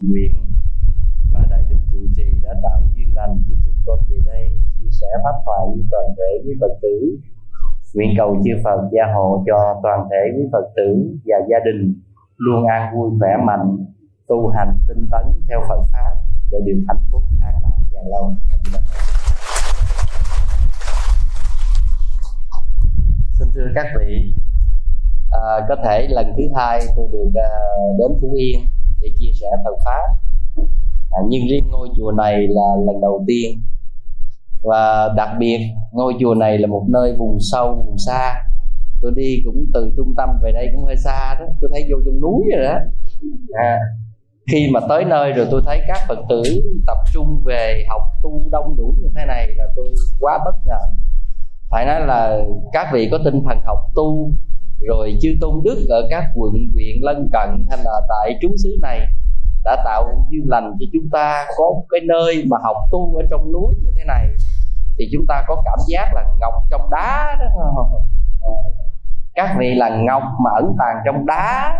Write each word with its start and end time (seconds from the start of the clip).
nguyện 0.00 0.34
và 1.32 1.40
đại 1.50 1.64
đức 1.70 1.76
trụ 1.92 1.98
trì 2.16 2.24
đã 2.42 2.54
tạo 2.62 2.82
duyên 2.94 3.14
lành 3.14 3.42
cho 3.48 3.54
chúng 3.64 3.74
con 3.86 3.98
về 4.10 4.18
đây, 4.26 4.50
chia 4.74 4.90
sẻ 5.00 5.06
pháp 5.24 5.36
thoại 5.44 5.60
với 5.74 5.84
toàn 5.90 6.04
thể 6.16 6.42
quý 6.44 6.52
phật 6.60 6.78
tử. 6.82 7.18
Nguyện 7.94 8.10
cầu 8.18 8.36
chư 8.44 8.50
phật 8.64 8.80
gia 8.92 9.12
hộ 9.14 9.44
cho 9.46 9.80
toàn 9.82 10.08
thể 10.10 10.36
quý 10.36 10.42
phật 10.52 10.64
tử 10.76 11.18
và 11.24 11.36
gia 11.48 11.56
đình 11.64 12.00
luôn 12.36 12.66
an 12.66 12.94
vui, 12.94 13.10
khỏe 13.18 13.36
mạnh, 13.46 13.76
tu 14.28 14.48
hành 14.48 14.78
tinh 14.88 15.08
tấn 15.10 15.26
theo 15.48 15.60
phật 15.68 15.82
pháp 15.92 16.14
để 16.52 16.58
được 16.66 16.80
hạnh 16.88 17.04
phúc 17.12 17.22
an 17.42 17.54
lạc 17.62 17.76
và 17.92 18.00
lâu. 18.10 18.34
Xin 23.38 23.48
thưa 23.54 23.66
các 23.74 23.86
vị. 23.98 24.34
À, 25.30 25.66
có 25.68 25.76
thể 25.84 26.06
lần 26.10 26.26
thứ 26.36 26.42
hai 26.56 26.80
tôi 26.96 27.08
được 27.12 27.30
à, 27.34 27.50
đến 27.98 28.18
phú 28.20 28.34
yên 28.36 28.60
để 29.02 29.08
chia 29.18 29.30
sẻ 29.40 29.46
Phật 29.64 29.76
pháp. 29.84 30.06
À, 31.10 31.20
nhưng 31.28 31.42
riêng 31.50 31.70
ngôi 31.70 31.88
chùa 31.96 32.12
này 32.12 32.46
là 32.48 32.76
lần 32.86 33.00
đầu 33.00 33.24
tiên. 33.26 33.60
Và 34.62 35.08
đặc 35.16 35.28
biệt 35.38 35.58
ngôi 35.92 36.14
chùa 36.20 36.34
này 36.34 36.58
là 36.58 36.66
một 36.66 36.84
nơi 36.88 37.16
vùng 37.18 37.38
sâu 37.52 37.82
vùng 37.86 37.98
xa. 38.06 38.42
Tôi 39.02 39.12
đi 39.16 39.42
cũng 39.44 39.66
từ 39.74 39.92
trung 39.96 40.14
tâm 40.16 40.28
về 40.42 40.52
đây 40.52 40.68
cũng 40.74 40.84
hơi 40.84 40.96
xa 40.96 41.36
đó. 41.40 41.46
Tôi 41.60 41.70
thấy 41.72 41.88
vô 41.90 41.96
trong 42.06 42.20
núi 42.20 42.44
rồi 42.56 42.64
đó. 42.64 42.78
À, 43.52 43.78
khi 44.52 44.68
mà 44.72 44.80
tới 44.88 45.04
nơi 45.04 45.32
rồi 45.32 45.46
tôi 45.50 45.62
thấy 45.66 45.80
các 45.88 45.98
phật 46.08 46.18
tử 46.28 46.42
tập 46.86 46.98
trung 47.12 47.42
về 47.44 47.84
học 47.88 48.02
tu 48.22 48.42
đông 48.50 48.76
đủ 48.76 48.94
như 48.98 49.08
thế 49.16 49.24
này 49.26 49.46
là 49.56 49.64
tôi 49.76 49.94
quá 50.20 50.38
bất 50.44 50.56
ngờ 50.66 51.05
phải 51.70 51.86
nói 51.86 52.00
là 52.00 52.38
các 52.72 52.88
vị 52.92 53.08
có 53.12 53.18
tinh 53.24 53.42
thần 53.48 53.60
học 53.64 53.78
tu, 53.94 54.30
rồi 54.88 55.18
chư 55.20 55.34
tôn 55.40 55.62
đức 55.64 55.86
ở 55.88 56.08
các 56.10 56.24
quận, 56.34 56.52
huyện, 56.74 56.96
lân 57.02 57.28
cận 57.32 57.64
hay 57.70 57.78
là 57.84 58.00
tại 58.08 58.38
trú 58.42 58.48
xứ 58.64 58.78
này 58.82 59.00
đã 59.64 59.82
tạo 59.84 60.26
duyên 60.30 60.44
lành 60.48 60.72
cho 60.80 60.86
chúng 60.92 61.08
ta, 61.12 61.44
có 61.56 61.64
một 61.64 61.84
cái 61.88 62.00
nơi 62.04 62.44
mà 62.50 62.56
học 62.62 62.76
tu 62.90 63.16
ở 63.16 63.22
trong 63.30 63.52
núi 63.52 63.74
như 63.84 63.90
thế 63.96 64.04
này, 64.04 64.28
thì 64.98 65.08
chúng 65.12 65.26
ta 65.28 65.44
có 65.46 65.62
cảm 65.64 65.78
giác 65.88 66.10
là 66.14 66.24
ngọc 66.40 66.54
trong 66.70 66.90
đá 66.90 67.36
đó. 67.40 67.46
Các 69.34 69.56
vị 69.58 69.74
là 69.74 69.88
ngọc 69.88 70.22
mà 70.44 70.50
ẩn 70.56 70.74
tàng 70.78 70.96
trong 71.06 71.26
đá, 71.26 71.78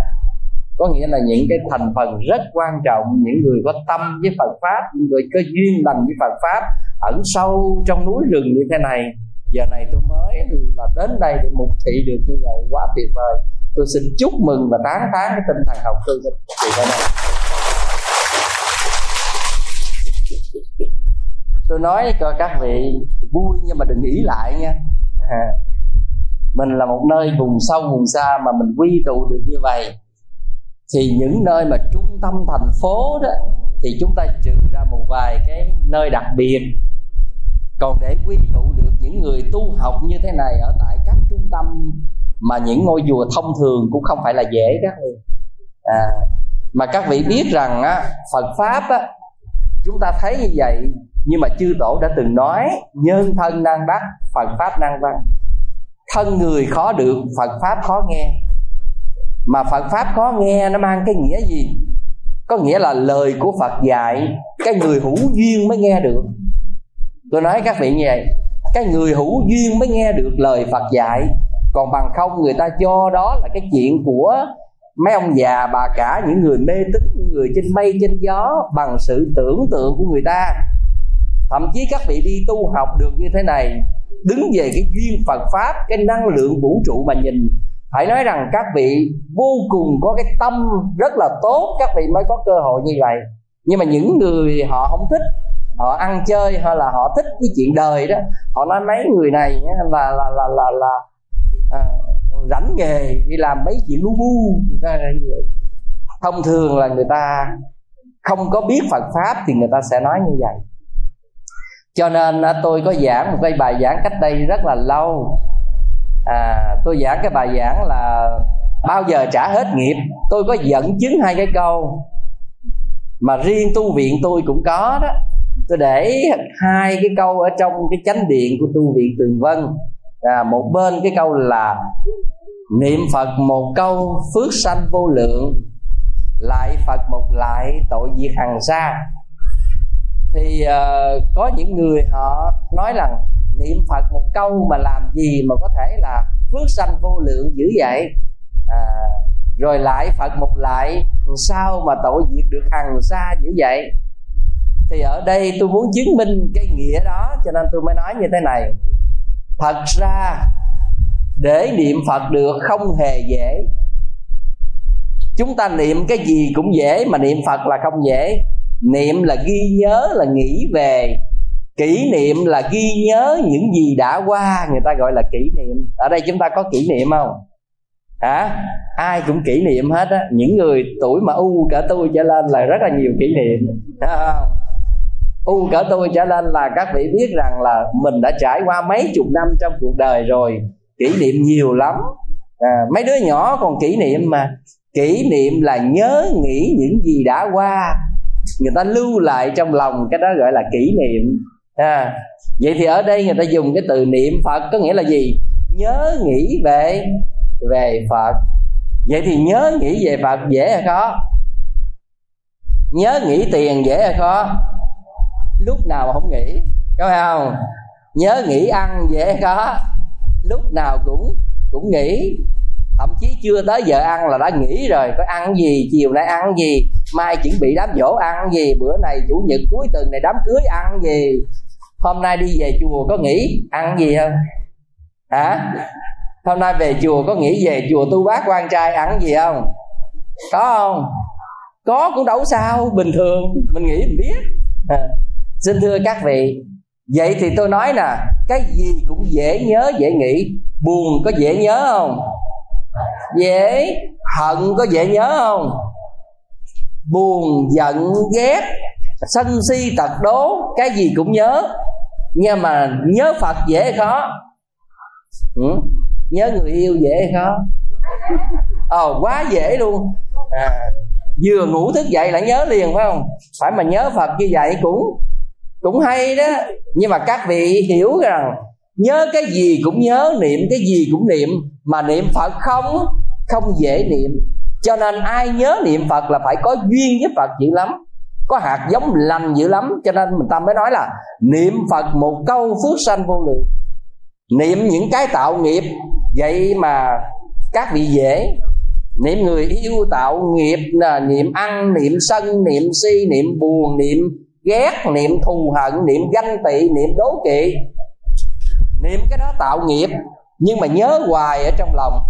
có 0.78 0.89
nghĩa 0.89 1.06
là 1.06 1.19
những 1.27 1.47
cái 1.48 1.59
thành 1.71 1.93
phần 1.95 2.19
rất 2.28 2.41
quan 2.53 2.75
trọng, 2.84 3.05
những 3.25 3.43
người 3.45 3.61
có 3.65 3.73
tâm 3.87 4.21
với 4.23 4.31
Phật 4.39 4.59
pháp, 4.62 4.83
những 4.95 5.09
người 5.09 5.23
có 5.34 5.41
duyên 5.41 5.84
lành 5.84 5.97
với 6.06 6.15
Phật 6.21 6.39
pháp, 6.43 6.67
ẩn 7.00 7.21
sâu 7.25 7.83
trong 7.87 8.05
núi 8.05 8.25
rừng 8.31 8.55
như 8.55 8.62
thế 8.71 8.78
này 8.78 9.03
giờ 9.51 9.67
này 9.71 9.87
tôi 9.93 10.01
mới 10.09 10.37
là 10.77 10.87
đến 10.97 11.11
đây 11.21 11.39
để 11.43 11.49
mục 11.53 11.71
thị 11.87 11.93
được 12.07 12.25
như 12.27 12.35
vậy 12.43 12.69
quá 12.71 12.87
tuyệt 12.97 13.11
vời. 13.15 13.35
Tôi 13.77 13.87
xin 13.95 14.03
chúc 14.19 14.33
mừng 14.41 14.69
và 14.71 14.79
tán 14.85 15.01
thán 15.01 15.31
cái 15.31 15.41
tinh 15.49 15.65
thần 15.67 15.77
học 15.85 15.97
tư 16.07 16.21
thì 16.65 16.71
ở 16.77 16.85
đây 16.89 16.99
tôi 21.69 21.79
nói 21.79 22.15
cho 22.21 22.33
các 22.39 22.59
vị 22.61 22.95
vui 23.33 23.59
nhưng 23.65 23.79
mà 23.79 23.85
đừng 23.85 24.03
nghĩ 24.03 24.23
lại 24.23 24.55
nha. 24.61 24.73
À, 25.31 25.47
mình 26.55 26.79
là 26.79 26.87
một 26.87 27.07
nơi 27.11 27.31
vùng 27.39 27.59
sâu 27.69 27.83
vùng 27.91 28.07
xa 28.15 28.39
mà 28.45 28.53
mình 28.53 28.75
quy 28.77 29.03
tụ 29.07 29.29
được 29.31 29.43
như 29.47 29.57
vậy. 29.63 29.97
Thì 30.95 31.17
những 31.19 31.45
nơi 31.45 31.65
mà 31.65 31.77
trung 31.93 32.19
tâm 32.23 32.35
thành 32.49 32.71
phố 32.83 33.19
đó 33.23 33.29
thì 33.83 33.97
chúng 34.01 34.15
ta 34.17 34.27
trừ 34.43 34.53
ra 34.73 34.85
một 34.91 35.07
vài 35.09 35.39
cái 35.47 35.73
nơi 35.87 36.11
đặc 36.11 36.25
biệt 36.37 36.61
còn 37.79 37.99
để 38.01 38.17
quy 38.27 38.39
tụ 38.55 38.73
được 38.77 38.93
những 39.01 39.21
người 39.21 39.43
tu 39.53 39.77
học 39.79 39.95
như 40.09 40.17
thế 40.23 40.33
này 40.33 40.61
ở 40.63 40.73
tại 40.81 40.99
các 41.07 41.17
trung 41.31 41.49
tâm 41.53 41.93
mà 42.41 42.59
những 42.59 42.85
ngôi 42.85 43.03
chùa 43.09 43.27
thông 43.35 43.53
thường 43.61 43.89
cũng 43.93 44.03
không 44.03 44.19
phải 44.25 44.35
là 44.35 44.43
dễ 44.53 44.79
các 44.83 44.95
vị. 45.03 45.37
À, 45.83 46.07
mà 46.73 46.87
các 46.87 47.05
vị 47.09 47.25
biết 47.28 47.45
rằng 47.53 47.83
á, 47.83 48.05
Phật 48.33 48.55
pháp 48.59 48.83
á, 48.89 49.09
chúng 49.84 49.99
ta 50.00 50.12
thấy 50.21 50.37
như 50.41 50.49
vậy 50.56 50.93
nhưng 51.27 51.41
mà 51.41 51.49
chư 51.59 51.75
tổ 51.78 51.99
đã 52.03 52.09
từng 52.17 52.34
nói 52.34 52.71
nhân 52.95 53.34
thân 53.39 53.62
năng 53.62 53.87
đắc 53.87 54.03
Phật 54.34 54.49
pháp 54.59 54.81
năng 54.81 55.00
văn. 55.00 55.15
Thân 56.15 56.39
người 56.39 56.67
khó 56.67 56.93
được 56.93 57.17
Phật 57.37 57.59
pháp 57.62 57.79
khó 57.83 58.03
nghe. 58.09 58.31
Mà 59.47 59.62
Phật 59.71 59.89
pháp 59.91 60.12
khó 60.15 60.33
nghe 60.41 60.69
nó 60.69 60.79
mang 60.79 61.03
cái 61.06 61.15
nghĩa 61.15 61.41
gì? 61.47 61.77
Có 62.47 62.56
nghĩa 62.56 62.79
là 62.79 62.93
lời 62.93 63.34
của 63.41 63.53
Phật 63.61 63.73
dạy 63.83 64.29
cái 64.65 64.75
người 64.75 65.00
hữu 65.00 65.17
duyên 65.33 65.69
mới 65.69 65.79
nghe 65.79 66.00
được 66.00 66.23
tôi 67.31 67.42
nói 67.42 67.62
các 67.64 67.76
vị 67.81 67.94
như 67.94 68.04
vậy 68.06 68.26
cái 68.76 68.84
người 68.84 69.12
hữu 69.12 69.42
duyên 69.48 69.78
mới 69.78 69.88
nghe 69.88 70.12
được 70.12 70.31
lời 70.37 70.66
phật 70.70 70.82
dạy. 70.92 71.22
Còn 71.72 71.91
bằng 71.92 72.10
không, 72.16 72.42
người 72.42 72.54
ta 72.59 72.69
cho 72.81 73.10
đó 73.10 73.38
là 73.42 73.48
cái 73.54 73.69
chuyện 73.72 74.04
của 74.04 74.34
mấy 75.04 75.14
ông 75.14 75.38
già, 75.38 75.66
bà 75.72 75.88
cả, 75.97 76.22
những 76.28 76.41
người 76.42 76.59
mê 76.59 76.75
tín, 76.92 77.03
những 77.16 77.32
người 77.32 77.48
trên 77.54 77.64
mây, 77.75 77.98
trên 78.00 78.19
gió, 78.20 78.70
bằng 78.75 78.97
sự 78.98 79.32
tưởng 79.37 79.66
tượng 79.70 79.94
của 79.98 80.04
người 80.12 80.22
ta. 80.25 80.53
Thậm 81.50 81.70
chí 81.75 81.88
các 81.91 82.00
vị 82.09 82.20
đi 82.25 82.44
tu 82.48 82.72
học 82.75 82.88
được 82.98 83.10
như 83.19 83.26
thế 83.34 83.43
này, 83.43 83.82
đứng 84.25 84.50
về 84.56 84.70
cái 84.72 84.82
duyên 84.94 85.22
phật 85.26 85.41
pháp, 85.53 85.72
cái 85.88 85.98
năng 85.98 86.26
lượng 86.26 86.60
vũ 86.60 86.82
trụ 86.87 87.04
mà 87.06 87.14
nhìn, 87.14 87.48
phải 87.93 88.06
nói 88.06 88.25
rằng 88.25 88.48
các 88.53 88.64
vị 88.75 89.12
vô 89.34 89.53
cùng 89.69 89.98
có 90.03 90.14
cái 90.16 90.25
tâm 90.41 90.69
rất 90.98 91.12
là 91.16 91.28
tốt, 91.43 91.76
các 91.78 91.91
vị 91.97 92.03
mới 92.14 92.25
có 92.28 92.43
cơ 92.47 92.53
hội 92.62 92.82
như 92.84 92.93
vậy. 93.00 93.16
Nhưng 93.64 93.78
mà 93.78 93.84
những 93.84 94.19
người 94.19 94.64
họ 94.69 94.88
không 94.91 95.06
thích 95.10 95.22
họ 95.78 95.97
ăn 95.98 96.25
chơi 96.26 96.59
hay 96.59 96.76
là 96.76 96.91
họ 96.92 97.14
thích 97.16 97.25
cái 97.25 97.48
chuyện 97.56 97.75
đời 97.75 98.06
đó 98.06 98.16
họ 98.54 98.64
nói 98.64 98.81
mấy 98.87 99.04
người 99.16 99.31
này 99.31 99.60
là 99.91 100.10
là 100.10 100.31
là 100.31 100.48
là 100.56 100.70
là 100.81 101.00
à, 101.72 101.84
rảnh 102.50 102.75
nghề 102.76 103.22
đi 103.28 103.37
làm 103.37 103.64
mấy 103.64 103.75
chuyện 103.88 104.00
lu 104.03 104.16
bu 104.19 104.60
thông 106.22 106.42
thường 106.42 106.78
là 106.78 106.88
người 106.88 107.04
ta 107.09 107.47
không 108.22 108.50
có 108.50 108.60
biết 108.60 108.81
Phật 108.91 109.03
pháp 109.14 109.42
thì 109.47 109.53
người 109.53 109.69
ta 109.72 109.81
sẽ 109.91 110.00
nói 110.00 110.19
như 110.20 110.37
vậy. 110.41 110.54
Cho 111.94 112.08
nên 112.08 112.43
tôi 112.62 112.82
có 112.84 112.94
giảng 112.94 113.32
một 113.32 113.38
cái 113.43 113.53
bài 113.58 113.75
giảng 113.82 114.00
cách 114.04 114.12
đây 114.20 114.47
rất 114.47 114.60
là 114.64 114.75
lâu. 114.75 115.38
À, 116.26 116.76
tôi 116.84 116.98
giảng 117.03 117.19
cái 117.22 117.31
bài 117.31 117.48
giảng 117.58 117.82
là 117.84 118.31
bao 118.88 119.03
giờ 119.08 119.26
trả 119.32 119.48
hết 119.48 119.66
nghiệp. 119.75 119.97
Tôi 120.31 120.44
có 120.48 120.56
dẫn 120.62 120.98
chứng 121.00 121.20
hai 121.22 121.34
cái 121.34 121.47
câu 121.54 122.04
mà 123.20 123.37
riêng 123.37 123.69
tu 123.75 123.94
viện 123.94 124.14
tôi 124.22 124.43
cũng 124.47 124.62
có 124.66 124.98
đó 125.03 125.08
tôi 125.69 125.78
để 125.78 126.22
hai 126.60 126.94
cái 126.94 127.10
câu 127.16 127.41
ở 127.41 127.50
trong 127.59 127.72
cái 127.91 128.00
chánh 128.04 128.28
điện 128.28 128.56
của 128.60 128.66
tu 128.75 128.94
viện 128.97 129.15
tường 129.19 129.38
vân. 129.41 129.66
À, 130.21 130.43
một 130.43 130.71
bên 130.75 130.94
cái 131.03 131.12
câu 131.16 131.34
là 131.34 131.77
niệm 132.81 133.00
phật 133.12 133.28
một 133.38 133.72
câu 133.76 134.22
phước 134.34 134.53
sanh 134.65 134.87
vô 134.91 135.09
lượng 135.09 135.62
lại 136.38 136.76
phật 136.87 137.00
một 137.10 137.28
lại 137.32 137.81
tội 137.91 138.10
diệt 138.16 138.31
hằng 138.37 138.59
xa 138.60 138.94
thì 140.34 140.62
uh, 140.65 141.22
có 141.34 141.50
những 141.56 141.76
người 141.76 142.03
họ 142.12 142.53
nói 142.72 142.93
rằng 142.97 143.16
niệm 143.59 143.76
phật 143.88 144.05
một 144.12 144.22
câu 144.34 144.66
mà 144.71 144.76
làm 144.76 145.10
gì 145.15 145.43
mà 145.49 145.55
có 145.60 145.69
thể 145.76 145.97
là 145.99 146.25
phước 146.53 146.71
sanh 146.76 146.99
vô 147.03 147.21
lượng 147.21 147.53
dữ 147.55 147.65
vậy? 147.78 148.15
À, 148.69 148.87
rồi 149.59 149.78
lại 149.78 150.10
phật 150.19 150.32
một 150.38 150.53
lại 150.56 151.06
sao 151.49 151.82
mà 151.87 151.94
tội 152.03 152.22
diệt 152.31 152.44
được 152.50 152.62
hằng 152.71 153.03
xa 153.03 153.34
dữ 153.43 153.50
vậy? 153.56 153.93
Thì 154.91 155.01
ở 155.01 155.23
đây 155.27 155.53
tôi 155.61 155.69
muốn 155.69 155.87
chứng 155.95 156.17
minh 156.17 156.53
cái 156.55 156.67
nghĩa 156.67 157.01
đó, 157.05 157.37
cho 157.45 157.53
nên 157.53 157.65
tôi 157.73 157.83
mới 157.83 157.95
nói 157.95 158.15
như 158.21 158.27
thế 158.33 158.39
này. 158.45 158.73
Thật 159.59 159.85
ra, 160.01 160.43
để 161.41 161.73
niệm 161.77 161.97
phật 162.09 162.23
được 162.31 162.59
không 162.61 162.97
hề 162.97 163.21
dễ. 163.29 163.63
Chúng 165.37 165.57
ta 165.57 165.69
niệm 165.69 165.97
cái 166.09 166.19
gì 166.19 166.53
cũng 166.55 166.75
dễ, 166.75 167.05
mà 167.05 167.19
niệm 167.19 167.37
phật 167.47 167.61
là 167.67 167.77
không 167.83 168.07
dễ. 168.07 168.43
Niệm 168.83 169.23
là 169.23 169.37
ghi 169.47 169.77
nhớ, 169.81 170.09
là 170.15 170.25
nghĩ 170.25 170.67
về. 170.75 171.17
Kỷ 171.77 172.11
niệm 172.13 172.37
là 172.47 172.69
ghi 172.73 173.05
nhớ 173.09 173.41
những 173.45 173.73
gì 173.75 173.97
đã 173.97 174.23
qua, 174.27 174.69
người 174.71 174.81
ta 174.85 174.94
gọi 174.99 175.12
là 175.12 175.23
kỷ 175.32 175.39
niệm. 175.56 175.89
Ở 175.97 176.09
đây 176.09 176.21
chúng 176.27 176.39
ta 176.39 176.49
có 176.56 176.65
kỷ 176.73 176.89
niệm 176.89 177.09
không? 177.11 177.31
Hả? 178.21 178.65
Ai 178.97 179.23
cũng 179.27 179.43
kỷ 179.47 179.65
niệm 179.65 179.91
hết 179.91 180.09
á. 180.11 180.21
Những 180.32 180.56
người 180.56 180.85
tuổi 181.00 181.21
mà 181.27 181.32
u 181.32 181.69
cả 181.71 181.82
tôi 181.89 182.11
trở 182.15 182.23
lên 182.23 182.44
là 182.49 182.65
rất 182.65 182.77
là 182.81 182.89
nhiều 182.99 183.12
kỷ 183.21 183.27
niệm. 183.35 183.82
Không? 184.00 184.56
U 185.46 185.69
cỡ 185.72 185.84
tôi 185.90 186.08
trở 186.14 186.25
lên 186.25 186.44
là 186.44 186.70
các 186.76 186.88
vị 186.94 187.02
biết 187.14 187.31
rằng 187.37 187.62
là 187.62 187.84
mình 188.02 188.20
đã 188.20 188.32
trải 188.40 188.60
qua 188.64 188.82
mấy 188.88 189.12
chục 189.14 189.26
năm 189.31 189.48
trong 189.60 189.72
cuộc 189.81 189.94
đời 189.96 190.22
rồi 190.22 190.60
kỷ 190.98 191.12
niệm 191.20 191.43
nhiều 191.43 191.75
lắm. 191.75 191.94
À, 192.58 192.76
mấy 192.94 193.04
đứa 193.04 193.26
nhỏ 193.26 193.56
còn 193.60 193.81
kỷ 193.81 193.96
niệm 193.96 194.31
mà. 194.31 194.50
Kỷ 194.94 195.28
niệm 195.31 195.62
là 195.62 195.76
nhớ 195.76 196.31
nghĩ 196.43 196.76
những 196.78 197.00
gì 197.02 197.25
đã 197.25 197.46
qua. 197.52 197.94
Người 198.60 198.72
ta 198.75 198.84
lưu 198.84 199.19
lại 199.19 199.50
trong 199.56 199.75
lòng 199.75 200.08
cái 200.10 200.19
đó 200.19 200.26
gọi 200.38 200.52
là 200.52 200.62
kỷ 200.72 200.96
niệm. 200.98 201.38
À, 201.75 202.14
vậy 202.62 202.75
thì 202.78 202.84
ở 202.84 203.02
đây 203.02 203.25
người 203.25 203.34
ta 203.38 203.43
dùng 203.43 203.75
cái 203.75 203.82
từ 203.88 204.06
niệm 204.06 204.32
phật 204.44 204.62
có 204.72 204.78
nghĩa 204.78 204.93
là 204.93 205.02
gì? 205.02 205.40
Nhớ 205.76 206.19
nghĩ 206.25 206.62
về 206.64 207.06
về 207.70 208.06
phật. 208.10 208.32
Vậy 209.08 209.22
thì 209.25 209.37
nhớ 209.37 209.78
nghĩ 209.81 210.06
về 210.06 210.16
phật 210.22 210.38
dễ 210.48 210.70
hay 210.70 210.82
khó? 210.87 211.14
Nhớ 212.93 213.20
nghĩ 213.26 213.44
tiền 213.52 213.87
dễ 213.87 214.02
hay 214.02 214.14
khó? 214.19 214.48
Lúc 215.67 215.87
nào 215.87 216.07
mà 216.07 216.13
không 216.13 216.31
nghĩ 216.31 216.61
có 216.99 217.09
phải 217.09 217.21
không? 217.23 217.55
Nhớ 218.15 218.45
nghĩ 218.49 218.67
ăn 218.67 219.07
dễ 219.11 219.39
có 219.43 219.79
lúc 220.43 220.61
nào 220.73 220.99
cũng 221.05 221.37
cũng 221.73 221.91
nghĩ 221.91 222.39
thậm 222.99 223.15
chí 223.21 223.37
chưa 223.43 223.63
tới 223.67 223.83
giờ 223.87 223.99
ăn 223.99 224.29
là 224.29 224.39
đã 224.39 224.51
nghĩ 224.51 224.89
rồi. 224.89 225.13
Có 225.19 225.25
ăn 225.27 225.55
gì, 225.55 225.89
chiều 225.93 226.13
nay 226.13 226.27
ăn 226.27 226.57
gì? 226.59 226.91
Mai 227.17 227.37
chuẩn 227.37 227.55
bị 227.61 227.75
đám 227.75 227.89
dỗ 227.97 228.15
ăn 228.15 228.53
gì? 228.53 228.75
Bữa 228.81 228.97
này 229.03 229.21
chủ 229.29 229.45
nhật 229.49 229.61
cuối 229.71 229.89
tuần 229.93 230.11
này 230.11 230.21
đám 230.21 230.35
cưới 230.47 230.61
ăn 230.71 231.01
gì? 231.03 231.43
Hôm 231.99 232.23
nay 232.23 232.37
đi 232.37 232.57
về 232.61 232.79
chùa 232.81 233.07
có 233.09 233.17
nghĩ 233.19 233.63
ăn 233.71 233.99
gì 233.99 234.17
không? 234.17 234.33
Hả? 235.31 235.75
Hôm 236.45 236.59
nay 236.61 236.75
về 236.79 236.95
chùa 237.03 237.25
có 237.27 237.35
nghĩ 237.35 237.67
về 237.67 237.89
chùa 237.91 238.05
tu 238.11 238.25
bác 238.25 238.43
quan 238.47 238.69
trai 238.71 238.95
ăn 238.95 239.21
gì 239.21 239.35
không? 239.35 239.73
Có 240.53 240.75
không? 240.79 241.05
Có 241.87 242.13
cũng 242.15 242.25
đâu 242.25 242.45
sao, 242.45 242.91
bình 242.95 243.13
thường. 243.15 243.43
Mình 243.73 243.87
nghĩ 243.87 243.99
mình 243.99 244.17
biết. 244.19 244.37
À 244.89 245.09
xin 245.61 245.76
thưa 245.81 245.99
các 246.05 246.23
vị 246.25 246.62
vậy 247.14 247.37
thì 247.41 247.50
tôi 247.56 247.69
nói 247.69 247.93
nè 247.93 248.17
cái 248.49 248.61
gì 248.73 249.05
cũng 249.08 249.25
dễ 249.31 249.64
nhớ 249.64 249.93
dễ 249.99 250.12
nghĩ. 250.12 250.58
Buồn 250.82 251.23
có 251.25 251.31
dễ 251.38 251.56
nhớ 251.56 251.87
không? 251.93 252.20
Dễ 253.38 253.94
hận 254.38 254.56
có 254.76 254.87
dễ 254.91 255.06
nhớ 255.06 255.35
không? 255.38 255.70
Buồn 257.11 257.69
giận 257.70 258.12
ghét 258.37 258.61
sân 259.26 259.61
si 259.69 259.94
tật 259.97 260.11
đố 260.23 260.75
cái 260.76 260.91
gì 260.91 261.12
cũng 261.17 261.32
nhớ. 261.32 261.62
Nhưng 262.35 262.62
mà 262.62 262.99
nhớ 263.06 263.35
phật 263.41 263.56
dễ 263.69 263.82
hay 263.82 263.93
khó? 263.93 264.31
Ừ? 265.55 265.81
nhớ 266.31 266.50
người 266.53 266.70
yêu 266.70 266.97
dễ 266.97 267.14
hay 267.14 267.32
khó? 267.35 267.56
Ồ 268.91 269.19
quá 269.20 269.44
dễ 269.50 269.76
luôn. 269.76 270.14
À, 270.50 270.81
vừa 271.44 271.67
ngủ 271.67 271.93
thức 271.93 272.06
dậy 272.08 272.32
là 272.32 272.41
nhớ 272.41 272.64
liền 272.64 272.94
phải 272.94 273.05
không? 273.05 273.29
Phải 273.61 273.73
mà 273.76 273.82
nhớ 273.82 274.11
phật 274.14 274.31
như 274.38 274.49
vậy 274.53 274.76
cũng 274.82 275.20
cũng 275.81 275.99
hay 275.99 276.37
đó. 276.37 276.44
Nhưng 276.94 277.11
mà 277.11 277.19
các 277.19 277.40
vị 277.49 277.87
hiểu 277.88 278.19
rằng 278.23 278.55
nhớ 278.96 279.26
cái 279.32 279.43
gì 279.52 279.81
cũng 279.84 280.00
nhớ, 280.00 280.34
niệm 280.40 280.61
cái 280.70 280.78
gì 280.78 281.08
cũng 281.12 281.28
niệm, 281.28 281.49
mà 281.84 282.02
niệm 282.02 282.25
phật 282.34 282.52
không 282.61 283.06
không 283.49 283.64
dễ 283.78 284.08
niệm. 284.11 284.31
Cho 284.82 284.96
nên 284.96 285.14
ai 285.14 285.49
nhớ 285.49 285.81
niệm 285.84 286.08
phật 286.08 286.31
là 286.31 286.38
phải 286.44 286.56
có 286.62 286.75
duyên 286.75 287.19
với 287.20 287.32
phật 287.37 287.50
dữ 287.61 287.67
lắm, 287.73 287.88
có 288.46 288.58
hạt 288.58 288.88
giống 288.93 289.14
lành 289.14 289.55
dữ 289.55 289.69
lắm. 289.69 289.93
Cho 290.05 290.12
nên 290.12 290.28
mình 290.38 290.49
ta 290.50 290.61
mới 290.61 290.75
nói 290.75 290.90
là 290.93 291.08
niệm 291.40 291.75
phật 291.90 292.06
một 292.14 292.43
câu 292.46 292.69
phước 292.69 292.99
sanh 293.06 293.26
vô 293.26 293.44
lượng. 293.46 293.64
Niệm 294.58 294.88
những 294.88 295.08
cái 295.12 295.26
tạo 295.32 295.56
nghiệp, 295.56 295.82
vậy 296.37 296.75
mà 296.75 297.08
các 297.72 297.88
vị 297.94 298.06
dễ. 298.06 298.46
Niệm 299.25 299.38
người 299.44 299.64
yêu 299.64 299.94
tạo 300.11 300.55
nghiệp 300.56 300.79
là 300.93 301.20
niệm 301.20 301.52
ăn, 301.55 301.94
niệm 301.94 302.12
sân, 302.29 302.64
niệm 302.64 302.82
si, 303.02 303.26
niệm 303.31 303.58
buồn, 303.61 303.96
niệm 303.99 304.19
ghét 304.67 304.93
niệm 305.13 305.31
thù 305.45 305.75
hận, 305.77 306.07
niệm 306.07 306.23
ganh 306.33 306.57
tị, 306.65 306.81
niệm 306.81 307.17
đố 307.17 307.43
kỵ. 307.45 307.75
Niệm 309.03 309.21
cái 309.31 309.39
đó 309.39 309.53
tạo 309.59 309.81
nghiệp, 309.87 310.11
nhưng 310.59 310.81
mà 310.81 310.87
nhớ 310.87 311.21
hoài 311.29 311.65
ở 311.65 311.71
trong 311.79 311.95
lòng. 311.95 312.23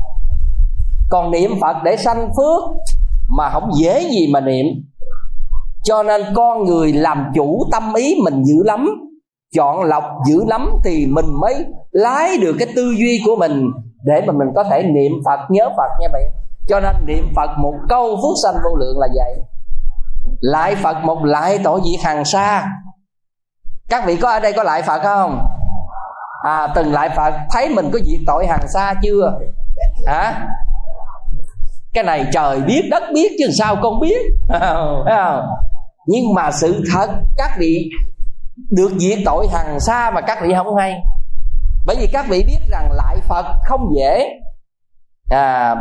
Còn 1.10 1.30
niệm 1.30 1.50
phật 1.60 1.76
để 1.84 1.96
sanh 1.96 2.28
phước 2.36 2.62
mà 3.28 3.50
không 3.50 3.70
dễ 3.74 4.02
gì 4.10 4.26
mà 4.32 4.40
niệm. 4.40 4.66
Cho 5.84 6.02
nên 6.02 6.22
con 6.34 6.64
người 6.64 6.92
làm 6.92 7.32
chủ 7.34 7.64
tâm 7.72 7.94
ý 7.94 8.14
mình 8.24 8.44
dữ 8.44 8.62
lắm, 8.64 8.88
chọn 9.54 9.82
lọc 9.82 10.04
dữ 10.28 10.44
lắm 10.46 10.70
thì 10.84 11.06
mình 11.06 11.26
mới 11.40 11.54
lái 11.90 12.38
được 12.38 12.56
cái 12.58 12.68
tư 12.76 12.94
duy 12.98 13.20
của 13.26 13.36
mình 13.36 13.62
để 14.04 14.22
mà 14.26 14.32
mình 14.32 14.48
có 14.54 14.64
thể 14.64 14.82
niệm 14.82 15.12
phật, 15.24 15.40
nhớ 15.50 15.68
phật 15.76 15.90
nha 16.00 16.08
vậy 16.12 16.24
cho 16.68 16.80
nên 16.80 17.06
niệm 17.06 17.32
phật 17.36 17.50
một 17.58 17.74
câu 17.88 18.16
phước 18.16 18.36
sanh 18.42 18.54
vô 18.64 18.76
lượng 18.76 18.98
là 18.98 19.08
vậy 19.14 19.42
lại 20.40 20.74
phật 20.74 20.96
một 21.04 21.24
lại 21.24 21.58
tội 21.64 21.80
diệt 21.84 22.04
hàng 22.04 22.24
xa 22.24 22.68
các 23.88 24.06
vị 24.06 24.16
có 24.16 24.30
ở 24.30 24.40
đây 24.40 24.52
có 24.52 24.62
lại 24.62 24.82
phật 24.82 25.02
không? 25.02 25.46
À 26.42 26.68
từng 26.74 26.92
lại 26.92 27.10
phật. 27.16 27.34
Thấy 27.50 27.68
mình 27.68 27.90
có 27.92 27.98
diệt 28.04 28.20
tội 28.26 28.46
hàng 28.46 28.68
xa 28.68 28.94
chưa? 29.02 29.38
Hả? 30.06 30.48
Cái 31.92 32.04
này 32.04 32.26
trời 32.32 32.60
biết 32.60 32.82
đất 32.90 33.02
biết 33.14 33.32
chứ 33.38 33.46
sao 33.58 33.76
con 33.82 34.00
biết? 34.00 34.18
Phải 34.48 34.60
không? 34.60 35.48
Nhưng 36.06 36.34
mà 36.34 36.50
sự 36.50 36.84
thật 36.92 37.10
các 37.36 37.50
vị 37.58 37.90
được 38.70 38.90
diệt 38.98 39.18
tội 39.24 39.46
hàng 39.52 39.80
xa 39.80 40.10
mà 40.10 40.20
các 40.20 40.38
vị 40.42 40.54
không 40.56 40.76
hay. 40.76 40.94
Bởi 41.86 41.96
vì 41.96 42.06
các 42.06 42.26
vị 42.28 42.44
biết 42.46 42.58
rằng 42.70 42.92
lại 42.92 43.16
phật 43.28 43.46
không 43.64 43.92
dễ. 43.96 44.28
À, 45.30 45.76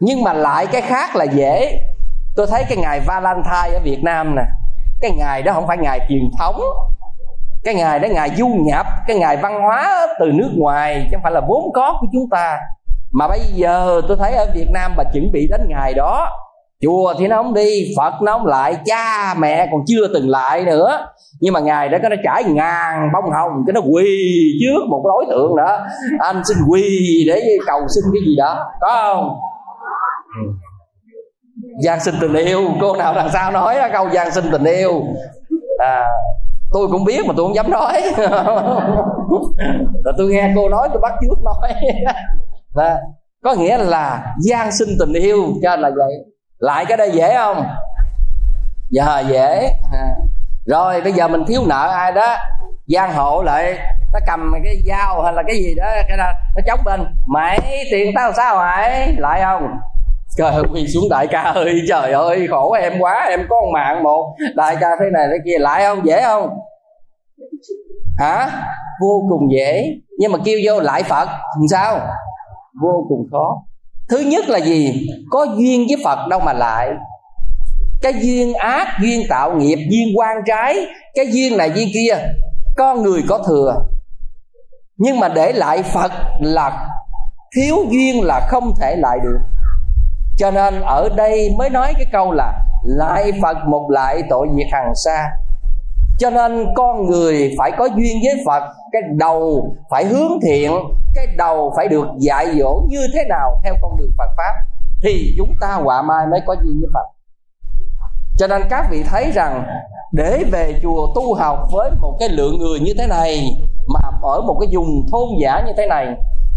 nhưng 0.00 0.22
mà 0.22 0.32
lại 0.32 0.66
cái 0.66 0.80
khác 0.80 1.16
là 1.16 1.24
dễ 1.24 1.80
tôi 2.36 2.46
thấy 2.46 2.64
cái 2.68 2.78
ngày 2.78 3.00
valentine 3.06 3.76
ở 3.76 3.80
việt 3.84 4.00
nam 4.02 4.34
nè, 4.36 4.42
cái 5.00 5.10
ngày 5.10 5.42
đó 5.42 5.52
không 5.52 5.66
phải 5.66 5.76
ngày 5.76 6.06
truyền 6.08 6.22
thống, 6.38 6.60
cái 7.64 7.74
ngày 7.74 7.98
đó 7.98 8.08
ngày 8.08 8.30
du 8.36 8.48
nhập, 8.48 8.86
cái 9.06 9.18
ngày 9.18 9.36
văn 9.36 9.62
hóa 9.62 10.06
từ 10.20 10.26
nước 10.26 10.50
ngoài, 10.56 11.06
chứ 11.10 11.16
không 11.16 11.22
phải 11.22 11.32
là 11.32 11.40
vốn 11.48 11.72
có 11.74 11.96
của 12.00 12.06
chúng 12.12 12.30
ta. 12.30 12.58
Mà 13.12 13.28
bây 13.28 13.40
giờ 13.40 14.00
tôi 14.08 14.16
thấy 14.20 14.32
ở 14.32 14.46
việt 14.54 14.68
nam 14.72 14.92
bà 14.96 15.04
chuẩn 15.04 15.32
bị 15.32 15.48
đến 15.50 15.60
ngày 15.68 15.94
đó, 15.94 16.28
chùa 16.82 17.14
thì 17.18 17.26
nó 17.26 17.36
không 17.36 17.54
đi, 17.54 17.94
phật 17.96 18.12
nó 18.22 18.32
không 18.32 18.46
lại, 18.46 18.76
cha 18.84 19.34
mẹ 19.38 19.68
còn 19.72 19.80
chưa 19.86 20.08
từng 20.14 20.28
lại 20.28 20.64
nữa. 20.64 21.06
Nhưng 21.40 21.54
mà 21.54 21.60
ngày 21.60 21.88
đó 21.88 21.98
cái 22.02 22.10
nó 22.10 22.16
trải 22.24 22.44
ngàn 22.44 23.10
bông 23.12 23.30
hồng, 23.30 23.52
cái 23.66 23.72
nó 23.72 23.80
quỳ 23.80 24.06
trước 24.60 24.86
một 24.88 25.02
đối 25.04 25.26
tượng 25.30 25.56
nữa. 25.56 25.86
Anh 26.18 26.42
xin 26.44 26.56
quỳ 26.68 26.84
để 27.26 27.42
cầu 27.66 27.80
xin 27.94 28.04
cái 28.14 28.20
gì 28.26 28.36
đó, 28.36 28.66
có 28.80 29.14
không? 29.14 29.40
Ừ 30.36 30.52
gian 31.82 32.00
sinh 32.00 32.14
tình 32.20 32.34
yêu. 32.34 32.60
Cô 32.80 32.96
nào 32.96 33.14
đằng 33.14 33.30
sau 33.32 33.50
nói 33.50 33.76
câu 33.92 34.08
gian 34.12 34.30
sinh 34.32 34.44
tình 34.52 34.64
yêu. 34.64 35.02
À, 35.78 36.04
tôi 36.72 36.88
cũng 36.88 37.04
biết 37.04 37.26
mà 37.26 37.34
tôi 37.36 37.46
không 37.46 37.54
dám 37.54 37.70
nói. 37.70 38.02
Là 40.04 40.12
tôi 40.18 40.30
nghe 40.30 40.52
cô 40.56 40.68
nói 40.68 40.88
tôi 40.92 41.00
bắt 41.00 41.12
trước 41.20 41.42
nói. 41.44 41.72
À, 42.74 42.98
có 43.44 43.54
nghĩa 43.54 43.78
là 43.78 44.34
gian 44.38 44.72
sinh 44.72 44.88
tình 44.98 45.12
yêu 45.12 45.44
cho 45.62 45.76
là 45.76 45.90
vậy. 45.96 46.12
Lại 46.58 46.84
cái 46.88 46.96
đây 46.96 47.10
dễ 47.10 47.34
không? 47.34 47.66
Dạ 48.90 49.20
dễ. 49.20 49.72
À. 49.92 50.14
rồi 50.66 51.00
bây 51.00 51.12
giờ 51.12 51.28
mình 51.28 51.44
thiếu 51.46 51.62
nợ 51.66 51.90
ai 51.90 52.12
đó 52.12 52.36
giang 52.86 53.14
hộ 53.14 53.42
lại 53.42 53.78
nó 54.12 54.20
cầm 54.26 54.52
cái 54.64 54.76
dao 54.86 55.22
hay 55.22 55.32
là 55.32 55.42
cái 55.46 55.56
gì 55.56 55.74
đó 55.74 55.86
cái 56.08 56.16
đó 56.16 56.32
nó 56.56 56.62
chống 56.66 56.80
bên. 56.84 57.00
Mày 57.26 57.60
tiền 57.90 58.12
tao 58.16 58.32
sao 58.32 58.56
mày? 58.56 59.12
Lại 59.18 59.40
không? 59.44 59.62
Trời 60.40 60.54
ơi, 60.54 60.64
quỳ 60.72 60.86
xuống 60.86 61.04
đại 61.10 61.26
ca 61.26 61.40
ơi, 61.40 61.80
trời 61.88 62.12
ơi, 62.12 62.46
khổ 62.50 62.72
em 62.72 62.92
quá, 63.00 63.26
em 63.30 63.40
có 63.48 63.56
một 63.60 63.70
mạng 63.74 64.02
một. 64.02 64.34
Đại 64.54 64.76
ca 64.80 64.88
thế 65.00 65.06
này 65.12 65.26
thế 65.30 65.36
kia, 65.44 65.58
lại 65.58 65.84
không, 65.84 66.06
dễ 66.06 66.22
không? 66.22 66.48
Hả? 68.18 68.50
Vô 69.02 69.22
cùng 69.28 69.52
dễ. 69.52 69.84
Nhưng 70.18 70.32
mà 70.32 70.38
kêu 70.44 70.58
vô 70.64 70.80
lại 70.80 71.02
phật, 71.02 71.28
làm 71.28 71.68
sao? 71.70 72.00
Vô 72.82 73.06
cùng 73.08 73.26
khó. 73.32 73.62
Thứ 74.10 74.18
nhất 74.18 74.48
là 74.48 74.58
gì? 74.58 75.08
Có 75.30 75.46
duyên 75.58 75.86
với 75.88 75.96
phật 76.04 76.28
đâu 76.28 76.40
mà 76.40 76.52
lại. 76.52 76.90
Cái 78.02 78.12
duyên 78.20 78.54
ác, 78.54 78.86
duyên 79.02 79.26
tạo 79.28 79.52
nghiệp, 79.52 79.78
duyên 79.90 80.18
quan 80.18 80.36
trái, 80.46 80.86
cái 81.14 81.26
duyên 81.32 81.56
này 81.56 81.70
duyên 81.74 81.88
kia, 81.94 82.16
có 82.76 82.94
người 82.94 83.22
có 83.28 83.38
thừa. 83.48 83.74
Nhưng 84.96 85.20
mà 85.20 85.28
để 85.28 85.52
lại 85.52 85.82
phật 85.82 86.10
là 86.40 86.88
thiếu 87.56 87.76
duyên 87.90 88.24
là 88.24 88.40
không 88.48 88.72
thể 88.80 88.96
lại 88.96 89.18
được 89.24 89.38
cho 90.40 90.50
nên 90.50 90.80
ở 90.80 91.08
đây 91.16 91.54
mới 91.58 91.70
nói 91.70 91.92
cái 91.96 92.06
câu 92.12 92.32
là 92.32 92.64
lại 92.82 93.32
phật 93.42 93.56
một 93.66 93.90
lại 93.90 94.22
tội 94.30 94.48
diệt 94.56 94.66
hằng 94.72 94.92
xa 95.04 95.30
cho 96.18 96.30
nên 96.30 96.66
con 96.74 97.06
người 97.06 97.54
phải 97.58 97.72
có 97.78 97.88
duyên 97.96 98.16
với 98.24 98.42
phật, 98.46 98.62
cái 98.92 99.02
đầu 99.16 99.74
phải 99.90 100.04
hướng 100.04 100.40
thiện, 100.42 100.72
cái 101.14 101.26
đầu 101.36 101.72
phải 101.76 101.88
được 101.88 102.06
dạy 102.18 102.46
dỗ 102.58 102.82
như 102.88 103.06
thế 103.14 103.24
nào 103.28 103.60
theo 103.64 103.74
con 103.82 103.96
đường 103.96 104.10
phật 104.18 104.28
pháp, 104.36 104.52
thì 105.02 105.34
chúng 105.38 105.54
ta 105.60 105.72
họa 105.72 106.02
mai 106.02 106.26
mới 106.26 106.40
có 106.46 106.56
duyên 106.62 106.80
với 106.80 106.90
phật. 106.94 107.06
Cho 108.38 108.46
nên 108.46 108.62
các 108.70 108.86
vị 108.90 109.02
thấy 109.10 109.30
rằng, 109.34 109.64
để 110.12 110.44
về 110.52 110.74
chùa 110.82 111.06
tu 111.14 111.34
học 111.34 111.58
với 111.72 111.90
một 112.00 112.16
cái 112.20 112.28
lượng 112.28 112.58
người 112.58 112.80
như 112.80 112.94
thế 112.98 113.06
này, 113.06 113.44
mà 113.86 114.00
ở 114.22 114.40
một 114.40 114.56
cái 114.60 114.68
vùng 114.72 115.06
thôn 115.12 115.28
giả 115.42 115.62
như 115.66 115.72
thế 115.76 115.86
này, 115.86 116.06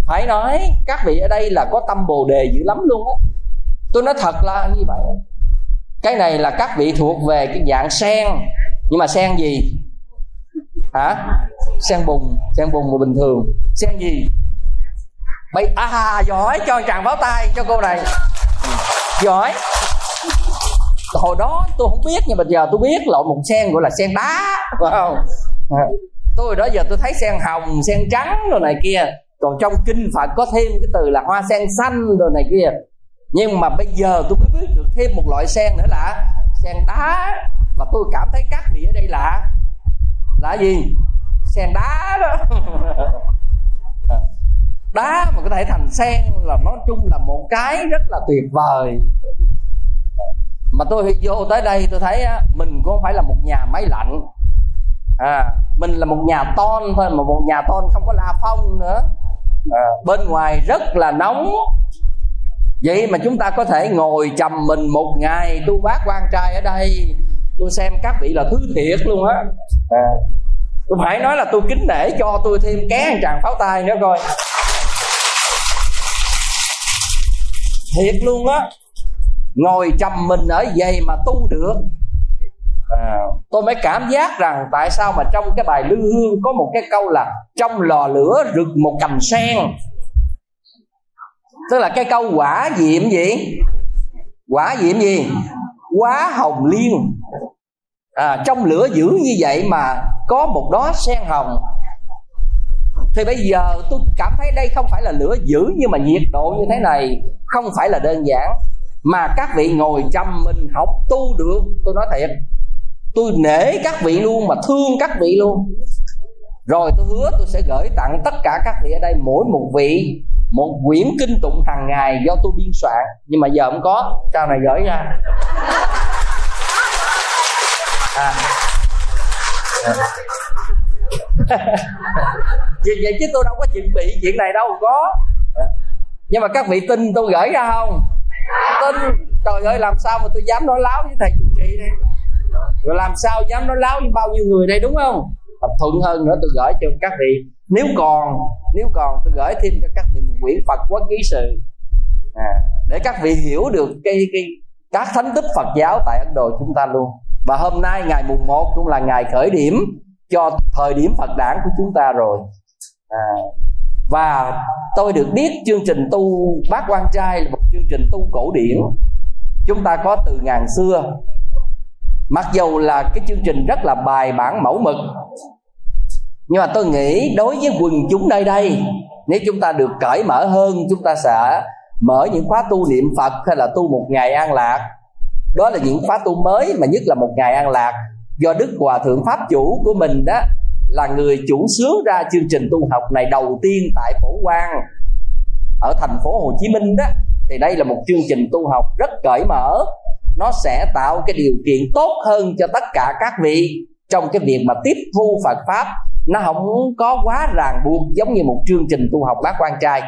phải 0.07 0.27
nói 0.27 0.59
các 0.87 0.99
vị 1.05 1.19
ở 1.19 1.27
đây 1.27 1.49
là 1.49 1.65
có 1.71 1.81
tâm 1.87 2.07
bồ 2.07 2.25
đề 2.29 2.51
dữ 2.53 2.61
lắm 2.65 2.77
luôn 2.83 3.07
á 3.07 3.32
tôi 3.93 4.03
nói 4.03 4.13
thật 4.21 4.35
là 4.43 4.69
như 4.75 4.83
vậy. 4.87 5.01
Cái 6.01 6.15
này 6.15 6.37
là 6.37 6.49
các 6.49 6.69
vị 6.77 6.93
thuộc 6.97 7.17
về 7.27 7.45
cái 7.45 7.63
dạng 7.69 7.89
sen. 7.89 8.27
Nhưng 8.89 8.99
mà 8.99 9.07
sen 9.07 9.35
gì? 9.37 9.77
Hả? 10.93 11.27
Sen 11.89 11.99
bùng 12.05 12.37
sen 12.57 12.71
bùng 12.71 12.91
mà 12.91 12.97
bình 13.05 13.15
thường. 13.15 13.45
Sen 13.75 13.97
gì? 13.99 14.27
Bây 15.53 15.65
à 15.75 16.21
giỏi. 16.27 16.59
Cho 16.67 16.81
chàng 16.87 17.03
báo 17.03 17.15
tay 17.21 17.47
cho 17.55 17.63
cô 17.67 17.81
này. 17.81 17.99
Giỏi. 19.23 19.53
Hồi 21.13 21.35
đó 21.39 21.65
tôi 21.77 21.87
không 21.89 22.01
biết, 22.05 22.19
nhưng 22.27 22.37
mà 22.37 22.43
giờ 22.47 22.67
tôi 22.71 22.81
biết 22.83 23.01
lộn 23.05 23.27
một 23.27 23.41
sen 23.49 23.73
gọi 23.73 23.81
là 23.83 23.89
sen 23.97 24.13
đá, 24.13 24.57
phải 24.81 24.91
không? 24.91 25.17
Dạ. 25.69 25.77
Tôi 26.37 26.55
đó 26.55 26.67
giờ 26.73 26.83
tôi 26.89 26.97
thấy 27.01 27.13
sen 27.21 27.33
hồng, 27.45 27.81
sen 27.87 27.99
trắng 28.11 28.37
rồi 28.51 28.59
này 28.59 28.75
kia. 28.83 29.05
Còn 29.39 29.57
trong 29.61 29.73
kinh 29.85 30.09
phật 30.15 30.29
có 30.35 30.45
thêm 30.53 30.71
cái 30.71 30.89
từ 30.93 31.09
là 31.09 31.21
hoa 31.25 31.41
sen 31.49 31.67
xanh 31.77 32.17
rồi 32.19 32.29
này 32.33 32.43
kia 32.51 32.69
nhưng 33.33 33.59
mà 33.59 33.69
bây 33.69 33.87
giờ 33.87 34.23
tôi 34.29 34.37
mới 34.37 34.61
biết 34.61 34.67
được 34.75 34.87
thêm 34.95 35.15
một 35.15 35.23
loại 35.29 35.47
sen 35.47 35.77
nữa 35.77 35.85
là 35.87 36.33
sen 36.63 36.75
đá. 36.87 37.35
Và 37.77 37.85
tôi 37.91 38.03
cảm 38.11 38.29
thấy 38.31 38.43
các 38.51 38.63
vị 38.73 38.85
ở 38.85 38.91
đây 38.91 39.07
là 39.07 39.49
là 40.41 40.53
gì? 40.53 40.95
Sen 41.45 41.73
đá 41.73 42.17
đó. 42.21 42.37
Đá 44.93 45.31
mà 45.35 45.41
có 45.43 45.49
thể 45.55 45.65
thành 45.65 45.87
sen 45.91 46.21
là 46.43 46.57
nói 46.65 46.77
chung 46.87 47.07
là 47.11 47.17
một 47.17 47.47
cái 47.49 47.85
rất 47.91 48.01
là 48.07 48.19
tuyệt 48.27 48.43
vời. 48.51 48.99
Mà 50.71 50.85
tôi 50.89 51.15
vô 51.21 51.45
tới 51.49 51.61
đây 51.61 51.87
tôi 51.91 51.99
thấy 51.99 52.23
á, 52.23 52.41
mình 52.53 52.81
cũng 52.83 52.93
không 52.93 53.03
phải 53.03 53.13
là 53.13 53.21
một 53.21 53.35
nhà 53.43 53.65
máy 53.65 53.85
lạnh. 53.85 54.21
À, 55.17 55.49
mình 55.77 55.91
là 55.91 56.05
một 56.05 56.23
nhà 56.27 56.53
ton 56.57 56.83
thôi 56.95 57.09
mà 57.09 57.23
một 57.23 57.41
nhà 57.47 57.61
ton 57.67 57.83
không 57.93 58.03
có 58.05 58.13
la 58.13 58.33
phong 58.41 58.79
nữa. 58.79 59.01
À, 59.71 59.85
bên 60.05 60.19
ngoài 60.29 60.59
rất 60.67 60.81
là 60.95 61.11
nóng 61.11 61.53
vậy 62.83 63.07
mà 63.07 63.17
chúng 63.23 63.37
ta 63.37 63.49
có 63.49 63.65
thể 63.65 63.89
ngồi 63.89 64.31
trầm 64.37 64.51
mình 64.67 64.87
một 64.87 65.15
ngày. 65.19 65.61
Tu 65.67 65.81
bác 65.83 65.99
quan 66.05 66.23
trai 66.31 66.55
ở 66.55 66.61
đây 66.61 67.15
tôi 67.59 67.69
xem 67.77 67.93
các 68.03 68.15
vị 68.21 68.33
là 68.33 68.43
thứ 68.51 68.57
thiệt 68.75 69.07
luôn 69.07 69.27
á. 69.27 69.35
À, 69.89 70.07
tôi 70.89 70.97
phải 71.03 71.19
nói 71.19 71.35
là 71.37 71.45
tôi 71.51 71.61
kính 71.69 71.87
nể 71.87 72.09
cho 72.19 72.41
tôi 72.43 72.59
thêm 72.63 72.79
ké 72.89 73.19
tràng 73.21 73.39
pháo 73.43 73.55
tay 73.59 73.83
nữa 73.83 73.93
coi. 74.01 74.19
Thiệt 77.95 78.15
luôn 78.23 78.47
á. 78.47 78.69
Ngồi 79.55 79.91
trầm 79.99 80.27
mình 80.27 80.47
ở 80.49 80.65
vậy 80.77 80.99
mà 81.07 81.15
tu 81.25 81.47
được. 81.49 81.75
À, 82.89 83.17
tôi 83.51 83.61
mới 83.61 83.75
cảm 83.81 84.09
giác 84.09 84.39
rằng 84.39 84.65
tại 84.71 84.91
sao 84.91 85.13
mà 85.17 85.23
trong 85.33 85.45
cái 85.55 85.63
bài 85.67 85.83
lư 85.89 85.95
hương 85.95 86.41
có 86.43 86.51
một 86.51 86.71
cái 86.73 86.83
câu 86.91 87.09
là 87.09 87.31
trong 87.59 87.81
lò 87.81 88.07
lửa 88.07 88.43
rực 88.55 88.67
một 88.83 88.97
cành 89.01 89.19
sen 89.31 89.57
tức 91.71 91.79
là 91.79 91.89
cái 91.95 92.05
câu 92.05 92.23
quả 92.35 92.69
diệm 92.77 93.09
gì? 93.09 93.59
Quả 94.49 94.75
diệm 94.81 94.99
gì? 94.99 95.27
Quá 95.97 96.31
hồng 96.35 96.65
liên. 96.65 97.21
À, 98.13 98.43
trong 98.45 98.65
lửa 98.65 98.87
dữ 98.93 99.09
như 99.23 99.31
vậy 99.39 99.63
mà 99.69 100.03
có 100.27 100.45
một 100.45 100.69
đó 100.71 100.91
sen 101.05 101.17
hồng. 101.27 101.57
Thì 103.15 103.23
bây 103.23 103.35
giờ 103.35 103.81
tôi 103.89 103.99
cảm 104.17 104.33
thấy 104.37 104.51
đây 104.55 104.69
không 104.75 104.85
phải 104.91 105.01
là 105.01 105.11
lửa 105.11 105.35
dữ 105.43 105.65
nhưng 105.75 105.91
mà 105.91 105.97
nhiệt 105.97 106.21
độ 106.31 106.55
như 106.59 106.65
thế 106.69 106.79
này 106.79 107.21
không 107.45 107.65
phải 107.77 107.89
là 107.89 107.99
đơn 107.99 108.23
giản. 108.27 108.49
Mà 109.03 109.33
các 109.37 109.49
vị 109.55 109.73
ngồi 109.73 110.03
chăm 110.11 110.43
mình 110.45 110.67
học 110.73 110.89
tu 111.09 111.37
được. 111.37 111.61
Tôi 111.85 111.93
nói 111.95 112.05
thiệt 112.11 112.29
tôi 113.15 113.31
nể 113.37 113.77
các 113.83 113.95
vị 114.03 114.19
luôn 114.19 114.47
mà 114.47 114.55
thương 114.67 114.91
các 114.99 115.11
vị 115.19 115.35
luôn. 115.39 115.75
Rồi 116.65 116.91
tôi 116.97 117.07
hứa 117.09 117.29
tôi 117.37 117.47
sẽ 117.47 117.61
gửi 117.67 117.89
tặng 117.95 118.21
tất 118.25 118.33
cả 118.43 118.61
các 118.65 118.75
vị 118.83 118.91
ở 118.91 118.99
đây 119.01 119.13
mỗi 119.23 119.45
một 119.51 119.71
vị 119.75 120.23
một 120.53 120.79
quyển 120.85 121.07
kinh 121.19 121.39
tụng 121.41 121.63
hàng 121.67 121.87
ngày 121.89 122.23
do 122.25 122.35
tôi 122.43 122.51
biên 122.57 122.71
soạn. 122.73 123.05
Nhưng 123.27 123.41
mà 123.41 123.47
giờ 123.47 123.71
không 123.71 123.81
có. 123.83 124.21
Sau 124.33 124.47
này 124.47 124.59
gửi 124.67 124.81
ra. 124.85 125.19
À. 128.17 128.33
vậy, 132.85 132.95
vậy 133.03 133.17
chứ 133.19 133.25
tôi 133.33 133.43
đâu 133.45 133.55
có 133.59 133.65
chuẩn 133.73 133.93
bị 133.95 134.19
chuyện 134.21 134.37
này 134.37 134.53
đâu 134.53 134.67
có. 134.81 135.13
Nhưng 136.29 136.41
mà 136.41 136.47
các 136.47 136.67
vị 136.67 136.87
tin 136.87 137.13
tôi 137.15 137.31
gửi 137.31 137.49
ra 137.53 137.71
không? 137.73 138.01
Tin. 138.81 138.95
Trời 139.45 139.61
ơi 139.63 139.79
làm 139.79 139.93
sao 140.03 140.19
mà 140.23 140.27
tôi 140.33 140.43
dám 140.47 140.65
nói 140.65 140.79
láo 140.81 141.03
với 141.03 141.15
thầy 141.19 141.31
chủ 141.39 141.45
trì 141.57 141.77
đây? 141.77 141.89
Rồi 142.83 142.95
làm 142.95 143.13
sao 143.23 143.41
dám 143.49 143.67
nói 143.67 143.77
láo 143.79 143.99
với 143.99 144.09
bao 144.13 144.29
nhiêu 144.33 144.43
người 144.47 144.67
đây 144.67 144.79
đúng 144.79 144.95
không? 144.95 145.33
Tập 145.61 145.69
thuận 145.79 146.01
hơn 146.03 146.25
nữa 146.25 146.35
tôi 146.41 146.49
gửi 146.55 146.73
cho 146.81 146.87
các 147.01 147.11
vị 147.19 147.45
nếu 147.73 147.85
còn 147.97 148.37
nếu 148.73 148.89
còn 148.93 149.19
tôi 149.25 149.33
gửi 149.35 149.53
thêm 149.63 149.73
cho 149.81 149.87
các 149.95 150.05
vị 150.13 150.21
một 150.27 150.33
quyển 150.41 150.57
phật 150.67 150.79
quốc 150.89 151.01
ký 151.09 151.15
sự. 151.31 151.61
À, 152.33 152.53
để 152.89 152.99
các 153.03 153.15
vị 153.23 153.33
hiểu 153.33 153.69
được 153.73 153.89
cái 154.03 154.13
cái 154.33 154.43
các 154.91 155.07
thánh 155.13 155.31
tích 155.35 155.45
phật 155.55 155.67
giáo 155.77 155.99
tại 156.05 156.19
ấn 156.19 156.33
độ 156.35 156.49
chúng 156.59 156.73
ta 156.75 156.85
luôn. 156.85 157.09
Và 157.47 157.57
hôm 157.57 157.81
nay 157.81 158.03
ngày 158.07 158.23
mùng 158.27 158.47
1 158.47 158.71
cũng 158.75 158.87
là 158.87 158.99
ngày 158.99 159.23
khởi 159.31 159.49
điểm 159.49 159.73
cho 160.29 160.59
thời 160.73 160.93
điểm 160.93 161.15
phật 161.17 161.29
đản 161.37 161.57
của 161.63 161.69
chúng 161.77 161.93
ta 161.95 162.11
rồi. 162.11 162.39
À, 163.09 163.25
và 164.09 164.61
tôi 164.95 165.13
được 165.13 165.27
biết 165.33 165.51
chương 165.65 165.81
trình 165.85 166.09
tu 166.11 166.53
bác 166.69 166.83
quan 166.87 167.05
trai 167.13 167.41
là 167.41 167.49
một 167.51 167.59
chương 167.71 167.87
trình 167.89 168.09
tu 168.11 168.29
cổ 168.31 168.51
điển. 168.53 168.77
Chúng 169.67 169.83
ta 169.83 169.97
có 170.03 170.15
từ 170.25 170.39
ngàn 170.43 170.65
xưa. 170.77 171.13
Mặc 172.29 172.45
dù 172.53 172.79
là 172.79 173.03
cái 173.13 173.23
chương 173.27 173.39
trình 173.45 173.65
rất 173.67 173.79
là 173.83 173.95
bài 173.95 174.31
bản 174.31 174.63
mẫu 174.63 174.79
mực 174.79 174.95
nhưng 176.53 176.59
mà 176.59 176.67
tôi 176.73 176.85
nghĩ 176.85 177.35
đối 177.35 177.55
với 177.55 177.69
quần 177.81 177.93
chúng 178.09 178.29
nơi 178.29 178.43
đây, 178.43 178.77
nếu 179.27 179.39
chúng 179.45 179.59
ta 179.59 179.71
được 179.71 179.89
cởi 180.01 180.23
mở 180.23 180.45
hơn, 180.45 180.75
chúng 180.89 181.03
ta 181.03 181.15
sẽ 181.23 181.61
mở 182.01 182.27
những 182.33 182.47
khóa 182.47 182.63
tu 182.69 182.89
niệm 182.89 183.03
phật 183.17 183.33
hay 183.47 183.55
là 183.55 183.67
tu 183.75 183.87
một 183.91 184.07
ngày 184.09 184.33
an 184.33 184.53
lạc. 184.53 184.89
Đó 185.55 185.69
là 185.69 185.77
những 185.83 185.99
khóa 186.07 186.19
tu 186.25 186.43
mới 186.43 186.73
mà 186.79 186.87
nhất 186.87 187.01
là 187.05 187.15
một 187.15 187.29
ngày 187.37 187.53
an 187.53 187.69
lạc. 187.69 187.93
Do 188.39 188.53
đức 188.53 188.69
hòa 188.79 188.97
thượng 188.97 189.23
pháp 189.25 189.39
chủ 189.49 189.81
của 189.85 189.93
mình 189.93 190.25
đó 190.25 190.41
là 190.89 191.07
người 191.07 191.39
chủ 191.47 191.65
xướng 191.77 192.03
ra 192.05 192.23
chương 192.31 192.47
trình 192.49 192.67
tu 192.71 192.87
học 192.91 193.03
này 193.13 193.25
đầu 193.25 193.59
tiên 193.61 193.83
tại 193.95 194.13
phổ 194.21 194.39
quang, 194.43 194.69
ở 195.81 195.93
thành 195.99 196.17
phố 196.23 196.31
hồ 196.39 196.57
chí 196.59 196.67
minh 196.73 196.95
đó. 196.95 197.05
Thì 197.49 197.57
đây 197.57 197.75
là 197.75 197.83
một 197.83 197.97
chương 198.07 198.21
trình 198.29 198.49
tu 198.51 198.69
học 198.69 198.85
rất 198.97 199.09
cởi 199.23 199.45
mở. 199.49 199.85
Nó 200.37 200.51
sẽ 200.63 200.85
tạo 200.93 201.21
cái 201.27 201.33
điều 201.37 201.53
kiện 201.65 201.79
tốt 201.93 202.11
hơn 202.25 202.55
cho 202.59 202.67
tất 202.73 202.83
cả 202.93 203.13
các 203.19 203.33
vị 203.43 203.69
trong 204.09 204.29
cái 204.33 204.39
việc 204.45 204.63
mà 204.67 204.73
tiếp 204.83 204.95
thu 205.15 205.39
phật 205.43 205.57
pháp 205.67 205.85
nó 206.27 206.39
không 206.43 206.55
có 206.97 207.21
quá 207.23 207.47
ràng 207.55 207.75
buộc 207.85 208.01
giống 208.13 208.33
như 208.33 208.43
một 208.43 208.63
chương 208.65 208.87
trình 208.89 209.09
tu 209.11 209.25
học 209.25 209.37
bác 209.43 209.53
quan 209.59 209.73
trai. 209.81 210.01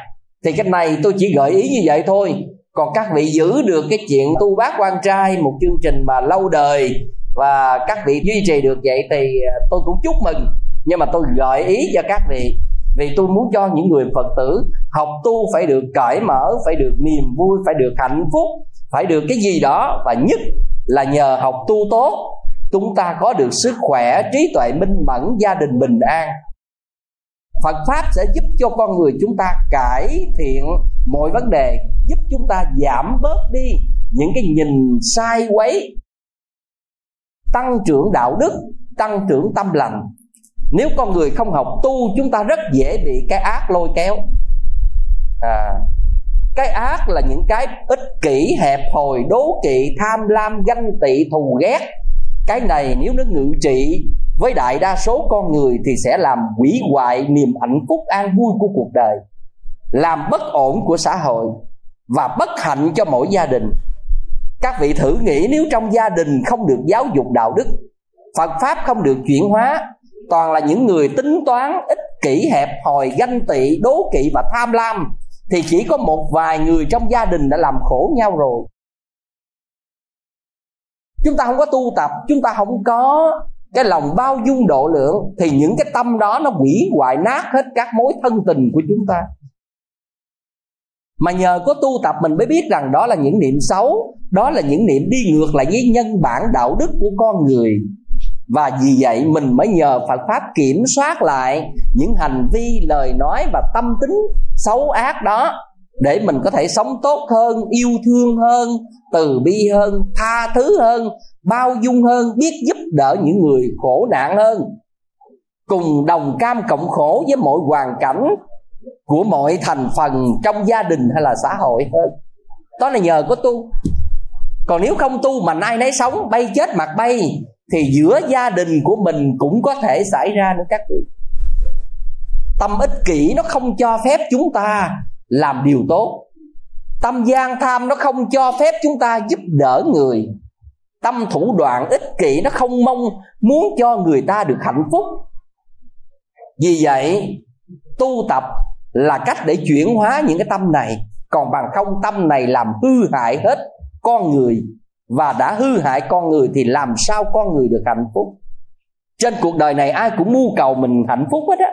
Thì 0.45 0.51
cái 0.51 0.69
này 0.69 0.98
tôi 1.03 1.13
chỉ 1.17 1.34
gợi 1.36 1.51
ý 1.51 1.69
như 1.69 1.79
vậy 1.86 2.03
thôi. 2.07 2.45
Còn 2.74 2.89
các 2.93 3.07
vị 3.15 3.25
giữ 3.25 3.62
được 3.62 3.86
cái 3.89 4.00
chuyện 4.10 4.27
tu 4.39 4.55
bác 4.55 4.74
quan 4.79 4.93
trai, 5.03 5.38
một 5.38 5.57
chương 5.62 5.77
trình 5.84 6.05
mà 6.05 6.22
lâu 6.22 6.50
đời 6.50 6.95
và 7.36 7.79
các 7.88 8.00
vị 8.07 8.22
duy 8.24 8.43
trì 8.48 8.62
được 8.62 8.77
vậy 8.84 9.07
thì 9.12 9.41
à, 9.48 9.55
tôi 9.69 9.79
cũng 9.86 9.95
chúc 10.03 10.15
mừng. 10.24 10.48
Nhưng 10.86 11.00
mà 11.00 11.05
tôi 11.05 11.24
gợi 11.38 11.63
ý 11.63 11.77
cho 11.93 12.01
các 12.07 12.22
vị, 12.29 12.57
vì 12.98 13.13
tôi 13.15 13.27
muốn 13.27 13.50
cho 13.53 13.69
những 13.75 13.89
người 13.89 14.05
phật 14.15 14.34
tử 14.38 14.65
học 14.91 15.07
tu 15.24 15.31
phải 15.53 15.65
được 15.65 15.84
cởi 15.93 16.19
mở, 16.19 16.43
phải 16.65 16.75
được 16.75 16.93
niềm 17.00 17.24
vui, 17.38 17.57
phải 17.65 17.75
được 17.79 17.93
hạnh 17.98 18.25
phúc, 18.34 18.48
phải 18.91 19.05
được 19.05 19.24
cái 19.29 19.38
gì 19.38 19.60
đó 19.60 20.03
và 20.05 20.13
nhất 20.13 20.39
là 20.86 21.03
nhờ 21.03 21.38
học 21.41 21.55
tu 21.67 21.75
tốt 21.91 22.31
chúng 22.72 22.95
ta 22.95 23.17
có 23.19 23.34
được 23.34 23.50
sức 23.63 23.75
khỏe 23.79 24.29
trí 24.34 24.51
tuệ 24.53 24.72
minh 24.74 25.05
mẫn 25.05 25.38
gia 25.39 25.53
đình 25.53 25.79
bình 25.79 26.00
an. 26.00 26.29
Phật 27.63 27.75
pháp 27.88 28.10
sẽ 28.15 28.25
giúp 28.36 28.43
cho 28.57 28.69
con 28.69 28.89
người 28.98 29.12
chúng 29.22 29.38
ta 29.38 29.53
cải 29.72 30.07
thiện 30.38 30.65
mọi 31.05 31.31
vấn 31.34 31.50
đề 31.50 31.77
giúp 32.07 32.19
chúng 32.31 32.48
ta 32.50 32.63
giảm 32.77 33.17
bớt 33.22 33.38
đi 33.51 33.72
những 34.12 34.29
cái 34.36 34.43
nhìn 34.43 35.00
sai 35.15 35.48
quấy 35.51 35.95
tăng 37.53 37.77
trưởng 37.86 38.12
đạo 38.13 38.36
đức 38.39 38.51
tăng 38.98 39.25
trưởng 39.29 39.51
tâm 39.55 39.74
lành. 39.74 40.01
Nếu 40.72 40.89
con 40.98 41.13
người 41.13 41.29
không 41.29 41.51
học 41.51 41.67
tu 41.84 41.91
chúng 42.17 42.31
ta 42.31 42.43
rất 42.43 42.60
dễ 42.74 42.98
bị 43.05 43.25
cái 43.29 43.39
ác 43.39 43.72
lôi 43.72 43.89
kéo. 43.95 44.15
À, 45.41 45.74
cái 46.55 46.67
ác 46.67 47.10
là 47.10 47.22
những 47.29 47.45
cái 47.48 47.67
ích 47.88 48.00
kỷ 48.22 48.55
hẹp 48.60 48.79
hòi 48.93 49.19
đố 49.29 49.62
kỵ 49.63 49.95
tham 50.00 50.27
lam 50.27 50.63
ganh 50.67 50.91
tị 51.01 51.29
thù 51.31 51.60
ghét 51.62 51.79
cái 52.48 52.62
này 52.62 52.96
nếu 53.00 53.14
nó 53.14 53.24
ngự 53.28 53.52
trị 53.62 54.06
với 54.40 54.54
đại 54.54 54.80
đa 54.80 54.96
số 54.96 55.28
con 55.30 55.52
người 55.52 55.78
thì 55.86 55.92
sẽ 56.04 56.18
làm 56.18 56.40
hủy 56.58 56.82
hoại 56.92 57.28
niềm 57.28 57.54
hạnh 57.62 57.80
phúc 57.90 58.00
an 58.08 58.25
vui 58.38 58.54
của 58.60 58.68
cuộc 58.75 58.90
đời, 58.94 59.18
làm 59.92 60.28
bất 60.32 60.42
ổn 60.52 60.86
của 60.86 60.98
xã 60.98 61.16
hội 61.16 61.46
và 62.08 62.36
bất 62.40 62.50
hạnh 62.58 62.92
cho 62.96 63.06
mỗi 63.06 63.28
gia 63.30 63.46
đình. 63.46 63.70
Các 64.62 64.75
vị 64.82 64.94
thử 64.94 65.18
nghĩ 65.24 65.48
nếu 65.50 65.66
trong 65.72 65.94
gia 65.94 66.10
đình 66.10 66.44
không 66.46 66.68
được 66.68 66.80
giáo 66.86 67.06
dục 67.16 67.32
đạo 67.32 67.54
đức, 67.54 67.68
phật 68.38 68.52
pháp 68.62 68.78
không 68.86 69.04
được 69.04 69.18
chuyển 69.28 69.44
hóa, 69.50 69.94
toàn 70.30 70.52
là 70.52 70.60
những 70.60 70.86
người 70.86 71.10
tính 71.18 71.44
toán, 71.46 71.72
ích 71.88 72.00
kỷ, 72.22 72.50
hẹp 72.54 72.70
hòi, 72.86 73.12
ganh 73.18 73.40
tị, 73.48 73.80
đố 73.82 74.10
kỵ 74.14 74.32
và 74.34 74.44
tham 74.54 74.72
lam, 74.72 75.16
thì 75.52 75.62
chỉ 75.70 75.84
có 75.90 75.98
một 75.98 76.30
vài 76.34 76.60
người 76.60 76.86
trong 76.90 77.12
gia 77.12 77.25
đình 77.25 77.50
đã 77.50 77.58
làm 77.58 77.75
khổ 77.82 78.14
nhau 78.18 78.38
rồi 78.38 78.66
chúng 81.25 81.38
ta 81.38 81.46
không 81.46 81.58
có 81.58 81.65
tu 81.65 81.94
tập, 81.96 82.12
chúng 82.27 82.41
ta 82.41 82.53
không 82.58 82.84
có 82.86 83.32
cái 83.74 83.86
lòng 83.86 84.15
bao 84.15 84.38
dung 84.46 84.67
độ 84.67 84.88
lượng, 84.88 85.36
thì 85.39 85.50
những 85.50 85.75
cái 85.77 85.91
tâm 85.94 86.20
đó 86.20 86.39
nó 86.44 86.50
hủy 86.50 86.89
hoại 86.98 87.17
nát 87.17 87.44
hết 87.53 87.65
các 87.75 87.88
mối 87.98 88.13
thân 88.24 88.34
tình 88.48 88.70
của 88.74 88.82
chúng 88.88 89.05
ta. 89.08 89.22
Mà 91.20 91.32
nhờ 91.32 91.60
có 91.65 91.74
tu 91.74 91.89
tập 92.03 92.15
mình 92.22 92.38
mới 92.38 92.48
biết 92.48 92.63
rằng 92.72 92.91
đó 92.91 93.08
là 93.08 93.15
những 93.15 93.39
niệm 93.39 93.58
xấu, 93.60 94.15
đó 94.32 94.50
là 94.50 94.62
những 94.62 94.86
niệm 94.86 95.10
đi 95.10 95.32
ngược 95.32 95.55
lại 95.55 95.65
với 95.65 95.91
nhân 95.94 96.22
bản 96.22 96.41
đạo 96.53 96.75
đức 96.79 96.89
của 97.00 97.10
con 97.17 97.36
người. 97.46 97.72
Và 98.48 98.72
vì 98.84 98.98
vậy 99.00 99.25
mình 99.25 99.55
mới 99.58 99.67
nhờ 99.67 100.00
Phật 100.00 100.20
pháp 100.27 100.41
kiểm 100.55 100.84
soát 100.96 101.22
lại 101.22 101.72
những 101.96 102.13
hành 102.20 102.50
vi, 102.53 102.86
lời 102.89 103.13
nói 103.13 103.46
và 103.53 103.62
tâm 103.74 103.94
tính 104.01 104.17
xấu 104.55 104.89
ác 104.89 105.15
đó 105.24 105.53
để 106.00 106.20
mình 106.20 106.40
có 106.44 106.50
thể 106.50 106.68
sống 106.68 106.88
tốt 107.04 107.28
hơn, 107.30 107.64
yêu 107.70 107.90
thương 108.06 108.38
hơn, 108.38 108.70
từ 109.14 109.40
bi 109.44 109.70
hơn, 109.74 110.02
tha 110.16 110.52
thứ 110.56 110.80
hơn, 110.80 111.10
bao 111.44 111.75
dung 111.82 112.04
hơn, 112.04 112.28
biết 112.38 112.52
giúp 112.68 112.78
đỡ 112.94 113.16
những 113.24 113.40
người 113.40 113.70
khổ 113.82 114.08
nạn 114.12 114.38
hơn. 114.38 114.64
Cùng 115.68 116.06
đồng 116.06 116.38
cam 116.40 116.62
cộng 116.70 116.90
khổ 116.90 117.24
với 117.28 117.36
mọi 117.36 117.60
hoàn 117.68 117.90
cảnh 118.00 118.24
của 119.06 119.24
mọi 119.24 119.58
thành 119.62 119.90
phần 119.98 120.25
trong 120.44 120.68
gia 120.68 120.84
đình 120.84 121.10
hay 121.14 121.22
là 121.22 121.36
xã 121.44 121.50
hội 121.60 121.84
hơn. 121.84 122.20
Đó 122.80 122.90
là 122.90 123.00
nhờ 123.00 123.24
có 123.30 123.36
tu. 123.36 123.72
Còn 124.68 124.82
nếu 124.82 124.96
không 124.96 125.20
tu 125.24 125.42
mà 125.42 125.54
nay 125.54 125.78
nấy 125.78 125.92
sống, 125.92 126.30
bay 126.30 126.52
chết 126.56 126.70
mặt 126.75 126.90
bay, 126.98 127.20
thì 127.74 127.92
giữa 127.94 128.20
gia 128.30 128.50
đình 128.50 128.82
của 128.84 128.96
mình 129.04 129.36
cũng 129.38 129.62
có 129.62 129.75
thể 129.82 130.04
xảy 130.12 130.32
ra 130.32 130.54
nữa 130.58 130.64
các 130.70 130.82
vị. 130.90 130.96
Tâm 132.60 132.80
ích 132.80 132.92
kỷ 133.06 133.34
nó 133.34 133.44
không 133.44 133.78
cho 133.78 133.98
phép 134.06 134.20
chúng 134.32 134.54
ta 134.54 134.90
làm 135.27 135.62
điều 135.65 135.86
tốt. 135.89 136.25
Tâm 137.01 137.24
gian 137.24 137.58
tham 137.62 137.88
nó 137.88 137.96
không 137.96 138.29
cho 138.29 138.51
phép 138.60 138.72
chúng 138.84 139.00
ta 139.00 139.20
giúp 139.29 139.39
đỡ 139.48 139.84
người. 139.94 140.27
Tâm 141.03 141.25
thủ 141.32 141.55
đoạn 141.58 141.89
ích 141.89 142.01
kỷ 142.17 142.41
nó 142.41 142.50
không 142.50 142.86
mong, 142.86 143.00
muốn 143.41 143.75
cho 143.77 143.98
người 143.98 144.22
ta 144.22 144.44
được 144.44 144.58
hạnh 144.62 144.84
phúc. 144.91 145.05
Vì 146.62 146.79
vậy, 146.84 147.38
tu 147.98 148.25
tập 148.29 148.44
là 148.91 149.17
cách 149.25 149.38
để 149.46 149.58
chuyển 149.67 149.96
hóa 149.96 150.22
những 150.27 150.38
cái 150.38 150.48
tâm 150.50 150.72
này. 150.72 150.98
Còn 151.29 151.51
bằng 151.51 151.65
không, 151.75 151.88
tâm 152.03 152.27
này 152.27 152.48
làm 152.48 152.67
hư 152.84 153.10
hại 153.13 153.38
hết 153.38 153.58
con 154.01 154.32
người. 154.32 154.63
Và 155.10 155.36
đã 155.39 155.53
hư 155.53 155.79
hại 155.79 156.01
con 156.10 156.29
người 156.29 156.50
thì 156.55 156.63
làm 156.63 156.94
sao 157.08 157.24
con 157.34 157.55
người 157.55 157.67
được 157.67 157.84
hạnh 157.86 158.05
phúc? 158.13 158.27
Trên 159.17 159.34
cuộc 159.41 159.55
đời 159.55 159.74
này, 159.74 159.91
ai 159.91 160.12
cũng 160.17 160.34
mưu 160.34 160.55
cầu 160.55 160.75
mình 160.75 161.03
hạnh 161.08 161.27
phúc 161.32 161.44
hết 161.50 161.60
á 161.60 161.72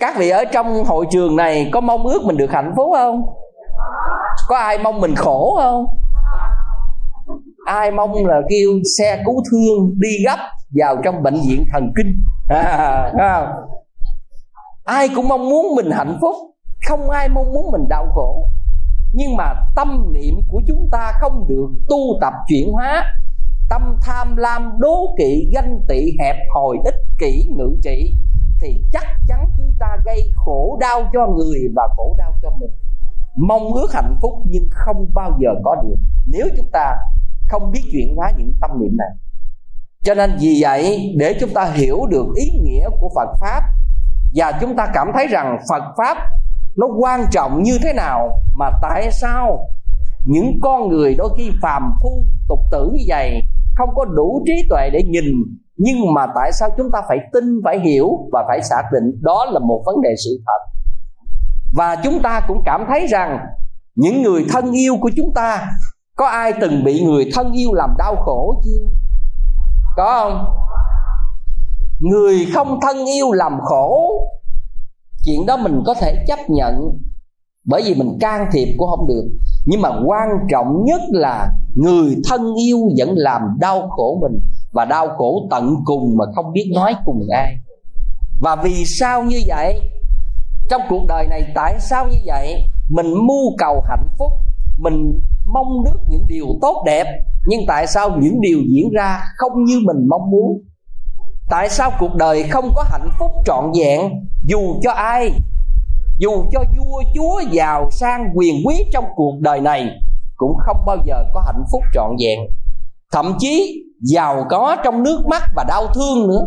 các 0.00 0.16
vị 0.18 0.30
ở 0.30 0.44
trong 0.44 0.84
hội 0.84 1.06
trường 1.10 1.36
này 1.36 1.70
có 1.72 1.80
mong 1.80 2.06
ước 2.06 2.22
mình 2.24 2.36
được 2.36 2.50
hạnh 2.50 2.72
phúc 2.76 2.90
không? 2.92 3.22
Có 4.48 4.56
ai 4.56 4.78
mong 4.78 5.00
mình 5.00 5.14
khổ 5.14 5.58
không? 5.62 5.86
Ai 7.66 7.90
mong 7.90 8.26
là 8.26 8.40
kêu 8.48 8.70
xe 8.98 9.22
cứu 9.26 9.42
thương 9.50 9.94
đi 10.00 10.08
gấp 10.24 10.38
vào 10.80 10.96
trong 11.04 11.22
bệnh 11.22 11.40
viện 11.48 11.64
thần 11.72 11.92
kinh? 11.96 12.22
À, 12.48 13.12
không? 13.18 13.46
ai 14.84 15.08
cũng 15.16 15.28
mong 15.28 15.48
muốn 15.48 15.74
mình 15.76 15.90
hạnh 15.90 16.18
phúc 16.20 16.34
không 16.88 17.10
ai 17.10 17.28
mong 17.28 17.52
muốn 17.52 17.70
mình 17.72 17.88
đau 17.88 18.06
khổ. 18.14 18.48
Nhưng 19.12 19.36
mà 19.36 19.54
tâm 19.76 20.12
niệm 20.12 20.34
của 20.48 20.62
chúng 20.66 20.88
ta 20.92 21.12
không 21.20 21.46
được 21.48 21.68
tu 21.88 22.18
tập 22.20 22.32
chuyển 22.48 22.72
hóa. 22.72 23.04
Tâm 23.70 23.96
tham 24.02 24.36
lam 24.36 24.72
đố 24.78 25.14
kỵ 25.18 25.50
ganh 25.54 25.80
tị 25.88 26.16
hẹp 26.20 26.36
hòi 26.54 26.76
ích 26.84 26.94
kỷ 27.18 27.46
ngự 27.56 27.76
trị 27.82 28.14
thì 28.60 28.84
chắc 28.92 29.04
chắn 29.28 29.50
chúng 29.56 29.72
ta 29.80 29.96
gây 30.04 30.32
khổ 30.34 30.78
đau 30.80 31.10
cho 31.12 31.26
người 31.26 31.60
và 31.76 31.88
khổ 31.96 32.14
đau 32.18 32.34
cho 32.42 32.50
mình. 32.60 32.70
Mong 33.36 33.74
ước 33.74 33.92
hạnh 33.92 34.16
phúc 34.22 34.32
nhưng 34.46 34.68
không 34.70 35.06
bao 35.14 35.38
giờ 35.40 35.50
có 35.64 35.74
được. 35.82 35.96
Nếu 36.26 36.46
chúng 36.56 36.70
ta 36.72 36.96
không 37.48 37.70
biết 37.70 37.80
chuyển 37.92 38.16
hóa 38.16 38.32
những 38.38 38.54
tâm 38.60 38.70
niệm 38.80 38.96
này. 38.96 39.08
Cho 40.04 40.14
nên 40.14 40.30
vì 40.40 40.58
vậy, 40.62 41.14
để 41.18 41.34
chúng 41.40 41.50
ta 41.54 41.72
hiểu 41.74 42.06
được 42.10 42.26
ý 42.34 42.60
nghĩa 42.62 42.88
của 43.00 43.10
phật 43.14 43.28
pháp, 43.40 43.62
và 44.34 44.58
chúng 44.60 44.76
ta 44.76 44.90
cảm 44.94 45.10
thấy 45.14 45.26
rằng 45.26 45.58
phật 45.70 45.82
pháp 45.98 46.16
nó 46.76 46.86
quan 46.98 47.20
trọng 47.30 47.62
như 47.62 47.78
thế 47.82 47.92
nào, 47.92 48.42
mà 48.54 48.70
tại 48.82 49.12
sao 49.12 49.68
những 50.24 50.58
con 50.62 50.88
người 50.88 51.14
đôi 51.14 51.28
khi 51.38 51.50
phàm 51.62 51.92
phu, 52.02 52.24
tục 52.48 52.60
tử 52.70 52.90
như 52.92 53.04
vậy 53.08 53.42
không 53.74 53.88
có 53.94 54.04
đủ 54.04 54.42
trí 54.46 54.66
tuệ 54.68 54.90
để 54.92 55.02
nhìn 55.02 55.24
nhưng 55.82 56.14
mà 56.14 56.26
tại 56.34 56.52
sao 56.52 56.68
chúng 56.76 56.90
ta 56.92 57.02
phải 57.08 57.18
tin, 57.32 57.44
phải 57.64 57.78
hiểu 57.78 58.08
và 58.32 58.44
phải 58.48 58.62
xác 58.62 58.82
định 58.92 59.20
đó 59.22 59.46
là 59.50 59.58
một 59.58 59.82
vấn 59.86 60.02
đề 60.02 60.14
sự 60.24 60.30
thật? 60.46 60.80
Và 61.72 61.96
chúng 62.04 62.22
ta 62.22 62.40
cũng 62.48 62.62
cảm 62.64 62.84
thấy 62.88 63.06
rằng 63.06 63.38
những 63.94 64.22
người 64.22 64.44
thân 64.52 64.72
yêu 64.72 64.96
của 65.00 65.10
chúng 65.16 65.34
ta, 65.34 65.70
có 66.16 66.26
ai 66.26 66.52
từng 66.60 66.84
bị 66.84 67.04
người 67.04 67.30
thân 67.34 67.52
yêu 67.52 67.72
làm 67.72 67.90
đau 67.98 68.16
khổ 68.16 68.62
chưa? 68.64 68.86
Có 69.96 70.04
không? 70.04 70.54
Người 72.00 72.46
không 72.54 72.78
thân 72.82 72.96
yêu 73.06 73.32
làm 73.32 73.58
khổ, 73.60 74.10
chuyện 75.24 75.46
đó 75.46 75.56
mình 75.56 75.82
có 75.86 75.94
thể 75.94 76.24
chấp 76.28 76.38
nhận 76.48 76.98
bởi 77.64 77.82
vì 77.84 77.94
mình 77.94 78.18
can 78.20 78.46
thiệp 78.52 78.74
cũng 78.78 78.88
không 78.90 79.06
được. 79.06 79.24
Nhưng 79.66 79.80
mà 79.80 79.88
quan 80.06 80.28
trọng 80.50 80.84
nhất 80.84 81.00
là 81.10 81.52
người 81.74 82.16
thân 82.28 82.54
yêu 82.54 82.78
vẫn 82.98 83.14
làm 83.14 83.42
đau 83.60 83.88
khổ 83.88 84.18
mình 84.22 84.40
và 84.72 84.84
đau 84.84 85.08
khổ 85.16 85.46
tận 85.50 85.74
cùng 85.84 86.16
mà 86.16 86.24
không 86.34 86.52
biết 86.52 86.70
nói 86.74 86.94
cùng 87.04 87.26
ai. 87.32 87.56
Và 88.40 88.56
vì 88.56 88.84
sao 88.84 89.22
như 89.22 89.40
vậy? 89.46 89.80
Trong 90.70 90.82
cuộc 90.88 91.02
đời 91.08 91.26
này 91.30 91.42
tại 91.54 91.76
sao 91.80 92.08
như 92.08 92.18
vậy? 92.26 92.64
Mình 92.88 93.26
mưu 93.26 93.56
cầu 93.58 93.82
hạnh 93.88 94.08
phúc, 94.18 94.32
mình 94.78 95.20
mong 95.46 95.84
nước 95.84 95.98
những 96.08 96.24
điều 96.28 96.46
tốt 96.62 96.82
đẹp, 96.86 97.06
nhưng 97.46 97.60
tại 97.68 97.86
sao 97.86 98.10
những 98.20 98.40
điều 98.40 98.58
diễn 98.68 98.90
ra 98.90 99.20
không 99.36 99.64
như 99.64 99.80
mình 99.84 100.08
mong 100.08 100.30
muốn? 100.30 100.62
Tại 101.50 101.68
sao 101.68 101.90
cuộc 102.00 102.14
đời 102.14 102.42
không 102.42 102.70
có 102.74 102.84
hạnh 102.88 103.08
phúc 103.18 103.30
trọn 103.44 103.72
vẹn? 103.78 104.00
Dù 104.44 104.80
cho 104.82 104.90
ai 104.90 105.30
dù 106.20 106.44
cho 106.52 106.60
vua 106.78 107.02
chúa 107.14 107.40
giàu 107.50 107.90
sang 107.90 108.32
quyền 108.34 108.54
quý 108.66 108.84
trong 108.92 109.04
cuộc 109.16 109.34
đời 109.40 109.60
này, 109.60 109.88
cũng 110.36 110.56
không 110.58 110.76
bao 110.86 110.96
giờ 111.06 111.24
có 111.34 111.42
hạnh 111.46 111.64
phúc 111.72 111.82
trọn 111.94 112.10
vẹn. 112.20 112.40
Thậm 113.12 113.34
chí, 113.38 113.84
giàu 114.02 114.44
có 114.50 114.76
trong 114.84 115.02
nước 115.02 115.26
mắt 115.26 115.42
và 115.56 115.64
đau 115.68 115.86
thương 115.94 116.28
nữa. 116.28 116.46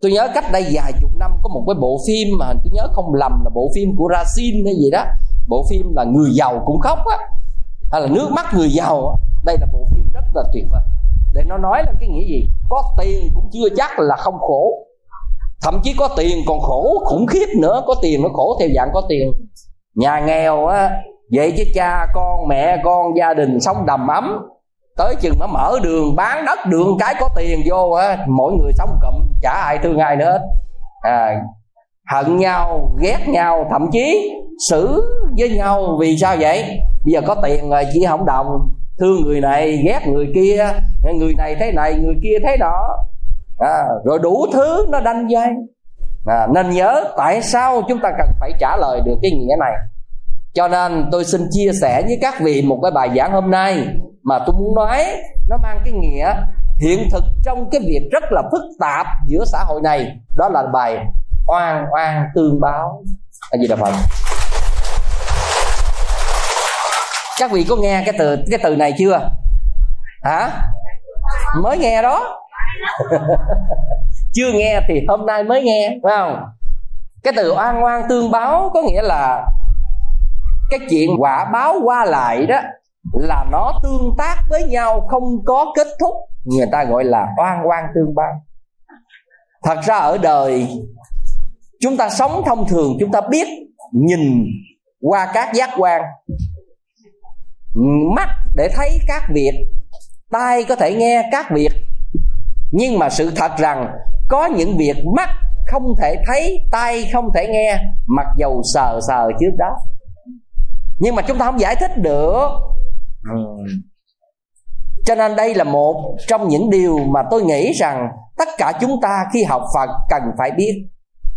Tôi 0.00 0.12
nhớ 0.12 0.28
cách 0.34 0.44
đây 0.52 0.66
vài 0.72 0.92
chục 1.00 1.10
năm 1.18 1.30
có 1.42 1.48
một 1.48 1.64
cái 1.66 1.74
bộ 1.80 2.00
phim 2.06 2.28
mà 2.38 2.46
tôi 2.52 2.72
nhớ 2.72 2.88
không 2.92 3.14
lầm 3.14 3.44
là 3.44 3.50
bộ 3.54 3.70
phim 3.74 3.96
của 3.96 4.08
Racine 4.12 4.62
hay 4.64 4.74
gì 4.74 4.90
đó. 4.90 5.04
Bộ 5.48 5.66
phim 5.70 5.94
là 5.94 6.04
người 6.04 6.30
giàu 6.34 6.62
cũng 6.66 6.80
khóc 6.80 6.98
á, 6.98 7.18
hay 7.92 8.00
là 8.00 8.06
nước 8.06 8.28
mắt 8.30 8.46
người 8.54 8.70
giàu 8.70 9.08
á. 9.08 9.14
Đây 9.44 9.56
là 9.60 9.66
bộ 9.72 9.86
phim 9.90 10.04
rất 10.14 10.24
là 10.34 10.42
tuyệt 10.52 10.64
vời. 10.70 10.80
Để 11.34 11.42
nó 11.46 11.58
nói 11.58 11.82
là 11.86 11.92
cái 12.00 12.08
nghĩa 12.08 12.26
gì? 12.26 12.48
Có 12.68 12.82
tiền 12.98 13.30
cũng 13.34 13.50
chưa 13.52 13.68
chắc 13.76 13.90
là 13.98 14.16
không 14.16 14.38
khổ 14.38 14.86
thậm 15.62 15.80
chí 15.82 15.94
có 15.98 16.08
tiền 16.16 16.38
còn 16.46 16.60
khổ 16.60 17.02
khủng 17.04 17.26
khiếp 17.26 17.46
nữa. 17.60 17.82
Có 17.86 17.94
tiền 18.02 18.22
nó 18.22 18.28
khổ 18.32 18.56
theo 18.60 18.68
dạng 18.76 18.90
có 18.94 19.02
tiền. 19.08 19.32
Nhà 19.94 20.20
nghèo 20.20 20.66
á 20.66 20.90
vậy 21.36 21.52
chứ 21.56 21.64
cha 21.74 22.06
con 22.14 22.48
mẹ 22.48 22.76
con 22.84 23.16
gia 23.16 23.34
đình 23.34 23.60
sống 23.60 23.86
đầm 23.86 24.08
ấm. 24.08 24.38
Tới 24.96 25.14
chừng 25.20 25.34
mà 25.38 25.46
mở 25.46 25.78
đường 25.82 26.16
bán 26.16 26.44
đất 26.44 26.58
đường 26.66 26.96
cái 26.98 27.14
có 27.20 27.28
tiền 27.36 27.62
vô 27.70 27.90
á 27.90 28.18
mỗi 28.28 28.52
người 28.52 28.72
sống 28.78 28.98
cụm 29.02 29.14
chả 29.42 29.50
ai 29.50 29.78
thương 29.78 29.98
ai 29.98 30.16
nữa 30.16 30.30
hết. 30.32 30.40
À, 31.00 31.40
hận 32.10 32.36
nhau 32.36 32.92
ghét 33.00 33.18
nhau 33.28 33.66
thậm 33.70 33.90
chí 33.92 34.34
xử 34.70 35.02
với 35.38 35.48
nhau 35.48 35.96
vì 36.00 36.16
sao 36.16 36.36
vậy? 36.40 36.64
Bây 37.04 37.12
giờ 37.12 37.20
có 37.26 37.34
tiền 37.42 37.70
rồi 37.70 37.84
chỉ 37.92 38.04
không 38.08 38.24
đồng. 38.24 38.46
Thương 39.00 39.22
người 39.22 39.40
này 39.40 39.82
ghét 39.86 40.00
người 40.06 40.26
kia. 40.34 40.66
Người 41.14 41.34
này 41.38 41.56
thế 41.60 41.72
này 41.72 41.94
người 41.94 42.14
kia 42.22 42.36
thế 42.44 42.56
đó 42.56 42.96
à, 43.58 43.82
rồi 44.04 44.18
đủ 44.18 44.46
thứ 44.52 44.86
nó 44.90 45.00
đanh 45.00 45.30
dây. 45.30 45.48
À, 46.26 46.46
nên 46.54 46.70
nhớ 46.70 47.04
tại 47.16 47.42
sao 47.42 47.82
chúng 47.88 48.00
ta 48.02 48.10
cần 48.18 48.28
phải 48.40 48.52
trả 48.60 48.76
lời 48.76 49.00
được 49.04 49.16
cái 49.22 49.30
nghĩa 49.30 49.56
này. 49.60 49.72
Cho 50.54 50.68
nên 50.68 51.08
tôi 51.12 51.24
xin 51.24 51.46
chia 51.50 51.70
sẻ 51.80 52.02
với 52.02 52.18
các 52.22 52.34
vị 52.40 52.62
một 52.62 52.78
cái 52.82 52.90
bài 52.90 53.10
giảng 53.16 53.32
hôm 53.32 53.50
nay 53.50 53.86
mà 54.22 54.38
tôi 54.46 54.56
muốn 54.58 54.74
nói 54.74 55.06
nó 55.48 55.56
mang 55.56 55.80
cái 55.84 55.92
nghĩa 55.92 56.34
hiện 56.80 57.08
thực 57.12 57.24
trong 57.44 57.70
cái 57.70 57.80
việc 57.80 58.08
rất 58.12 58.24
là 58.30 58.42
phức 58.52 58.62
tạp 58.80 59.06
giữa 59.26 59.44
xã 59.52 59.64
hội 59.66 59.80
này. 59.82 60.16
Đó 60.36 60.48
là 60.48 60.62
bài 60.72 60.98
oan 61.46 61.84
oan 61.94 62.24
tương 62.34 62.60
báo. 62.60 63.02
Là 63.50 63.58
gì 63.58 63.68
đà 63.68 63.76
phật. 63.76 63.92
Các 67.38 67.50
vị 67.50 67.66
có 67.68 67.76
nghe 67.76 68.02
cái 68.06 68.14
từ 68.18 68.36
cái 68.50 68.60
từ 68.62 68.76
này 68.76 68.94
chưa? 68.98 69.20
Hả? 70.22 70.50
Mới 71.62 71.78
nghe 71.78 72.02
đó. 72.02 72.41
chưa 74.32 74.52
nghe 74.52 74.80
thì 74.88 75.00
hôm 75.08 75.26
nay 75.26 75.44
mới 75.44 75.62
nghe, 75.62 75.98
phải 76.02 76.12
không? 76.16 76.36
Cái 77.22 77.32
từ 77.36 77.54
oan 77.54 77.84
oan 77.84 78.02
tương 78.08 78.30
báo 78.30 78.70
có 78.74 78.82
nghĩa 78.82 79.02
là 79.02 79.46
cái 80.70 80.80
chuyện 80.90 81.10
quả 81.18 81.50
báo 81.52 81.74
qua 81.84 82.04
lại 82.04 82.46
đó 82.46 82.60
là 83.12 83.44
nó 83.50 83.72
tương 83.82 84.14
tác 84.18 84.36
với 84.50 84.64
nhau, 84.64 85.06
không 85.08 85.44
có 85.44 85.72
kết 85.76 85.86
thúc. 86.00 86.14
Người 86.44 86.66
ta 86.72 86.84
gọi 86.84 87.04
là 87.04 87.26
oan 87.36 87.68
oan 87.68 87.84
tương 87.94 88.14
báo. 88.14 88.32
Thật 89.62 89.78
ra 89.84 89.96
ở 89.96 90.18
đời, 90.18 90.68
chúng 91.80 91.96
ta 91.96 92.10
sống 92.10 92.42
thông 92.46 92.68
thường, 92.68 92.96
chúng 93.00 93.12
ta 93.12 93.20
biết, 93.30 93.48
nhìn 93.92 94.44
qua 95.00 95.30
các 95.34 95.54
giác 95.54 95.70
quan, 95.76 96.02
mắt 98.16 98.28
để 98.56 98.68
thấy 98.76 98.98
các 99.08 99.22
việc, 99.34 99.66
tai 100.30 100.64
có 100.64 100.76
thể 100.76 100.94
nghe 100.94 101.28
các 101.32 101.46
việc 101.50 101.72
nhưng 102.72 102.98
mà 102.98 103.08
sự 103.10 103.30
thật 103.36 103.50
rằng, 103.58 103.86
có 104.28 104.46
những 104.46 104.76
việc 104.76 104.96
mắt 105.16 105.28
không 105.66 105.82
thể 106.02 106.16
thấy, 106.26 106.58
tai 106.72 107.04
không 107.12 107.24
thể 107.34 107.48
nghe, 107.48 107.82
mặc 108.06 108.26
dầu 108.36 108.60
sờ 108.74 109.00
sờ 109.08 109.28
trước 109.40 109.56
đó. 109.58 109.76
Nhưng 110.98 111.14
mà 111.14 111.22
chúng 111.22 111.38
ta 111.38 111.44
không 111.44 111.60
giải 111.60 111.76
thích 111.76 111.90
được. 111.96 112.48
Ừ. 113.30 113.64
Cho 115.04 115.14
nên 115.14 115.36
đây 115.36 115.54
là 115.54 115.64
một 115.64 116.16
trong 116.26 116.48
những 116.48 116.70
điều 116.70 116.98
mà 116.98 117.22
tôi 117.30 117.42
nghĩ 117.42 117.72
rằng 117.72 118.08
tất 118.38 118.48
cả 118.58 118.72
chúng 118.80 119.00
ta 119.02 119.24
khi 119.32 119.44
học 119.44 119.62
phật 119.74 119.90
cần 120.10 120.22
phải 120.38 120.50
biết. 120.50 120.88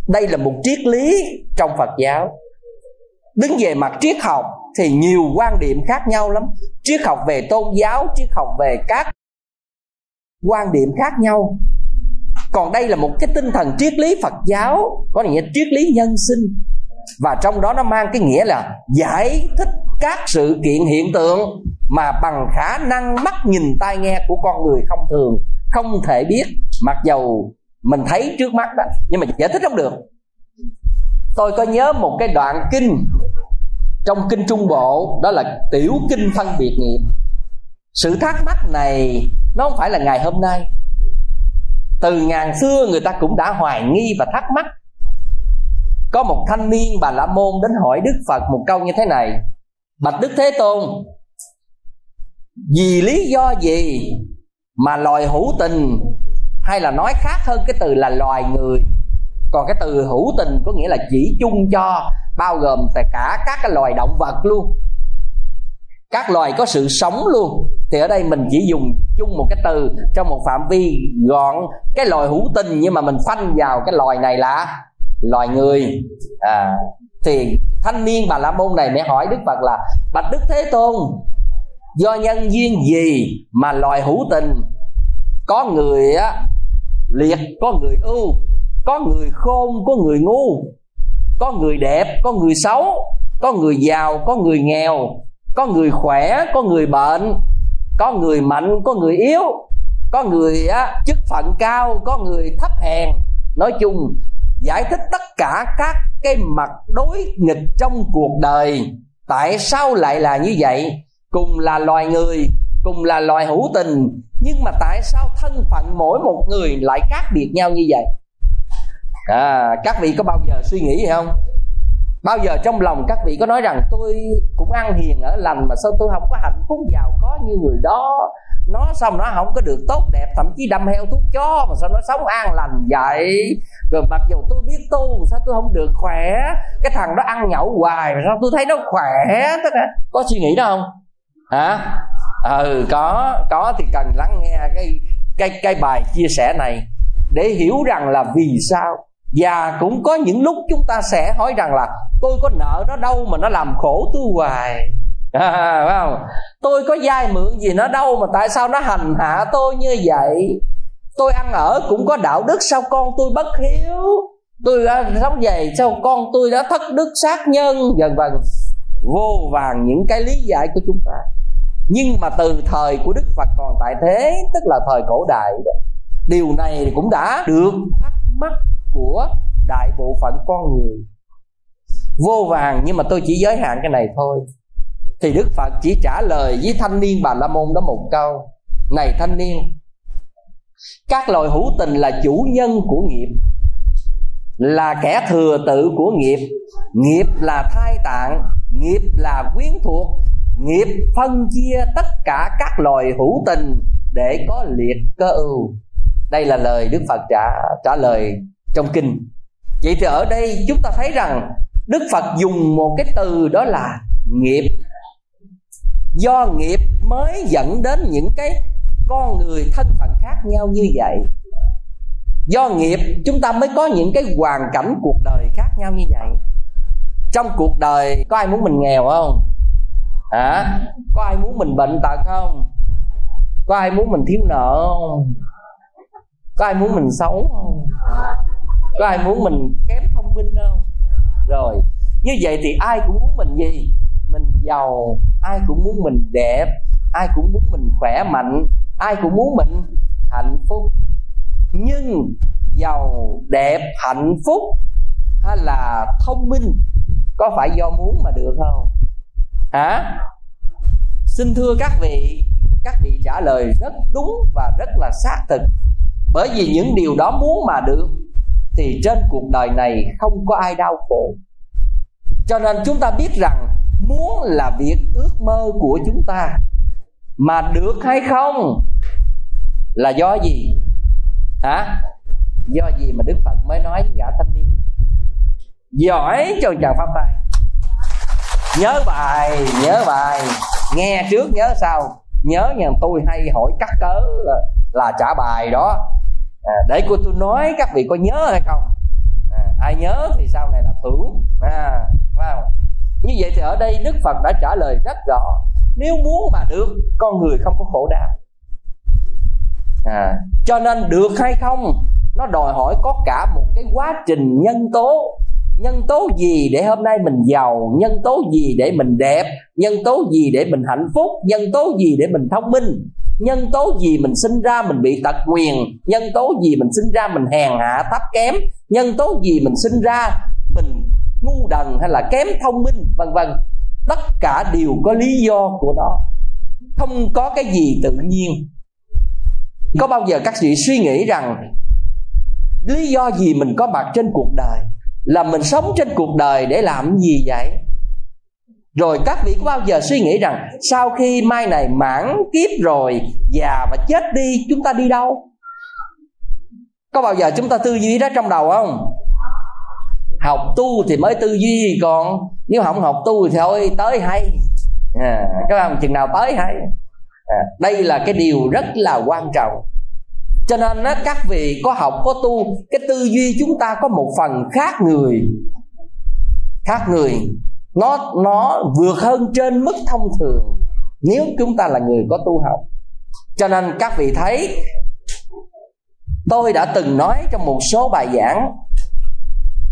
Đây 0.08 0.28
là 0.28 0.38
một 0.38 0.54
triết 0.64 0.80
lý 0.80 1.24
trong 1.56 1.72
phật 1.78 1.90
giáo. 1.98 2.30
Đứng 3.36 3.52
về 3.60 3.76
mặt 3.76 3.98
triết 4.02 4.16
học 4.22 4.46
thì 4.78 4.92
nhiều 4.92 5.22
quan 5.36 5.60
điểm 5.60 5.82
khác 5.88 6.02
nhau 6.08 6.32
lắm. 6.32 6.44
Triết 6.84 7.02
học 7.06 7.20
về 7.28 7.48
tôn 7.50 7.64
giáo, 7.76 8.08
triết 8.16 8.30
học 8.36 8.48
về 8.60 8.78
các 8.88 9.15
quan 10.46 10.72
điểm 10.72 10.90
khác 10.98 11.14
nhau. 11.20 11.58
Còn 12.52 12.72
đây 12.72 12.88
là 12.88 12.96
một 12.96 13.12
cái 13.20 13.30
tinh 13.36 13.52
thần 13.54 13.72
triết 13.78 13.94
lý 13.94 14.16
phật 14.24 14.34
giáo, 14.46 15.06
có 15.12 15.24
nghĩa 15.24 15.42
triết 15.54 15.68
lý 15.68 15.92
nhân 15.96 16.16
sinh. 16.28 16.56
Và 17.20 17.36
trong 17.42 17.62
đó 17.62 17.74
nó 17.74 17.84
mang 17.84 18.08
cái 18.14 18.22
nghĩa 18.22 18.46
là 18.46 18.80
giải 18.96 19.48
thích 19.58 19.68
các 20.00 20.20
sự 20.28 20.60
kiện 20.64 20.86
hiện 20.86 21.14
tượng 21.14 21.40
mà 21.90 22.12
bằng 22.22 22.48
khả 22.56 22.78
năng 22.78 23.16
mắt 23.24 23.34
nhìn 23.46 23.62
tai 23.80 23.98
nghe 23.98 24.22
của 24.28 24.36
con 24.44 24.56
người 24.68 24.82
không 24.90 25.00
thường, 25.10 25.38
không 25.72 26.02
thể 26.08 26.24
biết, 26.24 26.44
mặc 26.86 26.98
dầu 27.06 27.54
mình 27.84 28.04
thấy 28.08 28.36
trước 28.40 28.54
mắt 28.54 28.70
đó, 28.78 28.84
nhưng 29.10 29.20
mà 29.20 29.28
giải 29.38 29.50
thích 29.54 29.62
không 29.64 29.76
được. 29.76 29.94
Tôi 31.36 31.52
có 31.58 31.64
nhớ 31.64 31.94
một 31.94 32.18
cái 32.20 32.28
đoạn 32.28 32.56
kinh 32.72 33.06
trong 34.06 34.28
kinh 34.30 34.46
trung 34.48 34.68
bộ, 34.68 35.20
đó 35.24 35.32
là 35.32 35.60
tiểu 35.72 35.94
kinh 36.10 36.30
phân 36.36 36.48
biệt 36.60 36.76
nghiệp 36.80 37.00
sự 37.96 38.18
thắc 38.22 38.44
mắc 38.46 38.58
này, 38.70 39.28
nó 39.56 39.70
không 39.70 39.78
phải 39.78 39.90
là 39.90 39.98
ngày 39.98 40.24
hôm 40.24 40.42
nay. 40.42 40.72
Từ 42.02 42.22
ngàn 42.22 42.60
xưa 42.62 42.88
người 42.90 43.00
ta 43.00 43.18
cũng 43.20 43.36
đã 43.36 43.54
hoài 43.54 43.84
nghi 43.84 44.16
và 44.20 44.26
thắc 44.34 44.44
mắc. 44.56 44.66
Có 46.12 46.24
một 46.24 46.46
thanh 46.48 46.70
niên 46.70 47.00
bà 47.02 47.12
la 47.12 47.26
môn 47.26 47.54
đến 47.62 47.72
hỏi 47.84 48.02
đức 48.04 48.24
phật 48.28 48.42
một 48.52 48.64
câu 48.68 48.80
như 48.80 48.92
thế 48.98 49.06
này. 49.06 49.40
Bạch 50.02 50.16
đức 50.22 50.32
thế 50.38 50.52
tôn, 50.58 50.90
vì 52.76 53.02
lý 53.02 53.30
do 53.32 53.54
gì 53.62 54.12
mà 54.86 54.98
loài 54.98 55.28
hữu 55.28 55.54
tình 55.60 56.00
hay 56.62 56.82
là 56.82 56.92
nói 56.92 57.14
khác 57.16 57.38
hơn 57.46 57.60
cái 57.68 57.76
từ 57.80 57.94
là 57.94 58.10
loài 58.10 58.44
người? 58.56 58.82
Còn 59.52 59.66
cái 59.68 59.76
từ 59.80 60.06
hữu 60.08 60.34
tình 60.38 60.64
có 60.66 60.72
nghĩa 60.76 60.88
là 60.88 60.98
chỉ 61.10 61.38
chung 61.40 61.70
cho, 61.72 62.12
bao 62.38 62.58
gồm 62.58 62.80
tất 62.96 63.02
cả 63.14 63.44
các 63.46 63.60
cái 63.62 63.72
loài 63.72 63.94
động 63.94 64.18
vật 64.20 64.36
luôn 64.44 64.82
các 66.12 66.30
loài 66.30 66.54
có 66.58 66.66
sự 66.66 66.88
sống 66.90 67.24
luôn. 67.28 67.70
Thì 67.92 68.00
ở 68.00 68.08
đây 68.08 68.24
mình 68.24 68.48
chỉ 68.52 68.68
dùng 68.70 68.84
chung 69.18 69.38
một 69.38 69.48
cái 69.50 69.60
từ 69.64 69.90
trong 70.16 70.30
một 70.30 70.42
phạm 70.46 70.62
vi 70.70 70.98
gọn. 71.28 71.56
Cái 71.96 72.06
loài 72.06 72.28
hữu 72.28 72.52
tình 72.56 72.80
nhưng 72.80 72.94
mà 72.94 73.02
mình 73.02 73.18
phanh 73.28 73.56
vào 73.58 73.82
cái 73.86 73.96
loài 73.96 74.18
này 74.18 74.38
là 74.38 74.84
loài 75.22 75.48
người. 75.48 75.88
À, 76.40 76.76
thì 77.26 77.60
thanh 77.84 78.06
niên 78.06 78.26
bà 78.30 78.38
la 78.38 78.52
môn 78.52 78.76
này 78.76 78.90
mới 78.90 79.02
hỏi 79.02 79.28
đức 79.32 79.38
phật 79.46 79.58
là 79.62 79.78
bạch 80.14 80.26
đức 80.32 80.40
thế 80.50 80.66
tôn 80.72 80.96
do 81.98 82.14
nhân 82.14 82.52
duyên 82.52 82.74
gì 82.86 83.28
mà 83.52 83.74
loài 83.74 84.02
hữu 84.02 84.28
tình? 84.32 84.54
Có 85.48 85.66
người 85.66 86.14
á 86.14 86.46
liệt 87.14 87.40
có 87.62 87.74
người 87.82 87.98
ưu 88.02 88.36
có 88.86 89.00
người 89.00 89.30
khôn 89.34 89.86
có 89.86 89.96
người 89.96 90.20
ngu 90.20 90.64
có 91.40 91.52
người 91.52 91.78
đẹp 91.78 92.20
có 92.24 92.32
người 92.32 92.54
xấu 92.64 92.84
có 93.42 93.54
người 93.54 93.76
giàu 93.80 94.24
có 94.26 94.36
người 94.36 94.60
nghèo 94.60 95.10
có 95.56 95.66
người 95.68 95.92
khỏe 95.92 96.46
có 96.54 96.64
người 96.64 96.86
bệnh 96.86 97.34
có 97.98 98.12
người 98.12 98.42
mạnh 98.42 98.82
có 98.86 98.94
người 98.94 99.18
yếu 99.18 99.42
có 100.12 100.24
người 100.24 100.68
á, 100.68 101.02
chức 101.06 101.18
phận 101.30 101.54
cao 101.60 102.02
có 102.06 102.18
người 102.18 102.56
thấp 102.60 102.72
hèn. 102.82 103.10
Nói 103.56 103.74
chung 103.80 104.16
giải 104.60 104.84
thích 104.90 105.00
tất 105.12 105.22
cả 105.38 105.66
các 105.78 105.96
cái 106.24 106.36
mặt 106.56 106.70
đối 106.88 107.34
nghịch 107.38 107.64
trong 107.78 108.04
cuộc 108.14 108.40
đời 108.42 108.96
tại 109.28 109.60
sao 109.60 109.94
lại 109.94 110.20
là 110.20 110.38
như 110.38 110.56
vậy? 110.60 111.04
Cùng 111.32 111.60
là 111.60 111.80
loài 111.80 112.06
người 112.08 112.48
cùng 112.84 113.04
là 113.04 113.20
loài 113.20 113.46
hữu 113.46 113.72
tình 113.74 114.22
nhưng 114.42 114.64
mà 114.64 114.72
tại 114.80 115.02
sao 115.04 115.30
thân 115.42 115.66
phận 115.72 115.98
mỗi 115.98 116.20
một 116.20 116.46
người 116.50 116.78
lại 116.82 117.00
khác 117.10 117.24
biệt 117.34 117.52
nhau 117.54 117.70
như 117.70 117.84
vậy? 117.90 118.06
À, 119.28 119.76
các 119.84 119.96
vị 120.02 120.14
có 120.18 120.24
bao 120.24 120.40
giờ 120.48 120.62
suy 120.64 120.80
nghĩ 120.80 120.98
gì 120.98 121.06
không? 121.10 121.28
Bao 122.26 122.38
giờ 122.38 122.58
trong 122.64 122.82
lòng 122.82 123.06
các 123.08 123.18
vị 123.26 123.38
có 123.40 123.46
nói 123.46 123.62
rằng, 123.62 123.82
tôi 123.92 124.16
cũng 124.56 124.72
ăn 124.72 124.94
hiền 124.98 125.22
ở 125.22 125.36
lành 125.36 125.68
mà 125.70 125.76
sao 125.84 125.92
tôi 126.00 126.10
không 126.14 126.24
có 126.30 126.38
hạnh 126.42 126.62
phúc 126.68 126.80
giàu 126.92 127.12
có 127.22 127.40
như 127.46 127.54
người 127.64 127.78
đó? 127.84 128.32
Nó 128.68 128.94
xong 128.94 129.18
nó 129.18 129.32
không 129.36 129.52
có 129.56 129.62
được 129.62 129.80
tốt 129.88 130.04
đẹp, 130.12 130.34
thậm 130.36 130.54
chí 130.58 130.68
đâm 130.70 130.88
heo 130.88 131.06
thuốc 131.12 131.22
chó 131.34 131.66
mà 131.70 131.76
sao 131.82 131.90
nó 131.94 132.00
sống 132.08 132.26
an 132.26 132.54
lành 132.54 132.88
vậy? 132.90 133.38
Rồi 133.92 134.04
mặc 134.10 134.22
dù 134.30 134.38
tôi 134.50 134.64
biết 134.66 134.88
tu 134.92 135.26
sao 135.32 135.40
tôi 135.46 135.56
không 135.56 135.74
được 135.74 135.92
khỏe. 135.94 136.32
Cái 136.84 136.92
thằng 136.96 137.16
đó 137.16 137.24
ăn 137.26 137.50
nhậu 137.50 137.78
hoài 137.80 138.16
mà 138.16 138.22
sao 138.26 138.38
tôi 138.42 138.52
thấy 138.56 138.66
nó 138.66 138.76
khỏe? 138.92 139.12
Tất 139.64 139.70
cả 139.74 139.88
có 140.12 140.24
suy 140.30 140.40
nghĩ 140.40 140.56
đó 140.56 140.66
không? 140.66 140.84
Hả? 141.52 141.98
Ừ 142.44 142.86
có 142.92 143.36
có 143.50 143.74
thì 143.78 143.86
cần 143.94 144.12
lắng 144.16 144.40
nghe 144.42 144.58
cái 144.76 145.00
cái 145.38 145.60
cái 145.64 145.76
bài 145.82 146.04
chia 146.14 146.28
sẻ 146.38 146.54
này 146.58 146.88
để 147.34 147.44
hiểu 147.44 147.84
rằng 147.88 148.10
là 148.10 148.26
vì 148.36 148.58
sao 148.70 148.96
và 149.34 149.78
cũng 149.80 150.04
có 150.04 150.16
những 150.16 150.44
lúc 150.44 150.56
chúng 150.70 150.84
ta 150.88 151.02
sẽ 151.02 151.34
hỏi 151.38 151.54
rằng 151.58 151.74
là 151.74 151.88
tôi 152.22 152.34
có 152.42 152.50
nợ 152.50 152.84
nó 152.88 152.96
đâu 152.96 153.26
mà 153.26 153.38
nó 153.38 153.50
làm 153.50 153.76
khổ 153.78 154.12
tôi 154.14 154.24
hoài? 154.34 154.80
À, 155.32 155.86
phải 155.88 155.98
không? 156.00 156.28
Tôi 156.62 156.84
có 156.88 156.96
vay 157.04 157.34
mượn 157.34 157.60
gì 157.60 157.74
nó 157.74 157.88
đâu 157.88 158.16
mà 158.16 158.28
tại 158.34 158.50
sao 158.50 158.68
nó 158.68 158.80
hành 158.80 159.16
hạ 159.20 159.46
tôi 159.52 159.76
như 159.76 159.98
vậy? 160.06 160.62
Tôi 161.18 161.32
ăn 161.32 161.52
ở 161.52 161.82
cũng 161.90 162.06
có 162.06 162.18
đạo 162.18 162.44
đức 162.44 162.58
sao 162.60 162.82
con 162.90 163.10
tôi 163.18 163.30
bất 163.36 163.48
hiếu? 163.60 164.04
Tôi 164.66 164.86
đã 164.86 165.12
sống 165.22 165.40
vậy 165.42 165.74
sao 165.78 165.98
con 166.04 166.26
tôi 166.34 166.52
đã 166.52 166.64
thất 166.70 166.82
đức 166.94 167.14
sát 167.22 167.48
nhân? 167.48 167.78
Dần 167.98 168.16
vân. 168.16 168.32
Vô 169.04 169.50
vàng 169.54 169.86
những 169.86 170.06
cái 170.08 170.22
lý 170.22 170.34
giải 170.46 170.68
của 170.74 170.82
chúng 170.88 171.00
ta. 171.06 171.18
Nhưng 171.90 172.18
mà 172.22 172.30
từ 172.30 172.64
thời 172.66 173.00
của 173.06 173.14
đức 173.14 173.26
phật 173.36 173.48
còn 173.58 173.76
tại 173.80 173.96
thế 174.02 174.36
tức 174.54 174.60
là 174.66 174.80
thời 174.90 175.02
cổ 175.08 175.26
đại 175.28 175.52
đó 175.66 175.72
điều 176.28 176.48
này 176.58 176.92
cũng 176.96 177.10
đã 177.10 177.44
được 177.48 177.74
thắc 178.02 178.14
mắc 178.38 178.54
của 178.96 179.28
đại 179.68 179.92
bộ 179.98 180.18
phận 180.22 180.34
con 180.48 180.74
người. 180.74 180.98
Vô 182.18 182.48
vàng 182.50 182.82
nhưng 182.86 182.98
mà 182.98 183.04
tôi 183.10 183.22
chỉ 183.26 183.34
giới 183.42 183.58
hạn 183.58 183.80
cái 183.82 183.92
này 183.92 184.08
thôi. 184.16 184.40
Thì 185.22 185.34
đức 185.34 185.48
phật 185.56 185.74
chỉ 185.82 186.00
trả 186.04 186.22
lời 186.22 186.60
với 186.64 186.76
thanh 186.80 187.00
niên 187.00 187.20
bà 187.24 187.34
la 187.34 187.48
môn 187.48 187.74
đó 187.76 187.82
một 187.82 188.08
câu. 188.12 188.50
Này 188.96 189.14
thanh 189.20 189.38
niên, 189.38 189.58
các 191.08 191.30
loài 191.30 191.50
hữu 191.50 191.72
tình 191.80 191.90
là 191.90 192.22
chủ 192.24 192.46
nhân 192.50 192.82
của 192.88 193.02
nghiệp, 193.02 193.36
là 194.58 195.00
kẻ 195.04 195.26
thừa 195.30 195.58
tự 195.68 195.92
của 195.98 196.12
nghiệp. 196.18 196.50
Nghiệp 196.94 197.26
là 197.42 197.70
thai 197.74 197.98
tạng, 198.04 198.42
nghiệp 198.72 199.02
là 199.18 199.52
quyến 199.56 199.74
thuộc, 199.84 200.08
nghiệp 200.60 200.88
phân 201.16 201.48
chia 201.52 201.86
tất 201.96 202.06
cả 202.26 202.50
các 202.60 202.80
loài 202.80 203.06
hữu 203.18 203.44
tình 203.46 203.80
để 204.14 204.46
có 204.48 204.66
liệt 204.78 204.98
cơ 205.18 205.32
ưu. 205.32 205.74
Đây 206.32 206.46
là 206.46 206.58
lời 206.58 206.88
đức 206.92 207.02
phật 207.08 207.22
trả 207.30 207.52
trả 207.84 207.96
lời 207.96 208.34
trong 208.76 208.88
kinh. 208.94 209.28
Vậy 209.84 209.96
thì 210.00 210.06
ở 210.06 210.26
đây 210.30 210.66
chúng 210.68 210.82
ta 210.84 210.92
thấy 210.96 211.12
rằng 211.12 211.52
đức 211.88 212.02
phật 212.12 212.24
dùng 212.38 212.76
một 212.76 212.96
cái 212.98 213.14
từ 213.16 213.48
đó 213.48 213.64
là 213.64 214.00
nghiệp. 214.26 214.80
Do 216.16 216.48
nghiệp 216.58 216.80
mới 217.04 217.46
dẫn 217.48 217.82
đến 217.82 218.00
những 218.10 218.30
cái 218.36 218.64
con 219.08 219.38
người 219.38 219.72
thân 219.74 219.88
phận 220.00 220.10
khác 220.22 220.36
nhau 220.46 220.68
như 220.68 220.84
vậy. 220.96 221.18
Do 222.48 222.70
nghiệp 222.70 223.00
chúng 223.26 223.42
ta 223.42 223.52
mới 223.52 223.70
có 223.76 223.86
những 223.88 224.12
cái 224.14 224.24
hoàn 224.38 224.62
cảnh 224.74 224.96
cuộc 225.02 225.18
đời 225.24 225.50
khác 225.54 225.70
nhau 225.78 225.92
như 225.92 226.04
vậy. 226.10 226.30
Trong 227.32 227.48
cuộc 227.58 227.80
đời, 227.80 228.26
có 228.30 228.38
ai 228.38 228.48
muốn 228.48 228.64
mình 228.64 228.80
nghèo 228.82 229.10
không? 229.10 229.50
Hả? 230.32 230.80
Có 231.14 231.24
ai 231.24 231.38
muốn 231.38 231.58
mình 231.58 231.76
bệnh 231.76 232.00
tật 232.04 232.20
không? 232.26 232.72
Có 233.66 233.78
ai 233.78 233.92
muốn 233.92 234.12
mình 234.12 234.24
thiếu 234.28 234.42
nợ 234.50 234.88
không? 234.88 235.34
Có 236.56 236.66
ai 236.66 236.74
muốn 236.74 236.96
mình 236.96 237.12
xấu 237.12 237.50
không? 237.54 237.88
Có 239.00 239.06
ai 239.06 239.18
muốn 239.26 239.44
mình 239.44 239.74
kém 239.88 240.04
thông 240.14 240.34
minh 240.34 240.56
không? 240.56 240.82
Rồi, 241.48 241.82
như 242.24 242.34
vậy 242.44 242.60
thì 242.64 242.78
ai 242.80 243.02
cũng 243.08 243.20
muốn 243.20 243.38
mình 243.38 243.56
gì? 243.58 243.94
Mình 244.28 244.52
giàu, 244.64 245.20
ai 245.42 245.60
cũng 245.68 245.84
muốn 245.84 246.04
mình 246.04 246.30
đẹp, 246.32 246.66
ai 247.14 247.28
cũng 247.36 247.54
muốn 247.54 247.64
mình 247.72 247.90
khỏe 248.00 248.24
mạnh, 248.32 248.68
ai 248.98 249.16
cũng 249.22 249.36
muốn 249.36 249.56
mình 249.56 249.98
hạnh 250.30 250.58
phúc. 250.70 250.92
Nhưng 251.72 252.34
giàu, 252.76 253.40
đẹp, 253.48 253.80
hạnh 253.98 254.38
phúc 254.46 254.64
hay 255.40 255.58
là 255.58 256.08
thông 256.26 256.50
minh 256.50 256.80
có 257.38 257.54
phải 257.56 257.70
do 257.78 257.90
muốn 257.90 258.20
mà 258.24 258.32
được 258.32 258.56
không? 258.58 258.88
Hả? 259.72 260.20
Xin 261.26 261.54
thưa 261.56 261.76
các 261.80 261.92
vị 262.02 262.46
các 262.84 262.98
vị 263.02 263.22
trả 263.24 263.42
lời 263.42 263.74
rất 263.80 263.94
đúng 264.14 264.48
và 264.54 264.72
rất 264.80 264.90
là 264.98 265.12
xác 265.24 265.46
thực. 265.50 265.62
Bởi 266.34 266.50
vì 266.56 266.68
những 266.74 266.96
điều 266.96 267.16
đó 267.18 267.38
muốn 267.42 267.66
mà 267.68 267.82
được 267.88 268.10
thì 268.78 269.02
trên 269.04 269.18
cuộc 269.30 269.50
đời 269.52 269.70
này 269.70 270.06
không 270.20 270.46
có 270.48 270.56
ai 270.56 270.76
đau 270.76 270.98
khổ. 271.10 271.34
Cho 272.48 272.60
nên 272.60 272.78
chúng 272.86 273.00
ta 273.00 273.12
biết 273.12 273.30
rằng 273.34 273.68
muốn 274.08 274.44
là 274.44 274.72
việc 274.80 274.98
ước 275.16 275.32
mơ 275.40 275.72
của 275.80 276.00
chúng 276.06 276.24
ta 276.28 276.58
mà 277.38 277.62
được 277.74 277.96
hay 278.04 278.22
không 278.30 278.86
là 279.94 280.10
do 280.10 280.38
gì? 280.44 280.78
Hả? 281.64 282.02
Do 282.68 282.90
gì 283.00 283.12
mà 283.12 283.24
đức 283.28 283.38
phật 283.46 283.56
mới 283.66 283.80
nói 283.80 284.02
với 284.04 284.12
gã 284.18 284.26
thanh 284.38 284.54
niên? 284.54 284.72
Giỏi 285.92 286.56
cho 286.62 286.74
chàng 286.82 286.96
pháp 286.98 287.08
tay. 287.16 287.36
Nhớ 288.80 289.04
bài 289.06 289.66
nhớ 289.84 290.04
bài. 290.08 290.42
Nghe 290.96 291.28
trước 291.32 291.50
nhớ 291.54 291.74
sau. 291.82 292.22
Nhớ 292.44 292.74
nhà 292.78 292.90
tôi 293.02 293.22
hay 293.28 293.50
hỏi 293.54 293.72
cắt 293.80 293.90
cớ 294.00 294.20
là, 294.46 294.56
là 294.94 295.12
trả 295.20 295.34
bài 295.34 295.70
đó 295.72 295.98
à, 296.66 296.76
để 296.88 297.02
cô 297.10 297.16
tôi 297.24 297.34
nói 297.38 297.74
các 297.78 297.90
vị 297.96 298.06
có 298.10 298.16
nhớ 298.16 298.48
hay 298.52 298.62
không? 298.66 298.82
À, 299.52 299.64
ai 299.80 299.96
nhớ 299.96 300.30
thì 300.38 300.48
sau 300.48 300.70
này 300.72 300.84
là 300.84 300.94
thưởng. 301.04 301.44
À, 301.62 302.06
phải 302.36 302.56
không? 302.56 302.64
như 303.26 303.34
vậy 303.40 303.52
thì 303.56 303.62
ở 303.62 303.78
đây 303.80 303.98
đức 304.04 304.16
phật 304.24 304.38
đã 304.44 304.54
trả 304.62 304.76
lời 304.76 305.00
rất 305.06 305.18
rõ. 305.28 305.42
Nếu 305.96 306.16
muốn 306.24 306.50
mà 306.52 306.66
được 306.70 306.88
con 307.18 307.40
người 307.40 307.58
không 307.64 307.76
có 307.80 307.86
khổ 307.86 308.08
đau. 308.12 308.30
À, 310.06 310.40
cho 310.66 310.80
nên 310.80 311.10
được 311.10 311.32
hay 311.38 311.54
không? 311.62 312.08
Nó 312.36 312.46
đòi 312.48 312.74
hỏi 312.74 312.96
có 313.04 313.24
cả 313.26 313.48
một 313.56 313.66
cái 313.76 313.84
quá 313.94 314.24
trình 314.28 314.62
nhân 314.62 314.90
tố. 314.94 315.40
Nhân 315.78 316.02
tố 316.08 316.28
gì 316.38 316.70
để 316.74 316.84
hôm 316.84 317.04
nay 317.04 317.18
mình 317.24 317.44
giàu? 317.44 317.94
Nhân 317.98 318.22
tố 318.24 318.44
gì 318.54 318.76
để 318.78 318.92
mình 318.92 319.18
đẹp? 319.18 319.44
Nhân 319.76 319.94
tố 320.06 320.26
gì 320.32 320.52
để 320.54 320.66
mình 320.66 320.84
hạnh 320.90 321.08
phúc? 321.14 321.32
Nhân 321.46 321.62
tố 321.74 321.94
gì 322.00 322.16
để 322.20 322.28
mình 322.28 322.48
thông 322.52 322.72
minh? 322.72 323.10
Nhân 323.40 323.70
tố 323.74 323.98
gì 324.02 324.18
mình 324.18 324.34
sinh 324.36 324.62
ra 324.62 324.82
mình 324.82 325.02
bị 325.02 325.22
tật 325.24 325.36
nguyền? 325.46 325.76
Nhân 326.06 326.24
tố 326.34 326.54
gì 326.64 326.76
mình 326.76 326.90
sinh 326.92 327.12
ra 327.12 327.28
mình 327.28 327.46
hèn 327.52 327.72
hạ, 327.80 328.04
thấp 328.12 328.22
kém? 328.34 328.56
Nhân 328.90 329.18
tố 329.18 329.42
gì 329.44 329.60
mình 329.60 329.74
sinh 329.84 330.02
ra 330.02 330.30
mình 330.76 331.12
ngu 331.42 331.68
đần 331.70 331.98
hay 332.02 332.10
là 332.10 332.28
kém 332.32 332.48
thông 332.64 332.84
minh? 332.84 333.14
Vân 333.18 333.34
vân. 333.34 333.48
Tất 334.08 334.20
cả 334.40 334.64
đều 334.74 334.96
có 335.04 335.14
lý 335.14 335.42
do 335.48 335.78
của 335.80 335.94
nó. 335.98 336.18
Không 336.98 337.34
có 337.34 337.54
cái 337.56 337.66
gì 337.66 338.00
tự 338.04 338.12
nhiên. 338.24 338.52
Có 340.00 340.08
bao 340.08 340.26
giờ 340.28 340.40
các 340.46 340.54
vị 340.62 340.74
suy 340.88 341.00
nghĩ 341.00 341.26
rằng 341.26 341.74
lý 342.88 343.08
do 343.08 343.32
gì 343.32 343.54
mình 343.54 343.76
có 343.78 343.88
mặt 343.88 344.06
trên 344.14 344.32
cuộc 344.34 344.52
đời? 344.56 344.80
Là 345.24 345.44
mình 345.44 345.64
sống 345.64 345.94
trên 345.98 346.08
cuộc 346.16 346.36
đời 346.38 346.66
để 346.66 346.82
làm 346.82 347.18
gì 347.18 347.44
vậy? 347.48 347.72
Rồi 348.96 349.20
các 349.26 349.40
vị 349.46 349.56
có 349.60 349.66
bao 349.66 349.82
giờ 349.86 350.00
suy 350.02 350.20
nghĩ 350.20 350.38
rằng 350.38 350.68
sau 350.92 351.10
khi 351.10 351.42
mai 351.42 351.68
này 351.68 351.88
mãn 351.90 352.38
kiếp 352.54 352.70
rồi 352.84 353.22
già 353.52 353.86
và 353.92 353.98
chết 354.08 354.24
đi 354.36 354.66
chúng 354.70 354.84
ta 354.84 354.94
đi 354.94 355.10
đâu? 355.10 355.50
Có 357.14 357.22
bao 357.22 357.36
giờ 357.36 357.52
chúng 357.56 357.70
ta 357.70 357.78
tư 357.78 357.94
duy 357.94 358.18
đó 358.18 358.28
trong 358.36 358.50
đầu 358.50 358.70
không? 358.70 359.14
Học 360.42 360.60
tu 360.76 361.04
thì 361.08 361.18
mới 361.18 361.36
tư 361.36 361.54
duy 361.54 362.00
còn 362.02 362.40
nếu 362.68 362.84
không 362.84 363.02
học 363.02 363.16
tu 363.26 363.50
thì 363.50 363.58
thôi 363.58 363.92
tới 363.98 364.20
hay. 364.20 364.58
À, 365.22 365.48
các 365.70 365.76
bạn 365.76 365.98
chừng 366.02 366.14
nào 366.14 366.28
tới 366.34 366.54
hay. 366.54 366.76
À, 367.46 367.58
đây 367.80 368.04
là 368.04 368.24
cái 368.26 368.34
điều 368.34 368.70
rất 368.70 368.86
là 368.94 369.22
quan 369.26 369.50
trọng. 369.54 369.72
Cho 370.68 370.78
nên 370.78 371.04
á, 371.04 371.22
các 371.26 371.38
vị 371.50 371.82
có 371.84 371.94
học 371.94 372.14
có 372.26 372.34
tu 372.44 372.78
cái 372.92 373.00
tư 373.08 373.24
duy 373.24 373.56
chúng 373.60 373.80
ta 373.80 373.96
có 374.02 374.08
một 374.08 374.32
phần 374.38 374.64
khác 374.74 375.02
người. 375.02 375.42
Khác 376.86 377.02
người 377.10 377.32
nó 377.96 378.34
nó 378.44 378.84
vượt 379.00 379.18
hơn 379.18 379.52
trên 379.54 379.86
mức 379.86 379.96
thông 380.08 380.28
thường 380.40 380.80
nếu 381.22 381.46
chúng 381.60 381.78
ta 381.78 381.88
là 381.88 382.00
người 382.00 382.26
có 382.30 382.38
tu 382.46 382.62
học. 382.64 382.80
Cho 383.58 383.68
nên 383.68 383.86
các 384.00 384.18
vị 384.18 384.34
thấy, 384.36 384.78
tôi 386.50 386.74
đã 386.74 386.92
từng 386.96 387.18
nói 387.18 387.38
trong 387.52 387.66
một 387.66 387.80
số 387.92 388.10
bài 388.10 388.28
giảng. 388.34 388.72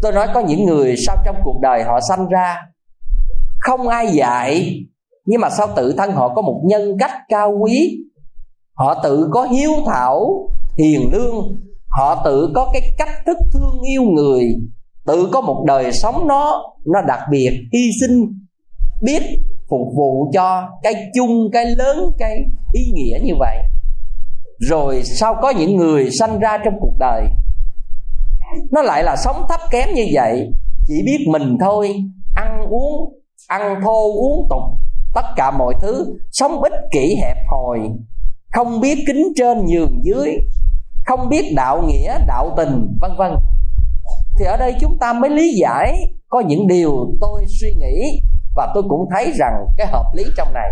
Tôi 0.01 0.11
nói 0.11 0.27
có 0.33 0.39
những 0.39 0.65
người 0.65 0.95
sau 1.07 1.17
trong 1.25 1.35
cuộc 1.43 1.59
đời 1.61 1.83
họ 1.83 1.99
sanh 2.09 2.29
ra, 2.29 2.57
không 3.59 3.87
ai 3.87 4.07
dạy, 4.07 4.79
nhưng 5.25 5.41
mà 5.41 5.49
sao 5.49 5.67
tự 5.75 5.93
thân 5.97 6.11
họ 6.11 6.33
có 6.35 6.41
một 6.41 6.61
nhân 6.65 6.97
cách 6.99 7.11
cao 7.29 7.53
quý. 7.61 7.99
Họ 8.73 9.01
tự 9.03 9.29
có 9.31 9.43
hiếu 9.43 9.71
thảo, 9.85 10.49
hiền 10.77 11.09
lương. 11.11 11.57
Họ 11.87 12.21
tự 12.25 12.51
có 12.55 12.69
cái 12.73 12.81
cách 12.97 13.09
thức 13.25 13.37
thương 13.53 13.81
yêu 13.81 14.03
người 14.03 14.55
tự 15.05 15.29
có 15.33 15.41
một 15.41 15.63
đời 15.67 15.91
sống 15.91 16.27
nó 16.27 16.63
nó 16.85 17.01
đặc 17.01 17.19
biệt, 17.31 17.51
hy 17.73 17.89
sinh, 18.01 18.39
biết 19.01 19.21
phục 19.69 19.87
vụ 19.95 20.31
cho 20.33 20.69
cái 20.83 20.93
chung, 21.13 21.49
cái 21.53 21.65
lớn, 21.65 22.11
cái 22.17 22.37
ý 22.73 22.91
nghĩa 22.93 23.19
như 23.23 23.33
vậy. 23.39 23.57
Rồi 24.59 25.03
sao 25.03 25.35
có 25.41 25.49
những 25.49 25.75
người 25.75 26.11
sanh 26.11 26.39
ra 26.39 26.57
trong 26.65 26.73
cuộc 26.79 26.93
đời, 26.99 27.23
nó 28.71 28.81
lại 28.81 29.03
là 29.03 29.15
sống 29.15 29.45
thấp 29.49 29.59
kém 29.71 29.89
như 29.95 30.05
vậy, 30.13 30.51
chỉ 30.87 30.93
biết 31.05 31.25
mình 31.27 31.57
thôi, 31.59 32.03
ăn 32.35 32.65
uống, 32.69 33.13
ăn 33.47 33.81
thô, 33.83 34.13
uống 34.13 34.47
tục, 34.49 34.63
tất 35.13 35.25
cả 35.35 35.51
mọi 35.51 35.73
thứ, 35.81 36.17
sống 36.31 36.61
ích 36.61 36.73
kỷ 36.91 37.15
hẹp 37.21 37.37
hòi, 37.47 37.79
không 38.53 38.81
biết 38.81 38.97
kính 39.07 39.27
trên 39.35 39.65
nhường 39.65 39.99
dưới, 40.03 40.37
không 41.05 41.29
biết 41.29 41.53
đạo 41.55 41.83
nghĩa, 41.87 42.17
đạo 42.27 42.53
tình, 42.57 42.95
vân 43.01 43.11
vân 43.17 43.31
thì 44.39 44.45
ở 44.45 44.57
đây 44.57 44.75
chúng 44.79 44.97
ta 44.99 45.13
mới 45.13 45.29
lý 45.29 45.53
giải 45.61 46.13
có 46.29 46.39
những 46.39 46.67
điều 46.67 47.15
tôi 47.21 47.45
suy 47.47 47.73
nghĩ 47.73 48.21
và 48.55 48.71
tôi 48.73 48.83
cũng 48.89 49.09
thấy 49.11 49.31
rằng 49.35 49.53
cái 49.77 49.87
hợp 49.87 50.05
lý 50.15 50.23
trong 50.37 50.53
này. 50.53 50.69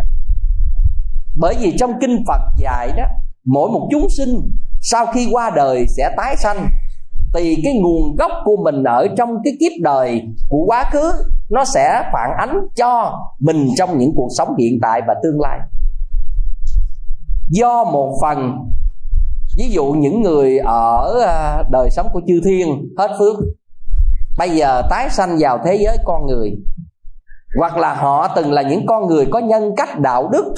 Bởi 1.36 1.56
vì 1.60 1.74
trong 1.80 1.92
kinh 2.02 2.24
phật 2.28 2.42
dạy 2.58 2.92
đó, 2.98 3.04
mỗi 3.46 3.70
một 3.72 3.88
chúng 3.92 4.08
sinh 4.18 4.42
sau 4.82 5.06
khi 5.06 5.28
qua 5.32 5.52
đời 5.56 5.86
sẽ 5.98 6.14
tái 6.18 6.36
sanh. 6.38 6.68
Thì 7.34 7.58
cái 7.64 7.74
nguồn 7.74 8.16
gốc 8.16 8.32
của 8.46 8.58
mình 8.64 8.84
ở 8.84 9.08
trong 9.18 9.30
cái 9.44 9.54
kiếp 9.60 9.72
đời 9.84 10.22
của 10.50 10.64
quá 10.68 10.84
khứ, 10.92 11.12
nó 11.50 11.66
sẽ 11.66 12.04
phản 12.14 12.30
ánh 12.38 12.58
cho 12.76 13.20
mình 13.40 13.68
trong 13.78 13.98
những 13.98 14.12
cuộc 14.16 14.30
sống 14.38 14.56
hiện 14.60 14.80
tại 14.82 15.02
và 15.08 15.14
tương 15.24 15.42
lai. 15.42 15.60
Do 17.50 17.84
một 17.84 18.18
phần 18.22 18.52
ví 19.58 19.70
dụ 19.72 19.86
những 19.86 20.22
người 20.22 20.58
ở 20.58 21.22
à, 21.28 21.64
đời 21.72 21.90
sống 21.92 22.08
của 22.14 22.22
chư 22.28 22.42
thiên 22.46 22.90
hết 22.98 23.12
phước, 23.20 23.36
bây 24.38 24.50
giờ 24.50 24.82
tái 24.90 25.10
sanh 25.10 25.38
vào 25.40 25.60
thế 25.66 25.76
giới 25.76 25.98
con 26.06 26.26
người, 26.26 26.52
hoặc 27.58 27.78
là 27.78 27.94
họ 27.94 28.28
từng 28.36 28.52
là 28.52 28.62
những 28.62 28.86
con 28.86 29.08
người 29.08 29.26
có 29.32 29.40
nhân 29.40 29.76
cách 29.78 30.00
đạo 30.00 30.30
đức, 30.32 30.54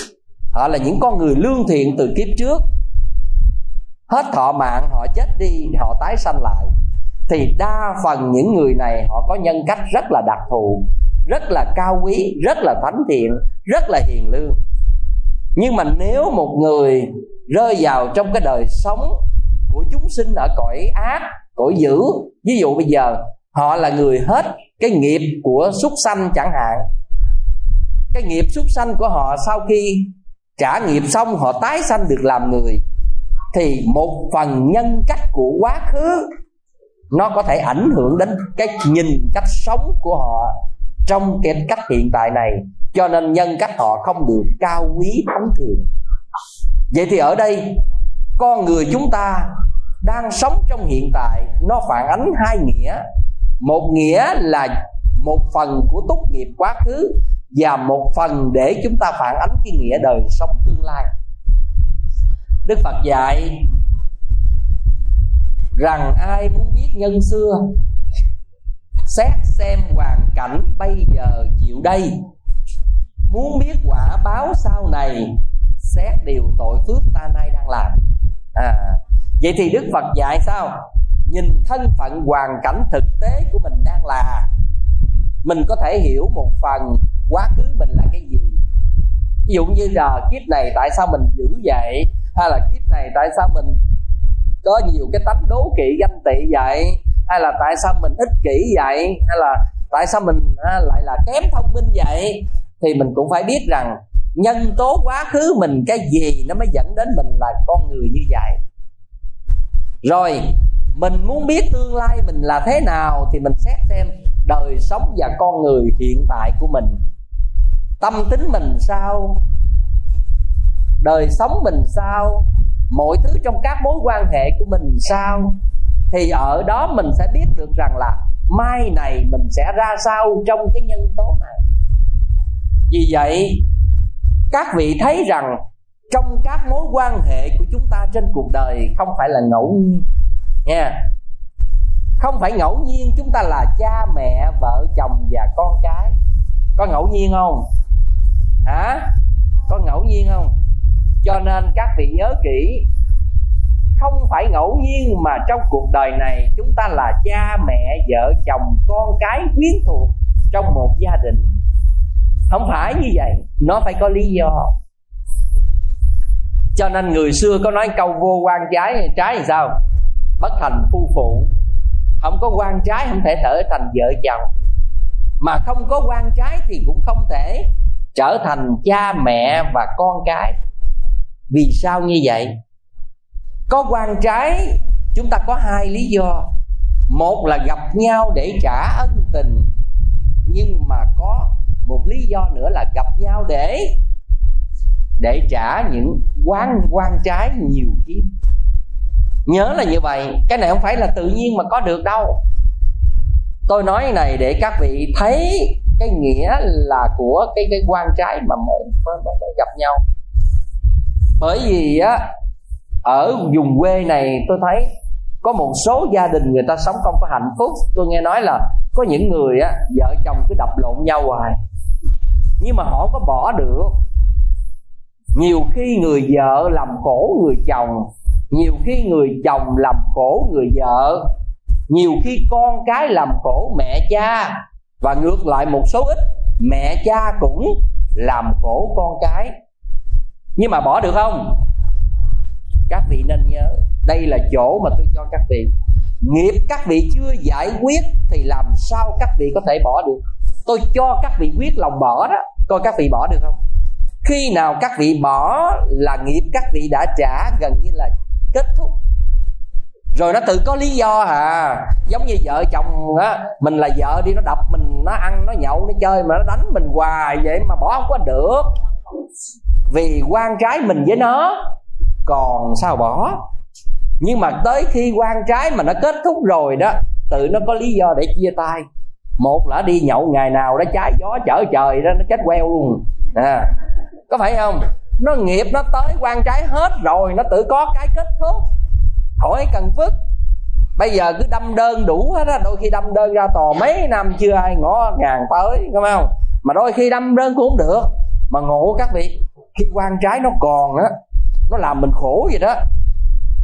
họ 0.52 0.68
là 0.68 0.78
những 0.78 1.00
con 1.00 1.18
người 1.18 1.36
lương 1.38 1.68
thiện 1.70 1.96
từ 1.98 2.14
kiếp 2.18 2.28
trước, 2.38 2.58
hết 4.08 4.26
thọ 4.34 4.52
mạng, 4.52 4.90
họ 4.92 5.06
chết 5.16 5.28
đi, 5.40 5.66
họ 5.80 5.98
tái 6.00 6.18
sanh 6.18 6.42
lại, 6.42 6.66
thì 7.30 7.56
đa 7.58 7.96
phần 8.04 8.32
những 8.32 8.56
người 8.56 8.74
này 8.74 9.08
họ 9.10 9.26
có 9.28 9.36
nhân 9.36 9.56
cách 9.68 9.80
rất 9.94 10.06
là 10.10 10.22
đặc 10.28 10.40
thù, 10.50 10.86
rất 11.28 11.44
là 11.50 11.74
cao 11.76 12.00
quý, 12.04 12.36
rất 12.44 12.58
là 12.58 12.76
thánh 12.84 13.04
thiện, 13.10 13.32
rất 13.64 13.84
là 13.90 14.02
hiền 14.08 14.30
lương. 14.30 14.58
Nhưng 15.56 15.76
mà 15.76 15.84
nếu 15.84 16.32
một 16.32 16.58
người 16.62 17.08
rơi 17.48 17.76
vào 17.80 18.08
trong 18.16 18.34
cái 18.34 18.42
đời 18.46 18.66
sống 18.84 19.00
của 19.74 19.86
chúng 19.92 20.08
sinh 20.18 20.34
ở 20.36 20.48
cõi 20.58 20.88
ác, 20.96 21.22
cõi 21.56 21.74
dữ. 21.78 22.00
Ví 22.46 22.58
dụ 22.60 22.76
bây 22.76 22.86
giờ, 22.86 23.16
họ 23.52 23.76
là 23.76 23.90
người 23.90 24.20
hết 24.20 24.46
cái 24.80 24.90
nghiệp 24.90 25.42
của 25.44 25.72
súc 25.82 25.92
sanh 26.06 26.32
chẳng 26.36 26.52
hạn. 26.54 26.78
Cái 28.14 28.24
nghiệp 28.24 28.46
súc 28.50 28.66
sanh 28.76 28.96
của 29.00 29.10
họ 29.10 29.36
sau 29.46 29.60
khi 29.70 30.06
trả 30.58 30.80
nghiệp 30.80 31.04
xong, 31.08 31.36
họ 31.36 31.60
tái 31.62 31.80
sanh 31.90 32.06
được 32.10 32.22
làm 32.22 32.52
người. 32.52 32.80
Thì 33.56 33.86
một 33.94 34.30
phần 34.34 34.72
nhân 34.72 35.04
cách 35.08 35.20
của 35.32 35.52
quá 35.60 35.88
khứ, 35.92 36.30
nó 37.12 37.32
có 37.36 37.44
thể 37.44 37.58
ảnh 37.58 37.90
hưởng 37.96 38.18
đến 38.18 38.30
cái 38.58 38.68
nhìn 38.88 39.06
cách 39.34 39.48
sống 39.66 39.92
của 40.02 40.18
họ 40.18 40.54
trong 41.08 41.40
cái 41.44 41.66
cách 41.70 41.80
hiện 41.90 42.10
tại 42.14 42.30
này. 42.32 42.52
Cho 42.94 43.08
nên 43.08 43.34
nhân 43.34 43.50
cách 43.60 43.72
họ 43.78 43.98
không 44.04 44.28
được 44.28 44.44
cao 44.60 44.90
quý 44.98 45.24
thánh 45.28 45.50
thiện 45.58 45.86
vậy 46.96 47.08
thì 47.10 47.18
ở 47.18 47.36
đây, 47.36 47.78
con 48.38 48.66
người 48.66 48.90
chúng 48.92 49.12
ta 49.12 49.50
đang 50.02 50.32
sống 50.32 50.64
trong 50.70 50.86
hiện 50.86 51.10
tại, 51.14 51.46
nó 51.62 51.82
phản 51.90 52.08
ánh 52.08 52.32
hai 52.46 52.58
nghĩa. 52.58 52.96
Một 53.60 53.90
nghĩa 53.94 54.34
là 54.40 54.88
một 55.18 55.40
phần 55.54 55.88
của 55.90 56.02
tốt 56.08 56.28
nghiệp 56.32 56.48
quá 56.58 56.76
khứ 56.86 57.22
và 57.58 57.78
một 57.78 58.12
phần 58.16 58.52
để 58.54 58.82
chúng 58.84 58.98
ta 59.00 59.12
phản 59.20 59.36
ánh 59.40 59.58
cái 59.64 59.74
nghĩa 59.80 59.98
đời 60.04 60.22
sống 60.30 60.58
tương 60.66 60.84
lai. 60.84 61.06
Đức 62.66 62.80
phật 62.84 62.96
dạy 63.06 63.68
rằng 65.78 66.16
ai 66.20 66.50
muốn 66.50 66.74
biết 66.74 66.88
nhân 66.96 67.22
xưa, 67.22 67.62
xét 69.06 69.32
xem 69.44 69.80
hoàn 69.96 70.30
cảnh 70.36 70.74
bây 70.78 71.06
giờ 71.16 71.46
chịu 71.60 71.82
đây. 71.84 72.22
Muốn 73.30 73.60
biết 73.60 73.76
quả 73.86 74.18
báo 74.24 74.54
sau 74.64 74.88
này 74.92 75.38
xét 75.96 76.26
điều 76.26 76.44
tội 76.58 76.80
phước 76.88 77.04
ta 77.14 77.28
nay 77.34 77.50
đang 77.54 77.70
làm. 77.70 77.92
À 78.54 78.74
vậy 79.44 79.54
thì 79.58 79.70
đức 79.70 79.90
phật 79.94 80.04
dạy 80.16 80.40
sao? 80.46 80.92
Nhìn 81.32 81.64
thân 81.68 81.94
phận 81.98 82.22
hoàn 82.26 82.50
cảnh 82.64 82.84
thực 82.92 83.04
tế 83.22 83.44
của 83.52 83.60
mình 83.60 83.84
đang 83.84 84.06
là, 84.06 84.48
mình 85.44 85.64
có 85.68 85.76
thể 85.76 86.00
hiểu 86.00 86.30
một 86.34 86.52
phần 86.62 86.98
quá 87.30 87.50
khứ 87.58 87.64
mình 87.80 87.90
là 87.90 88.04
cái 88.12 88.22
gì. 88.22 88.40
Ví 89.48 89.54
dụ 89.54 89.66
như 89.66 89.88
là 89.92 90.28
kiếp 90.32 90.42
này 90.50 90.72
tại 90.76 90.90
sao 90.98 91.08
mình 91.12 91.22
dữ 91.34 91.48
vậy? 91.64 92.04
Hay 92.36 92.50
là 92.50 92.60
kiếp 92.72 92.82
này 92.90 93.10
tại 93.16 93.30
sao 93.38 93.50
mình 93.54 93.78
có 94.64 94.82
nhiều 94.94 95.10
cái 95.14 95.22
tánh 95.26 95.44
đố 95.48 95.74
kỵ 95.78 95.98
ganh 96.00 96.20
tị 96.26 96.46
vậy? 96.52 96.86
Hay 97.28 97.40
là 97.40 97.52
tại 97.60 97.76
sao 97.84 97.94
mình 98.02 98.14
ích 98.18 98.34
kỷ 98.44 98.74
vậy? 98.76 99.20
Hay 99.28 99.38
là 99.40 99.56
tại 99.92 100.08
sao 100.08 100.22
mình 100.22 100.56
à, 100.58 100.80
lại 100.80 101.02
là 101.04 101.18
kém 101.26 101.44
thông 101.52 101.74
minh 101.74 101.94
vậy? 101.96 102.46
Thì 102.82 102.94
mình 102.94 103.14
cũng 103.16 103.30
phải 103.30 103.44
biết 103.44 103.66
rằng 103.70 103.98
nhân 104.36 104.76
tố 104.78 105.02
quá 105.04 105.24
khứ 105.32 105.54
mình, 105.60 105.84
cái 105.88 106.00
gì 106.12 106.46
nó 106.48 106.56
mới 106.56 106.68
dẫn 106.74 106.96
đến 106.96 107.08
mình 107.18 107.38
là 107.40 107.48
con 107.68 107.90
người 107.90 108.10
như 108.14 108.22
vậy? 108.30 108.58
Rồi, 110.02 110.42
mình 110.96 111.14
muốn 111.28 111.48
biết 111.48 111.70
tương 111.74 111.96
lai 111.96 112.18
mình 112.26 112.42
là 112.42 112.64
thế 112.66 112.82
nào 112.86 113.30
thì 113.34 113.40
mình 113.40 113.54
xét 113.58 113.78
xem 113.90 114.08
đời 114.46 114.78
sống 114.80 115.16
và 115.18 115.30
con 115.40 115.62
người 115.62 115.84
hiện 116.00 116.26
tại 116.30 116.52
của 116.60 116.68
mình. 116.68 116.86
Tâm 118.00 118.14
tính 118.32 118.48
mình 118.52 118.78
sao? 118.80 119.42
Đời 121.02 121.28
sống 121.40 121.64
mình 121.64 121.84
sao? 121.88 122.46
Mọi 122.90 123.18
thứ 123.24 123.40
trong 123.44 123.56
các 123.64 123.78
mối 123.84 123.96
quan 124.04 124.26
hệ 124.34 124.50
của 124.60 124.66
mình 124.66 124.98
sao? 125.10 125.56
Thì 126.12 126.30
ở 126.30 126.64
đó 126.68 126.94
mình 126.96 127.12
sẽ 127.18 127.28
biết 127.34 127.46
được 127.56 127.70
rằng 127.78 127.98
là 127.98 128.18
mai 128.50 128.90
này 128.90 129.26
mình 129.32 129.48
sẽ 129.52 129.72
ra 129.76 129.96
sao 130.06 130.44
trong 130.48 130.60
cái 130.74 130.82
nhân 130.82 131.14
tố 131.18 131.38
này. 131.42 131.60
Vì 132.92 133.10
vậy 133.12 133.64
các 134.54 134.68
vị 134.76 134.98
thấy 135.02 135.24
rằng 135.28 135.58
trong 136.12 136.42
các 136.44 136.60
mối 136.70 136.86
quan 136.92 137.22
hệ 137.22 137.50
của 137.58 137.66
chúng 137.72 137.88
ta 137.92 138.08
trên 138.14 138.32
cuộc 138.34 138.50
đời 138.54 138.96
không 138.98 139.08
phải 139.18 139.30
là 139.30 139.40
ngẫu 139.50 139.74
nhiên, 139.74 140.04
nha. 140.66 141.10
Không 142.20 142.40
phải 142.40 142.52
ngẫu 142.52 142.84
nhiên 142.86 143.14
chúng 143.18 143.32
ta 143.32 143.44
là 143.44 143.66
cha, 143.78 144.06
mẹ, 144.16 144.52
vợ, 144.62 144.88
chồng 144.96 145.28
và 145.32 145.48
con 145.56 145.80
cái. 145.84 146.12
Có 146.78 146.86
ngẫu 146.86 147.08
nhiên 147.08 147.32
không? 147.32 147.64
Hả? 148.66 149.08
Có 149.70 149.80
ngẫu 149.86 150.04
nhiên 150.04 150.28
không? 150.30 150.58
Cho 151.24 151.40
nên 151.40 151.72
các 151.76 151.90
vị 151.98 152.14
nhớ 152.18 152.34
kỹ, 152.44 152.88
không 154.00 154.26
phải 154.30 154.48
ngẫu 154.52 154.80
nhiên 154.84 155.24
mà 155.24 155.32
trong 155.48 155.60
cuộc 155.70 155.90
đời 155.94 156.12
này 156.20 156.50
chúng 156.58 156.72
ta 156.76 156.88
là 156.88 157.14
cha, 157.24 157.58
mẹ, 157.68 157.98
vợ, 158.10 158.34
chồng, 158.46 158.78
con 158.88 159.18
cái 159.20 159.40
quyến 159.56 159.74
thuộc 159.86 160.10
trong 160.52 160.74
một 160.74 160.96
gia 161.00 161.18
đình 161.24 161.48
không 162.54 162.68
phải 162.68 162.94
như 163.02 163.10
vậy. 163.16 163.32
Nó 163.62 163.80
phải 163.84 163.94
có 164.00 164.10
lý 164.10 164.32
do. 164.32 164.66
Cho 166.76 166.90
nên 166.90 167.14
người 167.14 167.34
xưa 167.34 167.58
có 167.64 167.72
nói 167.72 167.90
câu 167.98 168.14
vô 168.22 168.40
quan 168.44 168.62
trái 168.72 169.10
trái 169.18 169.36
thì 169.38 169.44
sao? 169.48 169.70
Bất 170.40 170.52
thành 170.60 170.86
phu 170.92 171.10
phụ. 171.16 171.48
Không 172.22 172.38
có 172.42 172.52
quan 172.58 172.80
trái, 172.86 173.08
không 173.10 173.22
thể 173.26 173.36
trở 173.44 173.62
thành 173.70 173.90
vợ 173.96 174.14
chồng. 174.24 174.42
Mà 175.40 175.58
không 175.66 175.88
có 175.90 176.02
quan 176.08 176.30
trái 176.36 176.60
thì 176.68 176.84
cũng 176.86 177.02
không 177.02 177.26
thể 177.30 177.72
trở 178.16 178.38
thành 178.46 178.76
cha 178.84 179.14
mẹ 179.14 179.64
và 179.74 179.88
con 179.98 180.18
cái. 180.26 180.54
Vì 181.50 181.72
sao 181.82 182.02
như 182.02 182.16
vậy? 182.24 182.58
Có 183.70 183.86
quan 183.90 184.16
trái, 184.22 184.78
chúng 185.16 185.30
ta 185.30 185.38
có 185.48 185.56
hai 185.56 185.88
lý 185.88 186.08
do. 186.08 186.52
Một 187.10 187.46
là 187.48 187.58
gặp 187.68 187.80
nhau 187.96 188.32
để 188.36 188.60
trả 188.62 188.98
ân 188.98 189.26
tình, 189.34 189.70
nhưng 190.46 190.84
mà 190.88 190.98
có 191.18 191.53
một 191.86 192.04
lý 192.06 192.26
do 192.30 192.50
nữa 192.56 192.70
là 192.70 192.86
gặp 192.96 193.06
nhau 193.20 193.44
để 193.48 193.80
để 195.20 195.48
trả 195.50 195.90
những 195.90 196.22
quan 196.46 196.82
quan 196.92 197.18
trái 197.24 197.50
nhiều 197.70 197.88
kiếp 198.08 198.24
nhớ 199.46 199.74
là 199.78 199.84
như 199.84 200.00
vậy. 200.00 200.36
Cái 200.50 200.58
này 200.58 200.70
không 200.70 200.82
phải 200.82 200.98
là 200.98 201.08
tự 201.16 201.30
nhiên 201.30 201.58
mà 201.58 201.64
có 201.70 201.80
được 201.80 202.04
đâu. 202.04 202.38
Tôi 203.68 203.84
nói 203.84 204.12
này 204.16 204.38
để 204.38 204.58
các 204.62 204.74
vị 204.82 205.14
thấy 205.20 205.60
cái 206.00 206.10
nghĩa 206.10 206.50
là 206.62 207.08
của 207.18 207.46
cái 207.56 207.66
cái 207.70 207.80
quan 207.88 208.08
trái 208.18 208.40
mà 208.48 208.56
mới, 208.56 208.92
mới, 209.06 209.16
mới, 209.26 209.36
mới 209.42 209.54
gặp 209.58 209.68
nhau. 209.78 209.94
Bởi 211.40 211.60
vì 211.68 212.00
á 212.00 212.30
ở 213.04 213.36
vùng 213.56 213.80
quê 213.80 214.04
này 214.04 214.46
tôi 214.48 214.58
thấy 214.62 214.88
có 215.42 215.54
một 215.54 215.74
số 215.86 216.08
gia 216.14 216.28
đình 216.28 216.54
người 216.54 216.64
ta 216.68 216.76
sống 216.86 216.96
không 217.04 217.16
có 217.22 217.28
hạnh 217.32 217.50
phúc. 217.58 217.72
Tôi 217.96 218.06
nghe 218.08 218.22
nói 218.22 218.42
là 218.42 218.60
có 218.94 219.04
những 219.04 219.30
người 219.30 219.60
á 219.60 219.72
vợ 219.98 220.16
chồng 220.26 220.38
cứ 220.50 220.56
đập 220.58 220.70
lộn 220.78 220.96
nhau 221.06 221.22
hoài 221.26 221.54
nhưng 222.64 222.76
mà 222.76 222.84
họ 222.84 223.10
có 223.14 223.20
bỏ 223.20 223.52
được. 223.52 223.90
Nhiều 225.36 225.62
khi 225.74 225.98
người 226.02 226.28
vợ 226.30 226.70
làm 226.70 226.88
khổ 227.04 227.42
người 227.44 227.56
chồng, 227.68 227.90
nhiều 228.50 228.74
khi 228.86 229.04
người 229.10 229.42
chồng 229.44 229.78
làm 229.78 229.96
khổ 230.14 230.50
người 230.52 230.70
vợ, 230.76 231.30
nhiều 231.90 232.12
khi 232.24 232.48
con 232.52 232.84
cái 232.86 233.10
làm 233.10 233.30
khổ 233.44 233.76
mẹ 233.78 234.00
cha, 234.10 234.54
và 235.02 235.14
ngược 235.14 235.48
lại 235.48 235.66
một 235.66 235.82
số 235.94 236.04
ít, 236.04 236.18
mẹ 236.60 236.96
cha 237.06 237.34
cũng 237.40 237.66
làm 238.16 238.54
khổ 238.62 238.94
con 238.96 239.18
cái. 239.22 239.52
Nhưng 240.56 240.72
mà 240.72 240.82
bỏ 240.82 241.02
được 241.02 241.12
không? 241.14 241.56
Các 242.90 243.04
vị 243.10 243.24
nên 243.28 243.40
nhớ, 243.50 243.76
đây 244.06 244.28
là 244.28 244.38
chỗ 244.52 244.80
mà 244.84 244.90
tôi 244.98 245.08
cho 245.16 245.26
các 245.32 245.42
vị. 245.50 245.70
Nghiệp 246.22 246.54
các 246.70 246.80
vị 246.88 247.10
chưa 247.14 247.32
giải 247.42 247.70
quyết 247.82 248.02
thì 248.30 248.44
làm 248.44 248.66
sao 248.76 249.18
các 249.20 249.30
vị 249.40 249.52
có 249.56 249.62
thể 249.68 249.80
bỏ 249.84 250.02
được? 250.06 250.20
Tôi 250.66 250.80
cho 250.94 251.20
các 251.24 251.32
vị 251.40 251.54
quyết 251.58 251.74
lòng 251.78 252.00
bỏ 252.00 252.28
đó 252.28 252.36
coi 252.68 252.80
các 252.84 252.96
vị 252.98 253.10
bỏ 253.12 253.28
được 253.28 253.40
không? 253.42 253.56
Khi 254.26 254.54
nào 254.56 254.76
các 254.82 254.92
vị 255.00 255.20
bỏ 255.24 255.72
là 255.90 256.18
nghiệp 256.26 256.44
các 256.54 256.64
vị 256.74 256.88
đã 256.92 257.06
trả 257.18 257.52
gần 257.60 257.74
như 257.84 257.90
là 257.94 258.10
kết 258.54 258.66
thúc. 258.78 258.92
Rồi 260.16 260.34
nó 260.34 260.40
tự 260.48 260.62
có 260.66 260.76
lý 260.76 260.90
do 260.90 261.20
à 261.20 261.76
giống 262.08 262.26
như 262.26 262.36
vợ 262.46 262.64
chồng 262.72 263.16
á, 263.22 263.46
mình 263.60 263.78
là 263.78 263.90
vợ 263.98 264.22
đi, 264.26 264.34
nó 264.34 264.42
đập 264.46 264.58
mình, 264.72 265.04
nó 265.06 265.12
ăn, 265.12 265.46
nó 265.46 265.54
nhậu, 265.54 265.88
nó 265.88 265.94
chơi, 266.02 266.24
mà 266.24 266.36
nó 266.38 266.44
đánh 266.44 266.74
mình 266.74 266.88
hoài 266.94 267.38
vậy 267.44 267.60
mà 267.68 267.76
bỏ 267.76 267.94
không 267.94 268.06
có 268.10 268.18
được. 268.18 268.62
Vì 269.94 270.24
quan 270.30 270.56
trái 270.60 270.80
mình 270.82 271.04
với 271.08 271.16
nó, 271.16 271.64
còn 272.26 272.74
sao 272.82 272.96
bỏ? 272.96 273.32
Nhưng 274.20 274.40
mà 274.40 274.62
tới 274.66 274.86
khi 274.90 275.14
quan 275.16 275.38
trái 275.48 275.72
mà 275.72 275.84
nó 275.84 275.94
kết 276.02 276.16
thúc 276.24 276.38
rồi 276.46 276.76
đó, 276.76 276.94
tự 277.30 277.48
nó 277.52 277.60
có 277.68 277.74
lý 277.74 277.94
do 277.94 278.14
để 278.18 278.26
chia 278.36 278.50
tay 278.58 278.82
một 279.38 279.68
là 279.68 279.82
đi 279.82 280.00
nhậu 280.00 280.32
ngày 280.34 280.50
nào 280.50 280.78
đó 280.78 280.86
trái 280.94 281.14
gió 281.20 281.38
chở 281.46 281.64
trời 281.72 282.02
đó 282.02 282.12
nó 282.18 282.26
chết 282.30 282.40
queo 282.46 282.70
luôn. 282.70 283.04
À, 283.36 283.66
có 284.30 284.38
phải 284.38 284.56
không? 284.56 284.80
Nó 285.22 285.36
nghiệp 285.36 285.68
nó 285.74 285.84
tới 285.94 286.16
quan 286.20 286.42
trái 286.46 286.64
hết 286.68 286.90
rồi 287.04 287.34
nó 287.34 287.44
tự 287.52 287.66
có 287.70 287.94
cái 287.96 288.08
kết 288.16 288.28
thúc. 288.40 288.64
Khỏi 289.38 289.66
cần 289.74 289.92
vứt. 289.96 290.14
Bây 290.98 291.10
giờ 291.10 291.34
cứ 291.40 291.46
đâm 291.52 291.76
đơn 291.76 292.06
đủ 292.06 292.34
hết 292.38 292.48
á 292.48 292.60
đôi 292.64 292.76
khi 292.78 292.90
đâm 292.90 293.14
đơn 293.14 293.34
ra 293.34 293.48
tòa 293.54 293.74
mấy 293.80 294.08
năm 294.08 294.34
chưa 294.40 294.52
ai 294.52 294.76
ngõ 294.76 295.12
ngàn 295.18 295.40
tới 295.50 295.90
đúng 295.94 296.04
không? 296.04 296.28
Mà 296.64 296.74
đôi 296.74 296.94
khi 296.94 297.10
đâm 297.10 297.36
đơn 297.36 297.54
cũng 297.56 297.70
không 297.70 297.78
được. 297.78 298.02
Mà 298.50 298.60
ngộ 298.60 298.96
các 299.00 299.10
vị 299.14 299.42
khi 299.80 299.86
quan 299.94 300.18
trái 300.22 300.40
nó 300.40 300.50
còn 300.60 300.96
á 300.96 301.10
nó 301.72 301.78
làm 301.78 302.02
mình 302.02 302.12
khổ 302.14 302.48
vậy 302.52 302.60
đó. 302.60 302.76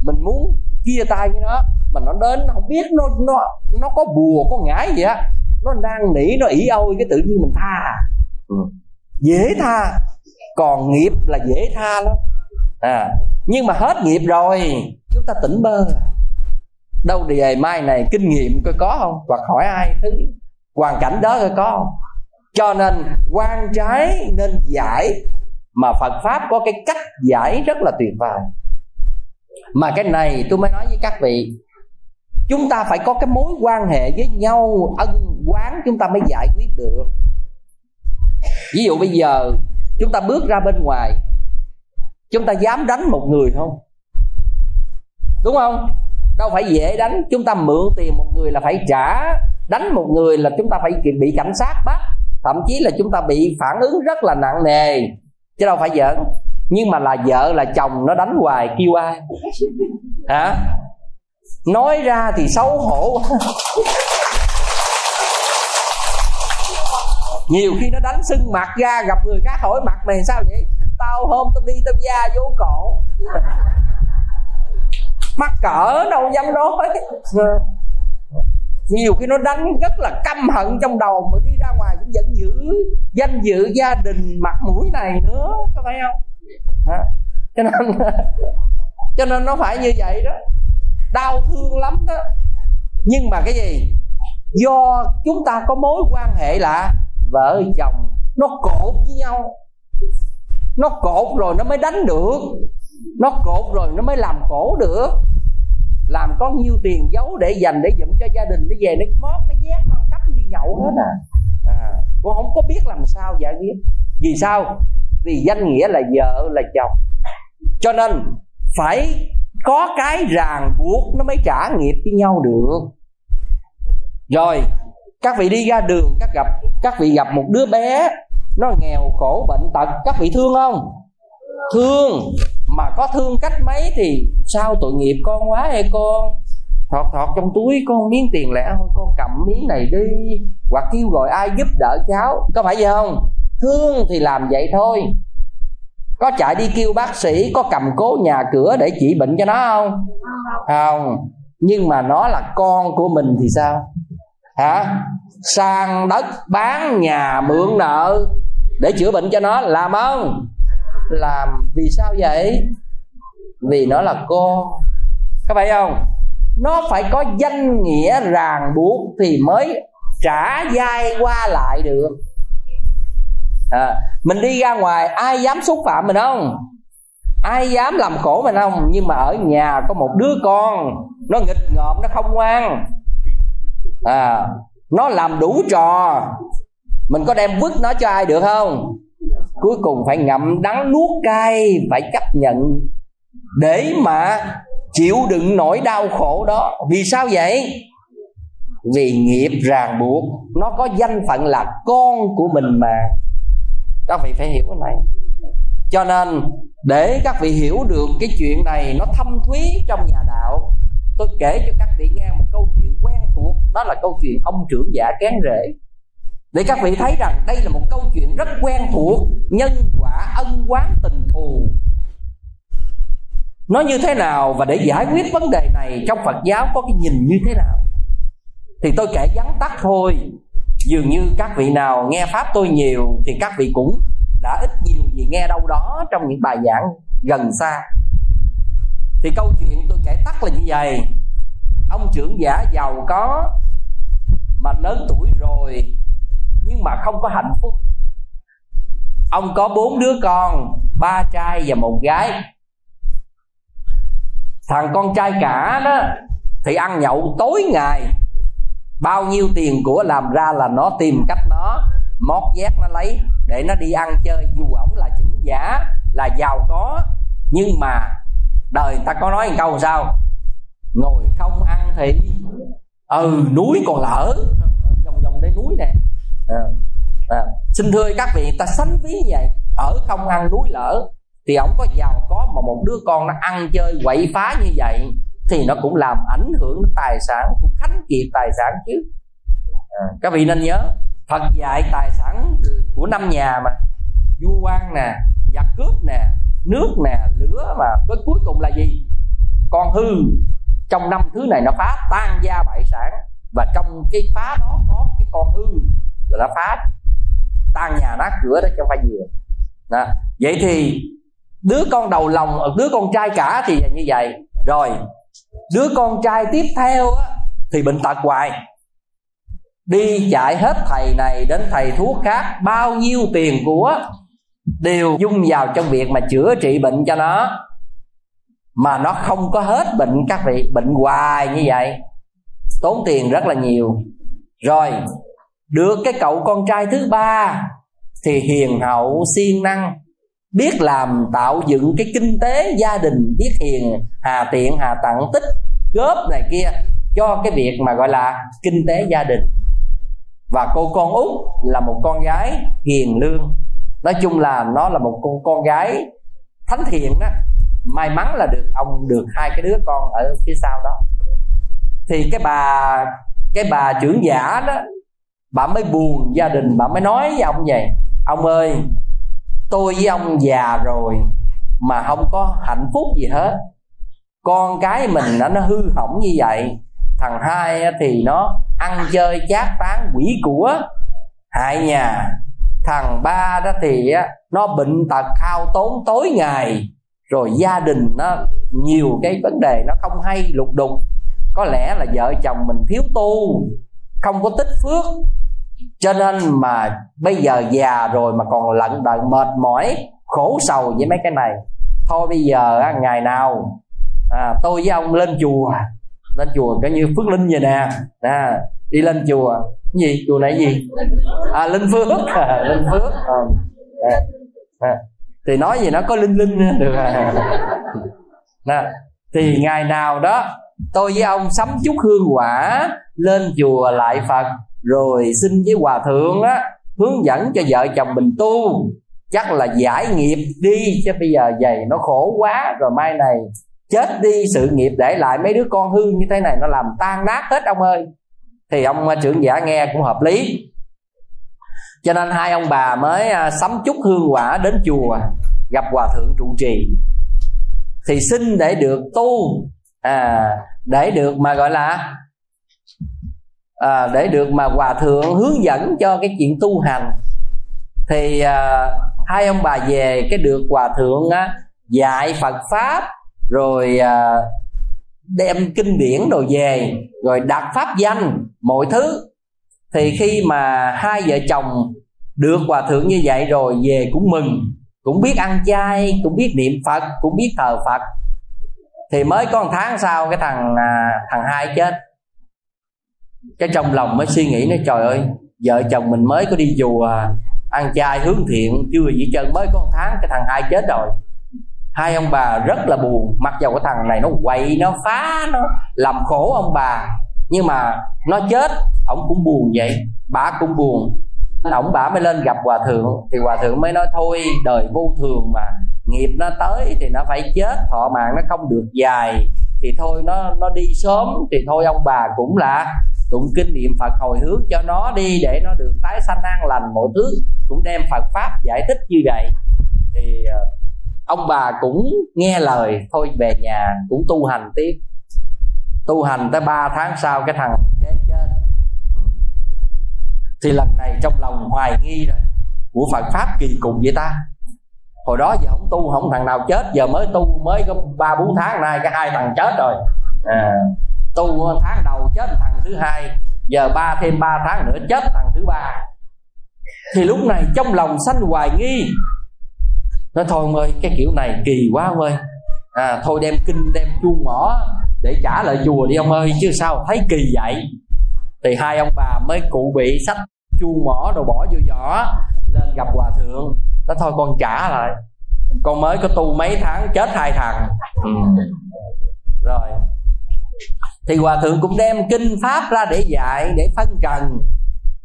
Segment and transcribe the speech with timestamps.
[0.04, 1.62] Mình muốn chia tay với nó
[1.94, 3.34] mà nó đến nó không biết nó nó
[3.82, 5.24] nó có bùa có ngải gì á
[5.64, 7.94] nó đang nỉ nó ỉ ôi cái tự nhiên mình tha
[8.48, 8.56] ừ.
[9.20, 10.00] dễ tha.
[10.56, 12.16] Còn nghiệp là dễ tha lắm.
[12.82, 13.10] À
[13.52, 14.62] nhưng mà hết nghiệp rồi
[15.10, 15.86] chúng ta tỉnh bơ.
[17.06, 19.20] Đâu đề mai này kinh nghiệm coi có không?
[19.28, 20.10] Hoặc hỏi ai thứ
[20.76, 21.88] hoàn cảnh đó coi có không?
[22.54, 22.94] Cho nên
[23.32, 25.14] quan trái nên giải.
[25.74, 28.40] Mà phật pháp có cái cách giải rất là tuyệt vời.
[29.74, 31.54] Mà cái này tôi mới nói với các vị
[32.50, 35.10] chúng ta phải có cái mối quan hệ với nhau, ân
[35.46, 37.06] quán chúng ta mới giải quyết được.
[38.76, 39.52] Ví dụ bây giờ,
[40.00, 41.12] chúng ta bước ra bên ngoài,
[42.32, 43.80] chúng ta dám đánh một người không?
[45.44, 45.90] Đúng không?
[46.38, 49.34] Đâu phải dễ đánh, chúng ta mượn tiền một người là phải trả.
[49.70, 52.00] Đánh một người là chúng ta phải bị cảnh sát bắt.
[52.44, 55.02] Thậm chí là chúng ta bị phản ứng rất là nặng nề.
[55.58, 56.18] Chứ đâu phải giỡn.
[56.70, 59.22] Nhưng mà là vợ là chồng, nó đánh hoài kêu ai?
[60.28, 60.56] Hả?
[61.68, 63.22] Nói ra thì xấu hổ.
[67.50, 70.66] Nhiều khi nó đánh sưng mặt ra gặp người khác hỏi mặt mày sao vậy?
[71.00, 73.04] Tao hôm tao đi tao da vô cổ.
[75.38, 76.90] Mắc cỡ đâu dám nói.
[78.90, 82.12] Nhiều khi nó đánh rất là căm hận trong đầu mà đi ra ngoài cũng
[82.14, 82.54] vẫn giữ
[83.14, 86.22] danh dự gia đình mặt mũi này nữa có phải không?
[86.94, 87.04] À,
[87.56, 88.00] cho nên
[89.18, 90.32] cho nên nó phải như vậy đó
[91.14, 92.18] đau thương lắm đó.
[93.06, 93.96] Nhưng mà cái gì?
[94.54, 96.94] Do chúng ta có mối quan hệ là
[97.32, 99.56] vợ chồng nó cột với nhau.
[100.78, 102.40] Nó cột rồi nó mới đánh được.
[103.20, 105.10] Nó cột rồi nó mới làm khổ được.
[106.08, 109.06] Làm có nhiêu tiền giấu để dành để dụm cho gia đình nó về, nó
[109.22, 111.12] mót, nó vét nó cắp, nó đi nhậu hết à.
[111.66, 111.92] à
[112.24, 113.74] con không có biết làm sao giải quyết.
[114.22, 114.82] Vì sao?
[115.24, 116.92] Vì danh nghĩa là vợ, là chồng.
[117.80, 118.24] Cho nên
[118.78, 119.30] phải
[119.70, 122.80] có cái ràng buộc nó mới trả nghiệp với nhau được.
[124.30, 124.62] Rồi,
[125.22, 126.48] các vị đi ra đường, các gặp,
[126.84, 128.10] các vị gặp một đứa bé,
[128.58, 130.92] nó nghèo khổ bệnh tật, các vị thương không?
[131.74, 132.20] Thương.
[132.78, 136.26] Mà có thương cách mấy thì sao tội nghiệp con quá hay con?
[136.92, 140.38] Thọt thọt trong túi, con miếng tiền lẻ thôi, con cầm miếng này đi.
[140.70, 143.30] Hoặc kêu gọi ai giúp đỡ cháu, có phải vậy không?
[143.62, 145.02] Thương thì làm vậy thôi
[146.20, 149.46] có chạy đi kêu bác sĩ, có cầm cố nhà cửa để trị bệnh cho
[149.46, 150.06] nó không?
[150.68, 151.18] Không.
[151.60, 153.94] Nhưng mà nó là con của mình thì sao?
[154.58, 155.04] Hả?
[155.56, 158.26] Sang đất bán nhà mượn nợ
[158.82, 160.48] để chữa bệnh cho nó, làm không?
[161.10, 161.70] Làm.
[161.76, 162.68] Vì sao vậy?
[163.70, 164.68] Vì nó là con.
[165.48, 166.06] Có phải không?
[166.58, 169.82] Nó phải có danh nghĩa ràng buộc thì mới
[170.22, 172.10] trả dai qua lại được
[173.72, 176.58] à, mình đi ra ngoài ai dám xúc phạm mình không?
[177.44, 178.88] Ai dám làm khổ mình không?
[178.92, 180.94] Nhưng mà ở nhà có một đứa con
[181.30, 182.86] nó nghịch ngợm nó không ngoan.
[184.06, 184.48] À
[184.92, 186.22] nó làm đủ trò.
[187.10, 188.98] Mình có đem vứt nó cho ai được không?
[189.54, 192.56] Cuối cùng phải ngậm đắng nuốt cay phải chấp nhận
[193.60, 194.38] để mà
[194.94, 196.78] chịu đựng nỗi đau khổ đó.
[196.90, 197.84] Vì sao vậy?
[198.96, 200.24] Vì nghiệp ràng buộc.
[200.56, 202.98] Nó có danh phận là con của mình mà
[204.10, 204.96] các vị phải hiểu cái này.
[205.92, 206.42] Cho nên,
[206.84, 210.74] để các vị hiểu được cái chuyện này, nó thâm thúy trong nhà đạo,
[211.18, 214.40] tôi kể cho các vị nghe một câu chuyện quen thuộc, đó là câu chuyện
[214.44, 215.74] ông trưởng giả kén rễ
[216.52, 220.34] để các vị thấy rằng đây là một câu chuyện rất quen thuộc, nhân quả
[220.38, 221.70] ân quán tình thù.
[223.68, 226.82] Nó như thế nào và để giải quyết vấn đề này trong phật giáo có
[226.82, 227.78] cái nhìn như thế nào?
[228.84, 230.32] Thì tôi kể vắn tắt thôi
[230.86, 234.02] dường như các vị nào nghe pháp tôi nhiều thì các vị cũng
[234.42, 236.84] đã ít nhiều gì nghe đâu đó trong những bài giảng
[237.24, 237.82] gần xa.
[239.24, 241.08] Thì câu chuyện tôi kể tắt là như vậy.
[241.90, 243.54] Ông trưởng giả giàu có
[244.58, 245.96] mà lớn tuổi rồi
[246.66, 247.74] nhưng mà không có hạnh phúc.
[249.32, 252.32] Ông có bốn đứa con, ba trai và một gái.
[254.68, 256.02] Thằng con trai cả đó
[256.66, 258.02] thì ăn nhậu tối ngày
[259.00, 261.88] bao nhiêu tiền của làm ra là nó tìm cách nó
[262.20, 264.46] mót dép nó lấy để nó đi ăn chơi.
[264.58, 267.00] Dù ổng là trưởng giả là giàu có
[267.52, 268.08] nhưng mà
[268.72, 270.18] đời ta có nói một câu sao?
[270.94, 272.22] Ngồi không ăn thì
[273.08, 274.36] ừ núi còn lỡ
[275.06, 275.94] vòng vòng đây núi nè.
[276.48, 276.62] À,
[277.30, 277.44] à.
[277.74, 279.48] xin thưa các vị ta sánh ví như vậy.
[279.76, 281.10] Ở không ăn núi lỡ
[281.48, 284.72] thì ổng có giàu có mà một đứa con nó ăn chơi quậy phá như
[284.76, 285.12] vậy
[285.50, 288.94] thì nó cũng làm ảnh hưởng đến tài sản cũng khánh kiệt tài sản chứ.
[289.90, 290.78] À, các vị nên nhớ
[291.30, 292.58] Phật dạy tài sản
[292.96, 293.72] của năm nhà mà.
[294.42, 295.16] Vua quan nè
[295.54, 296.26] giặc cướp nè
[296.66, 297.86] nước nè lửa mà.
[298.08, 299.08] Cái cuối cùng là gì?
[299.70, 300.16] Con hư.
[300.90, 303.12] Trong năm thứ này nó phá tan gia bại sản
[303.54, 305.64] và trong cái phá đó có cái con hư
[306.30, 306.86] là nó phá
[307.74, 309.26] tan nhà nát cửa đó cho phải vừa.
[309.90, 310.06] Đó.
[310.40, 311.02] vậy thì
[311.62, 314.34] đứa con đầu lòng đứa con trai cả thì là như vậy.
[314.66, 314.90] Rồi
[315.74, 317.24] đứa con trai tiếp theo á,
[317.72, 318.52] thì bệnh tật hoài.
[319.86, 323.96] Đi chạy hết thầy này đến thầy thuốc khác bao nhiêu tiền của
[324.82, 327.60] đều dung vào trong việc mà chữa trị bệnh cho nó.
[328.76, 332.00] Mà nó không có hết bệnh các vị bệnh hoài như vậy.
[332.82, 333.98] Tốn tiền rất là nhiều.
[334.66, 334.92] Rồi
[335.70, 337.64] được cái cậu con trai thứ ba
[338.26, 339.94] thì hiền hậu siêng năng
[340.54, 345.20] biết làm tạo dựng cái kinh tế gia đình, biết hiền, hà tiện, hà tặng,
[345.34, 345.44] tích
[345.94, 346.70] góp này kia
[347.16, 349.40] cho cái việc mà gọi là kinh tế gia đình.
[350.50, 353.56] Và cô con út là một con gái hiền lương.
[354.04, 356.06] Nói chung là nó là một cô con gái
[356.68, 357.28] thánh thiện đó
[357.86, 360.92] may mắn là được ông, được hai cái đứa con ở phía sau đó.
[362.10, 363.06] Thì cái bà
[363.54, 364.82] cái bà trưởng giả đó,
[365.52, 367.90] bà mới buồn gia đình, bà mới nói với ông vậy,
[368.26, 368.76] ông ơi
[369.70, 371.16] tôi với ông già rồi
[371.80, 373.58] mà không có hạnh phúc gì hết.
[374.44, 376.78] Con cái mình nó, nó hư hỏng như vậy
[377.20, 380.82] thằng hai thì nó ăn chơi chát tán quỷ của
[381.52, 382.32] hại nhà.
[382.86, 384.14] Thằng ba đó thì
[384.52, 386.90] nó bệnh tật khao tốn tối ngày
[387.30, 388.38] rồi gia đình nó
[388.72, 390.92] nhiều cái vấn đề nó không hay lục đục.
[391.54, 393.62] Có lẽ là vợ chồng mình thiếu tu
[394.22, 395.06] không có tích phước
[396.00, 400.94] cho nên mà bây giờ già rồi mà còn lận đận mệt mỏi khổ sầu
[400.98, 401.52] với mấy cái này.
[402.10, 403.80] Thôi bây giờ ngày nào
[404.30, 405.72] à, tôi với ông lên chùa.
[406.38, 407.90] Lên chùa coi như phước linh vậy nè.
[408.22, 408.60] À,
[408.92, 409.54] đi lên chùa.
[409.94, 410.24] Cái gì?
[410.28, 410.88] Chùa này gì?
[411.54, 412.08] À linh phước.
[412.36, 413.14] À, linh phước.
[413.14, 413.38] À,
[414.10, 414.18] à,
[414.80, 414.96] à.
[415.48, 417.34] thì nói gì nó có linh linh được à.
[418.66, 418.84] nè
[419.34, 420.46] thì ngày nào đó
[420.94, 424.46] tôi với ông sắm chút hương quả lên chùa lại phật
[424.84, 426.64] rồi xin với hòa thượng á
[426.98, 428.86] hướng dẫn cho vợ chồng mình tu.
[429.32, 433.36] Chắc là giải nghiệp đi chứ bây giờ vậy nó khổ quá rồi mai này
[433.90, 436.86] chết đi sự nghiệp để lại mấy đứa con hư như thế này nó làm
[437.00, 438.06] tan nát hết ông ơi.
[438.72, 440.66] Thì ông à, trưởng giả nghe cũng hợp lý.
[442.04, 445.18] Cho nên hai ông bà mới à, sắm chút hương quả đến chùa
[445.72, 446.88] gặp hòa thượng trụ trì.
[448.08, 449.30] Thì xin để được tu.
[450.02, 450.50] À,
[450.86, 452.16] để được mà gọi là
[453.80, 457.12] à, để được mà hòa thượng hướng dẫn cho cái chuyện tu hành
[458.10, 458.88] thì à,
[459.28, 461.54] hai ông bà về cái được hòa thượng á
[461.90, 463.04] dạy phật pháp
[463.50, 464.36] rồi à,
[465.28, 466.94] đem kinh điển đồ về
[467.26, 469.26] rồi đặt pháp danh mọi thứ.
[469.94, 471.94] Thì khi mà hai vợ chồng
[472.36, 474.74] được hòa thượng như vậy rồi về cũng mừng
[475.04, 478.02] cũng biết ăn chay cũng biết niệm phật cũng biết thờ phật.
[479.12, 481.94] Thì mới có một tháng sau cái thằng à, thằng hai chết
[483.60, 485.22] cái trong lòng mới suy nghĩ nói, trời ơi,
[485.66, 487.30] vợ chồng mình mới có đi chùa à,
[487.70, 490.86] ăn chay hướng thiện, chưa gì chân mới có một tháng cái thằng hai chết
[490.88, 491.08] rồi.
[491.94, 495.48] Hai ông bà rất là buồn, mặc dầu cái thằng này nó quậy, nó phá,
[495.54, 495.60] nó
[495.96, 497.08] làm khổ ông bà,
[497.50, 498.72] nhưng mà nó chết
[499.08, 501.22] ông cũng buồn vậy, bà cũng buồn.
[501.64, 505.16] Ổng bà mới lên gặp hòa thượng, thì hòa thượng mới nói, thôi, đời vô
[505.20, 505.66] thường mà,
[506.06, 509.48] nghiệp nó tới thì nó phải chết, thọ mạng nó không được dài,
[509.82, 512.94] thì thôi nó nó đi sớm, thì thôi ông bà cũng là
[513.32, 516.68] tụng kinh niệm phật hồi hướng cho nó đi để nó được tái sanh an
[516.68, 519.50] lành mọi thứ cũng đem phật pháp giải thích như vậy.
[520.14, 520.66] Thì ờ,
[521.26, 525.00] ông bà cũng nghe lời thôi về nhà cũng tu hành tiếp.
[526.08, 528.48] Tu hành tới 3 tháng sau cái thằng kế chết.
[530.64, 532.38] Thì lần này trong lòng hoài nghi rồi.
[532.94, 534.36] Của phật pháp kỳ cục vậy ta?
[535.26, 538.36] Hồi đó giờ không tu không thằng nào chết giờ mới tu mới có ba
[538.36, 539.96] bốn tháng nay cái hai thằng chết rồi.
[540.46, 540.72] À,
[541.40, 543.38] tu tháng đầu chết thằng thứ hai
[543.68, 546.06] giờ ba thêm ba tháng nữa chết thằng thứ ba.
[547.16, 549.12] Thì lúc này trong lòng sanh hoài nghi.
[550.34, 552.38] Nói thôi ông ơi cái kiểu này kỳ quá ông ơi.
[552.94, 554.82] À, thôi đem kinh đem chuông mỏ
[555.22, 557.84] để trả lại chùa đi ông ơi chứ sao thấy kỳ vậy?
[558.64, 560.38] Thì hai ông bà mới cụ bị sách
[560.80, 562.26] chuông mỏ rồi bỏ vô giỏ
[562.74, 563.78] lên gặp hòa thượng.
[564.08, 565.12] Nó thôi con trả lại.
[565.84, 567.88] Con mới có tu mấy tháng chết hai thằng.
[568.24, 568.32] Ừ.
[569.64, 569.90] rồi
[571.30, 574.62] thì hòa thượng cũng đem kinh pháp ra để dạy, để phân trần.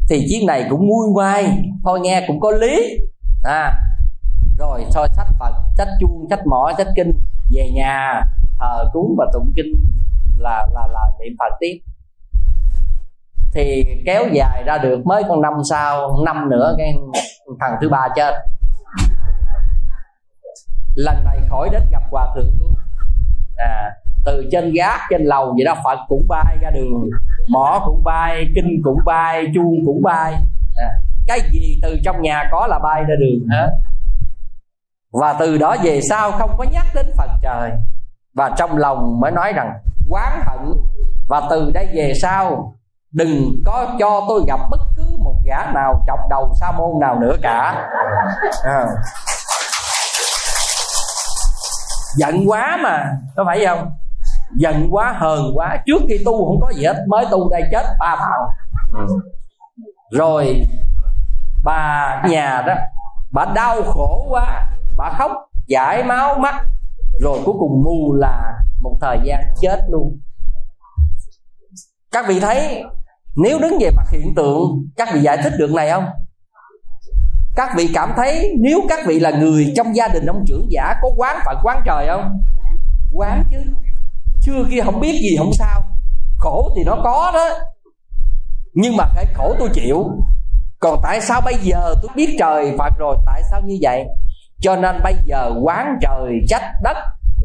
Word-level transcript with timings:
Thì 0.08 0.26
chiếc 0.28 0.44
này 0.46 0.66
cũng 0.70 0.80
vui 0.80 1.08
ngoai, 1.12 1.58
thôi 1.84 2.00
nghe 2.00 2.24
cũng 2.26 2.40
có 2.40 2.50
lý. 2.50 2.98
À 3.44 3.80
rồi 4.58 4.84
thôi 4.94 5.08
sách 5.16 5.26
phật, 5.38 5.52
sách 5.76 5.88
chuông, 6.00 6.26
sách 6.30 6.46
mỏ, 6.46 6.72
sách 6.78 6.86
kinh 6.96 7.12
về 7.54 7.70
nhà, 7.74 8.22
thờ 8.58 8.90
cúng 8.92 9.14
và 9.18 9.26
tụng 9.32 9.52
kinh 9.56 9.74
là 10.38 10.66
là 10.74 10.86
là 10.92 11.06
niệm 11.20 11.36
phật 11.38 11.56
tiếp. 11.60 11.80
Thì 13.54 13.84
kéo 14.06 14.24
dài 14.32 14.62
ra 14.66 14.78
được 14.78 15.06
mới 15.06 15.22
con 15.28 15.42
năm 15.42 15.52
sau, 15.70 16.16
năm 16.24 16.50
nữa 16.50 16.74
cái 16.78 16.94
thằng 17.60 17.72
thứ 17.80 17.88
ba 17.88 18.08
chết. 18.16 18.34
Lần 20.94 21.24
này 21.24 21.38
khỏi 21.50 21.68
đến 21.72 21.82
gặp 21.90 22.02
hòa 22.10 22.32
thượng 22.34 22.50
luôn. 22.60 22.74
À 23.56 23.90
từ 24.24 24.48
trên 24.52 24.72
gác 24.72 25.00
trên 25.10 25.24
lầu 25.24 25.54
vậy 25.56 25.64
đó 25.64 25.74
phật 25.84 25.98
cũng 26.08 26.26
bay 26.28 26.56
ra 26.62 26.70
đường 26.70 27.10
mỏ 27.48 27.82
cũng 27.86 28.04
bay 28.04 28.46
kinh 28.54 28.80
cũng 28.84 28.98
bay 29.04 29.46
chuông 29.54 29.74
cũng 29.86 30.02
bay. 30.02 30.34
À, 30.76 30.88
cái 31.26 31.40
gì 31.52 31.78
từ 31.82 31.96
trong 32.04 32.22
nhà 32.22 32.44
có 32.52 32.66
là 32.66 32.78
bay 32.78 33.02
ra 33.08 33.14
đường 33.20 33.48
hết. 33.50 33.70
Và 35.12 35.32
từ 35.32 35.58
đó 35.58 35.76
về 35.82 36.00
sau 36.10 36.30
không 36.32 36.50
có 36.58 36.64
nhắc 36.72 36.86
đến 36.94 37.06
phật 37.16 37.30
trời. 37.42 37.70
Và 38.34 38.50
trong 38.56 38.78
lòng 38.78 39.20
mới 39.20 39.30
nói 39.30 39.52
rằng 39.52 39.72
quán 40.08 40.42
hận. 40.46 40.74
Và 41.28 41.42
từ 41.50 41.70
đây 41.74 41.88
về 41.94 42.12
sau 42.22 42.74
đừng 43.12 43.62
có 43.66 43.96
cho 43.98 44.24
tôi 44.28 44.42
gặp 44.46 44.60
bất 44.70 44.80
cứ 44.96 45.04
một 45.18 45.34
gã 45.46 45.70
nào 45.74 46.04
chọc 46.06 46.18
đầu 46.30 46.52
sa 46.60 46.72
môn 46.72 47.00
nào 47.00 47.18
nữa 47.20 47.36
cả. 47.42 47.88
À. 48.64 48.86
giận 52.16 52.44
quá 52.46 52.78
mà 52.82 53.16
có 53.36 53.44
phải 53.46 53.66
không? 53.66 53.90
Giận 54.56 54.88
quá 54.90 55.14
hờn 55.18 55.52
quá. 55.54 55.78
Trước 55.86 56.02
khi 56.08 56.18
tu 56.24 56.46
không 56.46 56.60
có 56.60 56.72
gì 56.72 56.84
hết 56.84 57.04
mới 57.08 57.26
tu 57.30 57.50
đây 57.50 57.62
chết 57.70 57.84
ba 57.98 58.16
thằng. 58.18 58.46
Ừ. 58.92 59.20
rồi 60.10 60.62
bà 61.64 62.22
nhà 62.28 62.62
đó 62.66 62.74
bà 63.32 63.44
đau 63.54 63.82
khổ 63.82 64.26
quá 64.30 64.70
bà 64.96 65.10
khóc 65.18 65.32
chảy 65.68 66.04
máu 66.04 66.38
mắt. 66.38 66.54
Rồi 67.20 67.38
cuối 67.44 67.54
cùng 67.58 67.82
mù 67.84 68.14
là 68.14 68.52
một 68.82 68.98
thời 69.00 69.18
gian 69.24 69.40
chết 69.60 69.80
luôn. 69.90 70.18
Các 72.12 72.24
vị 72.28 72.40
thấy 72.40 72.84
nếu 73.36 73.58
đứng 73.58 73.78
về 73.80 73.90
mặt 73.96 74.06
hiện 74.10 74.34
tượng 74.34 74.86
các 74.96 75.08
vị 75.14 75.20
giải 75.20 75.38
thích 75.42 75.52
được 75.58 75.70
này 75.70 75.90
không? 75.90 76.04
Các 77.56 77.70
vị 77.76 77.90
cảm 77.94 78.12
thấy 78.16 78.54
nếu 78.58 78.80
các 78.88 79.06
vị 79.06 79.20
là 79.20 79.30
người 79.30 79.72
trong 79.76 79.96
gia 79.96 80.08
đình 80.08 80.26
ông 80.26 80.44
trưởng 80.46 80.66
giả 80.70 80.94
có 81.02 81.08
quán 81.16 81.36
phật 81.46 81.58
quán 81.62 81.82
trời 81.86 82.06
không? 82.08 82.40
Quán 83.12 83.44
chứ 83.50 83.58
chưa 84.44 84.64
kia 84.70 84.80
không 84.84 85.00
biết 85.00 85.18
gì, 85.22 85.36
không 85.38 85.52
sao. 85.52 85.82
Khổ 86.38 86.72
thì 86.76 86.82
nó 86.84 86.96
có 87.04 87.30
đó. 87.34 87.48
Nhưng 88.74 88.96
mà 88.96 89.04
cái 89.14 89.26
khổ 89.34 89.54
tôi 89.58 89.68
chịu. 89.72 90.10
Còn 90.78 91.00
tại 91.02 91.20
sao 91.20 91.40
bây 91.44 91.54
giờ 91.54 91.94
tôi 92.02 92.10
biết 92.16 92.36
trời 92.38 92.74
phạt 92.78 92.90
rồi? 92.98 93.16
Tại 93.26 93.42
sao 93.50 93.60
như 93.64 93.78
vậy? 93.80 94.04
Cho 94.60 94.76
nên 94.76 94.96
bây 95.02 95.14
giờ 95.26 95.50
quán 95.62 95.98
trời, 96.00 96.32
trách 96.48 96.72
đất 96.82 96.96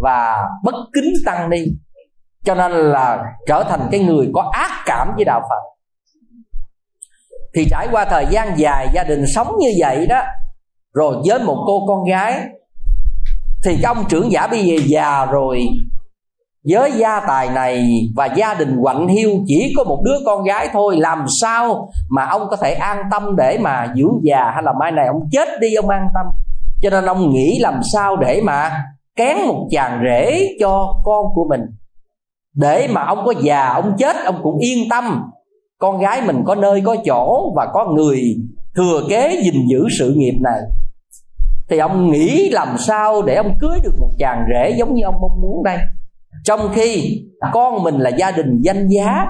và 0.01 0.47
bất 0.63 0.75
kính 0.93 1.13
tăng 1.25 1.49
đi 1.49 1.65
cho 2.43 2.55
nên 2.55 2.71
là 2.71 3.23
trở 3.47 3.63
thành 3.69 3.87
cái 3.91 3.99
người 3.99 4.29
có 4.33 4.49
ác 4.53 4.71
cảm 4.85 5.13
với 5.15 5.25
đạo 5.25 5.41
phật. 5.49 5.61
Thì 7.55 7.67
trải 7.69 7.87
qua 7.91 8.05
thời 8.05 8.25
gian 8.29 8.59
dài 8.59 8.87
gia 8.93 9.03
đình 9.03 9.25
sống 9.35 9.55
như 9.59 9.69
vậy 9.79 10.07
đó, 10.07 10.21
rồi 10.93 11.15
với 11.25 11.39
một 11.39 11.63
cô 11.67 11.87
con 11.87 12.03
gái, 12.03 12.41
thì 13.63 13.75
cái 13.81 13.83
ông 13.83 14.05
trưởng 14.09 14.31
giả 14.31 14.47
bây 14.47 14.65
giờ 14.65 14.75
già 14.87 15.25
rồi 15.25 15.67
với 16.69 16.91
gia 16.91 17.19
tài 17.27 17.49
này 17.49 17.87
và 18.15 18.25
gia 18.25 18.53
đình 18.53 18.77
quạnh 18.81 19.07
hiu 19.07 19.31
chỉ 19.47 19.73
có 19.77 19.83
một 19.83 20.01
đứa 20.05 20.17
con 20.25 20.43
gái 20.43 20.69
thôi, 20.73 20.97
làm 20.97 21.25
sao 21.41 21.89
mà 22.09 22.25
ông 22.25 22.41
có 22.49 22.55
thể 22.55 22.73
an 22.73 22.97
tâm 23.11 23.35
để 23.35 23.57
mà 23.61 23.93
dưỡng 23.95 24.19
già 24.23 24.51
hay 24.53 24.63
là 24.63 24.73
mai 24.79 24.91
này 24.91 25.07
ông 25.07 25.29
chết 25.31 25.47
đi, 25.61 25.73
ông 25.73 25.89
an 25.89 26.07
tâm. 26.15 26.25
Cho 26.81 26.89
nên 26.89 27.05
ông 27.05 27.29
nghĩ 27.29 27.59
làm 27.59 27.81
sao 27.93 28.17
để 28.17 28.41
mà 28.43 28.71
kén 29.15 29.37
một 29.47 29.67
chàng 29.71 30.01
rể 30.03 30.47
cho 30.59 30.93
con 31.03 31.25
của 31.35 31.45
mình. 31.49 31.61
Để 32.55 32.87
mà 32.91 33.05
ông 33.05 33.19
có 33.25 33.33
già, 33.41 33.67
ông 33.67 33.93
chết, 33.97 34.15
ông 34.25 34.39
cũng 34.43 34.57
yên 34.57 34.89
tâm. 34.89 35.31
Con 35.79 35.99
gái 35.99 36.21
mình 36.21 36.43
có 36.45 36.55
nơi, 36.55 36.81
có 36.85 36.95
chỗ 37.05 37.53
và 37.55 37.67
có 37.73 37.85
người 37.85 38.35
thừa 38.75 39.01
kế 39.09 39.41
gìn 39.43 39.67
giữ 39.67 39.87
sự 39.99 40.13
nghiệp 40.17 40.39
này. 40.43 40.59
Thì 41.69 41.77
ông 41.77 42.11
nghĩ 42.11 42.49
làm 42.49 42.77
sao 42.77 43.21
để 43.21 43.35
ông 43.35 43.57
cưới 43.59 43.79
được 43.83 43.93
một 43.99 44.09
chàng 44.19 44.45
rể 44.53 44.75
giống 44.77 44.93
như 44.93 45.03
ông 45.03 45.15
mong 45.21 45.41
muốn 45.41 45.63
đây? 45.63 45.77
Trong 46.43 46.69
khi 46.73 47.21
con 47.51 47.83
mình 47.83 47.97
là 47.97 48.09
gia 48.09 48.31
đình 48.31 48.61
danh 48.61 48.87
giá, 48.87 49.25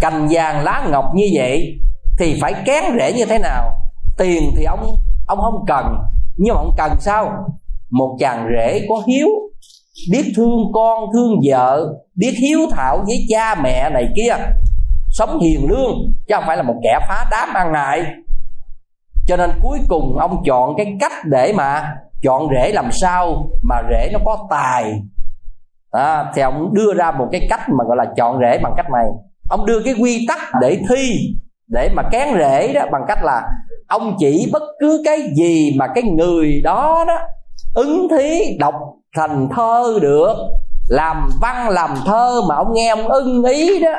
cành 0.00 0.28
vàng 0.30 0.64
lá 0.64 0.88
ngọc 0.90 1.04
như 1.14 1.24
vậy, 1.34 1.78
thì 2.18 2.38
phải 2.40 2.54
kén 2.64 2.84
rễ 2.98 3.12
như 3.12 3.24
thế 3.24 3.38
nào? 3.38 3.70
Tiền 4.18 4.42
thì 4.56 4.64
ông 4.64 4.96
ông 5.26 5.38
không 5.40 5.64
cần, 5.66 5.84
nhưng 6.36 6.54
mà 6.54 6.60
ông 6.60 6.74
cần 6.76 6.92
sao? 7.00 7.46
Một 7.90 8.16
chàng 8.20 8.48
rể 8.56 8.86
có 8.88 9.02
hiếu, 9.06 9.28
biết 10.10 10.32
thương 10.36 10.72
con, 10.74 11.04
thương 11.12 11.40
vợ, 11.44 11.94
biết 12.14 12.34
hiếu 12.38 12.60
thảo 12.70 13.04
với 13.06 13.26
cha 13.28 13.54
mẹ 13.54 13.90
này 13.90 14.08
kia, 14.16 14.36
sống 15.10 15.40
hiền 15.40 15.66
lương, 15.68 16.12
chứ 16.28 16.34
không 16.34 16.44
phải 16.46 16.56
là 16.56 16.62
một 16.62 16.74
kẻ 16.82 16.98
phá 17.08 17.26
đám 17.30 17.54
ăn 17.54 17.74
hại 17.74 18.04
cho 19.26 19.36
nên 19.36 19.50
cuối 19.62 19.78
cùng 19.88 20.18
ông 20.18 20.42
chọn 20.46 20.74
cái 20.76 20.96
cách 21.00 21.12
để 21.24 21.52
mà 21.56 21.96
chọn 22.22 22.48
rễ 22.54 22.72
làm 22.72 22.88
sao 22.92 23.46
mà 23.62 23.76
rễ 23.90 24.10
nó 24.12 24.18
có 24.24 24.46
tài 24.50 25.00
à, 25.96 26.32
thì 26.34 26.42
ông 26.42 26.74
đưa 26.74 26.94
ra 26.94 27.10
một 27.10 27.28
cái 27.32 27.46
cách 27.50 27.60
mà 27.68 27.84
gọi 27.84 27.96
là 27.96 28.04
chọn 28.16 28.38
rễ 28.40 28.58
bằng 28.62 28.74
cách 28.76 28.86
này. 28.92 29.06
Ông 29.50 29.66
đưa 29.66 29.82
cái 29.84 29.94
quy 30.00 30.26
tắc 30.28 30.38
để 30.60 30.78
thi 30.88 31.34
để 31.68 31.90
mà 31.94 32.02
kén 32.12 32.28
rễ 32.38 32.72
đó 32.72 32.82
bằng 32.92 33.02
cách 33.08 33.18
là 33.22 33.42
ông 33.88 34.16
chỉ 34.18 34.50
bất 34.52 34.62
cứ 34.80 35.02
cái 35.04 35.18
gì 35.36 35.76
mà 35.78 35.86
cái 35.94 36.04
người 36.04 36.60
đó 36.64 37.04
đó 37.08 37.18
ứng 37.74 38.08
thí 38.08 38.56
đọc 38.58 38.74
thành 39.16 39.48
thơ 39.56 39.98
được 40.02 40.34
làm 40.88 41.28
văn 41.40 41.68
làm 41.68 41.90
thơ 42.06 42.40
mà 42.48 42.54
ông 42.54 42.72
nghe 42.72 42.88
ông 42.88 43.08
ưng 43.08 43.44
ý 43.44 43.80
đó 43.82 43.92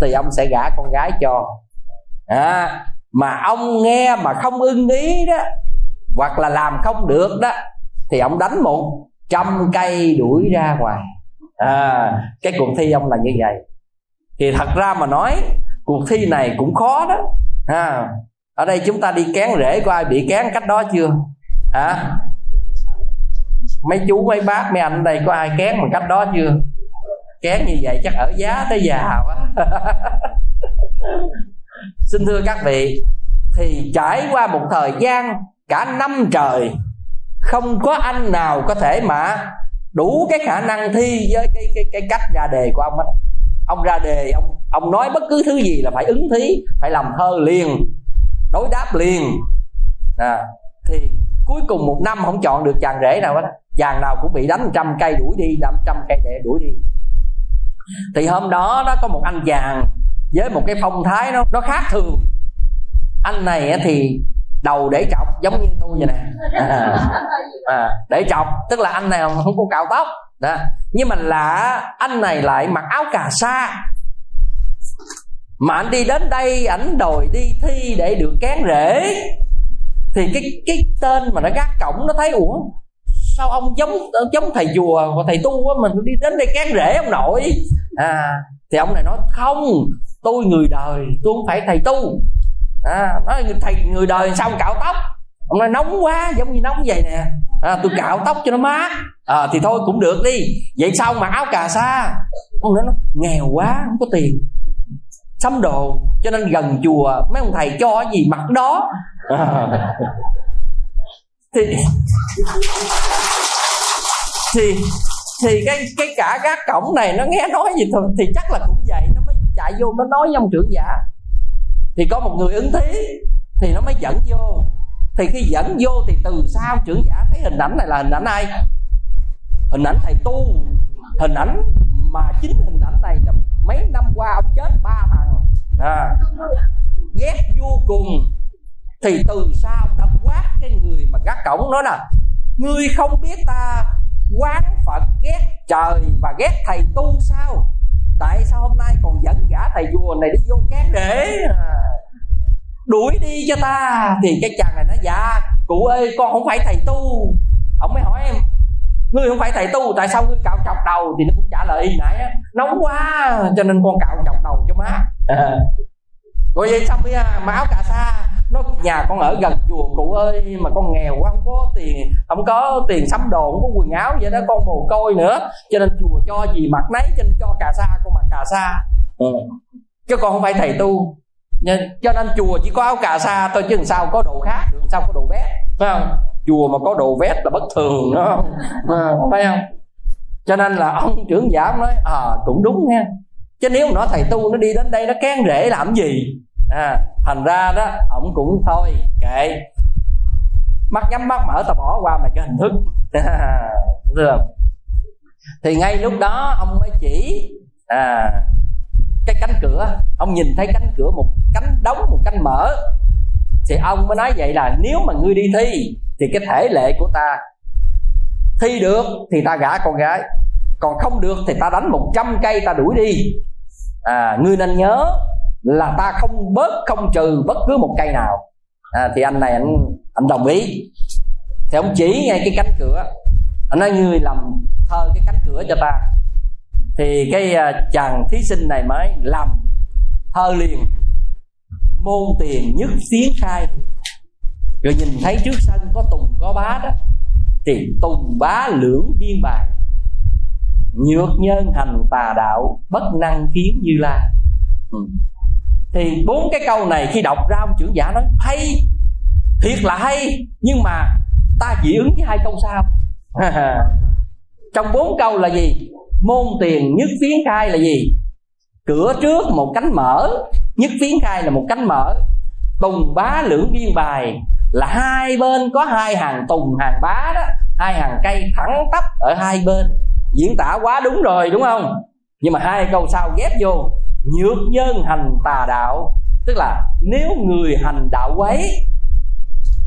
thì 0.00 0.12
ông 0.12 0.30
sẽ 0.36 0.46
gả 0.46 0.70
con 0.76 0.90
gái 0.92 1.12
cho. 1.20 1.46
À, 2.26 2.84
mà 3.12 3.40
ông 3.44 3.82
nghe 3.82 4.16
mà 4.16 4.34
không 4.34 4.60
ưng 4.60 4.88
ý 4.88 5.26
đó 5.26 5.38
hoặc 6.16 6.38
là 6.38 6.48
làm 6.48 6.78
không 6.84 7.06
được 7.08 7.38
đó 7.42 7.50
thì 8.10 8.18
ông 8.18 8.38
đánh 8.38 8.62
một 8.62 9.06
trăm 9.28 9.70
cây 9.72 10.16
đuổi 10.18 10.48
ra 10.52 10.76
ngoài 10.80 10.98
à, 11.58 12.12
cái 12.42 12.52
cuộc 12.58 12.74
thi 12.78 12.90
ông 12.92 13.08
là 13.08 13.16
như 13.22 13.30
vậy. 13.38 13.54
Thì 14.38 14.52
thật 14.52 14.68
ra 14.76 14.94
mà 14.94 15.06
nói 15.06 15.42
cuộc 15.84 16.04
thi 16.08 16.26
này 16.26 16.54
cũng 16.58 16.74
khó 16.74 17.06
đó. 17.08 17.34
À, 17.66 18.08
ở 18.54 18.64
đây 18.64 18.82
chúng 18.86 19.00
ta 19.00 19.12
đi 19.12 19.26
kén 19.34 19.50
rễ 19.58 19.80
có 19.80 19.92
ai 19.92 20.04
bị 20.04 20.26
kén 20.28 20.46
cách 20.54 20.66
đó 20.66 20.82
chưa? 20.92 21.08
Hả 21.72 21.86
à, 21.86 22.18
mấy 23.88 24.00
chú 24.08 24.26
mấy 24.26 24.40
bác 24.40 24.70
mấy 24.72 24.82
anh 24.82 25.04
đây 25.04 25.20
có 25.26 25.32
ai 25.32 25.50
kén 25.58 25.76
bằng 25.78 25.90
cách 25.92 26.08
đó 26.08 26.24
chưa? 26.34 26.54
Kén 27.42 27.66
như 27.66 27.74
vậy 27.82 28.00
chắc 28.04 28.14
ở 28.14 28.32
giá 28.36 28.66
tới 28.70 28.80
già 28.82 29.22
quá. 29.26 29.36
Xin 32.00 32.26
thưa 32.26 32.40
các 32.46 32.58
vị 32.64 33.02
thì 33.56 33.92
trải 33.94 34.28
qua 34.32 34.46
một 34.46 34.68
thời 34.70 34.92
gian 35.00 35.42
cả 35.68 35.96
năm 35.98 36.28
trời 36.32 36.70
không 37.40 37.78
có 37.82 37.94
anh 37.94 38.32
nào 38.32 38.62
có 38.68 38.74
thể 38.74 39.00
mà 39.00 39.52
đủ 39.98 40.26
cái 40.30 40.38
khả 40.46 40.60
năng 40.60 40.92
thi 40.94 41.30
với 41.32 41.46
cái 41.54 41.64
cái 41.74 41.84
cái 41.92 42.02
cách 42.10 42.20
ra 42.34 42.46
đề 42.52 42.70
của 42.74 42.82
ông 42.82 42.98
ấy. 42.98 43.06
Ông 43.66 43.82
ra 43.82 43.98
đề 43.98 44.30
ông 44.30 44.44
ông 44.70 44.90
nói 44.90 45.10
bất 45.14 45.22
cứ 45.30 45.42
thứ 45.46 45.56
gì 45.56 45.82
là 45.82 45.90
phải 45.94 46.04
ứng 46.04 46.28
thí 46.34 46.64
phải 46.80 46.90
làm 46.90 47.04
thơ 47.18 47.38
liền 47.40 47.68
đối 48.52 48.68
đáp 48.70 48.86
liền. 48.94 49.22
À, 50.18 50.38
thì 50.88 51.10
cuối 51.46 51.60
cùng 51.68 51.86
một 51.86 52.00
năm 52.04 52.18
không 52.24 52.40
chọn 52.42 52.64
được 52.64 52.74
chàng 52.80 52.98
rể 53.02 53.20
nào 53.20 53.34
hết 53.34 53.42
chàng 53.76 54.00
nào 54.00 54.16
cũng 54.22 54.32
bị 54.32 54.46
đánh 54.46 54.70
trăm 54.74 54.96
cây 55.00 55.14
đuổi 55.18 55.36
đi 55.38 55.56
đâm 55.60 55.74
trăm 55.86 55.96
cây 56.08 56.20
để 56.24 56.40
đuổi 56.44 56.60
đi. 56.60 56.70
Thì 58.14 58.26
hôm 58.26 58.50
đó 58.50 58.82
nó 58.86 58.94
có 59.02 59.08
một 59.08 59.22
anh 59.24 59.40
chàng 59.46 59.84
với 60.34 60.50
một 60.50 60.62
cái 60.66 60.76
phong 60.82 61.04
thái 61.04 61.32
nó 61.32 61.44
nó 61.52 61.60
khác 61.60 61.82
thường. 61.90 62.20
Anh 63.22 63.44
này 63.44 63.78
thì 63.84 64.20
đầu 64.62 64.88
để 64.88 65.06
chọc 65.10 65.42
giống 65.42 65.60
như 65.60 65.68
tôi 65.80 65.90
vậy 65.98 66.06
nè. 66.06 66.14
À, 66.60 66.96
à, 67.64 67.90
để 68.08 68.24
chọc 68.30 68.46
tức 68.70 68.80
là 68.80 68.90
anh 68.90 69.10
này 69.10 69.20
không 69.44 69.56
có 69.56 69.64
cạo 69.70 69.84
tóc. 69.90 70.06
Đó. 70.40 70.56
Nhưng 70.92 71.08
mà 71.08 71.16
là 71.16 71.80
anh 71.98 72.20
này 72.20 72.42
lại 72.42 72.68
mặc 72.68 72.84
áo 72.90 73.04
cà 73.12 73.28
sa. 73.30 73.84
Mà 75.58 75.74
anh 75.74 75.90
đi 75.90 76.04
đến 76.04 76.30
đây 76.30 76.66
ảnh 76.66 76.98
đòi 76.98 77.28
đi 77.32 77.52
thi 77.62 77.94
để 77.98 78.14
được 78.14 78.32
kén 78.40 78.58
rễ 78.66 79.14
thì 80.14 80.30
cái 80.34 80.42
cái 80.66 80.84
tên 81.00 81.22
mà 81.34 81.40
nó 81.40 81.48
gác 81.54 81.68
cổng 81.80 82.06
nó 82.06 82.14
thấy 82.18 82.30
ủa 82.30 82.54
sao 83.36 83.50
ông 83.50 83.74
giống 83.76 83.90
giống 84.32 84.50
thầy 84.54 84.66
chùa 84.74 85.14
và 85.16 85.22
thầy 85.26 85.40
tu 85.44 85.68
á 85.68 85.74
mình 85.82 85.92
đi 86.04 86.12
đến 86.20 86.38
đây 86.38 86.46
kén 86.54 86.74
rễ 86.74 86.94
ông 86.94 87.10
nội? 87.10 87.52
À 87.96 88.32
thì 88.72 88.78
ông 88.78 88.94
này 88.94 89.02
nói 89.02 89.18
không 89.32 89.64
tôi 90.22 90.44
người 90.44 90.66
đời 90.70 90.98
tôi 91.24 91.34
không 91.36 91.46
phải 91.46 91.62
thầy 91.66 91.80
tu 91.84 92.20
à, 92.84 93.20
nói 93.26 93.44
thầy 93.60 93.74
người 93.74 94.06
đời 94.06 94.30
sao 94.34 94.50
cạo 94.58 94.74
tóc? 94.80 94.96
Ông 95.48 95.58
nói 95.58 95.68
nóng 95.68 96.04
quá 96.04 96.32
giống 96.36 96.52
như 96.52 96.60
nóng 96.60 96.82
vậy 96.86 97.02
nè. 97.04 97.24
À, 97.62 97.78
tôi 97.82 97.92
cạo 97.96 98.20
tóc 98.24 98.36
cho 98.44 98.50
nó 98.50 98.56
mát. 98.56 98.90
À, 99.24 99.48
thì 99.52 99.60
thôi 99.62 99.80
cũng 99.86 100.00
được 100.00 100.22
đi. 100.24 100.40
Vậy 100.78 100.92
sao 100.98 101.14
mặc 101.14 101.30
áo 101.32 101.46
cà 101.52 101.68
sa? 101.68 102.14
Ông 102.60 102.74
nói 102.74 102.84
nó 102.86 102.92
nghèo 103.14 103.48
quá 103.52 103.82
không 103.86 103.96
có 104.00 104.06
tiền. 104.12 104.38
Sắm 105.38 105.60
đồ 105.60 105.96
cho 106.22 106.30
nên 106.30 106.50
gần 106.50 106.80
chùa 106.84 107.22
mấy 107.32 107.40
ông 107.40 107.52
thầy 107.54 107.76
cho 107.80 108.04
gì 108.12 108.26
mặc 108.30 108.50
đó. 108.50 108.90
À. 109.28 109.66
thì 111.54 111.76
thì 114.54 114.74
thì 115.44 115.62
cái 115.66 115.84
cái 115.96 116.14
cả 116.16 116.38
các 116.42 116.58
cổng 116.72 116.94
này 116.94 117.12
nó 117.16 117.24
nghe 117.28 117.48
nói 117.52 117.70
gì 117.78 117.90
thôi 117.92 118.02
thì 118.18 118.24
chắc 118.34 118.50
là 118.50 118.58
cũng 118.66 118.84
vậy 118.88 119.02
nó 119.14 119.20
mới 119.26 119.34
chạy 119.56 119.72
vô 119.80 119.94
nó 119.98 120.04
nói 120.04 120.26
với 120.26 120.34
ông 120.34 120.48
trưởng 120.52 120.68
giả 120.70 120.86
thì 121.98 122.04
có 122.10 122.20
một 122.20 122.36
người 122.38 122.54
ứng 122.54 122.72
thí 122.72 122.98
thì 123.60 123.72
nó 123.74 123.80
mới 123.80 123.94
dẫn 124.00 124.20
vô. 124.26 124.64
Thì 125.16 125.26
khi 125.32 125.42
dẫn 125.42 125.76
vô 125.80 125.90
thì 126.08 126.18
từ 126.24 126.44
sau 126.54 126.76
trưởng 126.84 127.02
giả 127.04 127.24
thấy 127.30 127.40
hình 127.40 127.58
ảnh 127.58 127.76
này 127.76 127.86
là 127.86 127.96
hình 127.96 128.10
ảnh 128.10 128.24
ai? 128.24 128.46
Hình 129.70 129.82
ảnh 129.82 129.98
thầy 130.02 130.14
tu. 130.24 130.64
Hình 131.20 131.34
ảnh 131.34 131.62
mà 132.12 132.32
chính 132.42 132.58
hình 132.64 132.80
ảnh 132.80 133.00
này 133.02 133.16
là 133.26 133.32
mấy 133.64 133.86
năm 133.90 134.04
qua 134.14 134.34
ông 134.34 134.52
chết 134.56 134.70
ba 134.82 135.06
thằng. 135.10 135.46
À, 135.78 136.16
ghét 137.14 137.36
vô 137.60 137.82
cùng. 137.86 138.32
Thì 139.02 139.22
từ 139.28 139.52
sau 139.62 139.88
đã 139.98 140.06
quát 140.22 140.56
cái 140.60 140.70
người 140.82 141.06
mà 141.10 141.18
gác 141.24 141.36
cổng 141.44 141.70
nói 141.70 141.82
là 141.84 142.10
ngươi 142.56 142.88
không 142.96 143.20
biết 143.20 143.36
ta 143.46 143.84
quán 144.36 144.62
phật 144.86 145.02
ghét 145.22 145.40
trời 145.68 146.04
và 146.20 146.34
ghét 146.38 146.62
thầy 146.66 146.80
tu 146.94 147.18
sao? 147.20 147.66
Tại 148.18 148.44
sao 148.44 148.60
hôm 148.60 148.76
nay 148.78 148.94
còn 149.02 149.20
dẫn 149.22 149.46
gã 149.50 149.68
thầy 149.74 149.86
vua 149.94 150.14
này 150.20 150.30
đi 150.32 150.38
vô 150.48 150.60
cán 150.70 150.92
để 150.92 151.38
à, 151.48 151.74
đuổi 152.86 153.18
đi 153.20 153.46
cho 153.48 153.56
ta? 153.62 154.16
Thì 154.22 154.38
cái 154.42 154.50
chàng 154.58 154.76
này 154.76 154.84
nó 154.88 154.94
dạ 155.02 155.40
cụ 155.66 155.84
ơi 155.84 156.14
con 156.18 156.32
không 156.32 156.42
phải 156.46 156.58
thầy 156.64 156.76
tu. 156.86 157.32
Ông 157.80 157.94
mới 157.94 158.02
hỏi 158.02 158.22
em 158.24 158.34
ngươi 159.12 159.28
không 159.28 159.38
phải 159.38 159.52
thầy 159.52 159.66
tu 159.72 159.92
tại 159.96 160.08
sao 160.08 160.26
ngươi 160.26 160.38
cạo 160.44 160.58
chọc 160.64 160.76
đầu? 160.86 161.16
Thì 161.18 161.24
nó 161.24 161.32
cũng 161.36 161.48
trả 161.50 161.64
lời 161.64 161.96
nãy 161.98 162.16
á 162.16 162.30
nóng 162.54 162.78
quá 162.80 163.30
cho 163.56 163.62
nên 163.62 163.82
con 163.84 163.94
cạo 164.00 164.16
chọc 164.26 164.36
đầu 164.44 164.64
cho 164.68 164.74
má. 164.74 165.04
À. 165.28 165.58
rồi 166.54 166.68
vậy 166.70 166.86
xong 166.86 167.00
mới 167.02 167.12
mà 167.44 167.52
áo 167.52 167.66
cà 167.70 167.82
sa 167.82 168.28
nó 168.50 168.62
nhà 168.82 169.06
con 169.08 169.18
ở 169.18 169.36
gần 169.40 169.52
chùa 169.68 169.94
cụ 169.96 170.12
ơi 170.12 170.56
mà 170.60 170.70
con 170.74 170.92
nghèo 170.92 171.16
quá 171.20 171.30
không 171.30 171.42
có 171.46 171.72
tiền 171.74 172.12
không 172.28 172.44
có 172.44 172.84
tiền 172.88 173.08
sắm 173.10 173.20
đồ 173.30 173.52
không 173.52 173.62
có 173.62 173.68
quần 173.74 173.90
áo 173.90 174.16
vậy 174.20 174.30
đó 174.30 174.38
con 174.48 174.66
mồ 174.66 174.86
côi 174.90 175.14
nữa. 175.14 175.50
Cho 175.70 175.78
nên 175.78 175.88
chùa 176.00 176.20
cho 176.26 176.46
gì 176.54 176.68
mặc 176.68 176.84
nấy 176.92 177.02
cho 177.16 177.22
nên 177.22 177.32
cho 177.40 177.56
cà 177.60 177.72
sa 177.76 177.84
con 178.04 178.14
mặc 178.14 178.24
cà 178.30 178.44
sa. 178.50 178.84
Ừ. 179.18 179.32
chứ 180.08 180.16
con 180.16 180.32
không 180.32 180.42
phải 180.42 180.54
thầy 180.54 180.72
tu. 180.78 181.16
Nên, 181.62 181.80
cho 182.02 182.12
nên 182.12 182.26
chùa 182.36 182.58
chỉ 182.62 182.70
có 182.74 182.82
áo 182.82 182.96
cà 183.02 183.18
sa 183.18 183.50
thôi 183.54 183.64
chứ 183.68 183.76
làm 183.76 183.84
sao 183.84 184.08
có 184.12 184.22
đồ 184.22 184.40
khác 184.40 184.64
làm 184.72 184.88
sao 184.88 185.02
có 185.06 185.12
đồ 185.12 185.26
vét 185.30 185.46
phải 185.78 185.88
không? 185.92 186.10
Chùa 186.46 186.68
mà 186.68 186.78
có 186.84 186.94
đồ 186.98 187.16
vét 187.20 187.36
là 187.44 187.50
bất 187.50 187.62
thường 187.76 188.14
đó 188.14 188.22
à, 188.24 188.44
ờ, 188.88 189.18
phải 189.30 189.44
không? 189.44 189.58
Cho 190.46 190.56
nên 190.56 190.76
là 190.76 190.92
ông 190.92 191.24
trưởng 191.28 191.52
giả 191.52 191.76
nói 191.78 191.92
à 192.04 192.36
cũng 192.46 192.62
đúng 192.62 192.88
nha. 192.88 193.04
Chứ 193.60 193.68
nếu 193.68 193.86
mà 193.86 193.92
nói 193.94 194.06
thầy 194.10 194.24
tu 194.30 194.52
nó 194.52 194.58
đi 194.58 194.74
đến 194.74 194.90
đây 194.90 195.06
nó 195.06 195.12
kén 195.22 195.38
rễ 195.46 195.68
làm 195.68 195.94
gì? 195.94 196.38
À, 196.70 196.98
thành 197.28 197.44
ra 197.44 197.72
đó 197.76 197.90
ổng 198.10 198.34
cũng 198.34 198.62
thôi 198.66 198.94
kệ. 199.20 199.60
Mắt 200.90 201.04
nhắm 201.10 201.28
mắt 201.28 201.40
mở 201.46 201.62
ta 201.68 201.74
bỏ 201.74 201.98
qua 202.02 202.18
mày 202.18 202.30
cái 202.34 202.46
hình 202.48 202.56
thức. 202.58 202.72
Được. 204.14 204.38
Thì 205.62 205.76
ngay 205.76 205.96
lúc 205.96 206.12
đó 206.20 206.56
ông 206.58 206.78
mới 206.80 206.90
chỉ 207.00 207.48
à, 207.86 208.30
cái 209.26 209.36
cánh 209.40 209.50
cửa. 209.62 210.00
Ông 210.18 210.34
nhìn 210.34 210.46
thấy 210.56 210.66
cánh 210.72 210.92
cửa 210.96 211.10
một 211.10 211.26
cánh 211.54 211.80
đóng 211.82 211.98
một 212.10 212.18
cánh 212.24 212.44
mở. 212.44 212.76
Thì 213.68 213.76
ông 213.82 214.06
mới 214.08 214.16
nói 214.16 214.32
vậy 214.36 214.54
là 214.54 214.76
nếu 214.80 215.00
mà 215.06 215.12
ngươi 215.12 215.34
đi 215.34 215.42
thi 215.58 215.98
thì 216.20 216.26
cái 216.32 216.42
thể 216.48 216.68
lệ 216.70 216.92
của 216.98 217.10
ta 217.14 217.36
thi 218.60 218.80
được 218.80 219.04
thì 219.32 219.42
ta 219.44 219.56
gả 219.56 219.78
con 219.78 219.96
gái. 219.96 220.22
Còn 220.80 220.98
không 220.98 221.20
được 221.20 221.38
thì 221.48 221.54
ta 221.60 221.70
đánh 221.72 221.90
một 221.90 222.12
trăm 222.14 222.38
cây 222.42 222.60
ta 222.66 222.72
đuổi 222.72 222.94
đi. 222.96 223.32
À 224.02 224.38
ngươi 224.40 224.56
nên 224.56 224.76
nhớ 224.76 225.12
là 225.62 225.94
ta 225.98 226.12
không 226.20 226.54
bớt 226.54 226.84
không 226.86 227.10
trừ 227.14 227.42
bất 227.46 227.56
cứ 227.66 227.76
một 227.76 227.94
cây 227.98 228.12
nào. 228.12 228.38
À, 228.90 229.12
thì 229.16 229.22
anh 229.22 229.40
này 229.40 229.52
anh 229.52 229.76
anh 230.14 230.26
đồng 230.26 230.46
ý. 230.46 230.90
Thì 231.70 231.76
ông 231.76 231.92
chỉ 231.96 232.26
ngay 232.28 232.40
cái 232.44 232.52
cánh 232.56 232.74
cửa. 232.78 233.04
Anh 233.70 233.78
nói 233.78 233.90
ngươi 233.90 234.20
làm 234.20 234.36
thơ 234.88 235.10
cái 235.14 235.22
cánh 235.26 235.38
cửa 235.46 235.62
cho 235.68 235.76
ta. 235.80 235.92
Thì 236.98 237.28
cái 237.32 237.54
uh, 237.54 237.92
chàng 237.92 238.24
thí 238.30 238.42
sinh 238.42 238.68
này 238.68 238.82
mới 238.88 239.08
làm 239.22 239.48
thơ 240.34 240.54
liền. 240.58 240.78
Môn 242.00 242.36
tiền 242.40 242.76
nhất 242.76 242.90
phiến 243.10 243.32
khai. 243.40 243.66
Rồi 244.82 244.94
nhìn 244.98 245.08
thấy 245.22 245.36
trước 245.44 245.54
sân 245.58 245.78
có 245.94 246.04
tùng 246.10 246.36
có 246.40 246.52
bá 246.52 246.80
đó 246.82 246.90
thì 247.66 247.88
tùng 248.02 248.38
bá 248.38 248.68
lưỡng 248.68 249.12
biên 249.18 249.42
bài. 249.42 249.68
Nhược 250.92 251.28
nhân 251.38 251.72
hành 251.74 252.04
tà 252.10 252.32
đạo 252.36 252.80
bất 252.90 253.02
năng 253.20 253.46
kiến 253.54 253.80
như 253.82 253.92
la. 253.98 254.32
Ừ 254.90 254.98
thì 255.98 256.24
bốn 256.26 256.48
cái 256.52 256.60
câu 256.66 256.86
này 256.86 257.06
khi 257.12 257.22
đọc 257.22 257.38
ra, 257.50 257.56
ông 257.60 257.70
trưởng 257.78 257.96
giả 257.96 258.12
nói, 258.14 258.22
hay, 258.38 258.58
thiệt 259.62 259.84
là 259.84 259.96
hay, 259.96 260.46
nhưng 260.60 260.82
mà 260.82 261.04
ta 261.60 261.74
chỉ 261.82 261.96
ứng 261.96 262.14
với 262.16 262.24
hai 262.26 262.38
câu 262.44 262.54
sau. 262.62 262.82
Trong 264.74 264.86
bốn 264.92 265.18
câu 265.18 265.38
là 265.38 265.48
gì? 265.48 265.90
Môn 266.22 266.46
tiền 266.60 266.96
nhất 266.96 267.08
phiến 267.20 267.30
khai 267.44 267.70
là 267.70 267.76
gì? 267.76 268.14
Cửa 268.86 269.14
trước 269.22 269.46
một 269.54 269.72
cánh 269.74 269.94
mở, 269.94 270.28
nhất 270.76 270.90
phiến 271.00 271.10
khai 271.22 271.42
là 271.42 271.50
một 271.50 271.64
cánh 271.68 271.84
mở. 271.84 272.14
Tùng 272.80 273.14
bá 273.14 273.42
lưỡng 273.42 273.72
biên 273.72 273.94
bài 273.94 274.40
là 274.72 274.86
hai 274.86 275.36
bên 275.36 275.70
có 275.74 275.84
hai 275.84 276.16
hàng 276.16 276.44
tùng, 276.48 276.76
hàng 276.80 276.98
bá 277.02 277.32
đó. 277.34 277.42
Hai 277.78 277.94
hàng 277.94 278.18
cây 278.24 278.42
thẳng 278.56 278.88
tắp 278.92 279.04
ở 279.20 279.34
hai 279.34 279.62
bên. 279.66 279.86
Diễn 280.34 280.56
tả 280.58 280.78
quá 280.82 281.00
đúng 281.04 281.22
rồi, 281.22 281.50
đúng 281.50 281.62
không? 281.62 281.92
Nhưng 282.40 282.52
mà 282.52 282.60
hai 282.60 282.88
câu 282.92 283.06
sau 283.12 283.30
ghép 283.38 283.52
vô 283.60 283.90
nhược 284.36 284.58
nhân 284.70 285.02
hành 285.04 285.38
tà 285.44 285.64
đạo. 285.68 286.14
Tức 286.46 286.56
là 286.56 286.82
nếu 287.02 287.30
người 287.46 287.76
hành 287.84 288.08
đạo 288.10 288.34
quấy 288.36 288.70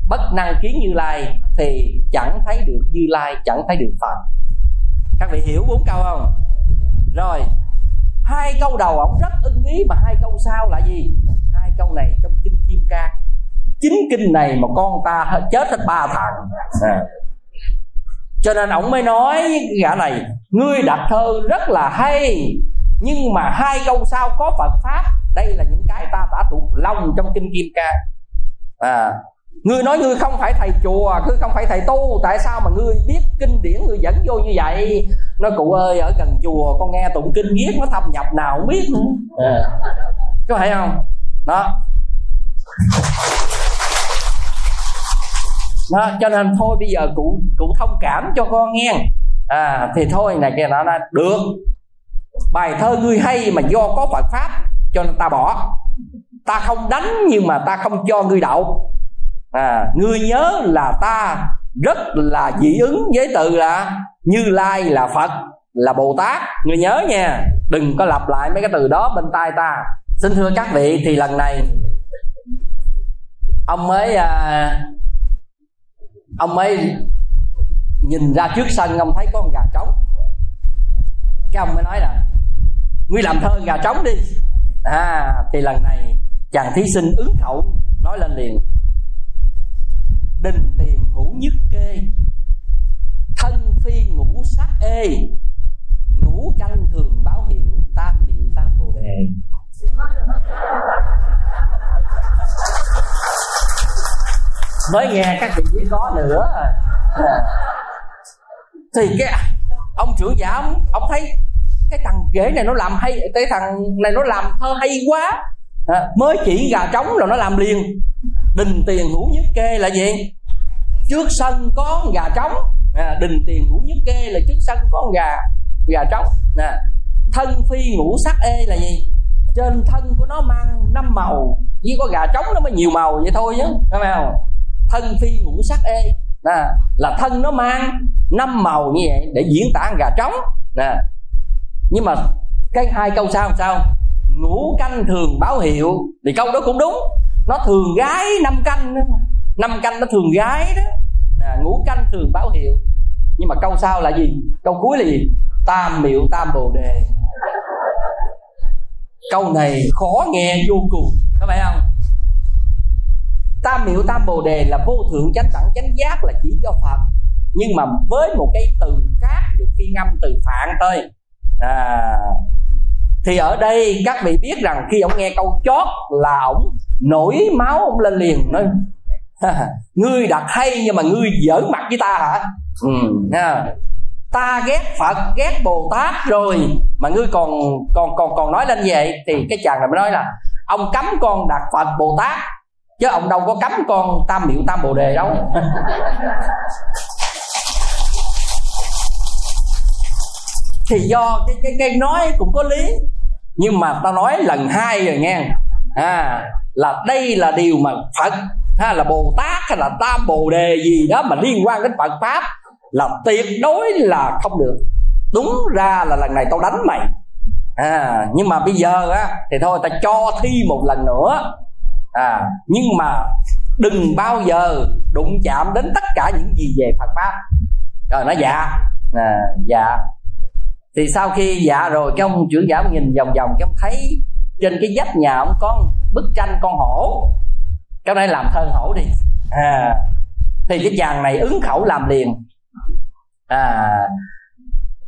bất 0.10 0.34
năng 0.34 0.56
kiến 0.62 0.80
như 0.80 0.94
lai 0.94 1.40
thì 1.58 2.00
chẳng 2.12 2.42
thấy 2.46 2.64
được 2.68 2.82
như 2.92 3.02
lai 3.10 3.36
chẳng 3.46 3.62
thấy 3.68 3.78
được 3.78 3.94
phật. 4.02 4.16
Các 5.20 5.30
vị 5.32 5.42
hiểu 5.46 5.66
bốn 5.68 5.84
câu 5.86 6.04
không? 6.04 6.34
Rồi 7.16 7.40
hai 8.24 8.54
câu 8.60 8.78
đầu 8.78 9.00
ổng 9.00 9.18
rất 9.22 9.32
ưng 9.44 9.64
ý 9.64 9.84
mà 9.90 9.96
hai 9.96 10.16
câu 10.22 10.38
sau 10.46 10.70
là 10.70 10.80
gì? 10.88 11.12
Hai 11.54 11.72
câu 11.78 11.94
này 11.94 12.18
trong 12.24 12.32
kinh 12.44 12.58
kim 12.68 12.80
cang. 12.90 13.12
Chính 13.80 13.94
kinh 14.12 14.34
này 14.34 14.56
mà 14.56 14.68
con 14.76 15.02
ta 15.06 15.42
chết 15.52 15.68
hết 15.68 15.80
ba 15.88 16.08
thằng. 16.08 16.34
À. 16.82 17.04
cho 18.42 18.54
nên 18.54 18.70
ổng 18.70 18.92
mới 18.92 19.04
nói 19.04 19.60
gã 19.82 19.96
này 19.96 20.26
ngươi 20.50 20.82
đặt 20.82 21.08
thơ 21.10 21.42
rất 21.50 21.70
là 21.70 21.90
hay 21.90 22.54
nhưng 23.02 23.34
mà 23.34 23.50
hai 23.50 23.80
câu 23.86 24.06
sau 24.06 24.30
có 24.38 24.52
phật 24.58 24.72
pháp? 24.84 25.04
Đây 25.36 25.54
là 25.56 25.64
những 25.64 25.86
cái 25.88 26.08
ta 26.12 26.28
đã 26.32 26.44
thuộc 26.52 26.64
lòng 26.76 27.14
trong 27.18 27.32
kinh 27.34 27.50
kim 27.54 27.66
ca. 27.76 27.94
À 28.80 29.14
ngươi 29.64 29.84
nói 29.84 29.98
ngươi 29.98 30.16
không 30.16 30.38
phải 30.40 30.54
thầy 30.54 30.72
chùa, 30.84 31.20
ngươi 31.28 31.38
không 31.38 31.52
phải 31.54 31.66
thầy 31.66 31.82
tu, 31.88 32.20
tại 32.24 32.40
sao 32.40 32.62
mà 32.66 32.72
ngươi 32.78 32.96
biết 33.08 33.20
kinh 33.40 33.62
điển, 33.62 33.82
ngươi 33.88 33.98
dẫn 34.02 34.16
vô 34.26 34.40
như 34.40 34.52
vậy? 34.56 35.08
Nó 35.40 35.50
cụ 35.58 35.72
ơi, 35.72 36.00
ở 36.00 36.14
gần 36.18 36.40
chùa 36.44 36.78
con 36.80 36.92
nghe 36.92 37.10
tụng 37.14 37.32
kinh 37.36 37.46
viết 37.54 37.78
nó 37.80 37.86
thâm 37.86 38.04
nhập 38.12 38.26
nào 38.36 38.58
không 38.58 38.68
biết 38.68 38.90
nữa 38.94 39.44
à. 39.46 39.64
có 40.50 40.58
phải 40.58 40.70
không? 40.70 40.98
Đó. 41.46 41.82
Đó, 45.92 46.12
cho 46.22 46.30
nên 46.30 46.56
thôi, 46.60 46.78
bây 46.80 46.90
giờ 46.90 47.08
cụ 47.16 47.40
cụ 47.58 47.74
thông 47.80 47.98
cảm 48.02 48.34
cho 48.36 48.46
con 48.52 48.74
nghe. 48.74 49.06
À 49.48 49.92
thì 49.96 50.06
thôi, 50.12 50.36
này 50.36 50.54
kia 50.56 50.68
nó 50.68 50.84
nói, 50.84 51.00
được 51.12 51.40
bài 52.54 52.76
thơ 52.80 52.98
ngươi 52.98 53.20
hay 53.20 53.52
mà 53.52 53.62
do 53.62 53.80
có 53.96 54.08
phật 54.12 54.26
pháp 54.32 54.50
cho 54.94 55.04
nên 55.04 55.16
ta 55.20 55.30
bỏ. 55.30 55.78
Ta 56.46 56.60
không 56.60 56.90
đánh 56.90 57.08
nhưng 57.30 57.48
mà 57.48 57.64
ta 57.66 57.78
không 57.78 58.06
cho 58.08 58.24
ngươi 58.24 58.42
đậu. 58.42 58.92
À 59.52 59.92
ngươi 59.96 60.20
nhớ 60.20 60.62
là 60.66 60.94
ta 61.02 61.48
rất 61.84 61.98
là 62.16 62.52
dị 62.60 62.78
ứng 62.78 63.12
với 63.16 63.28
từ 63.36 63.50
là 63.50 64.00
như 64.24 64.44
lai 64.46 64.84
là 64.84 65.08
phật 65.08 65.32
là 65.74 65.94
bồ 65.94 66.16
tát. 66.18 66.42
Ngươi 66.66 66.78
nhớ 66.78 67.02
nha 67.10 67.46
đừng 67.70 67.98
có 67.98 68.06
lặp 68.06 68.30
lại 68.30 68.50
mấy 68.50 68.62
cái 68.62 68.72
từ 68.74 68.88
đó 68.88 69.14
bên 69.16 69.26
tai 69.34 69.52
ta. 69.58 69.84
Xin 70.18 70.36
thưa 70.36 70.52
các 70.56 70.68
vị 70.74 71.02
thì 71.06 71.16
lần 71.16 71.38
này 71.38 71.64
ông 73.68 73.88
mới 73.88 74.16
à, 74.16 74.82
ông 76.40 76.56
mới 76.56 76.96
nhìn 78.02 78.34
ra 78.34 78.50
trước 78.56 78.66
sân 78.70 78.98
ông 78.98 79.14
thấy 79.16 79.28
có 79.34 79.42
con 79.42 79.52
gà 79.52 79.62
trống. 79.74 79.90
Cái 81.52 81.60
ông 81.60 81.76
mới 81.76 81.84
nói 81.84 82.00
là 82.00 82.26
ngươi 83.12 83.22
làm 83.24 83.40
thơ 83.42 83.60
gà 83.66 83.78
trống 83.78 84.04
đi. 84.04 84.12
À 84.84 85.34
thì 85.54 85.62
lần 85.62 85.84
này 85.84 86.20
chàng 86.52 86.72
thí 86.76 86.84
sinh 86.94 87.14
ứng 87.18 87.36
khẩu 87.42 87.76
nói 88.04 88.20
lên 88.20 88.32
liền. 88.32 88.60
Đình 90.42 90.76
tiền 90.78 91.06
hữu 91.16 91.34
nhất 91.36 91.54
kê 91.72 91.98
thân 93.38 93.74
phi 93.84 94.06
ngũ 94.06 94.44
sát 94.58 94.70
ê 94.82 95.08
ngũ 96.22 96.54
canh 96.60 96.88
thường 96.92 97.24
báo 97.24 97.46
hiệu 97.50 97.78
tam 97.96 98.16
niệm 98.28 98.52
tam 98.56 98.78
bồ 98.78 98.94
đề. 98.96 99.28
Mới 104.94 105.08
nghe 105.14 105.38
các 105.42 105.52
vị 105.58 105.64
biết 105.74 105.88
có 105.92 106.12
nữa. 106.16 106.48
À. 106.54 106.74
thì 108.96 109.16
cái 109.20 109.34
ông 109.96 110.16
trưởng 110.18 110.38
giả 110.38 110.50
ông, 110.50 110.86
ông 110.94 111.04
thấy 111.10 111.32
cái 111.92 112.00
thằng 112.04 112.24
ghế 112.34 112.52
này 112.56 112.64
nó 112.64 112.74
làm 112.74 112.92
hay 112.96 113.20
cái 113.34 113.44
thằng 113.50 113.84
này 114.04 114.12
nó 114.12 114.24
làm 114.24 114.46
thơ 114.60 114.74
hay 114.80 114.90
quá. 115.08 115.44
À, 115.88 116.08
mới 116.18 116.38
chỉ 116.46 116.70
gà 116.72 116.90
trống 116.94 117.06
rồi 117.20 117.28
nó 117.30 117.36
làm 117.36 117.58
liền. 117.58 118.00
Đình 118.56 118.84
tiền 118.88 119.10
hữu 119.10 119.30
nhất 119.30 119.46
kê 119.56 119.78
là 119.78 119.90
gì 119.90 120.34
trước 121.10 121.28
sân 121.40 121.72
có 121.76 122.12
gà 122.14 122.30
trống. 122.36 122.54
À, 122.96 123.18
đình 123.22 123.44
tiền 123.48 123.66
hữu 123.70 123.82
nhất 123.86 123.98
kê 124.06 124.30
là 124.32 124.40
trước 124.48 124.58
sân 124.68 124.78
có 124.92 125.12
gà 125.16 125.38
gà 125.88 126.04
trống. 126.12 126.26
Nè 126.58 126.72
thân 127.34 127.64
phi 127.70 127.96
ngũ 127.98 128.16
sắc 128.26 128.36
ê 128.44 128.66
là 128.68 128.76
gì? 128.76 129.12
Trên 129.56 129.84
thân 129.88 130.16
của 130.18 130.26
nó 130.26 130.42
mang 130.42 130.94
năm 130.94 131.14
màu. 131.16 131.58
Chỉ 131.84 131.96
có 132.00 132.06
gà 132.06 132.26
trống 132.34 132.46
nó 132.54 132.60
mới 132.60 132.72
nhiều 132.72 132.90
màu 132.90 133.20
vậy 133.24 133.32
thôi 133.34 133.54
chứ 133.58 133.64
thấy 133.92 134.02
không? 134.16 134.34
Thân 134.90 135.18
phi 135.22 135.40
ngũ 135.44 135.62
sắc 135.70 135.80
ê. 135.86 136.02
Nè 136.44 136.64
là 136.98 137.18
thân 137.20 137.42
nó 137.42 137.52
mang 137.52 138.08
năm 138.32 138.64
màu 138.64 138.92
như 138.96 139.02
vậy 139.10 139.32
để 139.34 139.42
diễn 139.42 139.68
tả 139.74 139.92
gà 140.00 140.10
trống. 140.18 140.34
Nè 140.76 140.96
nhưng 141.92 142.06
mà 142.06 142.16
cái 142.74 142.88
hai 142.92 143.12
câu 143.12 143.28
sau 143.30 143.48
làm 143.48 143.58
sao? 143.58 143.80
Ngũ 144.38 144.76
canh 144.80 145.04
thường 145.08 145.40
báo 145.40 145.60
hiệu. 145.60 146.00
Thì 146.26 146.34
câu 146.34 146.52
đó 146.54 146.62
cũng 146.66 146.80
đúng. 146.80 146.96
Nó 147.48 147.58
thường 147.66 147.96
gái 147.98 148.26
năm 148.44 148.62
canh 148.66 148.96
đó. 148.96 149.02
năm 149.58 149.80
canh 149.84 150.00
nó 150.00 150.08
thường 150.12 150.32
gái 150.36 150.74
đó. 150.76 150.82
À, 151.42 151.58
ngũ 151.64 151.84
canh 151.86 152.06
thường 152.12 152.32
báo 152.34 152.50
hiệu. 152.50 152.78
Nhưng 153.38 153.48
mà 153.48 153.56
câu 153.62 153.78
sau 153.78 154.02
là 154.02 154.10
gì? 154.18 154.42
Câu 154.64 154.78
cuối 154.82 154.98
là 154.98 155.04
gì? 155.04 155.32
Tam 155.66 156.02
miệu 156.02 156.22
tam 156.32 156.48
bồ 156.54 156.72
đề. 156.74 157.02
Câu 159.32 159.54
này 159.54 159.84
khó 159.94 160.26
nghe 160.32 160.64
vô 160.70 160.76
cùng. 160.90 161.18
Có 161.40 161.46
phải 161.48 161.60
không? 161.64 161.82
Tam 163.64 163.86
miệu 163.86 164.04
tam 164.08 164.26
bồ 164.26 164.42
đề 164.42 164.66
là 164.66 164.78
vô 164.88 164.94
thượng 165.12 165.32
chánh 165.34 165.50
đẳng. 165.54 165.72
Chánh 165.76 165.98
giác 165.98 166.24
là 166.24 166.34
chỉ 166.44 166.50
cho 166.64 166.72
phật. 166.72 166.98
Nhưng 167.54 167.76
mà 167.76 167.86
với 168.10 168.36
một 168.36 168.52
cái 168.54 168.64
từ 168.82 169.04
khác 169.22 169.42
được 169.58 169.68
phiên 169.78 169.94
âm 169.96 170.08
từ 170.22 170.42
phạn 170.46 170.70
thôi 170.80 171.12
à, 171.62 172.18
thì 173.26 173.38
ở 173.38 173.58
đây 173.58 174.02
các 174.06 174.24
vị 174.24 174.38
biết 174.42 174.56
rằng 174.64 174.88
khi 174.92 175.02
ông 175.02 175.12
nghe 175.18 175.34
câu 175.36 175.62
chót 175.64 175.88
là 176.22 176.40
ông 176.42 176.78
nổi 177.02 177.50
máu 177.58 177.80
ông 177.80 178.00
lên 178.00 178.14
liền 178.14 178.52
nói 178.52 178.64
ngươi 179.96 180.28
đặt 180.28 180.44
hay 180.48 180.82
nhưng 180.86 180.96
mà 180.96 181.04
ngươi 181.04 181.30
giỡn 181.48 181.72
mặt 181.72 181.84
với 181.90 181.98
ta 182.02 182.18
hả? 182.20 182.44
Ừ, 182.82 182.90
à, 183.32 183.66
ta 184.32 184.62
ghét 184.68 184.82
phật 185.00 185.18
ghét 185.38 185.62
bồ 185.64 185.90
tát 185.92 186.14
rồi 186.28 186.58
mà 187.00 187.10
ngươi 187.10 187.28
còn 187.32 187.50
còn 187.94 188.16
còn 188.16 188.36
còn 188.36 188.52
nói 188.52 188.66
lên 188.66 188.80
vậy? 188.88 189.14
Thì 189.28 189.46
cái 189.50 189.60
chàng 189.64 189.80
này 189.80 189.88
mới 189.88 189.98
nói 189.98 190.12
là 190.12 190.32
ông 190.66 190.90
cấm 190.94 191.06
con 191.22 191.48
đặt 191.48 191.62
phật 191.74 191.88
bồ 192.00 192.18
tát 192.18 192.40
chứ 193.00 193.08
ông 193.08 193.30
đâu 193.30 193.42
có 193.48 193.56
cấm 193.62 193.72
con 193.88 194.26
tam 194.28 194.48
miệu 194.48 194.62
tam 194.68 194.80
bồ 194.84 194.94
đề 194.94 195.16
đâu. 195.16 195.28
thì 200.92 201.00
do 201.00 201.46
cái 201.48 201.56
cái 201.64 201.76
cái 201.80 201.98
nói 201.98 202.32
cũng 202.38 202.52
có 202.54 202.64
lý. 202.64 202.92
Nhưng 203.56 203.80
mà 203.80 204.02
ta 204.04 204.12
nói 204.12 204.38
lần 204.44 204.68
hai 204.68 205.06
rồi 205.06 205.18
nghe. 205.18 205.50
À 205.96 206.44
là 206.74 207.04
đây 207.08 207.36
là 207.36 207.52
điều 207.52 207.78
mà 207.78 207.92
phật 208.20 208.34
hay 208.78 208.96
là 208.96 209.04
bồ 209.04 209.34
tát 209.38 209.58
hay 209.62 209.78
là 209.78 209.90
tam 210.00 210.28
bồ 210.28 210.50
đề 210.50 210.76
gì 210.84 211.08
đó 211.08 211.24
mà 211.24 211.36
liên 211.36 211.68
quan 211.68 211.84
đến 211.84 211.92
phật 211.98 212.12
pháp 212.22 212.44
là 212.92 213.10
tuyệt 213.26 213.46
đối 213.62 213.92
là 213.96 214.40
không 214.44 214.60
được. 214.60 214.78
Đúng 215.34 215.50
ra 215.76 216.06
là 216.08 216.16
lần 216.16 216.34
này 216.34 216.46
tao 216.52 216.60
đánh 216.60 216.78
mày. 216.88 217.00
À 217.76 218.26
nhưng 218.34 218.50
mà 218.50 218.60
bây 218.60 218.74
giờ 218.74 219.12
á 219.12 219.28
thì 219.52 219.58
thôi 219.62 219.80
ta 219.84 219.90
cho 220.02 220.32
thi 220.42 220.64
một 220.68 220.84
lần 220.88 221.06
nữa. 221.06 221.54
À 222.14 222.42
nhưng 222.68 222.84
mà 222.98 223.24
đừng 223.80 224.16
bao 224.16 224.42
giờ 224.42 224.86
đụng 225.14 225.40
chạm 225.44 225.74
đến 225.76 225.92
tất 225.96 226.04
cả 226.16 226.32
những 226.34 226.54
gì 226.56 226.76
về 226.78 226.92
phật 227.00 227.10
pháp. 227.16 227.34
Rồi 228.10 228.26
nó 228.26 228.32
dạ. 228.32 228.72
À, 229.14 229.40
dạ 229.66 229.98
thì 230.96 231.08
sau 231.14 231.30
khi 231.30 231.62
dạ 231.68 231.90
rồi 231.90 232.12
cái 232.18 232.28
ông 232.30 232.48
trưởng 232.52 232.70
giả 232.70 232.84
nhìn 232.92 233.14
vòng 233.18 233.34
vòng 233.38 233.50
cái 233.60 233.68
ông 233.68 233.76
thấy 233.82 234.22
trên 234.62 234.78
cái 234.82 234.90
vách 234.98 235.16
nhà 235.16 235.38
ông 235.38 235.54
có 235.60 235.84
bức 236.14 236.32
tranh 236.36 236.60
con 236.62 236.74
hổ. 236.78 237.28
Cái 238.06 238.16
này 238.16 238.28
làm 238.28 238.46
thân 238.54 238.70
hổ 238.74 238.94
đi. 238.94 239.04
À, 239.52 239.96
thì 240.70 240.80
cái 240.80 240.94
chàng 240.98 241.24
này 241.24 241.40
ứng 241.40 241.62
khẩu 241.62 241.86
làm 241.86 242.10
liền. 242.10 242.44
À, 243.48 244.08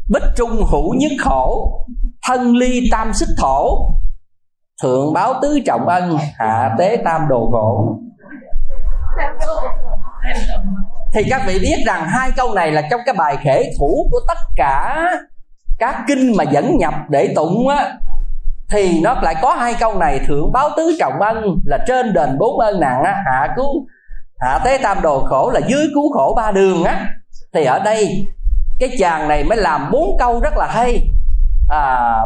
bích 0.09 0.23
trung 0.35 0.65
hữu 0.71 0.93
nhất 0.93 1.11
khổ 1.19 1.79
thân 2.27 2.55
ly 2.55 2.81
tam 2.91 3.13
xích 3.13 3.29
thổ 3.37 3.89
thượng 4.83 5.13
báo 5.13 5.33
tứ 5.41 5.59
trọng 5.65 5.87
ân 5.87 6.17
hạ 6.37 6.75
tế 6.77 6.97
tam 7.05 7.27
đồ 7.29 7.49
khổ 7.51 7.99
thì 11.13 11.23
các 11.29 11.41
vị 11.47 11.59
biết 11.61 11.83
rằng 11.85 12.07
hai 12.07 12.31
câu 12.37 12.53
này 12.53 12.71
là 12.71 12.81
trong 12.91 13.01
cái 13.05 13.15
bài 13.17 13.37
khể 13.41 13.63
thủ 13.79 14.07
của 14.11 14.19
tất 14.27 14.37
cả 14.55 15.07
các 15.79 15.95
kinh 16.07 16.33
mà 16.37 16.43
dẫn 16.43 16.77
nhập 16.77 16.93
để 17.09 17.33
tụng 17.35 17.67
á 17.67 17.93
thì 18.69 18.99
nó 19.03 19.13
lại 19.21 19.35
có 19.41 19.55
hai 19.55 19.73
câu 19.79 19.97
này. 19.99 20.19
Thượng 20.27 20.51
báo 20.51 20.69
tứ 20.77 20.95
trọng 20.99 21.19
ân 21.19 21.59
là 21.65 21.77
trên 21.87 22.13
đền 22.13 22.37
bốn 22.37 22.59
ơn 22.59 22.79
nặng 22.79 23.03
á 23.03 23.23
hạ 23.25 23.53
cứu 23.55 23.85
hạ 24.39 24.59
tế 24.65 24.79
tam 24.83 25.01
đồ 25.01 25.23
khổ 25.23 25.51
là 25.53 25.59
dưới 25.67 25.87
cứu 25.93 26.13
khổ 26.13 26.33
ba 26.35 26.51
đường 26.51 26.83
á. 26.83 27.05
Thì 27.53 27.65
ở 27.65 27.79
đây 27.79 28.27
cái 28.79 28.89
chàng 28.99 29.27
này 29.27 29.43
mới 29.43 29.57
làm 29.57 29.91
bốn 29.91 30.17
câu 30.19 30.39
rất 30.39 30.57
là 30.57 30.67
hay. 30.67 31.09
À, 31.69 32.19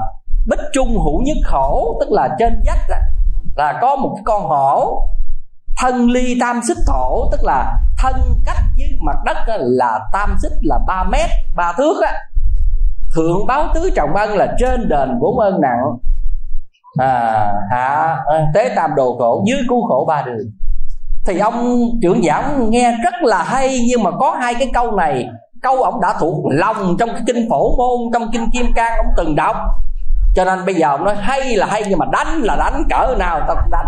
bích 0.48 0.60
trung 0.74 1.00
hữu 1.04 1.22
nhất 1.26 1.38
khổ 1.46 1.98
tức 2.00 2.12
là 2.12 2.30
trên 2.40 2.62
vách 2.66 2.90
á, 2.90 3.00
là 3.56 3.80
có 3.82 3.96
một 3.96 4.18
con 4.26 4.44
hổ. 4.44 5.02
Thân 5.78 6.10
ly 6.10 6.38
tam 6.42 6.62
xích 6.68 6.78
thổ 6.88 7.30
tức 7.32 7.40
là 7.44 7.74
thân 7.98 8.16
cách 8.46 8.64
với 8.78 8.98
mặt 9.02 9.16
đất 9.26 9.38
là 9.60 10.00
tam 10.14 10.36
xích 10.42 10.52
là 10.62 10.80
3 10.88 11.04
mét 11.04 11.30
ba 11.56 11.74
thước 11.78 12.02
á 12.02 12.14
thượng 13.18 13.48
báo 13.48 13.68
tứ 13.74 13.90
trọng 13.96 14.16
ân 14.16 14.38
là 14.38 14.48
trên 14.60 14.90
đền 14.90 15.20
bốn 15.20 15.40
ơn 15.40 15.62
nặng. 15.62 15.84
À, 17.00 17.54
hạ 17.72 18.18
à, 18.26 18.46
tế 18.54 18.74
tam 18.76 18.96
đồ 18.96 19.16
khổ 19.20 19.44
dưới 19.48 19.60
cứu 19.70 19.88
khổ 19.88 20.06
ba 20.08 20.22
đường. 20.22 20.52
Thì 21.28 21.40
ông 21.40 21.80
trưởng 22.02 22.24
giả 22.24 22.54
nghe 22.58 22.92
rất 22.92 23.14
là 23.22 23.44
hay 23.44 23.80
nhưng 23.90 24.04
mà 24.04 24.12
có 24.12 24.32
hai 24.32 24.56
cái 24.56 24.72
câu 24.74 24.92
này. 24.92 25.26
Câu 25.62 25.84
ông 25.84 26.02
đã 26.02 26.14
thuộc 26.20 26.46
lòng 26.52 26.96
trong 27.00 27.10
cái 27.10 27.22
kinh 27.28 27.50
phổ 27.50 27.78
môn 27.78 28.12
trong 28.14 28.32
kinh 28.34 28.52
kim 28.52 28.74
cang 28.76 28.98
ông 28.98 29.14
từng 29.18 29.36
đọc. 29.36 29.56
Cho 30.36 30.46
nên 30.46 30.66
bây 30.66 30.76
giờ 30.76 30.90
ông 30.90 31.04
nói 31.04 31.16
hay 31.16 31.56
là 31.56 31.66
hay 31.66 31.84
nhưng 31.90 32.00
mà 32.00 32.06
đánh 32.12 32.42
là 32.42 32.56
đánh 32.56 32.84
cỡ 32.90 33.16
nào 33.20 33.42
tao 33.48 33.56
cũng 33.56 33.72
đánh. 33.72 33.88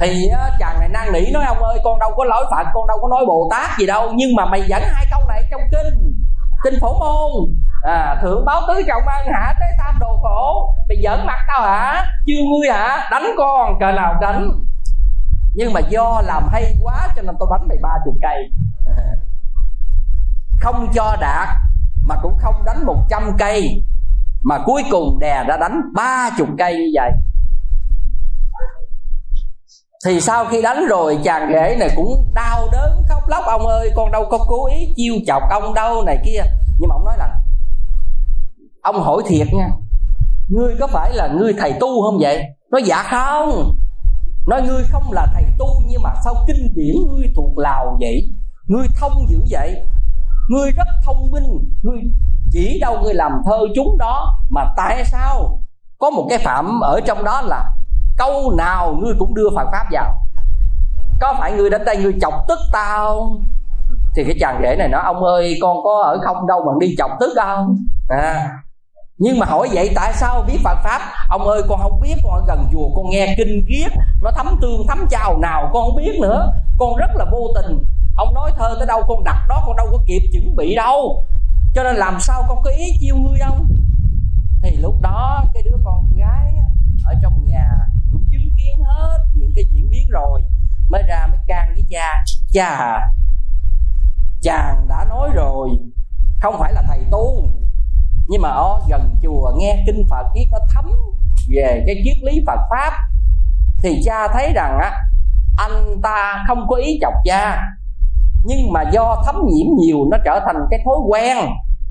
Thì 0.00 0.28
chàng 0.58 0.76
này 0.80 0.88
năn 0.88 1.12
nỉ 1.12 1.30
nói 1.32 1.44
ông 1.44 1.62
ơi 1.62 1.78
con 1.84 1.98
đâu 1.98 2.10
có 2.16 2.24
lỗi 2.24 2.44
phật 2.50 2.66
con 2.74 2.86
đâu 2.86 2.98
có 3.02 3.08
nói 3.08 3.26
bồ 3.26 3.48
tát 3.50 3.78
gì 3.78 3.86
đâu. 3.86 4.10
Nhưng 4.14 4.36
mà 4.36 4.44
mày 4.44 4.62
dẫn 4.68 4.82
hai 4.84 5.06
câu 5.10 5.20
này 5.28 5.42
trong 5.50 5.60
kinh 5.70 6.19
kinh 6.64 6.74
phổ 6.80 6.98
môn. 6.98 7.56
À, 7.82 8.18
thượng 8.22 8.44
báo 8.44 8.62
tứ 8.68 8.82
trọng 8.88 9.02
ân 9.06 9.26
hả? 9.34 9.54
Tế 9.60 9.66
tam 9.78 9.98
đồ 10.00 10.18
khổ. 10.22 10.74
Mày 10.88 10.98
giỡn 11.02 11.26
mặt 11.26 11.38
tao 11.48 11.62
hả? 11.62 12.04
Chiêu 12.26 12.44
ngươi 12.44 12.70
hả? 12.70 13.08
Đánh 13.10 13.24
con 13.38 13.80
cờ 13.80 13.92
nào 13.92 14.14
đánh? 14.20 14.50
Nhưng 15.54 15.72
mà 15.72 15.80
do 15.80 16.22
làm 16.24 16.48
hay 16.52 16.76
quá 16.82 17.08
cho 17.16 17.22
nên 17.22 17.36
tôi 17.38 17.48
đánh 17.50 17.68
mày 17.68 17.78
ba 17.82 17.90
chục 18.04 18.14
cây. 18.22 18.50
Không 20.60 20.88
cho 20.94 21.16
đạt 21.20 21.48
mà 22.04 22.16
cũng 22.22 22.38
không 22.38 22.64
đánh 22.64 22.86
một 22.86 23.06
trăm 23.10 23.36
cây. 23.38 23.84
Mà 24.42 24.58
cuối 24.66 24.82
cùng 24.90 25.18
đè 25.18 25.44
đã 25.48 25.56
đánh 25.56 25.80
ba 25.94 26.30
chục 26.38 26.48
cây 26.58 26.76
như 26.76 26.90
vậy 26.94 27.10
thì 30.06 30.20
sau 30.20 30.44
khi 30.50 30.62
đánh 30.62 30.86
rồi, 30.88 31.18
chàng 31.24 31.50
rể 31.52 31.76
này 31.78 31.90
cũng 31.96 32.24
đau 32.34 32.68
đớn, 32.72 33.02
khóc 33.08 33.28
lóc, 33.28 33.44
ông 33.46 33.66
ơi, 33.66 33.90
con 33.96 34.12
đâu 34.12 34.26
có 34.30 34.38
cố 34.48 34.66
ý 34.66 34.92
chiêu 34.96 35.14
chọc 35.26 35.42
ông 35.50 35.74
đâu 35.74 36.02
này 36.02 36.18
kia. 36.24 36.40
Nhưng 36.78 36.88
mà 36.88 36.94
ông 36.94 37.04
nói 37.04 37.16
là, 37.18 37.36
ông 38.82 39.02
hỏi 39.02 39.22
thiệt 39.26 39.46
nha, 39.52 39.70
ngươi 40.48 40.74
có 40.80 40.86
phải 40.86 41.12
là 41.14 41.28
ngươi 41.28 41.52
thầy 41.58 41.72
tu 41.80 42.02
không 42.02 42.18
vậy? 42.20 42.42
Nói 42.70 42.82
dạ 42.84 43.02
không. 43.02 43.76
Nói, 44.46 44.62
ngươi 44.62 44.82
không 44.90 45.12
là 45.12 45.26
thầy 45.34 45.44
tu, 45.58 45.66
nhưng 45.86 46.02
mà 46.02 46.10
sao 46.24 46.34
kinh 46.46 46.72
điển 46.74 46.94
ngươi 47.08 47.26
thuộc 47.36 47.58
lào 47.58 47.96
vậy? 48.00 48.22
Ngươi 48.66 48.86
thông 49.00 49.26
dữ 49.28 49.38
vậy? 49.50 49.82
Ngươi 50.48 50.70
rất 50.70 50.86
thông 51.04 51.30
minh, 51.30 51.72
ngươi 51.82 52.00
chỉ 52.52 52.78
đâu 52.80 53.00
ngươi 53.02 53.14
làm 53.14 53.32
thơ 53.46 53.58
chúng 53.74 53.98
đó, 53.98 54.38
mà 54.50 54.64
tại 54.76 55.04
sao? 55.04 55.60
Có 55.98 56.10
một 56.10 56.26
cái 56.28 56.38
phạm 56.38 56.80
ở 56.80 57.00
trong 57.06 57.24
đó 57.24 57.40
là 57.40 57.64
câu 58.20 58.52
nào 58.56 58.96
ngươi 59.00 59.14
cũng 59.18 59.34
đưa 59.34 59.50
phật 59.56 59.68
pháp 59.72 59.86
vào? 59.90 60.14
Có 61.20 61.34
phải 61.38 61.52
ngươi 61.52 61.70
đến 61.70 61.84
đây 61.84 61.96
ngươi 61.96 62.14
chọc 62.20 62.34
tức 62.48 62.58
tao 62.72 63.36
thì 64.14 64.24
cái 64.24 64.36
chàng 64.40 64.60
rể 64.62 64.76
này 64.76 64.88
nói, 64.88 65.02
ông 65.04 65.24
ơi, 65.24 65.58
con 65.62 65.76
có 65.84 66.02
ở 66.02 66.18
không 66.24 66.46
đâu 66.46 66.64
mà 66.66 66.72
đi 66.80 66.94
chọc 66.98 67.10
tức 67.20 67.32
không 67.36 67.76
à. 68.08 68.48
Nhưng 69.18 69.38
mà 69.38 69.46
hỏi 69.46 69.68
vậy 69.72 69.90
tại 69.94 70.12
sao 70.14 70.42
biết 70.46 70.58
Phật 70.64 70.76
pháp? 70.84 71.00
Ông 71.28 71.42
ơi, 71.42 71.62
con 71.68 71.80
không 71.82 72.00
biết, 72.00 72.14
con 72.24 72.32
ở 72.32 72.42
gần 72.46 72.66
chùa, 72.72 72.88
con 72.96 73.10
nghe 73.10 73.34
kinh 73.38 73.64
ghiết 73.68 73.92
nó 74.22 74.30
thấm 74.30 74.58
tương, 74.60 74.86
thấm 74.88 75.06
chào 75.10 75.38
nào 75.38 75.70
con 75.72 75.82
không 75.86 75.96
biết 75.96 76.18
nữa. 76.20 76.52
Con 76.78 76.96
rất 76.96 77.10
là 77.14 77.24
vô 77.32 77.48
tình. 77.54 77.84
Ông 78.16 78.34
nói 78.34 78.50
thơ 78.56 78.74
tới 78.78 78.86
đâu 78.86 79.02
con 79.08 79.24
đặt 79.24 79.46
đó, 79.48 79.62
con 79.66 79.76
đâu 79.76 79.86
có 79.92 79.98
kịp 80.06 80.22
chuẩn 80.32 80.56
bị 80.56 80.74
đâu. 80.74 81.24
Cho 81.74 81.82
nên 81.82 81.96
làm 81.96 82.20
sao 82.20 82.44
con 82.48 82.62
có 82.62 82.70
ý 82.70 82.84
chiêu 83.00 83.16
ngươi 83.16 83.38
không 83.46 83.68
thì 84.62 84.76
lúc 84.76 84.94
đó 85.02 85.44
cái 85.54 85.62
đứa 85.62 85.76
con 85.84 86.10
gái 86.16 86.54
ở 87.04 87.14
trong 87.22 87.44
nhà 87.46 87.66
kiến 88.60 88.84
hết 88.84 89.18
những 89.34 89.52
cái 89.54 89.64
diễn 89.70 89.90
biến 89.90 90.08
rồi, 90.10 90.42
mới 90.88 91.02
ra 91.08 91.26
mới 91.26 91.38
can 91.46 91.72
với 91.74 91.84
cha. 91.90 92.24
Cha 92.52 92.66
à 92.66 93.10
chàng 94.42 94.86
đã 94.88 95.06
nói 95.08 95.30
rồi, 95.34 95.68
không 96.40 96.56
phải 96.58 96.72
là 96.72 96.82
thầy 96.88 96.98
tu, 97.10 97.48
nhưng 98.28 98.42
mà 98.42 98.48
ở 98.48 98.80
gần 98.90 99.16
chùa 99.22 99.52
nghe 99.58 99.82
kinh 99.86 100.06
phật 100.10 100.26
biết 100.34 100.46
nó 100.52 100.58
thấm 100.74 100.92
về 101.48 101.84
cái 101.86 102.02
triết 102.04 102.16
lý 102.22 102.44
phật 102.46 102.60
pháp, 102.70 102.92
thì 103.82 104.02
cha 104.04 104.28
thấy 104.28 104.52
rằng 104.54 104.78
á, 104.82 104.90
anh 105.56 106.00
ta 106.02 106.44
không 106.48 106.66
có 106.68 106.76
ý 106.76 106.98
chọc 107.00 107.14
cha, 107.24 107.62
nhưng 108.44 108.72
mà 108.72 108.82
do 108.92 109.22
thấm 109.26 109.34
nhiễm 109.46 109.66
nhiều 109.78 109.98
nó 110.10 110.16
trở 110.24 110.40
thành 110.46 110.56
cái 110.70 110.80
thói 110.84 110.96
quen, 111.08 111.36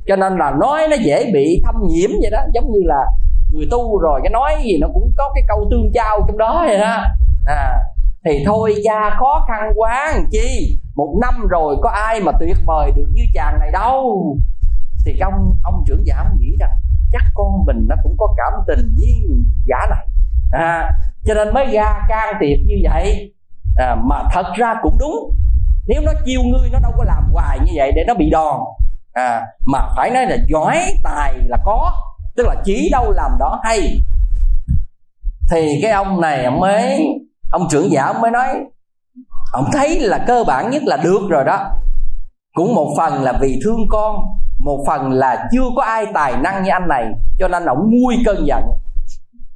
cho 0.07 0.15
nên 0.15 0.37
là 0.37 0.51
nói 0.51 0.87
nó 0.89 0.95
dễ 1.05 1.31
bị 1.33 1.61
thâm 1.65 1.75
nhiễm 1.87 2.09
vậy 2.21 2.31
đó, 2.31 2.39
giống 2.53 2.71
như 2.71 2.79
là 2.85 3.05
người 3.51 3.67
tu 3.71 3.99
rồi 3.99 4.19
cái 4.23 4.29
nói 4.29 4.55
gì 4.63 4.77
nó 4.81 4.87
cũng 4.93 5.13
có 5.17 5.31
cái 5.35 5.43
câu 5.47 5.67
tương 5.71 5.91
trao 5.93 6.19
trong 6.27 6.37
đó 6.37 6.63
vậy 6.67 6.77
đó. 6.77 7.03
À, 7.45 7.79
thì 8.25 8.43
thôi 8.45 8.75
cha 8.83 9.09
khó 9.19 9.45
khăn 9.47 9.71
quá 9.75 10.11
làm 10.15 10.25
chi? 10.31 10.77
Một 10.95 11.15
năm 11.21 11.47
rồi 11.47 11.75
có 11.81 11.89
ai 11.89 12.21
mà 12.21 12.31
tuyệt 12.39 12.57
vời 12.65 12.91
được 12.95 13.07
như 13.13 13.23
chàng 13.33 13.59
này 13.59 13.71
đâu. 13.71 14.35
Thì 15.05 15.19
ông 15.19 15.55
ông 15.63 15.83
trưởng 15.87 16.05
giả 16.05 16.25
nghĩ 16.39 16.55
rằng 16.59 16.79
chắc 17.11 17.23
con 17.33 17.65
mình 17.65 17.85
nó 17.89 17.95
cũng 18.03 18.15
có 18.17 18.33
cảm 18.37 18.53
tình 18.67 18.95
với 18.99 19.15
giả 19.65 19.77
này. 19.89 20.07
À, 20.51 20.91
cho 21.25 21.33
nên 21.33 21.53
mới 21.53 21.65
ra 21.65 22.05
can 22.09 22.35
thiệp 22.41 22.57
như 22.67 22.75
vậy. 22.83 23.33
À, 23.77 23.95
mà 23.95 24.23
thật 24.31 24.45
ra 24.55 24.75
cũng 24.81 24.97
đúng. 24.99 25.35
Nếu 25.87 26.01
nó 26.01 26.11
chiêu 26.25 26.41
ngươi 26.43 26.69
nó 26.71 26.79
đâu 26.79 26.91
có 26.97 27.03
làm 27.03 27.31
hoài 27.33 27.59
như 27.59 27.71
vậy 27.75 27.91
để 27.95 28.03
nó 28.07 28.13
bị 28.13 28.29
đòn. 28.29 28.59
À, 29.13 29.41
mà 29.65 29.79
phải 29.95 30.09
nói 30.09 30.25
là 30.25 30.37
giỏi 30.47 30.77
tài 31.03 31.33
là 31.45 31.57
có 31.65 31.91
tức 32.39 32.47
là 32.47 32.55
chỉ 32.65 32.89
đâu 32.91 33.11
làm 33.11 33.31
đó 33.39 33.59
hay. 33.63 34.01
Thì 35.49 35.79
cái 35.81 35.91
ông 35.91 36.21
này 36.21 36.45
ông 36.45 36.59
mới 36.59 37.07
ông 37.51 37.67
trưởng 37.69 37.91
giả 37.91 38.13
mới 38.13 38.31
nói 38.31 38.47
ông 39.51 39.65
thấy 39.73 39.99
là 39.99 40.17
cơ 40.27 40.43
bản 40.47 40.69
nhất 40.69 40.83
là 40.85 40.97
được 40.97 41.19
rồi 41.29 41.43
đó. 41.43 41.71
Cũng 42.53 42.75
một 42.75 42.93
phần 42.97 43.23
là 43.23 43.33
vì 43.41 43.59
thương 43.63 43.87
con 43.89 44.15
một 44.59 44.83
phần 44.87 45.11
là 45.11 45.47
chưa 45.51 45.63
có 45.75 45.83
ai 45.83 46.05
tài 46.13 46.33
năng 46.37 46.63
như 46.63 46.69
anh 46.69 46.87
này 46.87 47.05
cho 47.39 47.47
nên 47.47 47.65
ông 47.65 47.89
nguôi 47.91 48.15
cơn 48.25 48.47
giận. 48.47 48.63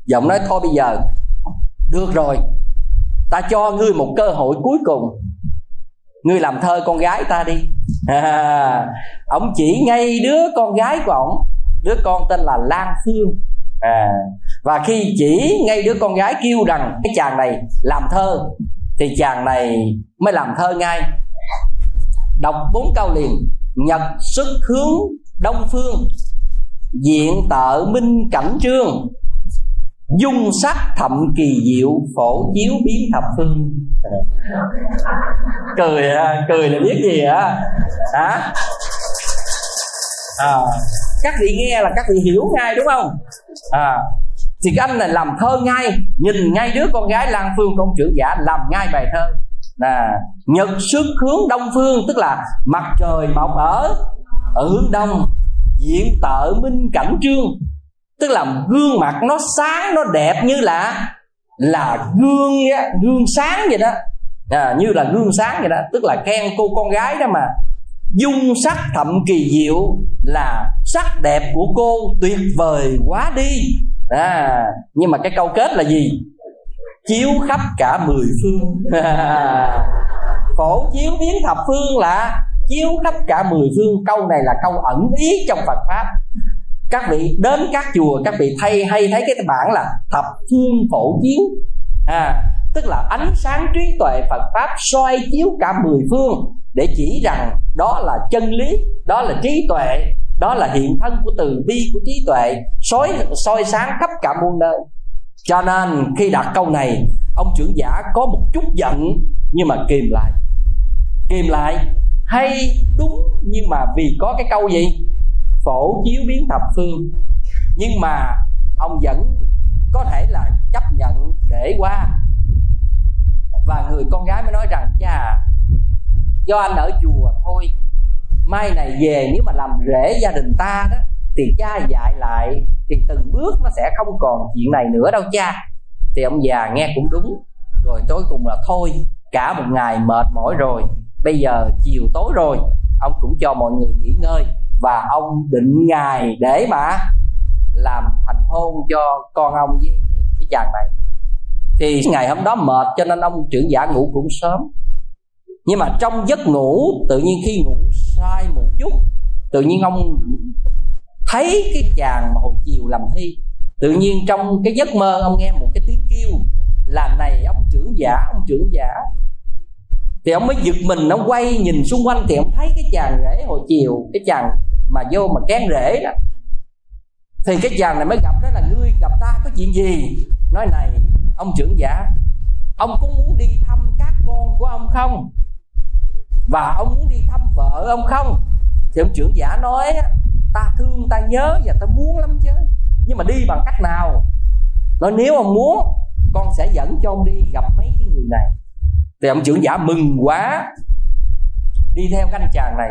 Giọng 0.05 0.27
nói 0.27 0.39
thôi 0.47 0.59
bây 0.63 0.71
giờ 0.71 0.97
được 1.91 2.13
rồi 2.13 2.37
ta 3.31 3.41
cho 3.49 3.71
ngươi 3.71 3.93
một 3.93 4.13
cơ 4.17 4.29
hội 4.31 4.55
cuối 4.63 4.77
cùng. 4.85 5.21
Ngươi 6.23 6.39
làm 6.39 6.59
thơ 6.61 6.83
con 6.85 6.97
gái 6.97 7.23
ta 7.29 7.43
đi. 7.43 7.53
À, 8.07 8.87
ông 9.25 9.53
chỉ 9.55 9.83
ngay 9.85 10.19
đứa 10.23 10.39
con 10.55 10.75
gái 10.75 10.99
của 11.05 11.11
ông 11.11 11.52
đứa 11.83 11.95
con 12.03 12.21
tên 12.29 12.39
là 12.39 12.57
lan 12.69 12.87
phương. 13.05 13.39
À, 13.81 14.11
và 14.63 14.83
khi 14.85 15.15
chỉ 15.17 15.63
ngay 15.67 15.83
đứa 15.83 15.93
con 15.99 16.15
gái 16.15 16.35
kêu 16.43 16.63
rằng 16.67 16.99
cái 17.03 17.13
chàng 17.15 17.37
này 17.37 17.61
làm 17.81 18.03
thơ 18.11 18.39
thì 18.99 19.15
chàng 19.17 19.45
này 19.45 19.95
mới 20.19 20.33
làm 20.33 20.53
thơ 20.57 20.73
ngay. 20.73 21.01
Đọc 22.39 22.55
bốn 22.73 22.93
câu 22.95 23.13
liền. 23.13 23.49
Nhật 23.75 24.01
xuất 24.35 24.47
hướng 24.69 24.99
đông 25.39 25.67
phương 25.71 26.07
diện 27.01 27.47
tợ 27.49 27.85
minh 27.85 28.29
cảnh 28.31 28.57
trương 28.61 29.07
dung 30.19 30.49
sắc 30.63 30.75
thậm 30.97 31.11
kỳ 31.37 31.61
diệu 31.65 31.91
phổ 32.15 32.51
chiếu 32.53 32.73
biến 32.85 33.09
thập 33.13 33.23
phương. 33.37 33.73
Cười 35.77 36.09
à, 36.09 36.45
cười 36.49 36.69
là 36.69 36.79
biết 36.79 37.01
gì 37.03 37.21
hả? 37.21 37.61
Hả? 38.13 38.53
À, 40.37 40.57
các 41.23 41.33
vị 41.41 41.55
nghe 41.57 41.81
là 41.81 41.91
các 41.95 42.05
vị 42.09 42.21
hiểu 42.25 42.43
ngay 42.55 42.75
đúng 42.75 42.85
không? 42.85 43.09
À, 43.71 43.97
thì 44.63 44.71
cái 44.75 44.87
anh 44.87 44.97
này 44.97 45.09
làm 45.09 45.35
thơ 45.39 45.59
ngay 45.63 45.97
nhìn 46.17 46.53
ngay 46.53 46.71
đứa 46.75 46.85
con 46.93 47.07
gái 47.07 47.31
lan 47.31 47.53
phương 47.57 47.73
công 47.77 47.89
trưởng 47.97 48.13
giả 48.15 48.35
làm 48.39 48.59
ngay 48.71 48.87
bài 48.93 49.05
thơ. 49.13 49.27
Là 49.77 50.19
nhật 50.45 50.69
xuất 50.91 51.05
hướng 51.21 51.49
đông 51.49 51.69
phương 51.73 52.05
tức 52.07 52.17
là 52.17 52.45
mặt 52.65 52.95
trời 52.99 53.27
mọc 53.35 53.51
ở 53.57 53.95
ở 54.55 54.67
hướng 54.67 54.91
đông 54.91 55.25
diện 55.77 56.19
tợ 56.21 56.53
minh 56.61 56.89
cảnh 56.93 57.17
trương. 57.21 57.45
Tức 58.19 58.31
là 58.31 58.45
gương 58.69 58.99
mặt 58.99 59.21
nó 59.23 59.37
sáng 59.57 59.95
nó 59.95 60.03
đẹp 60.13 60.43
như 60.43 60.55
là 60.61 61.09
là 61.57 62.07
gương 62.21 62.53
gương 63.01 63.25
sáng 63.35 63.59
vậy 63.69 63.77
đó. 63.77 63.91
À, 64.49 64.75
như 64.79 64.87
là 64.87 65.03
gương 65.13 65.29
sáng 65.37 65.55
vậy 65.59 65.69
đó. 65.69 65.77
Tức 65.93 66.03
là 66.03 66.23
khen 66.25 66.51
cô 66.57 66.63
con 66.75 66.89
gái 66.89 67.15
đó 67.19 67.27
mà 67.33 67.47
dung 68.15 68.53
sắc 68.63 68.77
thậm 68.95 69.07
kỳ 69.27 69.49
diệu 69.51 69.97
là 70.23 70.71
sắc 70.85 71.21
đẹp 71.21 71.51
của 71.55 71.73
cô 71.75 71.95
tuyệt 72.21 72.39
vời 72.57 72.97
quá 73.05 73.31
đi. 73.35 73.49
À, 74.09 74.65
nhưng 74.93 75.11
mà 75.11 75.17
cái 75.17 75.31
câu 75.35 75.49
kết 75.55 75.73
là 75.73 75.83
gì? 75.83 76.11
Chiếu 77.07 77.29
khắp 77.47 77.59
cả 77.77 78.05
mười 78.07 78.25
phương. 78.43 78.83
Phổ 80.57 80.91
chiếu 80.93 81.11
biến 81.19 81.35
thập 81.45 81.57
phương 81.67 81.97
là 81.99 82.41
chiếu 82.67 82.89
khắp 83.03 83.13
cả 83.27 83.43
mười 83.51 83.69
phương. 83.77 84.03
Câu 84.05 84.27
này 84.27 84.39
là 84.43 84.53
câu 84.63 84.71
ẩn 84.79 85.09
ý 85.17 85.29
trong 85.47 85.59
phật 85.67 85.77
pháp. 85.87 86.05
Các 86.89 87.03
vị 87.09 87.37
đến 87.39 87.59
các 87.73 87.85
chùa 87.93 88.21
các 88.25 88.35
vị 88.39 88.55
thay 88.61 88.85
hay 88.85 89.07
thấy 89.11 89.23
cái 89.27 89.45
bản 89.47 89.73
là 89.73 89.93
thập 90.11 90.25
phương 90.51 90.87
phổ 90.91 91.19
chiếu. 91.23 91.41
À, 92.07 92.43
tức 92.73 92.85
là 92.85 93.07
ánh 93.09 93.33
sáng 93.35 93.67
trí 93.73 93.97
tuệ 93.99 94.21
phật 94.29 94.41
pháp 94.53 94.75
soi 94.77 95.17
chiếu 95.31 95.47
cả 95.59 95.73
mười 95.85 95.99
phương 96.11 96.53
để 96.73 96.87
chỉ 96.97 97.21
rằng 97.23 97.57
đó 97.75 98.01
là 98.05 98.13
chân 98.31 98.43
lý, 98.43 98.77
đó 99.05 99.21
là 99.21 99.39
trí 99.43 99.65
tuệ, 99.69 100.13
đó 100.39 100.53
là 100.53 100.73
hiện 100.73 100.97
thân 101.01 101.13
của 101.23 101.31
từ 101.37 101.63
bi, 101.67 101.89
của 101.93 101.99
trí 102.05 102.23
tuệ, 102.27 102.55
soi 102.81 103.09
soi 103.45 103.63
sáng 103.63 103.97
khắp 103.99 104.09
cả 104.21 104.29
muôn 104.41 104.59
nơi. 104.59 104.77
Cho 105.43 105.61
nên 105.61 106.15
khi 106.17 106.29
đặt 106.29 106.51
câu 106.55 106.69
này, 106.69 107.07
ông 107.35 107.53
trưởng 107.57 107.77
giả 107.77 108.01
có 108.13 108.25
một 108.25 108.41
chút 108.53 108.63
giận, 108.73 109.17
nhưng 109.51 109.67
mà 109.67 109.75
kìm 109.89 110.05
lại. 110.11 110.31
Kìm 111.29 111.45
lại, 111.49 111.75
hay 112.25 112.69
đúng 112.97 113.29
nhưng 113.41 113.69
mà 113.69 113.85
vì 113.95 114.17
có 114.19 114.33
cái 114.37 114.47
câu 114.49 114.69
gì? 114.69 114.85
Phổ 115.65 116.03
chiếu 116.05 116.21
biến 116.27 116.47
thập 116.49 116.61
phương. 116.75 117.09
Nhưng 117.75 117.99
mà 118.01 118.27
ông 118.77 118.99
vẫn 119.03 119.35
có 119.91 120.03
thể 120.11 120.25
là 120.29 120.49
chấp 120.73 120.83
nhận 120.97 121.31
để 121.49 121.75
qua 121.77 122.07
và 123.65 123.89
người 123.91 124.03
con 124.11 124.25
gái 124.25 124.43
mới 124.43 124.51
nói 124.51 124.67
rằng 124.69 124.89
cha 124.99 125.39
do 126.45 126.57
anh 126.57 126.75
ở 126.75 126.91
chùa 127.01 127.31
thôi, 127.43 127.73
mai 128.45 128.71
này 128.75 128.97
về 129.01 129.29
nếu 129.33 129.43
mà 129.45 129.51
làm 129.51 129.69
rễ 129.87 130.19
gia 130.21 130.31
đình 130.31 130.55
ta 130.57 130.87
đó, 130.91 130.97
thì 131.37 131.43
cha 131.57 131.79
dạy 131.89 132.13
lại, 132.17 132.65
thì 132.89 133.03
từng 133.07 133.31
bước 133.31 133.59
nó 133.63 133.69
sẽ 133.75 133.91
không 133.97 134.17
còn 134.19 134.47
chuyện 134.53 134.71
này 134.71 134.85
nữa 134.85 135.11
đâu 135.11 135.21
cha. 135.31 135.53
Thì 136.15 136.21
ông 136.21 136.43
già 136.43 136.71
nghe 136.73 136.93
cũng 136.95 137.09
đúng. 137.09 137.43
Rồi 137.83 138.01
tối 138.07 138.23
cùng 138.29 138.47
là, 138.47 138.57
thôi, 138.67 138.91
cả 139.31 139.53
một 139.53 139.63
ngày 139.73 139.99
mệt 139.99 140.27
mỏi 140.33 140.55
rồi, 140.57 140.83
bây 141.23 141.39
giờ 141.39 141.69
chiều 141.83 142.03
tối 142.13 142.31
rồi, 142.35 142.57
ông 143.01 143.13
cũng 143.21 143.37
cho 143.39 143.53
mọi 143.53 143.71
người 143.71 143.93
nghỉ 144.01 144.15
ngơi, 144.21 144.45
và 144.81 145.07
ông 145.09 145.47
định 145.51 145.87
ngày 145.87 146.37
để 146.39 146.67
mà 146.69 146.97
làm 147.73 148.03
thành 148.27 148.43
hôn 148.47 148.75
cho 148.89 149.29
con 149.33 149.53
ông 149.53 149.77
với 149.79 150.01
cái 150.39 150.47
chàng 150.51 150.71
này 150.73 151.02
thì 151.83 152.01
ngày 152.11 152.27
hôm 152.27 152.43
đó 152.43 152.55
mệt, 152.55 152.87
cho 152.97 153.05
nên 153.05 153.19
ông 153.19 153.47
trưởng 153.51 153.71
giả 153.71 153.85
ngủ 153.85 154.09
cũng 154.13 154.27
sớm. 154.41 154.59
Nhưng 155.65 155.79
mà 155.79 155.97
trong 155.99 156.25
giấc 156.27 156.47
ngủ, 156.47 157.05
tự 157.09 157.19
nhiên 157.19 157.37
khi 157.45 157.63
ngủ 157.65 157.75
sai 158.15 158.45
một 158.55 158.61
chút, 158.77 158.93
tự 159.51 159.61
nhiên 159.61 159.81
ông 159.81 160.19
thấy 161.27 161.71
cái 161.73 161.91
chàng 161.95 162.33
mà 162.33 162.41
hồi 162.41 162.53
chiều 162.65 162.87
làm 162.87 163.01
thi. 163.15 163.37
Tự 163.79 163.91
nhiên 163.91 164.17
trong 164.27 164.61
cái 164.63 164.73
giấc 164.73 164.95
mơ, 164.95 165.21
ông 165.21 165.35
nghe 165.39 165.51
một 165.51 165.67
cái 165.73 165.83
tiếng 165.87 165.99
kêu 166.09 166.29
là 166.85 167.15
này, 167.19 167.43
ông 167.45 167.63
trưởng 167.71 167.97
giả, 167.97 168.17
ông 168.33 168.43
trưởng 168.47 168.69
giả. 168.71 168.93
Thì 170.25 170.31
ông 170.31 170.47
mới 170.47 170.55
giật 170.63 170.75
mình, 170.85 171.09
ông 171.09 171.23
quay 171.27 171.57
nhìn 171.57 171.83
xung 171.85 172.07
quanh 172.07 172.25
thì 172.29 172.35
ông 172.35 172.51
thấy 172.55 172.69
cái 172.75 172.83
chàng 172.91 173.17
rể 173.21 173.43
hồi 173.47 173.59
chiều, 173.67 174.09
cái 174.13 174.21
chàng 174.25 174.49
mà 174.89 175.01
vô 175.13 175.27
mà 175.27 175.41
kén 175.47 175.61
rễ 175.69 176.03
đó. 176.03 176.11
Thì 177.45 177.57
cái 177.61 177.71
chàng 177.79 177.95
này 177.95 178.05
mới 178.05 178.17
gặp, 178.23 178.35
đó 178.43 178.49
là 178.53 178.61
ngươi 178.69 178.91
gặp 179.01 179.11
ta, 179.21 179.39
có 179.43 179.49
chuyện 179.57 179.73
gì? 179.73 180.17
Nói 180.51 180.67
này 180.71 180.89
ông 181.37 181.51
trưởng 181.57 181.79
giả, 181.79 182.09
ông 182.77 182.97
có 183.01 183.07
muốn 183.07 183.37
đi 183.37 183.47
thăm 183.65 183.91
các 183.97 184.13
con 184.27 184.55
của 184.59 184.65
ông 184.65 184.87
không? 184.93 185.29
Và 186.47 186.73
ông 186.77 186.95
muốn 186.95 187.09
đi 187.09 187.21
thăm 187.27 187.41
vợ 187.55 187.85
ông 187.89 188.05
không? 188.07 188.43
Thì 188.93 189.01
ông 189.01 189.11
trưởng 189.13 189.35
giả 189.35 189.57
nói 189.61 189.85
ta 190.53 190.71
thương, 190.77 191.07
ta 191.09 191.19
nhớ 191.29 191.59
và 191.65 191.73
ta 191.79 191.85
muốn 191.95 192.17
lắm 192.17 192.39
chứ. 192.43 192.51
Nhưng 193.05 193.17
mà 193.17 193.23
đi 193.27 193.45
bằng 193.47 193.61
cách 193.65 193.81
nào? 193.81 194.25
Nói, 195.01 195.11
nếu 195.17 195.35
ông 195.35 195.53
muốn, 195.53 195.87
con 196.33 196.47
sẽ 196.57 196.69
dẫn 196.73 196.99
cho 197.03 197.09
ông 197.09 197.25
đi 197.25 197.41
gặp 197.53 197.63
mấy 197.77 197.93
cái 197.97 198.07
người 198.13 198.25
này. 198.29 198.45
Thì 199.21 199.27
ông 199.27 199.43
trưởng 199.43 199.63
giả 199.63 199.77
mừng 199.77 200.17
quá, 200.25 200.71
đi 201.93 202.09
theo 202.11 202.27
cái 202.31 202.41
anh 202.41 202.49
chàng 202.53 202.77
này. 202.77 202.89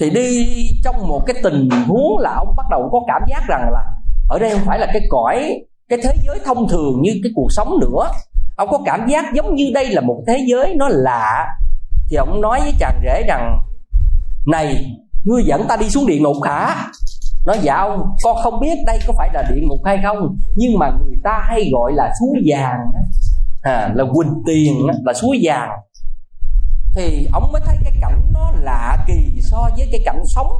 Thì 0.00 0.10
đi 0.10 0.46
trong 0.84 1.08
một 1.08 1.22
cái 1.26 1.36
tình 1.42 1.68
huống 1.86 2.18
là 2.18 2.34
ông 2.34 2.56
bắt 2.56 2.66
đầu 2.70 2.88
có 2.92 3.00
cảm 3.06 3.22
giác 3.28 3.42
rằng 3.48 3.70
là, 3.72 3.84
ở 4.28 4.38
đây 4.38 4.50
không 4.50 4.66
phải 4.66 4.78
là 4.78 4.86
cái 4.86 5.02
cõi 5.10 5.64
cái 5.88 5.98
thế 6.02 6.12
giới 6.26 6.38
thông 6.44 6.68
thường 6.68 7.02
như 7.02 7.10
cái 7.22 7.32
cuộc 7.34 7.48
sống 7.50 7.78
nữa 7.80 8.10
ông 8.56 8.68
có 8.70 8.78
cảm 8.86 9.06
giác 9.08 9.24
giống 9.34 9.54
như 9.54 9.70
đây 9.74 9.88
là 9.88 10.00
một 10.00 10.22
thế 10.26 10.44
giới 10.46 10.74
nó 10.74 10.88
lạ. 10.88 11.46
Thì 12.08 12.16
ông 12.16 12.40
nói 12.40 12.60
với 12.60 12.72
chàng 12.78 13.00
rể 13.04 13.22
rằng 13.28 13.60
này 14.46 14.96
ngươi 15.24 15.42
dẫn 15.44 15.64
ta 15.68 15.76
đi 15.76 15.88
xuống 15.88 16.06
địa 16.06 16.18
ngục 16.18 16.36
hả? 16.44 16.86
Nói 17.46 17.58
dạ 17.62 17.74
ông 17.74 18.16
con 18.22 18.36
không 18.42 18.60
biết 18.60 18.74
đây 18.86 18.98
có 19.06 19.12
phải 19.16 19.30
là 19.34 19.42
địa 19.50 19.60
ngục 19.62 19.80
hay 19.84 19.98
không 20.04 20.36
nhưng 20.56 20.78
mà 20.78 20.90
người 20.90 21.16
ta 21.24 21.44
hay 21.48 21.70
gọi 21.72 21.92
là 21.92 22.12
suối 22.20 22.42
vàng 22.46 22.78
à, 23.62 23.92
là 23.94 24.04
quỳnh 24.14 24.42
tiền 24.46 24.74
là 25.04 25.12
suối 25.12 25.38
vàng. 25.42 25.70
Thì 26.94 27.28
ông 27.32 27.52
mới 27.52 27.62
thấy 27.64 27.76
cái 27.84 27.92
cảnh 28.00 28.20
nó 28.32 28.52
lạ 28.60 29.04
kỳ 29.06 29.40
so 29.40 29.70
với 29.76 29.88
cái 29.92 30.00
cảnh 30.04 30.22
sống 30.26 30.52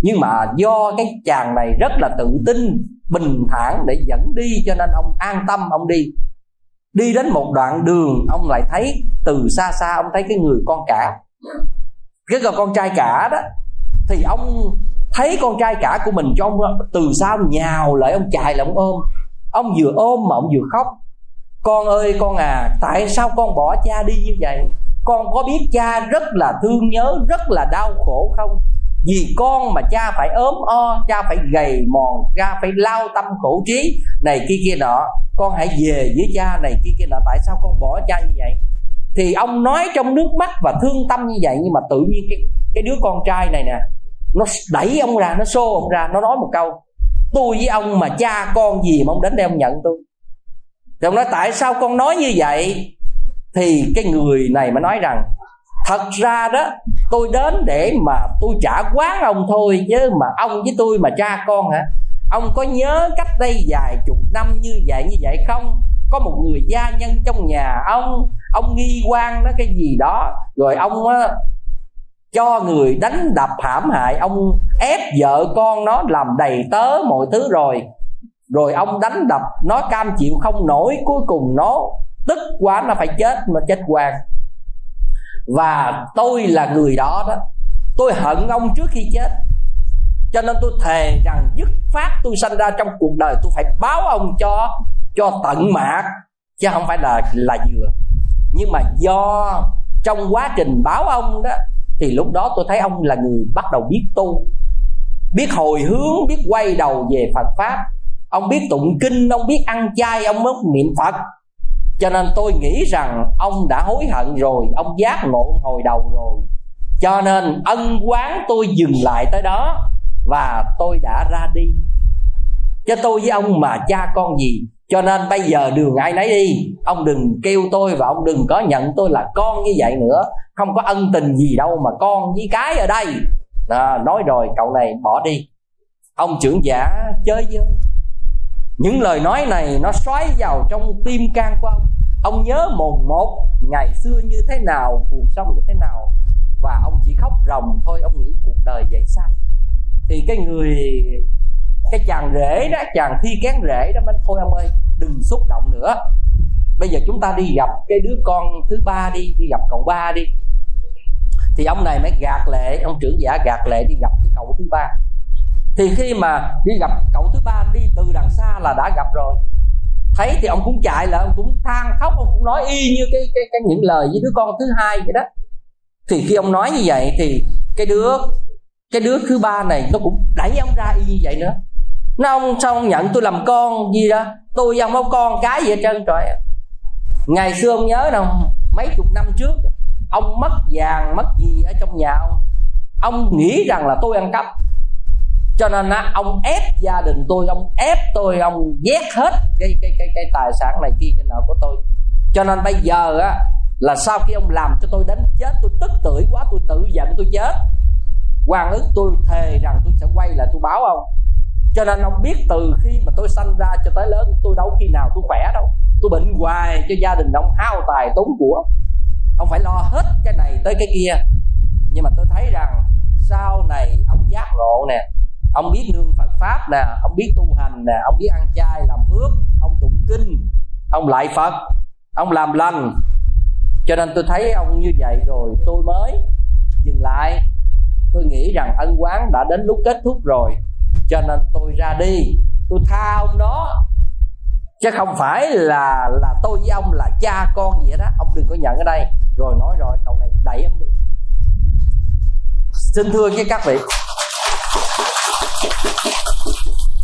nhưng 0.00 0.20
mà 0.20 0.46
do 0.56 0.92
cái 0.96 1.06
chàng 1.24 1.54
này 1.54 1.72
rất 1.80 1.92
là 1.98 2.10
tự 2.18 2.38
tin, 2.46 2.86
bình 3.10 3.44
thản 3.50 3.84
để 3.86 4.04
dẫn 4.06 4.20
đi 4.34 4.50
cho 4.66 4.74
nên 4.74 4.90
ông 4.94 5.16
an 5.18 5.44
tâm 5.48 5.60
ông 5.70 5.86
đi. 5.86 6.04
Đi 6.92 7.12
đến 7.14 7.30
một 7.30 7.52
đoạn 7.54 7.84
đường, 7.84 8.26
ông 8.30 8.48
lại 8.48 8.62
thấy 8.70 9.02
từ 9.24 9.48
xa 9.56 9.72
xa 9.80 9.94
ông 9.96 10.06
thấy 10.14 10.22
cái 10.28 10.38
người 10.38 10.58
con 10.66 10.80
cả. 10.86 11.16
Cái 12.26 12.40
người 12.40 12.52
con 12.56 12.74
trai 12.74 12.90
cả 12.96 13.28
đó, 13.32 13.38
thì 14.08 14.22
ông 14.22 14.74
thấy 15.12 15.38
con 15.40 15.56
trai 15.60 15.76
cả 15.80 15.98
của 16.04 16.10
mình 16.10 16.34
cho 16.36 16.44
ông 16.44 16.58
từ 16.92 17.10
ông 17.30 17.50
nhào 17.50 17.96
lại, 17.96 18.12
ông 18.12 18.28
chạy 18.30 18.54
lại, 18.54 18.66
ông 18.66 18.78
ôm. 18.78 19.00
Ông 19.52 19.74
vừa 19.82 19.92
ôm 19.96 20.20
mà 20.28 20.34
ông 20.36 20.48
vừa 20.54 20.66
khóc. 20.72 20.86
Con 21.62 21.86
ơi, 21.86 22.16
con 22.20 22.36
à 22.36 22.76
tại 22.80 23.08
sao 23.08 23.30
con 23.36 23.54
bỏ 23.54 23.76
cha 23.84 24.02
đi 24.02 24.14
như 24.26 24.32
vậy? 24.40 24.68
Con 25.04 25.26
có 25.32 25.42
biết 25.46 25.68
cha 25.72 26.00
rất 26.00 26.22
là 26.32 26.52
thương 26.62 26.90
nhớ, 26.90 27.24
rất 27.28 27.40
là 27.48 27.66
đau 27.72 27.92
khổ 28.06 28.34
không? 28.36 28.58
Vì 29.06 29.34
con 29.36 29.74
mà 29.74 29.82
cha 29.90 30.12
phải 30.16 30.28
ốm 30.28 30.54
o, 30.66 31.04
cha 31.08 31.22
phải 31.28 31.36
gầy 31.52 31.84
mòn, 31.88 32.22
cha 32.36 32.58
phải 32.60 32.70
lao 32.74 33.08
tâm 33.14 33.24
khổ 33.42 33.62
trí. 33.66 33.98
Này 34.22 34.46
kia 34.48 34.56
kia 34.64 34.76
nọ, 34.80 35.00
con 35.36 35.52
hãy 35.56 35.68
về 35.68 36.12
với 36.16 36.26
cha. 36.34 36.58
Này 36.62 36.74
kia 36.84 36.90
kia 36.98 37.06
nọ, 37.10 37.16
tại 37.26 37.38
sao 37.46 37.56
con 37.62 37.80
bỏ 37.80 38.00
cha 38.08 38.20
như 38.20 38.34
vậy? 38.38 38.52
Thì 39.16 39.32
ông 39.32 39.62
nói 39.62 39.88
trong 39.94 40.14
nước 40.14 40.28
mắt 40.38 40.50
và 40.62 40.74
thương 40.82 41.08
tâm 41.08 41.26
như 41.26 41.38
vậy, 41.42 41.56
nhưng 41.62 41.72
mà 41.72 41.80
tự 41.90 42.04
nhiên 42.08 42.24
cái 42.30 42.38
cái 42.74 42.82
đứa 42.82 42.94
con 43.02 43.22
trai 43.26 43.48
này 43.52 43.62
nè, 43.62 43.78
nó 44.34 44.44
đẩy 44.72 45.00
ông 45.00 45.16
ra, 45.16 45.34
nó 45.38 45.44
xô 45.44 45.74
ông 45.74 45.88
ra, 45.88 46.08
nó 46.12 46.20
nói 46.20 46.36
một 46.36 46.48
câu, 46.52 46.82
tôi 47.32 47.56
với 47.56 47.66
ông 47.66 47.98
mà 47.98 48.08
cha 48.08 48.52
con 48.54 48.82
gì 48.82 49.04
mà 49.06 49.12
ông 49.12 49.22
đến 49.22 49.36
đây 49.36 49.44
ông 49.44 49.58
nhận 49.58 49.72
tôi? 49.84 49.96
Thì 51.00 51.06
ông 51.06 51.14
nói, 51.14 51.24
tại 51.32 51.52
sao 51.52 51.74
con 51.80 51.96
nói 51.96 52.16
như 52.16 52.32
vậy? 52.36 52.94
Thì 53.54 53.92
cái 53.94 54.04
người 54.04 54.48
này 54.50 54.70
mới 54.70 54.80
nói 54.80 54.98
rằng 55.02 55.22
thật 55.90 56.10
ra 56.10 56.48
đó 56.52 56.70
tôi 57.10 57.28
đến 57.32 57.54
để 57.64 57.92
mà 58.06 58.12
tôi 58.40 58.54
trả 58.62 58.82
quán 58.94 59.22
ông 59.22 59.46
thôi 59.48 59.86
chứ 59.88 60.10
mà 60.20 60.26
ông 60.36 60.62
với 60.62 60.74
tôi 60.78 60.98
mà 60.98 61.10
cha 61.16 61.44
con 61.46 61.70
hả? 61.70 61.84
Ông 62.30 62.52
có 62.54 62.62
nhớ 62.62 63.10
cách 63.16 63.26
đây 63.38 63.66
vài 63.68 63.96
chục 64.06 64.16
năm 64.32 64.58
như 64.60 64.72
vậy 64.86 65.04
như 65.10 65.16
vậy 65.22 65.44
không? 65.48 65.82
Có 66.10 66.18
một 66.18 66.42
người 66.44 66.60
gia 66.68 66.90
nhân 66.90 67.10
trong 67.26 67.46
nhà 67.46 67.82
ông 67.86 68.28
ông 68.52 68.74
nghi 68.76 69.02
quan 69.08 69.44
đó 69.44 69.50
cái 69.58 69.66
gì 69.66 69.96
đó 69.98 70.32
rồi 70.56 70.74
ông 70.74 71.08
á, 71.08 71.28
cho 72.32 72.60
người 72.60 72.94
đánh 72.94 73.34
đập 73.34 73.50
hãm 73.62 73.90
hại 73.90 74.16
ông 74.16 74.58
ép 74.80 75.00
vợ 75.20 75.52
con 75.56 75.84
nó 75.84 76.02
làm 76.08 76.26
đầy 76.38 76.64
tớ 76.70 76.98
mọi 77.08 77.26
thứ 77.32 77.48
rồi. 77.50 77.82
Rồi 78.54 78.72
ông 78.72 79.00
đánh 79.00 79.26
đập 79.28 79.40
nó 79.64 79.80
cam 79.90 80.12
chịu 80.18 80.34
không 80.40 80.66
nổi 80.66 80.96
cuối 81.04 81.20
cùng 81.26 81.56
nó 81.56 81.80
tức 82.26 82.38
quá 82.60 82.84
nó 82.88 82.94
phải 82.94 83.08
chết 83.18 83.38
mà 83.54 83.60
chết 83.68 83.78
hoàng 83.88 84.14
và 85.56 86.06
tôi 86.14 86.46
là 86.46 86.72
người 86.74 86.96
đó 86.96 87.24
đó. 87.28 87.36
Tôi 87.96 88.12
hận 88.14 88.48
ông 88.48 88.74
trước 88.76 88.86
khi 88.90 89.10
chết. 89.14 89.30
Cho 90.32 90.42
nên 90.42 90.56
tôi 90.60 90.72
thề 90.84 91.20
rằng 91.24 91.50
dứt 91.54 91.68
phát 91.92 92.20
tôi 92.22 92.34
sanh 92.42 92.56
ra 92.56 92.70
trong 92.78 92.88
cuộc 92.98 93.14
đời 93.18 93.34
tôi 93.42 93.52
phải 93.54 93.64
báo 93.80 94.00
ông 94.00 94.34
cho 94.38 94.78
cho 95.16 95.40
tận 95.44 95.72
mạc, 95.72 96.04
chứ 96.60 96.68
không 96.72 96.84
phải 96.86 96.98
là 96.98 97.22
là 97.34 97.56
vừa 97.72 97.86
nhưng 98.52 98.72
mà 98.72 98.80
do 98.98 99.62
trong 100.02 100.18
quá 100.30 100.54
trình 100.56 100.82
báo 100.82 101.04
ông 101.04 101.42
đó, 101.42 101.50
thì 101.98 102.10
lúc 102.10 102.32
đó 102.32 102.52
tôi 102.56 102.64
thấy 102.68 102.78
ông 102.78 103.02
là 103.02 103.14
người 103.14 103.44
bắt 103.54 103.64
đầu 103.72 103.86
biết 103.90 104.08
tu, 104.14 104.46
biết 105.34 105.52
hồi 105.52 105.82
hướng, 105.82 106.26
biết 106.28 106.38
quay 106.48 106.76
đầu 106.76 107.08
về 107.12 107.32
phật 107.34 107.46
pháp. 107.58 107.78
Ông 108.28 108.48
biết 108.48 108.60
tụng 108.70 108.98
kinh, 109.00 109.28
ông 109.28 109.46
biết 109.46 109.64
ăn 109.66 109.88
chay, 109.96 110.24
ông 110.24 110.42
mới 110.42 110.52
niệm 110.74 110.86
phật 110.98 111.14
cho 112.00 112.10
nên 112.10 112.26
tôi 112.36 112.52
nghĩ 112.52 112.84
rằng 112.84 113.24
ông 113.38 113.68
đã 113.68 113.82
hối 113.82 114.06
hận 114.06 114.34
rồi 114.34 114.66
ông 114.76 114.94
giác 114.98 115.24
ngộ 115.26 115.58
hồi 115.62 115.82
đầu 115.84 116.10
rồi. 116.14 116.40
Cho 117.00 117.20
nên 117.20 117.62
ân 117.64 117.98
quán 118.04 118.44
tôi 118.48 118.68
dừng 118.68 118.94
lại 119.02 119.26
tới 119.32 119.42
đó 119.42 119.90
và 120.26 120.64
tôi 120.78 120.98
đã 121.02 121.24
ra 121.30 121.46
đi. 121.54 121.62
Cho 122.86 122.96
tôi 123.02 123.20
với 123.20 123.30
ông 123.30 123.60
mà 123.60 123.78
cha 123.88 124.12
con 124.14 124.38
gì? 124.38 124.60
Cho 124.88 125.02
nên 125.02 125.20
bây 125.30 125.40
giờ 125.40 125.70
đường 125.70 125.96
ai 125.96 126.12
nấy 126.12 126.28
đi. 126.28 126.74
Ông 126.84 127.04
đừng 127.04 127.40
kêu 127.42 127.62
tôi 127.72 127.96
và 127.96 128.06
ông 128.06 128.24
đừng 128.24 128.46
có 128.48 128.60
nhận 128.60 128.92
tôi 128.96 129.10
là 129.10 129.28
con 129.34 129.64
như 129.64 129.72
vậy 129.78 129.96
nữa. 129.96 130.22
Không 130.54 130.68
có 130.74 130.82
ân 130.84 131.10
tình 131.12 131.36
gì 131.36 131.56
đâu 131.56 131.78
mà 131.84 131.90
con 132.00 132.34
với 132.34 132.48
cái 132.52 132.78
ở 132.78 132.86
đây. 132.86 133.06
À, 133.68 133.98
nói 134.06 134.22
rồi 134.26 134.48
cậu 134.56 134.72
này 134.72 134.94
bỏ 135.02 135.20
đi. 135.24 135.48
Ông 136.14 136.38
trưởng 136.40 136.64
giả 136.64 136.86
chơi 137.24 137.46
với 137.50 137.64
những 138.80 139.00
lời 139.00 139.20
nói 139.20 139.46
này 139.46 139.78
nó 139.82 139.92
xoáy 139.92 140.28
vào 140.38 140.66
trong 140.70 141.02
tim 141.04 141.22
can 141.34 141.56
của 141.60 141.68
ông. 141.68 141.86
Ông 142.22 142.44
nhớ 142.44 142.68
mồn 142.76 143.08
một, 143.08 143.48
ngày 143.70 143.94
xưa 143.94 144.20
như 144.24 144.42
thế 144.48 144.58
nào, 144.58 145.06
cuộc 145.10 145.24
sống 145.36 145.54
như 145.56 145.62
thế 145.66 145.74
nào. 145.74 146.12
Và 146.60 146.80
ông 146.84 147.00
chỉ 147.04 147.14
khóc 147.14 147.32
ròng 147.46 147.80
thôi, 147.84 148.00
ông 148.02 148.18
nghĩ 148.18 148.34
cuộc 148.44 148.56
đời 148.64 148.84
vậy 148.90 149.04
sao? 149.06 149.28
Thì 150.08 150.24
cái 150.26 150.36
người, 150.36 150.76
cái 151.90 152.04
chàng 152.06 152.32
rể 152.34 152.68
đó, 152.72 152.78
chàng 152.94 153.18
thi 153.22 153.28
kén 153.42 153.54
rể 153.62 153.92
đó 153.92 154.00
mới 154.06 154.14
thôi 154.24 154.40
ông 154.40 154.54
ơi, 154.54 154.68
đừng 154.98 155.22
xúc 155.22 155.40
động 155.48 155.70
nữa. 155.70 155.94
Bây 156.78 156.88
giờ 156.88 156.98
chúng 157.06 157.20
ta 157.20 157.34
đi 157.36 157.54
gặp 157.56 157.68
cái 157.88 158.00
đứa 158.00 158.16
con 158.24 158.44
thứ 158.70 158.80
ba 158.84 159.10
đi 159.14 159.34
đi 159.38 159.46
gặp 159.50 159.60
cậu 159.70 159.84
ba 159.86 160.12
đi. 160.14 160.22
Thì 161.56 161.64
ông 161.64 161.84
này 161.84 161.98
mới 162.02 162.12
gạt 162.20 162.48
lệ, 162.48 162.80
ông 162.84 162.98
trưởng 163.00 163.20
giả 163.20 163.38
gạt 163.44 163.60
lệ 163.66 163.84
đi 163.88 163.94
gặp 164.00 164.12
cái 164.22 164.32
cậu 164.34 164.54
thứ 164.58 164.66
ba 164.70 164.88
thì 165.80 165.94
khi 165.96 166.14
mà 166.14 166.54
đi 166.64 166.78
gặp 166.80 166.90
cậu 167.14 167.30
thứ 167.32 167.40
ba 167.44 167.64
đi 167.74 167.80
từ 167.96 168.02
đằng 168.14 168.30
xa 168.30 168.58
là 168.62 168.74
đã 168.76 168.90
gặp 168.96 169.06
rồi. 169.14 169.34
Thấy 170.14 170.36
thì 170.40 170.48
ông 170.48 170.62
cũng 170.64 170.80
chạy 170.82 171.06
là 171.06 171.18
ông 171.18 171.32
cũng 171.36 171.60
than 171.64 171.96
khóc 172.00 172.12
ông 172.16 172.28
cũng 172.34 172.44
nói 172.44 172.64
y 172.68 172.96
như 172.96 173.04
cái 173.12 173.22
cái, 173.34 173.44
cái 173.52 173.60
những 173.66 173.80
lời 173.82 174.08
với 174.12 174.20
đứa 174.22 174.30
con 174.34 174.50
thứ 174.58 174.64
hai 174.78 174.98
vậy 174.98 175.12
đó. 175.14 175.20
Thì 176.08 176.24
khi 176.28 176.34
ông 176.34 176.52
nói 176.52 176.70
như 176.70 176.82
vậy 176.84 177.12
thì 177.18 177.44
cái 177.76 177.86
đứa 177.86 178.16
cái 178.92 179.00
đứa 179.00 179.18
thứ 179.28 179.38
ba 179.38 179.62
này 179.62 179.90
nó 179.92 179.98
cũng 179.98 180.26
đẩy 180.36 180.50
ông 180.60 180.70
ra 180.76 180.94
y 180.98 181.14
như 181.14 181.18
vậy 181.22 181.36
nữa. 181.36 181.52
Nó 182.18 182.38
ông 182.38 182.60
sao 182.60 182.74
ông 182.74 182.88
nhận 182.88 183.08
tôi 183.14 183.22
làm 183.22 183.44
con 183.46 183.92
gì 183.92 184.08
đó 184.08 184.24
tôi 184.54 184.74
với 184.74 184.80
ông 184.80 184.92
có 184.92 185.02
con 185.02 185.38
cái 185.42 185.64
gì 185.64 185.70
hết 185.70 185.80
trơn 185.82 186.04
trời 186.06 186.26
ngày 187.26 187.54
xưa 187.54 187.70
ông 187.70 187.86
nhớ 187.86 188.10
đâu 188.12 188.24
mấy 188.72 188.88
chục 188.96 189.06
năm 189.14 189.26
trước 189.36 189.54
ông 190.10 190.40
mất 190.40 190.50
vàng 190.70 191.16
mất 191.16 191.26
gì 191.38 191.62
ở 191.62 191.72
trong 191.80 191.96
nhà 191.96 192.12
ông. 192.20 192.38
Ông 193.00 193.36
nghĩ 193.36 193.64
rằng 193.68 193.86
là 193.86 193.96
tôi 194.02 194.16
ăn 194.16 194.32
cắp 194.32 194.46
cho 195.60 195.68
nên 195.68 195.90
á, 195.90 196.10
ông 196.14 196.40
ép 196.44 196.62
gia 196.80 197.00
đình 197.00 197.24
tôi 197.28 197.46
ông 197.48 197.68
ép 197.76 197.98
tôi 198.14 198.38
ông 198.38 198.74
vét 198.84 199.02
hết 199.16 199.32
cái 199.58 199.78
cái 199.82 199.94
cái 199.98 200.08
cái 200.14 200.24
tài 200.34 200.50
sản 200.60 200.80
này 200.82 200.90
kia 201.00 201.10
cái 201.16 201.26
nợ 201.28 201.40
của 201.46 201.54
tôi. 201.60 201.76
Cho 202.32 202.44
nên 202.44 202.58
bây 202.64 202.74
giờ 202.74 203.18
á 203.18 203.44
là 203.78 203.96
sau 203.96 204.18
khi 204.26 204.32
ông 204.32 204.50
làm 204.50 204.76
cho 204.82 204.88
tôi 204.90 205.04
đánh 205.06 205.24
chết 205.38 205.52
tôi 205.62 205.70
tức 205.80 205.90
tưởi 206.02 206.26
quá 206.30 206.44
tôi 206.50 206.60
tự 206.68 206.86
giận 206.92 207.14
tôi 207.16 207.26
chết. 207.32 207.52
Quan 208.46 208.72
ức 208.72 208.84
tôi 208.94 209.12
thề 209.28 209.58
rằng 209.62 209.80
tôi 209.84 209.92
sẽ 210.00 210.06
quay 210.14 210.28
lại 210.28 210.46
tôi 210.52 210.60
báo 210.62 210.84
ông. 210.84 211.04
Cho 211.74 211.84
nên 211.84 212.02
ông 212.02 212.22
biết 212.22 212.46
từ 212.48 212.74
khi 212.82 213.00
mà 213.06 213.12
tôi 213.16 213.28
sanh 213.28 213.54
ra 213.58 213.72
cho 213.84 213.90
tới 213.94 214.08
lớn 214.08 214.34
tôi 214.42 214.54
đâu 214.56 214.76
khi 214.80 214.88
nào 214.92 215.10
tôi 215.14 215.24
khỏe 215.26 215.50
đâu. 215.54 215.68
Tôi 216.02 216.10
bệnh 216.10 216.34
hoài 216.38 216.82
cho 216.88 216.94
gia 217.02 217.14
đình 217.14 217.32
ông 217.32 217.52
hao 217.56 217.82
tài 217.88 218.10
tốn 218.16 218.28
của. 218.38 218.64
Ông 219.38 219.48
phải 219.50 219.60
lo 219.60 219.88
hết 219.92 220.04
cái 220.24 220.34
này 220.36 220.60
tới 220.64 220.74
cái 220.78 220.88
kia. 220.94 221.14
Nhưng 221.90 222.04
mà 222.04 222.10
tôi 222.16 222.26
thấy 222.30 222.50
rằng 222.52 222.82
sau 223.20 223.66
này 223.68 224.04
ông 224.08 224.26
giác 224.30 224.46
ngộ 224.56 224.86
nè 224.88 225.08
ông 225.54 225.72
biết 225.72 225.90
nương 225.94 226.14
phật 226.18 226.30
pháp 226.40 226.66
nè, 226.70 226.84
ông 227.02 227.16
biết 227.16 227.32
tu 227.36 227.54
hành 227.58 227.84
nè, 227.84 227.92
ông 228.04 228.18
biết 228.18 228.28
ăn 228.32 228.48
chay, 228.54 228.86
làm 228.86 228.98
phước, 229.10 229.30
ông 229.60 229.78
tụng 229.80 229.96
kinh, 230.08 230.48
ông 230.90 231.08
lại 231.08 231.28
phật, 231.36 231.52
ông 232.14 232.30
làm 232.32 232.52
lành. 232.52 233.00
Cho 233.86 233.96
nên 233.96 234.12
tôi 234.14 234.24
thấy 234.28 234.52
ông 234.52 234.80
như 234.80 234.92
vậy 234.98 235.20
rồi, 235.26 235.54
tôi 235.66 235.82
mới 235.82 236.12
dừng 236.84 237.02
lại. 237.02 237.48
Tôi 238.12 238.24
nghĩ 238.24 238.52
rằng 238.54 238.76
ân 238.78 238.96
quán 238.98 239.30
đã 239.32 239.44
đến 239.50 239.60
lúc 239.64 239.78
kết 239.84 240.00
thúc 240.04 240.24
rồi, 240.24 240.56
cho 241.08 241.20
nên 241.20 241.40
tôi 241.52 241.74
ra 241.78 241.94
đi. 241.98 242.38
Tôi 242.68 242.78
tha 242.86 243.16
ông 243.18 243.38
đó, 243.38 243.86
chứ 244.80 244.90
không 244.96 245.14
phải 245.18 245.46
là 245.50 246.08
là 246.20 246.34
tôi 246.42 246.58
với 246.58 246.68
ông 246.68 246.92
là 246.92 247.10
cha 247.20 247.52
con 247.54 247.86
gì 247.86 247.92
đó 247.98 248.04
ông 248.18 248.28
đừng 248.34 248.46
có 248.48 248.56
nhận 248.60 248.76
ở 248.76 248.84
đây. 248.84 249.06
Rồi 249.36 249.54
nói 249.58 249.76
rồi, 249.78 249.96
cậu 250.04 250.18
này 250.18 250.28
đẩy 250.44 250.64
ông 250.64 250.80
đi. 250.80 250.86
Xin 252.72 253.06
thưa 253.12 253.30
với 253.30 253.46
các 253.48 253.60
vị 253.66 253.78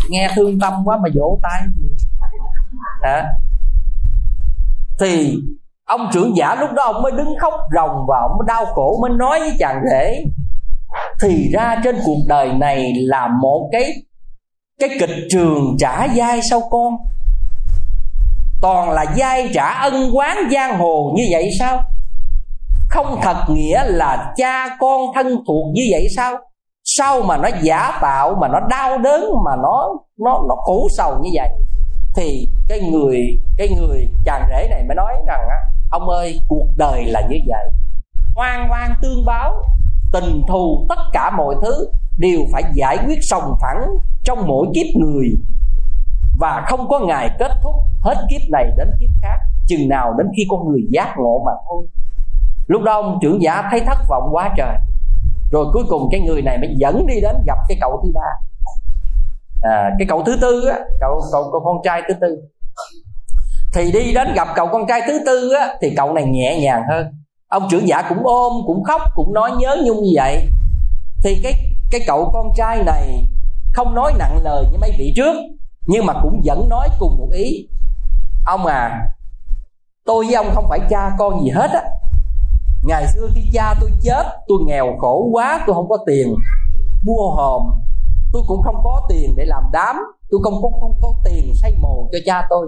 nghe 0.09 0.31
thương 0.37 0.59
tâm 0.61 0.73
quá 0.85 0.99
mà 1.03 1.09
vỗ 1.15 1.39
tay. 1.43 1.61
Hả? 3.03 3.25
Thì 5.01 5.35
ông 5.85 6.11
trưởng 6.13 6.37
giả 6.37 6.55
lúc 6.55 6.73
đó 6.73 6.83
ông 6.85 7.03
mới 7.03 7.13
đứng 7.13 7.35
khóc 7.41 7.55
ròng 7.75 8.07
và 8.09 8.19
ông 8.21 8.39
mới 8.39 8.45
đau 8.47 8.67
khổ 8.67 8.99
mới 9.03 9.11
nói 9.11 9.41
với 9.41 9.57
chàng 9.59 9.81
rể, 9.91 10.25
thì 11.23 11.51
ra 11.53 11.77
trên 11.85 11.97
cuộc 12.05 12.19
đời 12.29 12.53
này 12.53 12.93
là 12.95 13.29
một 13.43 13.69
cái 13.73 13.93
cái 14.81 14.89
kịch 15.01 15.17
trường 15.31 15.77
trả 15.79 16.09
dai 16.17 16.41
sau 16.51 16.61
con. 16.71 16.97
Toàn 18.61 18.91
là 18.91 19.05
dai 19.17 19.51
trả 19.55 19.69
ân 19.69 20.17
quán 20.17 20.39
giang 20.53 20.79
hồ 20.79 21.13
như 21.17 21.23
vậy 21.33 21.51
sao? 21.59 21.83
Không 22.89 23.21
thật 23.23 23.45
nghĩa 23.49 23.85
là 23.85 24.33
cha 24.37 24.77
con 24.81 25.01
thân 25.15 25.27
thuộc 25.47 25.67
như 25.73 25.83
vậy 25.91 26.07
sao? 26.17 26.37
Sao 26.87 27.23
mà 27.23 27.37
nó 27.37 27.49
giả 27.63 27.99
tạo, 28.03 28.35
mà 28.41 28.49
nó 28.49 28.61
đau 28.71 28.99
đớn, 28.99 29.25
mà 29.45 29.57
nó 29.63 29.89
nó 30.19 30.43
nó 30.49 30.55
cũ 30.65 30.89
sầu 30.97 31.19
như 31.23 31.31
vậy, 31.35 31.49
thì 32.17 32.49
cái 32.69 32.81
người 32.81 33.39
cái 33.57 33.69
người 33.69 34.09
chàng 34.25 34.47
rể 34.51 34.69
này 34.71 34.85
mới 34.89 34.95
nói 34.95 35.15
rằng 35.27 35.41
á, 35.51 35.57
ông 35.91 36.09
ơi, 36.09 36.41
cuộc 36.49 36.67
đời 36.77 37.05
là 37.05 37.21
như 37.31 37.37
vậy. 37.47 37.71
Oan 38.37 38.71
oan 38.71 38.95
tương 39.03 39.25
báo, 39.27 39.63
tình 40.13 40.43
thù 40.49 40.87
tất 40.89 40.99
cả 41.13 41.31
mọi 41.31 41.55
thứ 41.63 41.91
đều 42.19 42.41
phải 42.53 42.63
giải 42.75 42.99
quyết 43.07 43.19
sòng 43.23 43.57
phẳng 43.63 43.87
trong 44.25 44.47
mỗi 44.47 44.67
kiếp 44.75 45.01
người. 45.01 45.29
Và 46.39 46.65
không 46.67 46.89
có 46.89 46.99
ngày 46.99 47.31
kết 47.39 47.51
thúc 47.63 47.75
hết 48.01 48.17
kiếp 48.31 48.41
này 48.51 48.71
đến 48.77 48.91
kiếp 49.01 49.11
khác, 49.23 49.37
chừng 49.67 49.89
nào 49.89 50.15
đến 50.19 50.27
khi 50.37 50.47
con 50.51 50.69
người 50.69 50.81
giác 50.91 51.15
ngộ 51.19 51.43
mà 51.47 51.53
thôi. 51.69 51.87
Lúc 52.67 52.83
đó 52.83 52.93
ông 52.93 53.19
trưởng 53.23 53.43
giả 53.43 53.69
thấy 53.71 53.81
thất 53.81 53.99
vọng 54.09 54.29
quá 54.33 54.55
trời 54.57 54.77
rồi 55.51 55.67
cuối 55.73 55.85
cùng 55.89 56.09
cái 56.11 56.21
người 56.21 56.43
này 56.43 56.59
mới 56.59 56.75
dẫn 56.77 57.07
đi 57.07 57.21
đến 57.21 57.37
gặp 57.47 57.59
cái 57.69 57.79
cậu 57.81 58.01
thứ 58.05 58.11
ba. 58.15 58.31
À, 59.63 59.91
cái 59.99 60.07
cậu 60.09 60.23
thứ 60.23 60.37
tư 60.41 60.67
á 60.69 60.79
cậu, 61.01 61.21
cậu 61.33 61.49
cậu 61.53 61.61
con 61.65 61.77
trai 61.85 62.03
thứ 62.09 62.15
tư. 62.21 62.37
Thì 63.75 63.93
đi 63.93 64.15
đến 64.15 64.29
gặp 64.35 64.49
cậu 64.55 64.67
con 64.73 64.87
trai 64.89 65.01
thứ 65.07 65.21
tư 65.27 65.53
á 65.53 65.75
thì 65.81 65.95
cậu 65.97 66.13
này 66.13 66.25
nhẹ 66.25 66.61
nhàng 66.61 66.83
hơn. 66.91 67.07
Ông 67.49 67.69
trưởng 67.71 67.89
giả 67.89 68.03
cũng 68.09 68.27
ôm 68.27 68.53
cũng 68.67 68.85
khóc 68.85 69.01
cũng 69.15 69.35
nói 69.35 69.51
nhớ 69.59 69.77
nhung 69.85 70.03
như 70.03 70.11
vậy. 70.15 70.49
Thì 71.23 71.41
cái 71.43 71.53
cái 71.91 72.01
cậu 72.07 72.31
con 72.33 72.53
trai 72.57 72.83
này 72.87 73.25
không 73.73 73.95
nói 73.95 74.13
nặng 74.19 74.39
lời 74.45 74.65
như 74.73 74.79
mấy 74.81 74.91
vị 74.99 75.13
trước 75.17 75.37
nhưng 75.87 76.07
mà 76.07 76.13
cũng 76.23 76.41
vẫn 76.45 76.69
nói 76.69 76.89
cùng 76.99 77.19
một 77.19 77.29
ý. 77.33 77.69
Ông 78.47 78.67
à 78.67 79.07
tôi 80.05 80.25
với 80.25 80.35
ông 80.35 80.51
không 80.55 80.67
phải 80.69 80.81
cha 80.91 81.11
con 81.19 81.45
gì 81.45 81.51
hết 81.51 81.71
á 81.71 81.83
ngày 82.87 83.07
xưa 83.15 83.29
khi 83.35 83.51
cha 83.53 83.75
tôi 83.81 83.91
chết, 84.03 84.23
tôi 84.47 84.59
nghèo 84.67 84.97
khổ 84.99 85.29
quá, 85.33 85.65
tôi 85.67 85.75
không 85.75 85.89
có 85.89 85.97
tiền 86.07 86.35
mua 87.05 87.31
hòm. 87.31 87.63
Tôi 88.33 88.43
cũng 88.49 88.63
không 88.63 88.81
có 88.85 89.03
tiền 89.09 89.35
để 89.37 89.45
làm 89.45 89.63
đám. 89.73 89.97
Tôi 90.31 90.41
không 90.45 90.63
có 90.63 90.71
không 90.81 90.95
có 91.03 91.13
tiền 91.25 91.53
xây 91.55 91.75
mồ 91.81 92.09
cho 92.13 92.19
cha 92.27 92.47
tôi. 92.51 92.67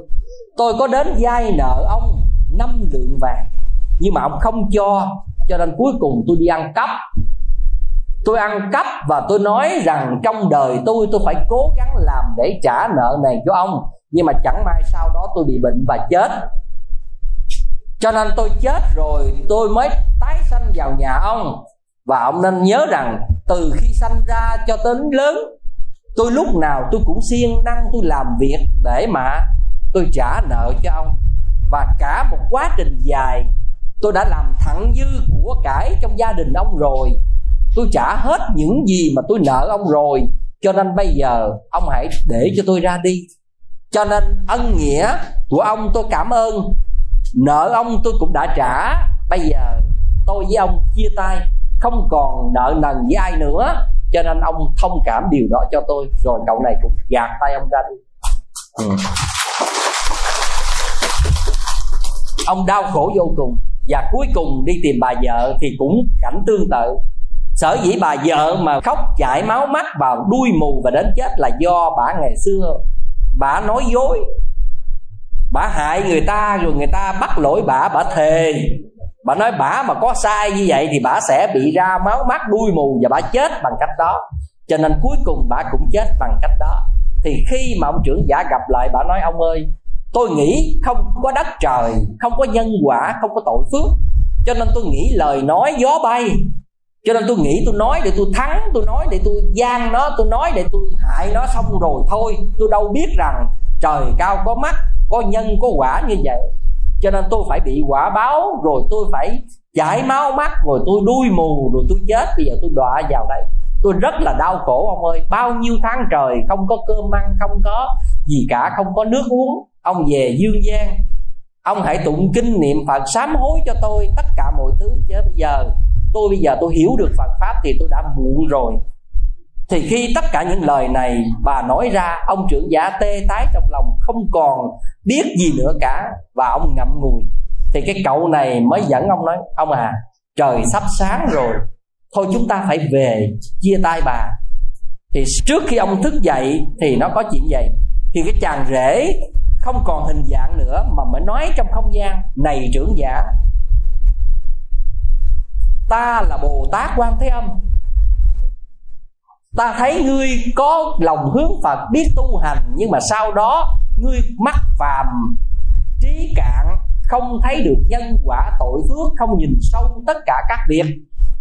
Tôi 0.56 0.72
có 0.78 0.86
đến 0.86 1.06
vay 1.20 1.52
nợ 1.58 1.86
ông 1.88 2.20
năm 2.52 2.84
lượng 2.92 3.18
vàng. 3.20 3.46
Nhưng 4.00 4.14
mà 4.14 4.22
ông 4.22 4.38
không 4.40 4.70
cho. 4.72 5.16
Cho 5.48 5.58
nên 5.58 5.74
cuối 5.78 5.92
cùng 6.00 6.24
tôi 6.26 6.36
đi 6.40 6.46
ăn 6.46 6.72
cắp. 6.74 6.88
Tôi 8.24 8.38
ăn 8.38 8.70
cắp 8.72 8.86
và 9.08 9.26
tôi 9.28 9.38
nói 9.38 9.80
rằng 9.84 10.20
trong 10.24 10.48
đời 10.50 10.80
tôi 10.86 11.08
tôi 11.12 11.20
phải 11.24 11.34
cố 11.48 11.72
gắng 11.76 11.96
làm 11.96 12.24
để 12.36 12.60
trả 12.62 12.88
nợ 12.96 13.18
này 13.22 13.42
cho 13.46 13.54
ông. 13.54 13.84
Nhưng 14.10 14.26
mà 14.26 14.32
chẳng 14.44 14.64
may 14.64 14.82
sau 14.92 15.08
đó 15.14 15.26
tôi 15.34 15.44
bị 15.44 15.58
bệnh 15.62 15.84
và 15.88 16.06
chết 16.10 16.30
cho 18.00 18.12
nên 18.12 18.28
tôi 18.36 18.50
chết 18.60 18.80
rồi 18.94 19.34
tôi 19.48 19.68
mới 19.68 19.88
tái 20.20 20.36
sanh 20.50 20.72
vào 20.74 20.96
nhà 20.98 21.18
ông. 21.22 21.64
Và 22.06 22.24
ông 22.24 22.42
nên 22.42 22.62
nhớ 22.62 22.86
rằng 22.90 23.20
từ 23.48 23.72
khi 23.76 23.92
sanh 23.92 24.20
ra 24.26 24.56
cho 24.66 24.76
đến 24.84 25.10
lớn, 25.12 25.36
tôi 26.16 26.32
lúc 26.32 26.46
nào 26.60 26.88
tôi 26.92 27.00
cũng 27.06 27.20
siêng 27.30 27.64
năng 27.64 27.84
tôi 27.92 28.02
làm 28.04 28.26
việc 28.40 28.58
để 28.84 29.06
mà 29.10 29.40
tôi 29.92 30.06
trả 30.12 30.40
nợ 30.40 30.72
cho 30.82 30.90
ông. 30.94 31.16
Và 31.70 31.86
cả 31.98 32.28
một 32.30 32.38
quá 32.50 32.74
trình 32.76 32.98
dài, 33.02 33.44
tôi 34.02 34.12
đã 34.12 34.24
làm 34.28 34.54
thẳng 34.60 34.92
dư 34.96 35.20
của 35.30 35.60
cải 35.64 35.94
trong 36.02 36.18
gia 36.18 36.32
đình 36.32 36.52
ông 36.52 36.76
rồi. 36.76 37.10
Tôi 37.76 37.88
trả 37.92 38.16
hết 38.16 38.40
những 38.54 38.86
gì 38.86 39.12
mà 39.16 39.22
tôi 39.28 39.38
nợ 39.46 39.66
ông 39.70 39.88
rồi. 39.88 40.28
Cho 40.62 40.72
nên 40.72 40.96
bây 40.96 41.14
giờ 41.14 41.50
ông 41.70 41.88
hãy 41.88 42.08
để 42.28 42.52
cho 42.56 42.62
tôi 42.66 42.80
ra 42.80 42.98
đi. 43.02 43.22
Cho 43.90 44.04
nên 44.04 44.22
ân 44.48 44.76
nghĩa 44.76 45.14
của 45.48 45.60
ông 45.60 45.90
tôi 45.94 46.04
cảm 46.10 46.30
ơn 46.30 46.74
nợ 47.36 47.70
ông 47.74 48.00
tôi 48.04 48.12
cũng 48.20 48.32
đã 48.32 48.54
trả. 48.56 49.02
Bây 49.28 49.40
giờ 49.40 49.80
tôi 50.26 50.44
với 50.44 50.56
ông 50.56 50.82
chia 50.94 51.08
tay 51.16 51.38
không 51.80 52.08
còn 52.10 52.52
nợ 52.54 52.74
nần 52.76 52.96
với 53.06 53.14
ai 53.14 53.32
nữa. 53.36 53.74
Cho 54.12 54.22
nên 54.22 54.40
ông 54.40 54.74
thông 54.82 55.02
cảm 55.04 55.24
điều 55.30 55.46
đó 55.50 55.64
cho 55.72 55.80
tôi. 55.88 56.06
Rồi 56.24 56.40
cậu 56.46 56.60
này 56.64 56.74
cũng 56.82 56.92
gạt 57.08 57.30
tay 57.40 57.54
ông 57.54 57.68
ra 57.70 57.78
đi. 57.90 57.96
Ừ. 58.72 58.96
ông 62.46 62.66
đau 62.66 62.82
khổ 62.92 63.12
vô 63.16 63.32
cùng. 63.36 63.58
Và 63.88 64.08
cuối 64.12 64.26
cùng 64.34 64.64
đi 64.64 64.80
tìm 64.82 64.96
bà 65.00 65.14
vợ 65.24 65.56
thì 65.60 65.68
cũng 65.78 66.08
cảnh 66.20 66.42
tương 66.46 66.70
tự. 66.70 66.96
Sở 67.54 67.76
dĩ 67.82 67.98
bà 68.00 68.16
vợ 68.24 68.56
mà 68.60 68.80
khóc 68.80 68.98
chảy 69.16 69.42
máu 69.42 69.66
mắt 69.66 69.86
vào 70.00 70.26
đuôi 70.30 70.50
mù 70.60 70.80
và 70.84 70.90
đến 70.90 71.06
chết 71.16 71.30
là 71.36 71.50
do 71.60 71.90
bà 71.96 72.20
ngày 72.20 72.34
xưa 72.44 72.74
bà 73.38 73.60
nói 73.60 73.82
dối 73.92 74.20
bà 75.52 75.68
hại 75.68 76.02
người 76.02 76.20
ta 76.20 76.56
rồi 76.62 76.72
người 76.72 76.86
ta 76.86 77.12
bắt 77.20 77.38
lỗi 77.38 77.62
bà 77.66 77.88
bà 77.88 78.04
thề. 78.14 78.54
Bà 79.24 79.34
nói 79.34 79.52
bà 79.58 79.82
mà 79.82 79.94
có 79.94 80.14
sai 80.14 80.50
như 80.50 80.64
vậy 80.68 80.88
thì 80.92 80.98
bà 81.04 81.20
sẽ 81.28 81.52
bị 81.54 81.72
ra 81.74 81.98
máu 82.04 82.24
mắt, 82.28 82.40
đuôi 82.48 82.72
mù 82.72 83.00
và 83.02 83.08
bà 83.08 83.20
chết 83.20 83.50
bằng 83.62 83.72
cách 83.80 83.88
đó. 83.98 84.20
Cho 84.68 84.76
nên 84.76 84.92
cuối 85.02 85.16
cùng 85.24 85.46
bà 85.48 85.62
cũng 85.72 85.88
chết 85.92 86.06
bằng 86.20 86.38
cách 86.42 86.50
đó. 86.60 86.74
Thì 87.24 87.44
khi 87.50 87.76
mà 87.80 87.88
ông 87.88 88.02
trưởng 88.04 88.24
giả 88.28 88.44
gặp 88.50 88.60
lại 88.68 88.88
bà 88.92 89.02
nói, 89.08 89.20
ông 89.20 89.40
ơi, 89.40 89.66
tôi 90.12 90.30
nghĩ 90.30 90.80
không 90.84 91.12
có 91.22 91.32
đất 91.32 91.46
trời, 91.60 91.92
không 92.20 92.32
có 92.36 92.44
nhân 92.44 92.68
quả, 92.84 93.14
không 93.20 93.30
có 93.34 93.42
tội 93.46 93.64
phước. 93.72 93.98
Cho 94.46 94.54
nên 94.54 94.68
tôi 94.74 94.84
nghĩ 94.84 95.12
lời 95.14 95.42
nói 95.42 95.74
gió 95.78 95.98
bay. 96.02 96.30
Cho 97.06 97.12
nên 97.12 97.24
tôi 97.28 97.36
nghĩ 97.36 97.62
tôi 97.66 97.74
nói 97.74 98.00
để 98.04 98.12
tôi 98.16 98.26
thắng, 98.34 98.60
tôi 98.74 98.84
nói 98.86 99.06
để 99.10 99.20
tôi 99.24 99.34
gian 99.52 99.92
nó, 99.92 100.10
tôi 100.18 100.26
nói 100.30 100.52
để 100.54 100.64
tôi 100.72 100.82
hại 100.98 101.28
nó 101.34 101.46
xong 101.54 101.78
rồi 101.80 102.02
thôi. 102.10 102.36
Tôi 102.58 102.68
đâu 102.70 102.88
biết 102.94 103.08
rằng 103.18 103.46
trời 103.80 104.02
cao 104.18 104.42
có 104.44 104.54
mắt 104.54 104.74
có 105.08 105.20
nhân, 105.20 105.46
có 105.60 105.68
quả 105.76 106.02
như 106.08 106.14
vậy. 106.24 106.40
Cho 107.00 107.10
nên 107.10 107.24
tôi 107.30 107.44
phải 107.48 107.60
bị 107.60 107.82
quả 107.88 108.10
báo, 108.10 108.60
rồi 108.64 108.82
tôi 108.90 109.04
phải 109.12 109.42
chảy 109.74 110.02
máu 110.02 110.32
mắt, 110.32 110.50
rồi 110.66 110.80
tôi 110.86 111.00
đuôi 111.06 111.28
mù, 111.36 111.70
rồi 111.74 111.84
tôi 111.88 111.98
chết. 112.08 112.26
Bây 112.36 112.46
giờ 112.46 112.54
tôi 112.60 112.70
đọa 112.74 113.02
vào 113.10 113.26
đây. 113.28 113.44
Tôi 113.82 113.92
rất 113.92 114.14
là 114.20 114.36
đau 114.38 114.58
khổ, 114.66 114.88
ông 114.96 115.04
ơi. 115.04 115.22
Bao 115.30 115.54
nhiêu 115.54 115.76
tháng 115.82 116.04
trời 116.10 116.36
không 116.48 116.66
có 116.68 116.76
cơm 116.86 117.14
ăn, 117.14 117.36
không 117.40 117.60
có 117.64 117.88
gì 118.26 118.46
cả, 118.50 118.70
không 118.76 118.86
có 118.94 119.04
nước 119.04 119.24
uống. 119.30 119.64
Ông 119.82 120.04
về 120.10 120.36
dương 120.38 120.64
gian 120.64 120.96
ông 121.68 121.82
hãy 121.82 121.98
tụng 122.04 122.32
kinh 122.34 122.60
niệm 122.60 122.76
phật 122.86 123.02
sám 123.14 123.36
hối 123.36 123.60
cho 123.66 123.74
tôi, 123.82 124.08
tất 124.16 124.26
cả 124.36 124.52
mọi 124.58 124.72
thứ. 124.80 124.90
Chứ 125.08 125.14
bây 125.24 125.34
giờ, 125.34 125.64
tôi 126.12 126.28
bây 126.28 126.38
giờ 126.38 126.56
tôi 126.60 126.74
hiểu 126.74 126.90
được 126.98 127.10
phật 127.18 127.30
pháp 127.40 127.54
thì 127.64 127.76
tôi 127.80 127.88
đã 127.90 128.02
muộn 128.16 128.46
rồi 128.50 128.72
thì 129.70 129.88
khi 129.88 130.12
tất 130.14 130.24
cả 130.32 130.42
những 130.42 130.64
lời 130.64 130.88
này 130.88 131.24
bà 131.44 131.62
nói 131.62 131.90
ra, 131.92 132.16
ông 132.26 132.46
trưởng 132.50 132.70
giả 132.70 132.90
tê 133.00 133.24
tái 133.28 133.46
trong 133.54 133.64
lòng, 133.70 133.98
không 134.00 134.16
còn 134.32 134.58
biết 135.04 135.24
gì 135.38 135.52
nữa 135.58 135.72
cả, 135.80 136.10
và 136.34 136.48
ông 136.48 136.74
ngậm 136.76 136.88
ngùi. 137.00 137.22
Thì 137.72 137.80
cái 137.86 138.02
cậu 138.04 138.28
này 138.28 138.60
mới 138.60 138.82
dẫn 138.86 139.08
ông 139.08 139.26
nói, 139.26 139.36
ông 139.56 139.70
à 139.70 139.92
trời 140.36 140.62
sắp 140.72 140.82
sáng 140.98 141.26
rồi, 141.32 141.52
thôi 142.14 142.26
chúng 142.32 142.48
ta 142.48 142.64
phải 142.68 142.78
về 142.92 143.30
chia 143.60 143.76
tay 143.82 144.00
bà. 144.04 144.28
Thì 145.14 145.24
trước 145.46 145.62
khi 145.66 145.76
ông 145.76 146.02
thức 146.02 146.14
dậy 146.22 146.66
thì 146.80 146.96
nó 146.96 147.08
có 147.14 147.22
chuyện 147.32 147.46
vậy. 147.50 147.68
Thì 148.14 148.22
cái 148.24 148.34
chàng 148.40 148.66
rể 148.70 149.12
không 149.58 149.82
còn 149.86 150.04
hình 150.06 150.22
dạng 150.26 150.58
nữa 150.58 150.84
mà 150.96 151.02
mới 151.12 151.20
nói 151.20 151.50
trong 151.56 151.66
không 151.72 151.94
gian, 151.94 152.22
này 152.36 152.70
trưởng 152.72 152.92
giả, 152.96 153.22
ta 155.88 156.22
là 156.28 156.38
bồ 156.42 156.66
tát 156.72 156.90
quan 156.96 157.16
thế 157.20 157.28
âm 157.28 157.44
ta 159.56 159.74
thấy 159.78 160.02
ngươi 160.04 160.28
có 160.56 160.96
lòng 161.00 161.30
hướng 161.30 161.62
phật 161.62 161.78
biết 161.92 162.08
tu 162.16 162.36
hành, 162.36 162.58
nhưng 162.76 162.90
mà 162.90 162.98
sau 163.10 163.32
đó 163.32 163.78
ngươi 163.96 164.20
mắc 164.38 164.60
phàm 164.78 165.06
trí 166.00 166.34
cạn, 166.36 166.66
không 167.02 167.40
thấy 167.42 167.62
được 167.62 167.76
nhân 167.88 168.16
quả 168.24 168.56
tội 168.58 168.80
phước, 168.88 169.12
không 169.18 169.38
nhìn 169.38 169.58
sâu 169.60 170.02
tất 170.06 170.16
cả 170.26 170.34
các 170.48 170.58
việc. 170.68 170.84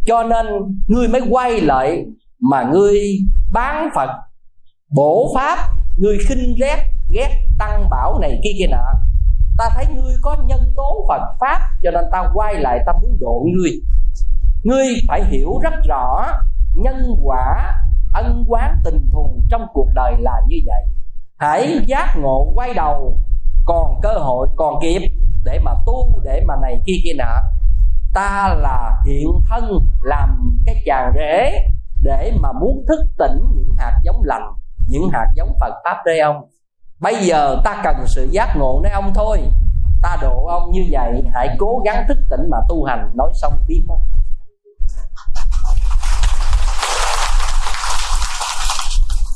Cho 0.06 0.24
nên 0.24 0.46
ngươi 0.88 1.08
mới 1.08 1.22
quay 1.30 1.62
lại 1.62 2.06
mà 2.40 2.64
ngươi 2.64 3.02
bán 3.52 3.90
phật, 3.96 4.10
bổ 4.90 5.32
pháp, 5.36 5.58
ngươi 5.98 6.18
khinh 6.28 6.56
ghét 6.60 6.84
ghét 7.12 7.30
tăng 7.60 7.90
bảo 7.90 8.20
này 8.20 8.40
kia 8.44 8.52
kia 8.60 8.68
nọ. 8.72 8.94
Ta 9.58 9.70
thấy 9.76 9.86
ngươi 9.96 10.14
có 10.22 10.38
nhân 10.46 10.74
tố 10.76 11.06
phật 11.08 11.22
pháp, 11.40 11.60
cho 11.84 11.92
nên 11.92 12.04
ta 12.12 12.24
quay 12.34 12.56
lại 12.56 12.80
ta 12.86 12.94
muốn 13.02 13.18
độ 13.20 13.46
ngươi. 13.54 13.72
Ngươi 14.64 14.88
phải 15.08 15.24
hiểu 15.26 15.60
rất 15.64 15.74
rõ 15.88 16.28
nhân 16.76 17.16
quả 17.24 17.74
ân 18.24 18.46
quán 18.48 18.78
tình 18.84 19.10
thù 19.12 19.42
trong 19.50 19.68
cuộc 19.74 19.88
đời 19.96 20.16
là 20.20 20.42
như 20.48 20.58
vậy. 20.66 20.84
Hãy 21.38 21.80
giác 21.86 22.16
ngộ, 22.22 22.52
quay 22.56 22.74
đầu. 22.74 23.18
Còn 23.66 24.00
cơ 24.02 24.14
hội, 24.14 24.48
còn 24.56 24.80
kịp 24.82 25.02
để 25.44 25.60
mà 25.60 25.72
tu, 25.86 26.12
để 26.24 26.44
mà 26.48 26.56
này 26.62 26.80
kia 26.86 26.94
kia 27.04 27.14
nọ. 27.18 27.34
Ta 28.14 28.56
là 28.58 29.02
hiện 29.06 29.28
thân 29.50 29.80
làm 30.02 30.60
cái 30.66 30.76
chàng 30.86 31.12
rễ 31.16 31.70
để 32.02 32.32
mà 32.42 32.52
muốn 32.52 32.86
thức 32.88 33.00
tỉnh 33.18 33.40
những 33.56 33.76
hạt 33.78 34.00
giống 34.04 34.24
lành, 34.24 34.54
những 34.88 35.10
hạt 35.14 35.28
giống 35.36 35.58
phật 35.60 35.74
pháp 35.84 35.98
đây 36.06 36.20
ông. 36.20 36.46
Bây 37.00 37.16
giờ 37.16 37.62
ta 37.64 37.82
cần 37.84 37.96
sự 38.08 38.30
giác 38.32 38.56
ngộ 38.58 38.82
đấy 38.84 38.92
ông 38.92 39.12
thôi. 39.16 39.42
Ta 40.02 40.18
độ 40.22 40.46
ông 40.46 40.72
như 40.72 40.86
vậy, 40.92 41.24
hãy 41.34 41.56
cố 41.60 41.82
gắng 41.86 42.06
thức 42.08 42.18
tỉnh 42.30 42.50
mà 42.50 42.58
tu 42.70 42.84
hành, 42.84 43.12
nói 43.16 43.32
xong 43.42 43.54
biến 43.68 43.86
mất. 43.88 43.98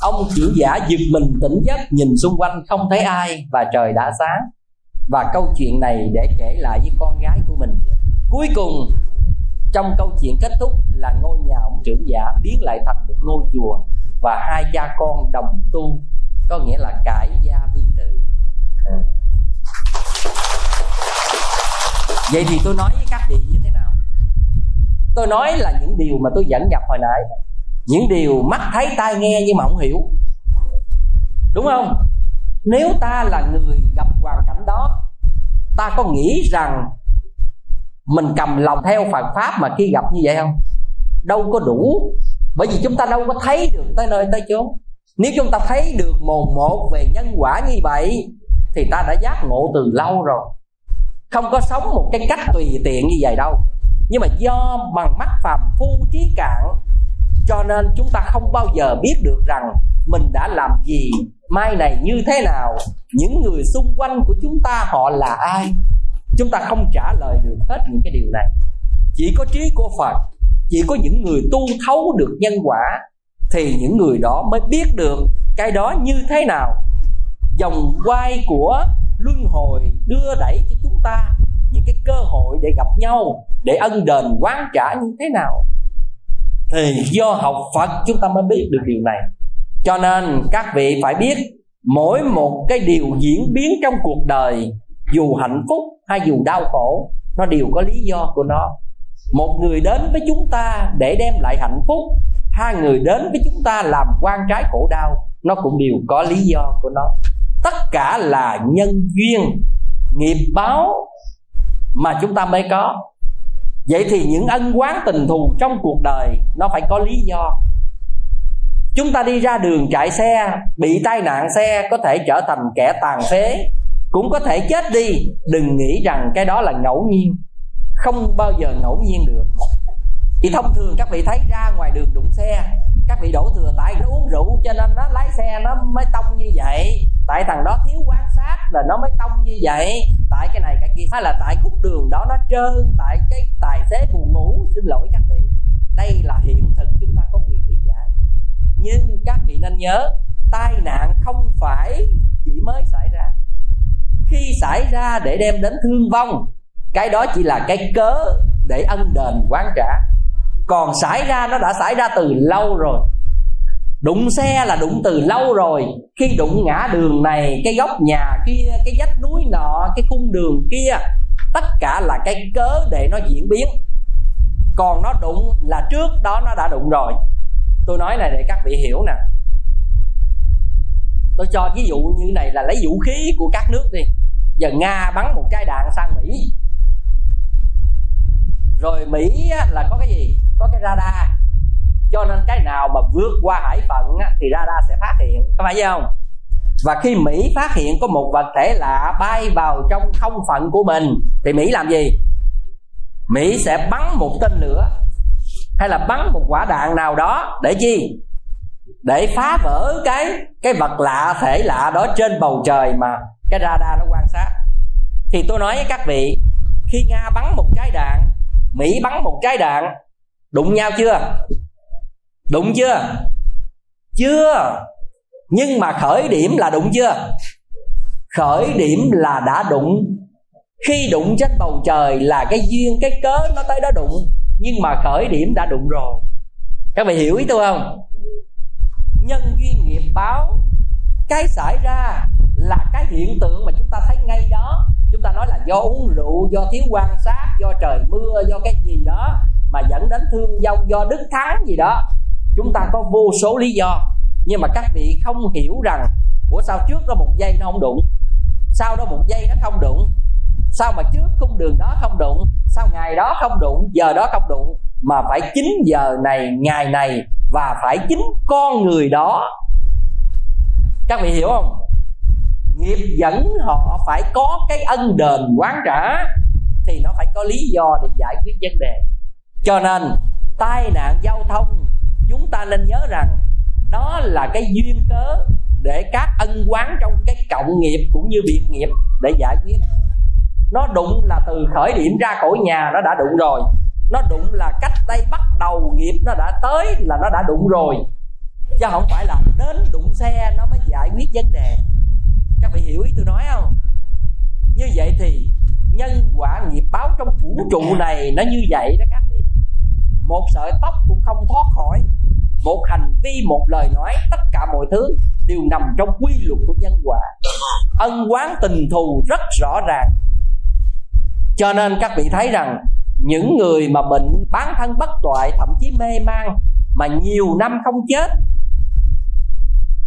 Ông 0.02 0.28
trưởng 0.36 0.52
giả 0.56 0.78
giật 0.88 1.00
mình 1.12 1.38
tỉnh 1.40 1.62
giấc 1.62 1.80
nhìn 1.90 2.16
xung 2.16 2.40
quanh 2.40 2.62
không 2.68 2.80
thấy 2.90 2.98
ai 2.98 3.46
và 3.52 3.64
trời 3.72 3.92
đã 3.92 4.12
sáng. 4.18 4.40
Và 5.08 5.30
câu 5.32 5.54
chuyện 5.56 5.80
này 5.80 6.10
để 6.12 6.28
kể 6.38 6.56
lại 6.58 6.78
với 6.78 6.90
con 6.98 7.18
gái 7.20 7.38
của 7.48 7.56
mình. 7.56 7.78
Cuối 8.30 8.48
cùng 8.54 8.90
trong 9.72 9.94
câu 9.98 10.10
chuyện 10.20 10.36
kết 10.40 10.52
thúc 10.60 10.72
là 10.94 11.14
ngôi 11.22 11.38
nhà 11.38 11.56
ông 11.62 11.82
trưởng 11.84 12.08
giả 12.08 12.24
biến 12.42 12.58
lại 12.62 12.78
thành 12.86 12.96
một 13.08 13.14
ngôi 13.22 13.44
chùa 13.52 13.78
và 14.22 14.46
hai 14.50 14.64
cha 14.72 14.94
con 14.98 15.32
đồng 15.32 15.60
tu 15.72 15.98
có 16.48 16.58
nghĩa 16.58 16.78
là 16.78 17.02
cải 17.04 17.30
gia 17.42 17.60
vi 17.74 17.82
tự 17.96 18.20
à. 18.84 18.98
vậy 22.32 22.44
thì 22.48 22.58
tôi 22.64 22.74
nói 22.74 22.90
với 22.94 23.04
các 23.10 23.20
vị 23.28 23.36
như 23.52 23.58
thế 23.64 23.70
nào? 23.70 23.92
Tôi 25.14 25.26
nói 25.26 25.52
là 25.58 25.72
những 25.80 25.96
điều 25.98 26.18
mà 26.18 26.30
tôi 26.34 26.44
dẫn 26.46 26.68
nhập 26.68 26.82
hồi 26.88 26.98
nãy 26.98 27.20
những 27.86 28.08
điều 28.08 28.42
mắt 28.42 28.60
thấy 28.72 28.88
tai 28.96 29.14
nghe 29.14 29.44
nhưng 29.46 29.56
mà 29.56 29.64
không 29.64 29.78
hiểu. 29.78 30.00
Đúng 31.54 31.64
không? 31.64 31.96
Nếu 32.64 32.92
ta 33.00 33.24
là 33.24 33.46
người 33.52 33.80
gặp 33.96 34.06
hoàn 34.22 34.38
cảnh 34.46 34.66
đó, 34.66 35.02
ta 35.76 35.90
có 35.96 36.04
nghĩ 36.04 36.42
rằng 36.52 36.88
mình 38.06 38.26
cầm 38.36 38.56
lòng 38.56 38.78
theo 38.84 39.04
Phật 39.12 39.24
pháp 39.34 39.52
mà 39.60 39.74
khi 39.78 39.90
gặp 39.92 40.04
như 40.12 40.20
vậy 40.24 40.36
không? 40.36 40.60
Đâu 41.24 41.50
có 41.52 41.60
đủ. 41.60 42.12
Bởi 42.56 42.68
vì 42.70 42.80
chúng 42.82 42.96
ta 42.96 43.06
đâu 43.06 43.24
có 43.28 43.34
thấy 43.42 43.70
được 43.72 43.84
tới 43.96 44.06
nơi 44.10 44.26
tới 44.32 44.42
chốn. 44.48 44.66
Nếu 45.18 45.32
chúng 45.36 45.50
ta 45.50 45.58
thấy 45.68 45.94
được 45.98 46.14
một 46.20 46.52
một 46.56 46.90
về 46.92 47.08
nhân 47.14 47.34
quả 47.36 47.60
như 47.68 47.78
vậy, 47.82 48.28
thì 48.74 48.88
ta 48.90 49.04
đã 49.06 49.14
giác 49.22 49.44
ngộ 49.48 49.70
từ 49.74 49.90
lâu 49.92 50.22
rồi. 50.22 50.40
Không 51.30 51.44
có 51.52 51.60
sống 51.60 51.82
một 51.94 52.08
cái 52.12 52.26
cách 52.28 52.40
tùy 52.54 52.80
tiện 52.84 53.08
như 53.08 53.16
vậy 53.20 53.36
đâu. 53.36 53.58
Nhưng 54.08 54.20
mà 54.20 54.26
do 54.38 54.90
bằng 54.94 55.18
mắt 55.18 55.28
phàm 55.42 55.60
phu 55.78 56.06
trí 56.10 56.32
cạn 56.36 56.64
cho 57.46 57.62
nên 57.62 57.86
chúng 57.96 58.08
ta 58.12 58.20
không 58.26 58.52
bao 58.52 58.66
giờ 58.76 58.96
biết 59.02 59.14
được 59.22 59.42
rằng 59.46 59.72
mình 60.06 60.32
đã 60.32 60.48
làm 60.48 60.70
gì, 60.84 61.10
mai 61.48 61.76
này 61.76 61.96
như 62.02 62.22
thế 62.26 62.42
nào, 62.44 62.76
những 63.12 63.40
người 63.42 63.64
xung 63.64 63.94
quanh 63.96 64.20
của 64.26 64.34
chúng 64.42 64.58
ta 64.64 64.84
họ 64.88 65.10
là 65.10 65.36
ai. 65.40 65.74
Chúng 66.38 66.50
ta 66.50 66.58
không 66.68 66.90
trả 66.92 67.12
lời 67.20 67.38
được 67.44 67.56
hết 67.68 67.78
những 67.90 68.00
cái 68.04 68.12
điều 68.12 68.30
này. 68.32 68.48
Chỉ 69.14 69.34
có 69.38 69.44
trí 69.44 69.70
của 69.74 69.90
phật, 69.98 70.16
chỉ 70.68 70.82
có 70.86 70.96
những 71.02 71.22
người 71.22 71.42
tu 71.52 71.58
thấu 71.86 72.16
được 72.18 72.36
nhân 72.40 72.52
quả, 72.64 73.00
thì 73.52 73.76
những 73.80 73.96
người 73.96 74.18
đó 74.18 74.48
mới 74.50 74.60
biết 74.68 74.86
được 74.94 75.18
cái 75.56 75.72
đó 75.72 75.94
như 76.02 76.14
thế 76.28 76.44
nào. 76.44 76.82
Dòng 77.56 77.98
quay 78.04 78.44
của 78.48 78.84
luân 79.18 79.44
hồi 79.48 79.92
đưa 80.06 80.34
đẩy 80.40 80.64
cho 80.70 80.76
chúng 80.82 81.00
ta 81.04 81.28
những 81.72 81.82
cái 81.86 81.96
cơ 82.04 82.22
hội 82.24 82.58
để 82.62 82.70
gặp 82.76 82.86
nhau, 82.98 83.44
để 83.64 83.76
ân 83.76 84.04
đền 84.04 84.36
quán 84.40 84.68
trả 84.74 84.94
như 84.94 85.16
thế 85.20 85.28
nào 85.34 85.66
thì 86.72 86.94
do 87.10 87.32
học 87.32 87.56
phật 87.74 87.90
chúng 88.06 88.16
ta 88.22 88.28
mới 88.28 88.42
biết 88.48 88.68
được 88.72 88.80
điều 88.86 89.00
này. 89.04 89.18
Cho 89.84 89.98
nên 89.98 90.42
các 90.52 90.66
vị 90.74 91.00
phải 91.02 91.14
biết 91.14 91.36
mỗi 91.84 92.22
một 92.22 92.66
cái 92.68 92.78
điều 92.78 93.06
diễn 93.18 93.52
biến 93.52 93.70
trong 93.82 93.94
cuộc 94.02 94.24
đời 94.26 94.72
dù 95.12 95.34
hạnh 95.34 95.64
phúc 95.68 95.82
hay 96.06 96.20
dù 96.24 96.42
đau 96.44 96.64
khổ 96.72 97.10
nó 97.38 97.46
đều 97.46 97.66
có 97.72 97.80
lý 97.82 98.00
do 98.04 98.32
của 98.34 98.42
nó. 98.42 98.70
Một 99.32 99.58
người 99.62 99.80
đến 99.80 100.00
với 100.12 100.20
chúng 100.26 100.48
ta 100.50 100.92
để 100.98 101.16
đem 101.18 101.34
lại 101.40 101.56
hạnh 101.60 101.80
phúc 101.88 101.98
hai 102.52 102.74
người 102.74 102.98
đến 102.98 103.22
với 103.22 103.40
chúng 103.44 103.62
ta 103.64 103.82
làm 103.82 104.06
quan 104.20 104.40
trái 104.48 104.64
khổ 104.72 104.88
đau 104.90 105.16
nó 105.42 105.54
cũng 105.54 105.78
đều 105.78 106.00
có 106.08 106.22
lý 106.22 106.36
do 106.36 106.78
của 106.82 106.90
nó. 106.94 107.02
Tất 107.64 107.74
cả 107.92 108.18
là 108.18 108.58
nhân 108.72 109.08
duyên 109.14 109.62
nghiệp 110.16 110.52
báo 110.54 110.94
mà 111.94 112.18
chúng 112.20 112.34
ta 112.34 112.46
mới 112.46 112.64
có 112.70 113.11
vậy 113.88 114.06
thì 114.10 114.24
những 114.24 114.46
ân 114.46 114.72
quán 114.74 115.00
tình 115.06 115.28
thù 115.28 115.54
trong 115.58 115.78
cuộc 115.82 116.00
đời, 116.02 116.38
nó 116.56 116.68
phải 116.72 116.82
có 116.90 116.98
lý 116.98 117.20
do. 117.24 117.50
Chúng 118.94 119.12
ta 119.12 119.22
đi 119.22 119.40
ra 119.40 119.58
đường 119.58 119.88
chạy 119.90 120.10
xe, 120.10 120.52
bị 120.76 121.00
tai 121.04 121.22
nạn 121.22 121.46
xe, 121.56 121.88
có 121.90 121.96
thể 122.04 122.18
trở 122.26 122.40
thành 122.48 122.58
kẻ 122.74 122.92
tàn 123.02 123.20
phế, 123.30 123.68
cũng 124.10 124.30
có 124.30 124.38
thể 124.38 124.66
chết 124.68 124.84
đi. 124.92 125.28
Đừng 125.52 125.76
nghĩ 125.76 126.02
rằng 126.04 126.30
cái 126.34 126.44
đó 126.44 126.60
là 126.60 126.72
ngẫu 126.72 127.06
nhiên, 127.10 127.36
không 127.94 128.36
bao 128.36 128.52
giờ 128.58 128.74
ngẫu 128.82 129.02
nhiên 129.04 129.24
được. 129.26 129.44
Thì 130.42 130.50
thông 130.52 130.74
thường 130.74 130.94
các 130.98 131.08
vị 131.10 131.22
thấy 131.26 131.38
ra 131.50 131.70
ngoài 131.76 131.90
đường 131.94 132.08
đụng 132.14 132.32
xe, 132.32 132.62
các 133.08 133.18
vị 133.22 133.32
đổ 133.32 133.50
thừa 133.54 133.72
tại 133.76 133.94
nó 134.00 134.06
uống 134.06 134.28
rượu 134.28 134.60
cho 134.64 134.72
nên 134.72 134.90
nó 134.96 135.02
lái 135.12 135.28
xe 135.36 135.60
nó 135.64 135.70
mới 135.94 136.04
tông 136.12 136.36
như 136.36 136.46
vậy 136.56 137.08
tại 137.26 137.44
thằng 137.46 137.64
đó 137.64 137.78
thiếu 137.86 138.00
quan 138.06 138.26
sát 138.36 138.58
là 138.70 138.82
nó 138.88 138.96
mới 138.96 139.10
tông 139.18 139.30
như 139.44 139.58
vậy. 139.62 139.92
Tại 140.30 140.48
cái 140.52 140.60
này 140.60 140.76
cái 140.80 140.88
kia, 140.96 141.04
hay 141.12 141.22
là 141.22 141.36
tại 141.40 141.56
khúc 141.62 141.72
đường 141.82 142.10
đó 142.10 142.24
nó 142.28 142.36
trơn, 142.50 142.94
tại 142.98 143.18
cái 143.30 143.48
tài 143.60 143.80
xế 143.90 144.06
buồn 144.12 144.32
ngủ, 144.32 144.66
xin 144.74 144.84
lỗi 144.84 145.08
các 145.12 145.22
vị. 145.30 145.48
Đây 145.96 146.22
là 146.24 146.38
hiện 146.42 146.74
thực, 146.76 146.88
chúng 147.00 147.16
ta 147.16 147.22
có 147.32 147.38
quyền 147.48 147.60
lý 147.68 147.76
giải. 147.84 148.10
Nhưng 148.76 149.18
các 149.26 149.40
vị 149.46 149.58
nên 149.62 149.76
nhớ, 149.76 150.08
tai 150.50 150.74
nạn 150.82 151.14
không 151.24 151.52
phải 151.60 152.06
chỉ 152.44 152.60
mới 152.62 152.84
xảy 152.86 153.08
ra. 153.12 153.32
Khi 154.26 154.52
xảy 154.60 154.86
ra 154.92 155.18
để 155.24 155.36
đem 155.36 155.62
đến 155.62 155.72
thương 155.82 156.10
vong, 156.12 156.46
cái 156.92 157.08
đó 157.08 157.26
chỉ 157.34 157.42
là 157.42 157.64
cái 157.68 157.92
cớ 157.94 158.24
để 158.66 158.82
ân 158.82 159.14
đền 159.14 159.46
quán 159.48 159.72
trả. 159.76 160.00
Còn 160.66 160.92
xảy 161.02 161.24
ra, 161.26 161.46
nó 161.50 161.58
đã 161.58 161.72
xảy 161.78 161.94
ra 161.94 162.08
từ 162.16 162.34
lâu 162.34 162.76
rồi 162.76 163.08
đụng 164.02 164.30
xe 164.30 164.64
là 164.66 164.76
đụng 164.76 165.00
từ 165.04 165.20
lâu 165.20 165.54
rồi. 165.54 165.84
Khi 166.20 166.34
đụng 166.38 166.64
ngã 166.66 166.88
đường 166.92 167.22
này, 167.22 167.60
cái 167.64 167.74
góc 167.74 167.90
nhà 168.00 168.32
kia, 168.46 168.72
cái 168.84 168.94
vách 168.98 169.20
núi 169.22 169.44
nọ, 169.50 169.88
cái 169.96 170.04
khung 170.08 170.32
đường 170.32 170.68
kia, 170.70 170.96
tất 171.54 171.64
cả 171.80 172.00
là 172.00 172.18
cái 172.24 172.50
cớ 172.54 172.88
để 172.90 173.08
nó 173.10 173.18
diễn 173.28 173.48
biến. 173.48 173.68
Còn 174.76 175.02
nó 175.02 175.12
đụng 175.20 175.56
là 175.66 175.86
trước 175.90 176.08
đó 176.22 176.40
nó 176.44 176.54
đã 176.54 176.68
đụng 176.68 176.90
rồi. 176.90 177.12
Tôi 177.86 177.98
nói 177.98 178.16
này 178.16 178.30
để 178.32 178.44
các 178.48 178.58
vị 178.64 178.76
hiểu 178.76 179.02
nè. 179.06 179.14
Tôi 181.36 181.46
cho 181.52 181.70
ví 181.76 181.86
dụ 181.86 181.96
như 182.18 182.32
này 182.34 182.50
là 182.52 182.62
lấy 182.62 182.76
vũ 182.84 182.98
khí 182.98 183.32
của 183.38 183.50
các 183.52 183.70
nước 183.70 183.88
đi. 183.92 184.00
Giờ 184.56 184.70
nga 184.74 185.12
bắn 185.14 185.34
một 185.34 185.44
trái 185.50 185.64
đạn 185.64 185.86
sang 185.96 186.14
mỹ. 186.22 186.52
Rồi 188.80 189.06
mỹ 189.06 189.50
là 189.70 189.86
có 189.90 189.96
cái 189.98 190.08
gì? 190.08 190.36
Có 190.58 190.68
cái 190.72 190.80
radar 190.82 191.41
cho 192.12 192.24
nên 192.24 192.38
cái 192.46 192.60
nào 192.64 192.88
mà 192.94 193.00
vượt 193.12 193.32
qua 193.42 193.60
hải 193.64 193.80
phận 193.88 194.06
thì 194.40 194.46
radar 194.52 194.84
sẽ 194.88 194.96
phát 195.00 195.14
hiện, 195.20 195.42
có 195.58 195.64
phải 195.64 195.82
không? 195.84 196.06
Và 196.84 197.00
khi 197.02 197.14
mỹ 197.14 197.52
phát 197.56 197.74
hiện 197.74 197.94
có 198.00 198.06
một 198.06 198.30
vật 198.32 198.52
thể 198.56 198.74
lạ 198.74 199.16
bay 199.20 199.50
vào 199.54 199.82
trong 199.90 200.02
không 200.20 200.32
phận 200.48 200.70
của 200.70 200.84
mình, 200.84 201.14
thì 201.44 201.52
mỹ 201.52 201.70
làm 201.70 201.90
gì? 201.90 202.20
Mỹ 203.28 203.58
sẽ 203.64 203.88
bắn 203.90 204.02
một 204.18 204.38
tên 204.40 204.52
lửa, 204.60 204.88
hay 205.78 205.88
là 205.88 205.98
bắn 206.08 206.32
một 206.32 206.42
quả 206.48 206.66
đạn 206.68 206.96
nào 206.96 207.14
đó 207.14 207.60
để 207.62 207.74
chi? 207.78 208.20
Để 209.02 209.32
phá 209.36 209.58
vỡ 209.64 210.02
cái 210.04 210.26
cái 210.62 210.72
vật 210.74 211.00
lạ, 211.00 211.34
thể 211.40 211.62
lạ 211.62 211.90
đó 211.94 212.06
trên 212.16 212.40
bầu 212.40 212.62
trời 212.66 212.92
mà 212.94 213.18
cái 213.50 213.60
radar 213.60 213.98
nó 213.98 214.04
quan 214.10 214.28
sát. 214.28 214.50
Thì 215.32 215.44
tôi 215.48 215.58
nói 215.58 215.74
với 215.74 215.84
các 215.88 216.00
vị, 216.06 216.38
khi 216.88 217.04
nga 217.08 217.30
bắn 217.34 217.56
một 217.56 217.66
trái 217.76 217.90
đạn, 217.90 218.20
mỹ 218.72 219.00
bắn 219.02 219.22
một 219.22 219.38
trái 219.42 219.58
đạn, 219.58 219.84
đụng 220.52 220.74
nhau 220.74 220.90
chưa? 220.98 221.44
Đụng 222.52 222.72
chưa? 222.76 223.24
Chưa. 224.16 224.84
Nhưng 225.50 225.80
mà 225.80 225.92
khởi 225.92 226.28
điểm 226.28 226.56
là 226.56 226.70
đụng 226.70 226.90
chưa? 226.94 227.30
Khởi 228.36 228.72
điểm 228.76 229.10
là 229.12 229.42
đã 229.46 229.64
đụng. 229.70 230.16
Khi 230.88 231.08
đụng 231.10 231.36
trên 231.38 231.50
bầu 231.58 231.82
trời 231.84 232.20
là 232.20 232.44
cái 232.50 232.60
duyên 232.68 232.98
cái 233.00 233.20
cớ 233.22 233.36
nó 233.56 233.62
tới 233.68 233.80
đó 233.80 233.90
đụng. 233.94 234.32
Nhưng 234.58 234.74
mà 234.82 235.00
khởi 235.04 235.28
điểm 235.28 235.54
đã 235.54 235.66
đụng 235.66 235.88
rồi. 235.88 236.20
Các 236.94 237.06
vị 237.06 237.14
hiểu 237.14 237.36
ý 237.36 237.44
tôi 237.48 237.66
không? 237.66 238.00
Nhân 239.22 239.42
duyên 239.58 239.84
nghiệp 239.86 240.12
báo. 240.14 240.58
Cái 241.28 241.48
xảy 241.48 241.78
ra 241.84 242.26
là 242.56 242.76
cái 242.92 243.06
hiện 243.06 243.38
tượng 243.40 243.64
mà 243.66 243.72
chúng 243.78 243.88
ta 243.90 243.98
thấy 244.06 244.16
ngay 244.24 244.48
đó. 244.50 244.86
Chúng 245.12 245.22
ta 245.22 245.32
nói 245.32 245.46
là 245.48 245.58
do 245.66 245.74
uống 245.74 246.08
rượu 246.16 246.48
do 246.52 246.66
thiếu 246.72 246.82
quan 246.90 247.08
sát 247.24 247.56
do 247.60 247.72
trời 247.80 247.98
mưa 248.08 248.42
do 248.48 248.58
cái 248.64 248.74
gì 248.84 249.02
đó 249.04 249.38
mà 249.72 249.80
dẫn 249.90 250.08
đến 250.08 250.20
thương 250.32 250.58
vong 250.64 250.90
do 250.90 251.04
đức 251.10 251.28
thắng 251.30 251.64
gì 251.66 251.76
đó 251.76 252.08
chúng 252.56 252.72
ta 252.72 252.88
có 252.92 253.02
vô 253.12 253.30
số 253.42 253.58
lý 253.58 253.72
do, 253.72 254.00
nhưng 254.44 254.60
mà 254.60 254.68
các 254.74 254.84
vị 254.94 255.20
không 255.24 255.52
hiểu 255.54 255.80
rằng 255.84 256.06
của 256.50 256.62
sao 256.62 256.78
trước 256.88 257.06
đó 257.06 257.14
một 257.14 257.34
giây 257.36 257.56
nó 257.60 257.66
không 257.66 257.80
đụng? 257.80 258.06
Sau 258.72 258.96
đó 258.96 259.04
một 259.04 259.24
giây 259.28 259.46
nó 259.48 259.54
không 259.62 259.80
đụng? 259.80 260.10
Sao 260.70 260.92
mà 260.96 261.02
trước 261.12 261.28
cung 261.38 261.58
đường 261.58 261.78
đó 261.78 261.96
không 262.00 262.18
đụng? 262.18 262.44
Sao 262.66 262.88
ngày 262.92 263.16
đó 263.16 263.34
không 263.40 263.60
đụng? 263.60 263.90
Giờ 263.92 264.12
đó 264.12 264.28
không 264.32 264.42
đụng? 264.48 264.78
Mà 265.02 265.22
phải 265.28 265.40
chính 265.54 265.66
giờ 265.86 266.16
này, 266.24 266.50
ngày 266.60 266.90
này, 266.90 267.22
và 267.52 267.76
phải 267.82 267.98
chính 268.08 268.20
con 268.46 268.84
người 268.84 269.08
đó. 269.08 269.50
Các 271.08 271.20
vị 271.22 271.30
hiểu 271.30 271.48
không? 271.48 271.78
Nghiệp 272.76 273.16
dẫn 273.18 273.46
họ 273.66 273.98
phải 274.06 274.22
có 274.32 274.58
cái 274.68 274.82
ân 274.82 275.16
đền 275.16 275.56
quán 275.58 275.76
trả, 275.86 276.24
thì 276.86 277.00
nó 277.04 277.10
phải 277.16 277.26
có 277.34 277.42
lý 277.44 277.70
do 277.72 277.98
để 278.02 278.08
giải 278.16 278.36
quyết 278.44 278.52
vấn 278.62 278.78
đề. 278.78 279.00
Cho 279.64 279.80
nên, 279.80 280.02
tai 280.58 280.90
nạn 280.94 281.18
giao 281.22 281.44
thông 281.48 281.86
chúng 282.32 282.50
ta 282.50 282.64
nên 282.64 282.84
nhớ 282.84 283.06
rằng 283.08 283.38
đó 283.90 284.20
là 284.22 284.50
cái 284.54 284.66
duyên 284.72 285.06
cớ 285.08 285.46
để 285.82 286.10
các 286.12 286.28
ân 286.38 286.64
quán 286.68 286.96
trong 287.00 287.12
cái 287.26 287.36
cộng 287.50 287.80
nghiệp 287.80 288.10
cũng 288.12 288.28
như 288.28 288.38
biệt 288.46 288.62
nghiệp 288.70 288.88
để 289.22 289.32
giải 289.38 289.56
quyết. 289.64 289.76
Nó 290.72 290.86
đụng 290.94 291.24
là 291.24 291.40
từ 291.46 291.66
khởi 291.74 291.92
điểm 291.92 292.16
ra 292.20 292.36
khỏi 292.40 292.58
nhà 292.64 292.90
nó 292.94 293.00
đã 293.00 293.10
đụng 293.18 293.36
rồi. 293.38 293.60
Nó 294.10 294.22
đụng 294.30 294.52
là 294.52 294.72
cách 294.80 294.92
đây 295.08 295.26
bắt 295.30 295.40
đầu 295.60 295.92
nghiệp 295.96 296.20
nó 296.24 296.34
đã 296.34 296.58
tới 296.62 296.96
là 296.98 297.16
nó 297.22 297.30
đã 297.30 297.42
đụng 297.48 297.68
rồi. 297.68 297.96
Chứ 298.80 298.86
không 298.90 299.06
phải 299.10 299.26
là 299.26 299.40
đến 299.58 299.76
đụng 299.92 300.14
xe 300.14 300.54
nó 300.56 300.66
mới 300.66 300.78
giải 300.86 301.10
quyết 301.16 301.28
vấn 301.34 301.52
đề. 301.52 301.78
Các 302.62 302.70
vị 302.74 302.80
hiểu 302.80 303.02
ý 303.02 303.12
tôi 303.16 303.24
nói 303.24 303.42
không? 303.52 303.76
Như 304.74 304.86
vậy 304.96 305.16
thì 305.18 305.50
nhân 305.92 306.32
quả 306.36 306.62
nghiệp 306.72 306.84
báo 306.92 307.10
trong 307.18 307.28
vũ 307.42 307.56
trụ 307.70 307.94
này 307.98 308.32
nó 308.36 308.42
như 308.42 308.62
vậy 308.70 308.96
đó 308.98 309.04
các 309.10 309.22
vị. 309.30 309.44
Một 310.20 310.46
sợi 310.54 310.72
tóc 310.82 310.94
cũng 311.08 311.22
không 311.24 311.46
thoát 311.48 311.64
khỏi 311.74 312.02
một 312.64 312.82
hành 312.86 313.14
vi 313.22 313.44
một 313.48 313.64
lời 313.68 313.88
nói 313.94 314.12
tất 314.30 314.40
cả 314.52 314.66
mọi 314.72 314.86
thứ 314.90 315.16
đều 315.46 315.58
nằm 315.70 315.82
trong 315.98 316.08
quy 316.20 316.32
luật 316.42 316.60
của 316.66 316.74
nhân 316.80 317.00
quả. 317.04 317.20
Ân 317.98 318.32
quán 318.32 318.54
tình 318.62 318.88
thù 318.90 319.24
rất 319.28 319.40
rõ 319.60 319.80
ràng. 319.86 320.10
Cho 321.56 321.72
nên 321.72 321.98
các 322.00 322.12
vị 322.16 322.28
thấy 322.32 322.48
rằng 322.50 322.84
những 323.18 323.56
người 323.56 323.88
mà 323.88 324.02
bệnh 324.02 324.44
bán 324.50 324.74
thân 324.78 324.98
bất 324.98 325.10
toại 325.22 325.52
thậm 325.58 325.68
chí 325.80 325.90
mê 325.98 326.18
man 326.26 326.58
mà 326.94 327.06
nhiều 327.06 327.56
năm 327.58 327.80
không 327.84 328.00
chết 328.08 328.30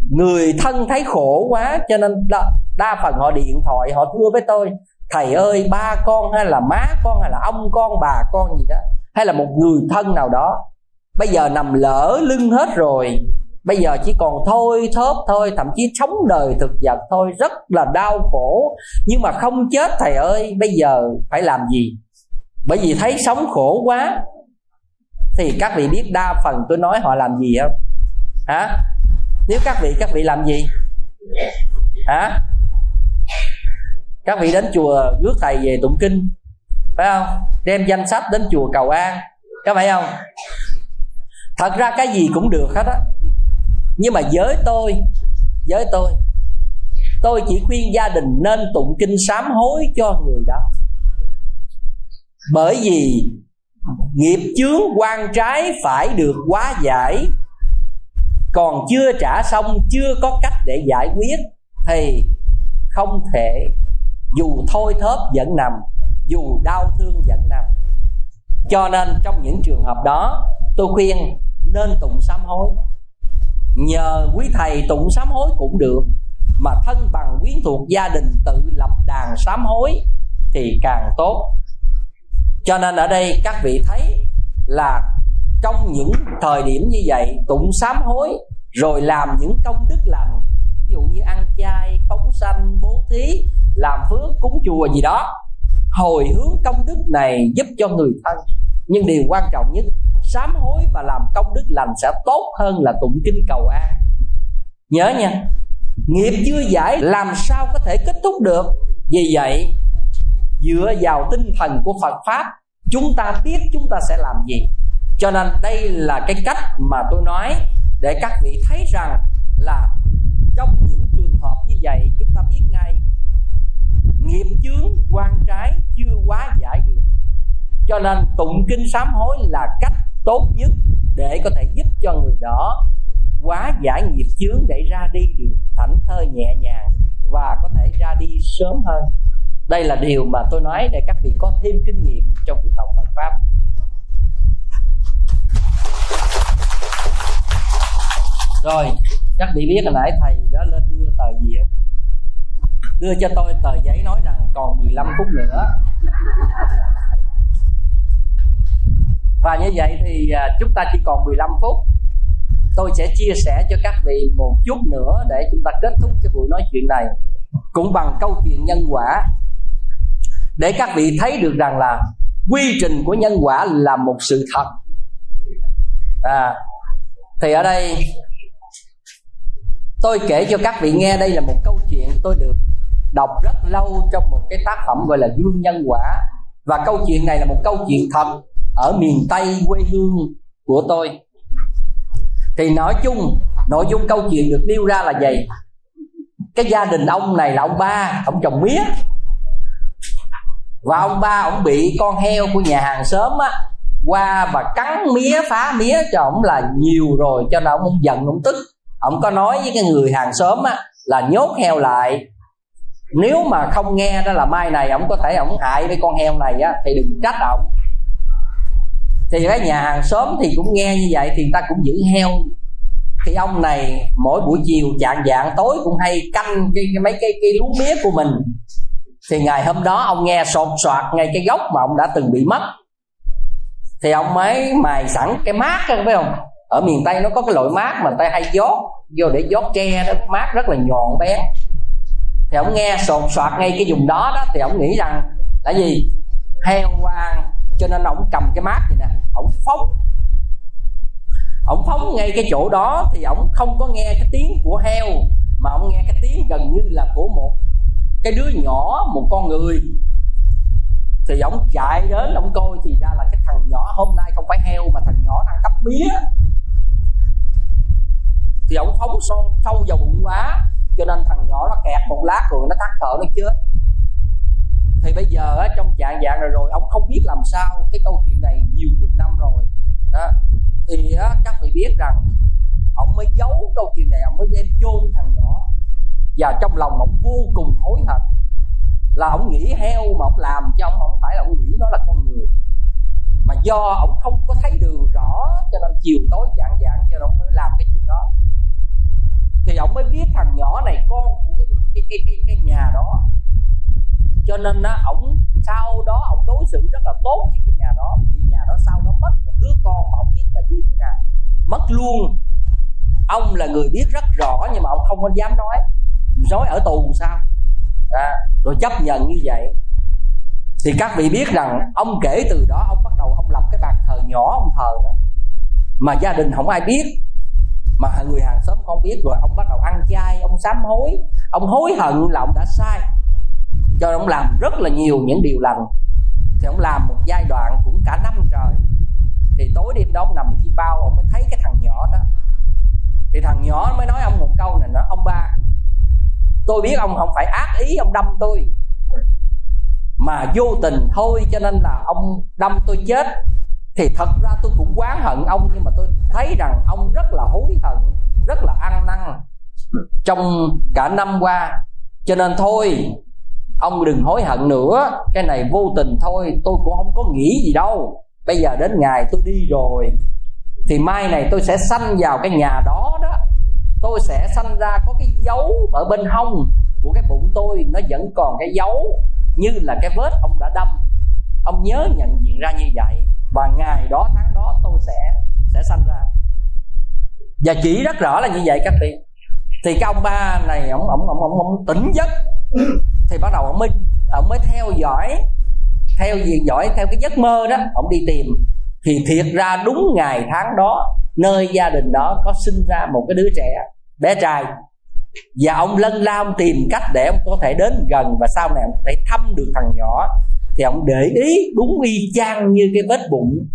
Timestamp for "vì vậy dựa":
109.09-110.93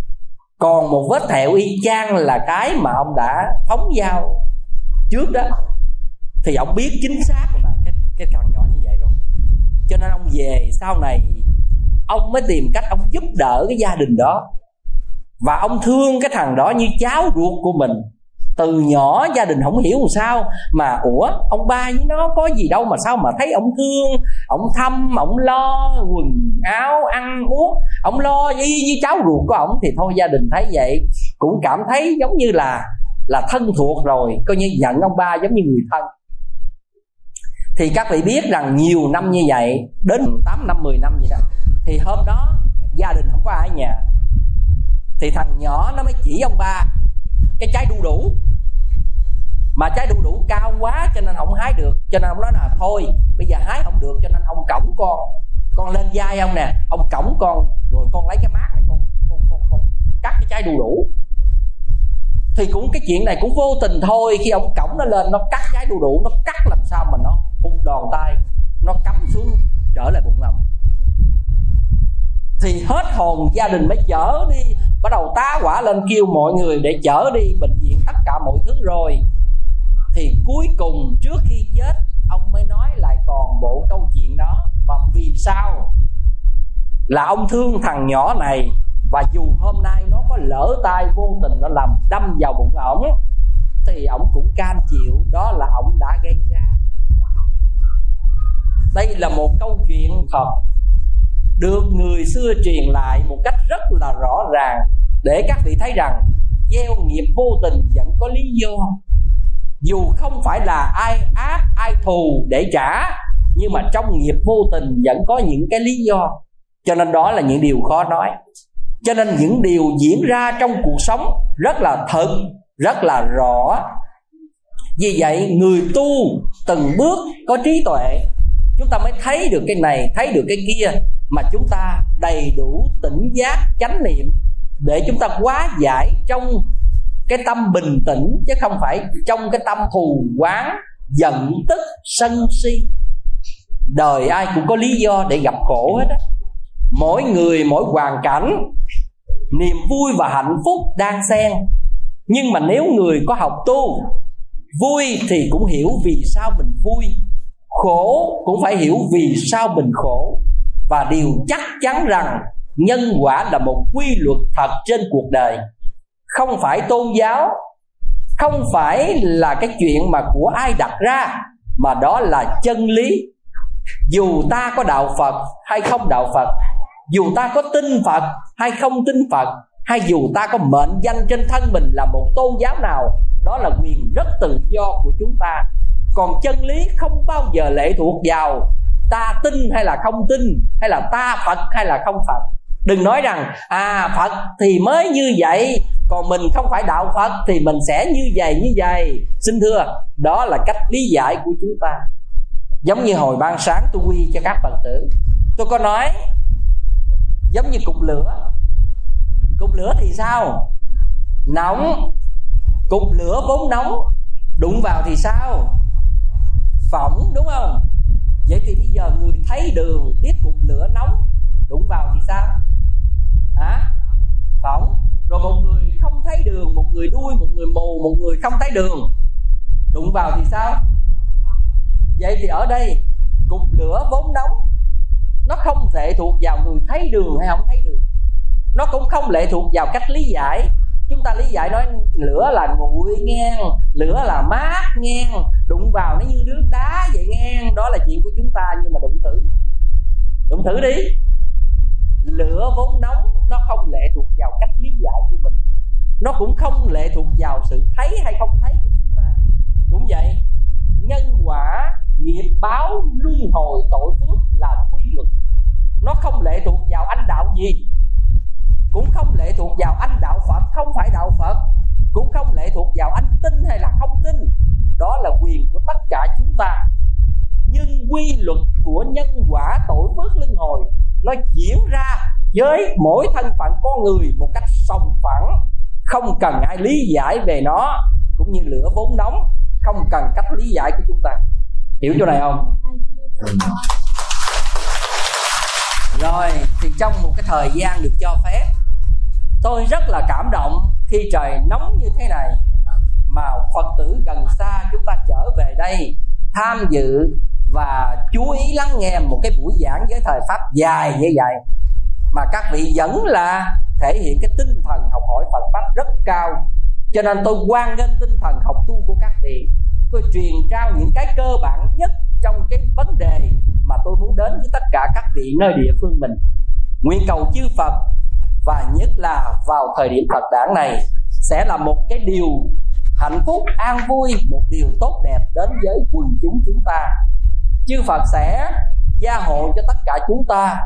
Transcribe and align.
Còn 0.59 0.91
một 0.91 1.09
vết 1.11 1.23
thẹo 1.29 1.53
y 1.53 1.77
chang 1.83 2.17
là 2.17 2.45
cái 2.47 2.75
mà 2.77 2.91
ông 2.93 3.17
đã 3.17 3.53
phóng 3.69 3.89
dao 3.99 4.37
trước 5.11 5.31
đó. 5.33 5.43
Thì 6.45 6.55
ông 6.55 6.75
biết 6.75 6.91
chính 7.03 7.25
xác 7.25 7.49
là 7.63 7.71
cái 7.85 7.95
cái 8.19 8.29
thằng 8.33 8.51
nhỏ 8.53 8.63
như 8.75 8.80
nên 10.01 10.11
ông 10.11 10.29
về, 10.35 10.71
sau 10.81 11.01
này 11.01 11.21
ông 12.09 12.33
mới 12.33 12.43
tìm 12.49 12.65
cách 12.75 12.85
ông 12.91 13.01
giúp 13.11 13.23
đỡ 13.37 13.65
cái 13.69 13.79
gia 13.79 13.97
đình 13.97 14.17
đó. 14.17 14.51
Và 15.41 15.59
ông 15.61 15.81
thương 15.83 16.21
cái 16.21 16.31
thằng 16.35 16.57
đó 16.57 16.73
như 16.77 16.87
cháu 17.01 17.23
ruột 17.23 17.53
của 17.63 17.73
mình. 17.79 17.91
Từ 18.57 18.81
nhỏ 18.81 19.27
gia 19.37 19.45
đình 19.45 19.59
không 19.65 19.79
hiểu 19.79 19.99
làm 19.99 20.09
sao 20.15 20.45
mà, 20.73 20.99
ủa, 21.03 21.29
ông 21.51 21.67
ba 21.69 21.91
với 21.97 22.05
nó 22.07 22.29
có 22.37 22.49
gì 22.57 22.69
đâu 22.69 22.85
mà 22.85 22.97
sao 23.05 23.17
mà 23.17 23.31
thấy 23.39 23.53
ông 23.53 23.71
thương, 23.77 24.23
ông 24.49 24.61
thăm 24.77 25.17
ông 25.17 25.39
lo, 25.39 25.93
quần 26.15 26.27
áo, 26.63 27.05
ăn 27.05 27.43
uống. 27.49 27.79
Ông 28.03 28.21
lo 28.21 28.49
y 28.49 28.83
như 28.87 28.95
cháu 29.03 29.17
ruột 29.17 29.49
của 29.49 29.55
ông 29.55 29.79
thì 29.83 29.89
thôi, 29.97 30.13
gia 30.17 30.27
đình 30.27 30.49
thấy 30.53 30.67
vậy, 30.73 31.07
cũng 31.39 31.61
cảm 31.63 31.81
thấy 31.91 32.17
giống 32.21 32.37
như 32.37 32.53
là 32.53 32.85
là 33.27 33.43
thân 33.51 33.71
thuộc 33.79 34.05
rồi, 34.05 34.33
coi 34.47 34.57
như 34.57 34.67
giận 34.81 35.01
ông 35.01 35.17
ba 35.17 35.35
giống 35.43 35.55
như 35.55 35.63
người 35.67 35.83
thân 35.93 36.03
thì 37.81 37.89
các 37.95 38.07
vị 38.11 38.23
biết 38.23 38.45
rằng 38.51 38.77
nhiều 38.77 39.09
năm 39.13 39.31
như 39.31 39.41
vậy 39.49 39.89
đến 40.03 40.43
8 40.45 40.67
năm 40.67 40.83
10 40.83 40.99
năm 40.99 41.21
gì 41.23 41.29
đó 41.31 41.37
thì 41.85 41.99
hôm 41.99 42.19
đó 42.27 42.49
gia 42.95 43.13
đình 43.13 43.29
không 43.31 43.41
có 43.45 43.51
ai 43.51 43.69
ở 43.69 43.75
nhà. 43.75 43.97
Thì 45.21 45.31
thằng 45.31 45.59
nhỏ 45.59 45.93
nó 45.97 46.03
mới 46.03 46.13
chỉ 46.23 46.41
ông 46.41 46.59
ba 46.59 46.85
cái 47.59 47.71
trái 47.73 47.87
đu 47.89 47.95
đủ. 48.03 48.33
Mà 49.75 49.89
trái 49.97 50.07
đu 50.07 50.15
đủ 50.23 50.45
cao 50.49 50.73
quá 50.81 51.13
cho 51.15 51.21
nên 51.21 51.35
không 51.37 51.55
hái 51.55 51.73
được 51.73 51.97
cho 52.11 52.19
nên 52.19 52.29
ông 52.29 52.41
nói 52.41 52.51
là 52.55 52.77
thôi 52.79 53.07
bây 53.39 53.47
giờ 53.47 53.57
hái 53.61 53.83
không 53.85 54.01
được 54.01 54.19
cho 54.23 54.29
nên 54.29 54.43
ông 54.47 54.65
cổng 54.69 54.95
con 54.97 55.19
con 55.77 55.91
lên 55.91 56.07
vai 56.15 56.39
ông 56.39 56.55
nè 56.55 56.75
ông 56.91 57.09
cổng 57.13 57.37
con 57.41 57.71
rồi 57.91 58.07
con 58.13 58.29
lấy 58.29 58.37
cái 58.37 58.49
mát 58.49 58.69
này 58.75 58.83
con 58.89 58.99
con 59.29 59.39
con, 59.51 59.61
con 59.71 59.81
cắt 60.23 60.33
cái 60.33 60.47
trái 60.51 60.63
đu 60.63 60.79
đủ. 60.79 61.07
Thì 62.57 62.67
cũng 62.73 62.91
cái 62.93 63.03
chuyện 63.07 63.25
này 63.25 63.37
cũng 63.41 63.55
vô 63.57 63.75
tình 63.81 64.01
thôi 64.03 64.39
khi 64.45 64.51
ông 64.51 64.75
cổng 64.77 64.99
nó 64.99 65.05
lên 65.05 65.31
nó 65.31 65.39
cắt 65.51 65.63
trái 65.73 65.87
đu 65.87 66.01
đủ 66.01 66.21
nó 66.25 66.31
cắt 66.45 66.67
làm 66.67 66.79
sao 66.85 67.05
mà 67.13 67.19
nó 67.25 67.50
hung 67.63 67.85
đòn 67.85 68.05
tay, 68.13 68.37
nó 68.83 68.93
cắm 69.05 69.27
xuống, 69.35 69.57
trở 69.95 70.11
lại 70.11 70.23
bụng 70.25 70.43
ông 70.43 70.65
thì 72.61 72.85
hết 72.89 73.03
hồn 73.17 73.49
gia 73.53 73.69
đình 73.69 73.89
mới 73.89 73.99
chở 74.09 74.47
đi, 74.51 74.75
bắt 75.03 75.09
đầu 75.11 75.33
tá 75.37 75.61
quả 75.63 75.81
lên 75.83 76.01
kêu 76.11 76.27
mọi 76.27 76.53
người 76.53 76.81
để 76.83 77.01
chở 77.03 77.31
đi 77.35 77.55
bệnh 77.61 77.79
viện 77.81 78.01
tất 78.07 78.13
cả 78.25 78.39
mọi 78.45 78.59
thứ 78.67 78.75
rồi. 78.83 79.23
Thì 80.15 80.39
cuối 80.45 80.69
cùng 80.79 81.17
trước 81.21 81.43
khi 81.45 81.67
chết, 81.75 81.93
ông 82.31 82.53
mới 82.53 82.65
nói 82.65 82.89
lại 82.97 83.17
toàn 83.27 83.61
bộ 83.61 83.87
câu 83.89 84.11
chuyện 84.15 84.37
đó. 84.37 84.69
Và 84.87 84.99
vì 85.15 85.35
sao? 85.37 85.95
Là 87.07 87.25
ông 87.25 87.49
thương 87.49 87.83
thằng 87.83 88.07
nhỏ 88.07 88.35
này, 88.35 88.71
và 89.11 89.23
dù 89.33 89.43
hôm 89.59 89.83
nay 89.83 90.05
nó 90.11 90.23
có 90.29 90.37
lỡ 90.37 90.81
tay 90.83 91.07
vô 91.15 91.39
tình 91.43 91.61
nó 91.61 91.69
làm 91.69 91.97
đâm 92.11 92.39
vào 92.41 92.53
bụng 92.53 92.77
ổng, 92.77 93.03
thì 93.87 94.07
ổng 94.07 94.31
cũng 94.33 94.53
cam 94.57 94.79
chịu, 94.91 95.25
đó 95.33 95.53
là 95.53 95.67
ổng 95.77 95.99
đã 95.99 96.19
gây 96.23 96.39
ra 96.51 96.70
đây 98.95 99.17
là 99.19 99.29
một 99.29 99.51
câu 99.61 99.79
chuyện 99.89 100.11
thật. 100.33 100.51
Được 101.59 101.83
người 101.93 102.25
xưa 102.35 102.53
truyền 102.65 102.85
lại 102.93 103.21
một 103.29 103.39
cách 103.45 103.55
rất 103.69 103.81
là 104.01 104.13
rõ 104.13 104.51
ràng 104.53 104.79
để 105.25 105.45
các 105.49 105.59
vị 105.65 105.77
thấy 105.81 105.93
rằng 105.97 106.23
gieo 106.71 106.97
nghiệp 107.07 107.33
vô 107.37 107.61
tình 107.63 107.89
vẫn 107.95 108.07
có 108.19 108.29
lý 108.29 108.43
do. 108.53 108.77
Dù 109.81 109.99
không 110.17 110.43
phải 110.45 110.61
là 110.67 110.93
ai 110.97 111.19
ác, 111.35 111.61
ai 111.77 111.95
thù 112.03 112.45
để 112.49 112.71
trả, 112.73 113.11
nhưng 113.57 113.73
mà 113.73 113.91
trong 113.93 114.19
nghiệp 114.19 114.35
vô 114.45 114.55
tình 114.73 115.03
vẫn 115.05 115.17
có 115.27 115.39
những 115.39 115.67
cái 115.71 115.81
lý 115.81 116.05
do. 116.05 116.31
Cho 116.85 116.95
nên 116.95 117.13
đó 117.13 117.33
là 117.33 117.43
những 117.43 117.61
điều 117.61 117.81
khó 117.89 118.05
nói. 118.05 118.31
Cho 119.05 119.15
nên 119.15 119.37
những 119.41 119.63
điều 119.63 119.85
diễn 120.01 120.23
ra 120.23 120.53
trong 120.61 120.71
cuộc 120.85 120.97
sống 120.99 121.27
rất 121.57 121.81
là 121.81 122.07
thật, 122.09 122.29
rất 122.79 123.05
là 123.05 123.27
rõ. 123.37 123.79
Vì 124.99 125.17
vậy, 125.19 125.57
người 125.61 125.83
tu 125.95 126.05
từng 126.67 126.93
bước 126.99 127.19
có 127.49 127.57
trí 127.65 127.83
tuệ 127.85 128.21
chúng 128.81 128.89
ta 128.91 128.99
mới 128.99 129.13
thấy 129.23 129.49
được 129.49 129.63
cái 129.67 129.77
này, 129.77 130.13
thấy 130.17 130.33
được 130.33 130.45
cái 130.49 130.57
kia, 130.67 130.91
mà 131.31 131.43
chúng 131.53 131.67
ta 131.71 132.01
đầy 132.21 132.55
đủ 132.57 132.91
tỉnh 133.03 133.31
giác, 133.35 133.57
chánh 133.81 134.03
niệm 134.05 134.31
để 134.79 135.03
chúng 135.07 135.19
ta 135.19 135.29
quá 135.41 135.77
giải 135.81 136.13
trong 136.27 136.63
cái 137.29 137.39
tâm 137.47 137.73
bình 137.73 138.03
tĩnh, 138.07 138.41
chứ 138.47 138.55
không 138.61 138.79
phải 138.81 139.01
trong 139.27 139.41
cái 139.53 139.61
tâm 139.67 139.79
thù 139.93 140.25
quán, 140.39 140.77
giận 141.11 141.53
tức, 141.69 141.81
sân 142.05 142.47
si. 142.63 142.89
Đời 143.87 144.29
ai 144.29 144.47
cũng 144.55 144.65
có 144.69 144.77
lý 144.77 144.97
do 144.97 145.27
để 145.31 145.39
gặp 145.39 145.55
khổ 145.67 145.97
hết 145.99 146.07
á. 146.11 146.17
Mỗi 146.91 147.23
người, 147.23 147.65
mỗi 147.65 147.85
hoàn 147.85 148.17
cảnh, 148.23 148.73
niềm 149.59 149.77
vui 149.91 150.13
và 150.19 150.29
hạnh 150.29 150.57
phúc 150.65 150.87
đang 150.97 151.21
xen. 151.31 151.53
Nhưng 152.27 152.53
mà 152.53 152.61
nếu 152.61 152.85
người 152.97 153.21
có 153.27 153.35
học 153.35 153.53
tu, 153.67 154.01
vui 154.81 155.19
thì 155.29 155.49
cũng 155.51 155.67
hiểu 155.67 155.89
vì 156.05 156.23
sao 156.35 156.51
mình 156.59 156.73
vui 156.83 157.07
khổ 157.83 158.43
cũng 158.45 158.63
phải 158.63 158.77
hiểu 158.77 158.97
vì 159.13 159.35
sao 159.53 159.69
mình 159.69 159.91
khổ. 159.95 160.41
Và 160.91 161.07
điều 161.11 161.29
chắc 161.49 161.61
chắn 161.81 162.07
rằng 162.07 162.39
nhân 162.77 163.01
quả 163.21 163.51
là 163.53 163.59
một 163.59 163.85
quy 163.95 164.17
luật 164.19 164.39
thật 164.57 164.71
trên 164.85 165.01
cuộc 165.11 165.29
đời. 165.31 165.59
Không 166.27 166.61
phải 166.63 166.81
tôn 166.81 167.07
giáo, 167.19 167.49
không 168.39 168.65
phải 168.73 169.21
là 169.23 169.55
cái 169.55 169.71
chuyện 169.79 170.11
mà 170.11 170.21
của 170.35 170.47
ai 170.55 170.75
đặt 170.79 170.91
ra, 171.01 171.39
mà 171.79 171.95
đó 171.95 172.21
là 172.21 172.61
chân 172.63 172.87
lý. 172.87 173.23
Dù 174.09 174.43
ta 174.51 174.73
có 174.77 174.83
đạo 174.83 175.15
phật 175.19 175.35
hay 175.65 175.81
không 175.81 176.09
đạo 176.09 176.27
phật, 176.35 176.49
dù 177.11 177.25
ta 177.37 177.53
có 177.55 177.63
tin 177.73 177.85
phật 178.05 178.23
hay 178.57 178.71
không 178.71 179.05
tin 179.07 179.17
phật, 179.31 179.49
hay 179.85 180.01
dù 180.01 180.31
ta 180.35 180.47
có 180.47 180.59
mệnh 180.59 181.01
danh 181.03 181.27
trên 181.29 181.47
thân 181.49 181.63
mình 181.73 181.91
là 181.93 182.05
một 182.05 182.27
tôn 182.37 182.53
giáo 182.61 182.77
nào, 182.83 183.09
đó 183.45 183.59
là 183.59 183.71
quyền 183.83 184.13
rất 184.15 184.27
tự 184.41 184.61
do 184.69 185.01
của 185.05 185.13
chúng 185.19 185.37
ta 185.41 185.63
còn 186.15 186.31
chân 186.43 186.65
lý 186.65 186.89
không 186.97 187.27
bao 187.27 187.45
giờ 187.53 187.71
lệ 187.71 187.93
thuộc 187.99 188.23
vào 188.29 188.73
ta 189.11 189.35
tin 189.43 189.55
hay 189.75 189.85
là 189.85 189.97
không 190.05 190.27
tin, 190.29 190.67
hay 190.81 190.91
là 190.91 191.09
ta 191.13 191.43
phật 191.47 191.59
hay 191.71 191.87
là 191.87 192.03
không 192.05 192.17
phật. 192.27 192.43
Đừng 192.85 193.05
nói 193.05 193.21
rằng 193.21 193.53
à 193.69 194.15
phật 194.17 194.33
thì 194.61 194.79
mới 194.79 195.09
như 195.09 195.35
vậy, 195.39 195.85
còn 196.09 196.29
mình 196.29 196.41
không 196.55 196.67
phải 196.71 196.83
đạo 196.87 197.13
phật 197.15 197.33
thì 197.47 197.61
mình 197.61 197.79
sẽ 197.89 198.07
như 198.15 198.33
vậy 198.37 198.61
như 198.63 198.73
vậy. 198.77 199.27
Xin 199.41 199.61
thưa, 199.61 200.03
đó 200.17 200.45
là 200.45 200.59
cách 200.67 200.77
lý 200.91 201.09
giải 201.11 201.37
của 201.45 201.53
chúng 201.61 201.75
ta. 201.81 202.01
Giống 202.83 203.05
như 203.05 203.15
hồi 203.15 203.37
ban 203.37 203.59
sáng 203.59 203.87
tôi 203.93 204.03
quy 204.07 204.31
cho 204.35 204.41
các 204.45 204.57
phật 204.63 204.77
tử. 204.85 205.09
Tôi 205.57 205.67
có 205.71 205.79
nói, 205.79 206.09
giống 207.51 207.71
như 207.71 207.79
cục 207.85 208.03
lửa. 208.03 208.51
Cục 209.59 209.75
lửa 209.75 209.93
thì 210.01 210.13
sao? 210.13 210.71
Nóng. 211.47 212.11
Cục 212.89 213.03
lửa 213.13 213.41
vốn 213.49 213.71
nóng. 213.71 214.03
Đụng 214.59 214.81
vào 214.83 215.03
thì 215.05 215.17
sao? 215.17 215.80
Phỏng 216.91 217.33
đúng 217.35 217.47
không? 217.47 217.81
Vậy 218.49 218.61
thì 218.67 218.75
bây 218.75 218.87
giờ 218.87 219.11
người 219.21 219.33
thấy 219.49 219.73
đường, 219.77 220.15
biết 220.23 220.33
cục 220.43 220.55
lửa 220.61 220.89
nóng, 220.95 221.27
đụng 221.69 221.87
vào 221.89 222.11
thì 222.15 222.21
sao? 222.27 222.47
Hả? 223.55 223.95
Phỏng 224.63 224.97
rồi 225.29 225.41
một 225.43 225.63
người 225.65 225.91
không 226.03 226.23
thấy 226.25 226.43
đường, 226.45 226.75
một 226.75 226.87
người 226.93 227.11
đuôi, 227.11 227.35
một 227.35 227.47
người 227.55 227.67
mù, 227.67 228.03
một 228.03 228.17
người 228.21 228.37
không 228.43 228.53
thấy 228.61 228.71
đường, 228.71 229.13
đụng 229.93 230.13
vào 230.13 230.33
thì 230.37 230.45
sao? 230.51 230.83
Vậy 232.19 232.37
thì 232.41 232.47
ở 232.47 232.67
đây, 232.67 233.05
cục 233.49 233.61
lửa 233.71 234.09
vốn 234.11 234.33
nóng, 234.33 234.69
nó 235.47 235.57
không 235.65 235.91
thể 235.95 236.15
thuộc 236.19 236.37
vào 236.43 236.59
người 236.65 236.81
thấy 236.89 237.09
đường 237.09 237.37
hay 237.39 237.49
không 237.49 237.61
thấy 237.67 237.83
đường. 237.85 238.01
Nó 238.75 238.87
cũng 238.93 239.09
không 239.09 239.31
lệ 239.31 239.47
thuộc 239.51 239.71
vào 239.75 239.87
cách 239.93 240.11
lý 240.11 240.25
giải 240.25 240.69
chúng 241.11 241.23
ta 241.25 241.35
lý 241.35 241.45
giải 241.51 241.71
nói, 241.71 241.87
lửa 242.15 242.51
là 242.53 242.77
nguội 242.79 243.13
ngang, 243.25 243.61
lửa 243.93 244.23
là 244.27 244.43
mát 244.51 244.83
ngang, 244.97 245.45
đụng 245.69 245.91
vào 245.93 246.19
nó 246.19 246.25
như 246.29 246.43
nước 246.47 246.63
đá 246.71 247.09
vậy 247.15 247.27
ngang. 247.31 247.75
Đó 247.75 247.89
là 247.89 247.99
chuyện 248.07 248.21
của 248.25 248.31
chúng 248.37 248.51
ta, 248.55 248.63
nhưng 248.85 248.93
mà 248.93 248.99
đụng 249.03 249.19
thử. 249.25 249.41
Đụng 250.49 250.63
thử 250.65 250.81
đi. 250.81 250.97
Lửa 252.25 252.71
vốn 252.77 253.01
nóng, 253.01 253.49
nó 253.49 253.59
không 253.69 253.91
lệ 253.93 254.09
thuộc 254.15 254.27
vào 254.39 254.53
cách 254.61 254.71
lý 254.79 254.91
giải 254.99 255.21
của 255.31 255.37
mình. 255.43 255.55
Nó 256.21 256.33
cũng 256.39 256.57
không 256.57 256.89
lệ 256.91 257.09
thuộc 257.15 257.27
vào 257.39 257.61
sự 257.71 257.87
thấy 257.97 258.19
hay 258.25 258.35
không 258.39 258.59
thấy 258.63 258.73
của 258.73 258.91
chúng 258.97 259.15
ta. 259.17 259.23
Cũng 259.91 260.07
vậy, 260.09 260.37
nhân 261.01 261.37
quả, 261.45 261.97
nghiệp 262.19 262.51
báo 262.61 263.05
luân 263.17 263.51
hồi 263.53 263.83
tội 263.91 264.15
phước 264.21 264.39
là 264.59 264.77
quy 264.91 265.03
luật. 265.15 265.29
Nó 266.03 266.15
không 266.15 266.43
lệ 266.43 266.61
thuộc 266.65 266.81
vào 266.91 267.05
anh 267.05 267.25
đạo 267.29 267.55
gì 267.59 267.89
cũng 269.11 269.25
không 269.25 269.35
lệ 269.35 269.53
thuộc 269.57 269.79
vào 269.79 269.97
anh 270.01 270.19
đạo 270.21 270.41
phật, 270.49 270.63
không 270.75 270.93
phải 270.97 271.11
đạo 271.13 271.31
phật, 271.39 271.57
cũng 272.13 272.31
không 272.33 272.55
lệ 272.55 272.71
thuộc 272.75 272.93
vào 272.97 273.11
anh 273.11 273.37
tin 273.43 273.53
hay 273.69 273.79
là 273.79 273.93
không 274.01 274.23
tin. 274.25 274.37
Đó 274.99 275.17
là 275.23 275.31
quyền 275.41 275.69
của 275.73 275.81
tất 275.87 275.99
cả 276.09 276.27
chúng 276.39 276.55
ta. 276.59 276.87
Nhưng 277.67 278.07
quy 278.11 278.37
luật 278.41 278.59
của 278.85 279.05
nhân 279.13 279.29
quả 279.49 279.79
tội 279.89 280.09
phước 280.17 280.37
luân 280.37 280.55
hồi, 280.57 280.85
nó 281.23 281.33
diễn 281.53 281.79
ra 281.91 282.35
với 282.55 282.97
mỗi 282.99 283.27
thân 283.35 283.53
phận 283.59 283.73
con 283.83 284.05
người 284.05 284.35
một 284.39 284.51
cách 284.55 284.65
sòng 284.69 285.17
phẳng. 285.23 285.69
Không 286.05 286.39
cần 286.41 286.61
ai 286.69 286.77
lý 286.77 287.13
giải 287.15 287.39
về 287.47 287.61
nó, 287.65 288.11
cũng 288.37 288.53
như 288.53 288.61
lửa 288.65 288.89
vốn 288.95 289.17
nóng. 289.17 289.35
Không 289.83 290.09
cần 290.11 290.25
cách 290.35 290.45
lý 290.57 290.71
giải 290.71 290.91
của 290.97 291.03
chúng 291.09 291.21
ta. 291.23 291.31
Hiểu 292.03 292.15
chỗ 292.19 292.27
này 292.27 292.41
không? 292.41 292.77
Rồi, 296.21 296.51
thì 296.83 296.89
trong 296.99 297.13
một 297.23 297.33
cái 297.37 297.45
thời 297.49 297.71
gian 297.75 298.03
được 298.03 298.13
cho 298.21 298.37
phép 298.45 298.67
tôi 299.63 299.87
rất 299.91 300.09
là 300.09 300.23
cảm 300.29 300.51
động 300.53 300.93
khi 301.07 301.29
trời 301.33 301.59
nóng 301.69 301.99
như 301.99 302.09
thế 302.19 302.29
này 302.29 302.49
mà 303.27 303.43
phật 303.75 303.87
tử 303.99 304.23
gần 304.27 304.47
xa 304.59 304.83
chúng 304.93 305.03
ta 305.07 305.17
trở 305.29 305.51
về 305.57 305.75
đây 305.79 306.17
tham 306.55 306.87
dự 306.91 307.37
và 307.73 308.17
chú 308.33 308.51
ý 308.51 308.75
lắng 308.75 308.89
nghe 308.99 309.19
một 309.19 309.41
cái 309.43 309.53
buổi 309.59 309.73
giảng 309.81 310.07
với 310.11 310.21
thời 310.25 310.41
pháp 310.49 310.59
dài 310.75 311.19
như 311.21 311.29
vậy. 311.37 311.55
Mà 312.33 312.43
các 312.53 312.65
vị 312.73 312.93
vẫn 312.97 313.25
là 313.25 313.77
thể 314.01 314.19
hiện 314.23 314.39
cái 314.41 314.51
tinh 314.59 314.83
thần 314.85 315.09
học 315.13 315.23
hỏi 315.29 315.45
Phật 315.53 315.65
pháp 315.73 315.95
rất 315.95 316.07
cao. 316.25 316.51
Cho 317.13 317.23
nên 317.23 317.39
tôi 317.45 317.55
quan 317.69 317.97
nghênh 317.97 318.11
tinh 318.21 318.37
thần 318.41 318.59
học 318.65 318.77
tu 318.89 319.03
của 319.07 319.17
các 319.21 319.33
vị. 319.43 319.69
Tôi 320.13 320.23
truyền 320.33 320.53
trao 320.71 320.93
những 320.99 321.11
cái 321.15 321.35
cơ 321.37 321.57
bản 321.63 321.89
nhất 321.97 322.11
trong 322.43 322.67
cái 322.71 322.79
vấn 322.97 323.19
đề 323.19 323.51
mà 323.85 323.97
tôi 324.05 324.17
muốn 324.21 324.37
đến 324.37 324.53
với 324.59 324.69
tất 324.73 324.83
cả 324.93 325.07
các 325.15 325.25
vị 325.35 325.55
nơi 325.61 325.73
địa 325.73 325.93
phương 326.01 326.21
mình. 326.21 326.31
Nguyện 327.03 327.21
cầu 327.29 327.51
chư 327.55 327.69
Phật 327.77 327.93
và 328.65 328.87
nhất 328.95 329.11
là 329.17 329.55
vào 329.69 329.95
thời 329.97 330.09
điểm 330.09 330.25
Phật 330.33 330.43
đản 330.53 330.75
này, 330.75 330.99
sẽ 331.31 331.65
là 331.65 331.77
một 331.77 331.97
cái 332.09 332.19
điều 332.19 332.47
hạnh 333.17 333.43
phúc, 333.47 333.63
an 333.77 333.99
vui, 334.09 334.35
một 334.51 334.63
điều 334.71 334.87
tốt 335.01 335.23
đẹp 335.25 335.39
đến 335.55 335.71
với 335.85 335.99
quần 336.13 336.27
chúng 336.43 336.63
chúng 336.67 336.83
ta. 336.87 337.07
Chư 337.87 338.03
Phật 338.07 338.23
sẽ 338.33 338.71
gia 339.19 339.41
hộ 339.41 339.73
cho 339.77 339.83
tất 339.87 339.97
cả 340.07 340.19
chúng 340.29 340.45
ta, 340.49 340.77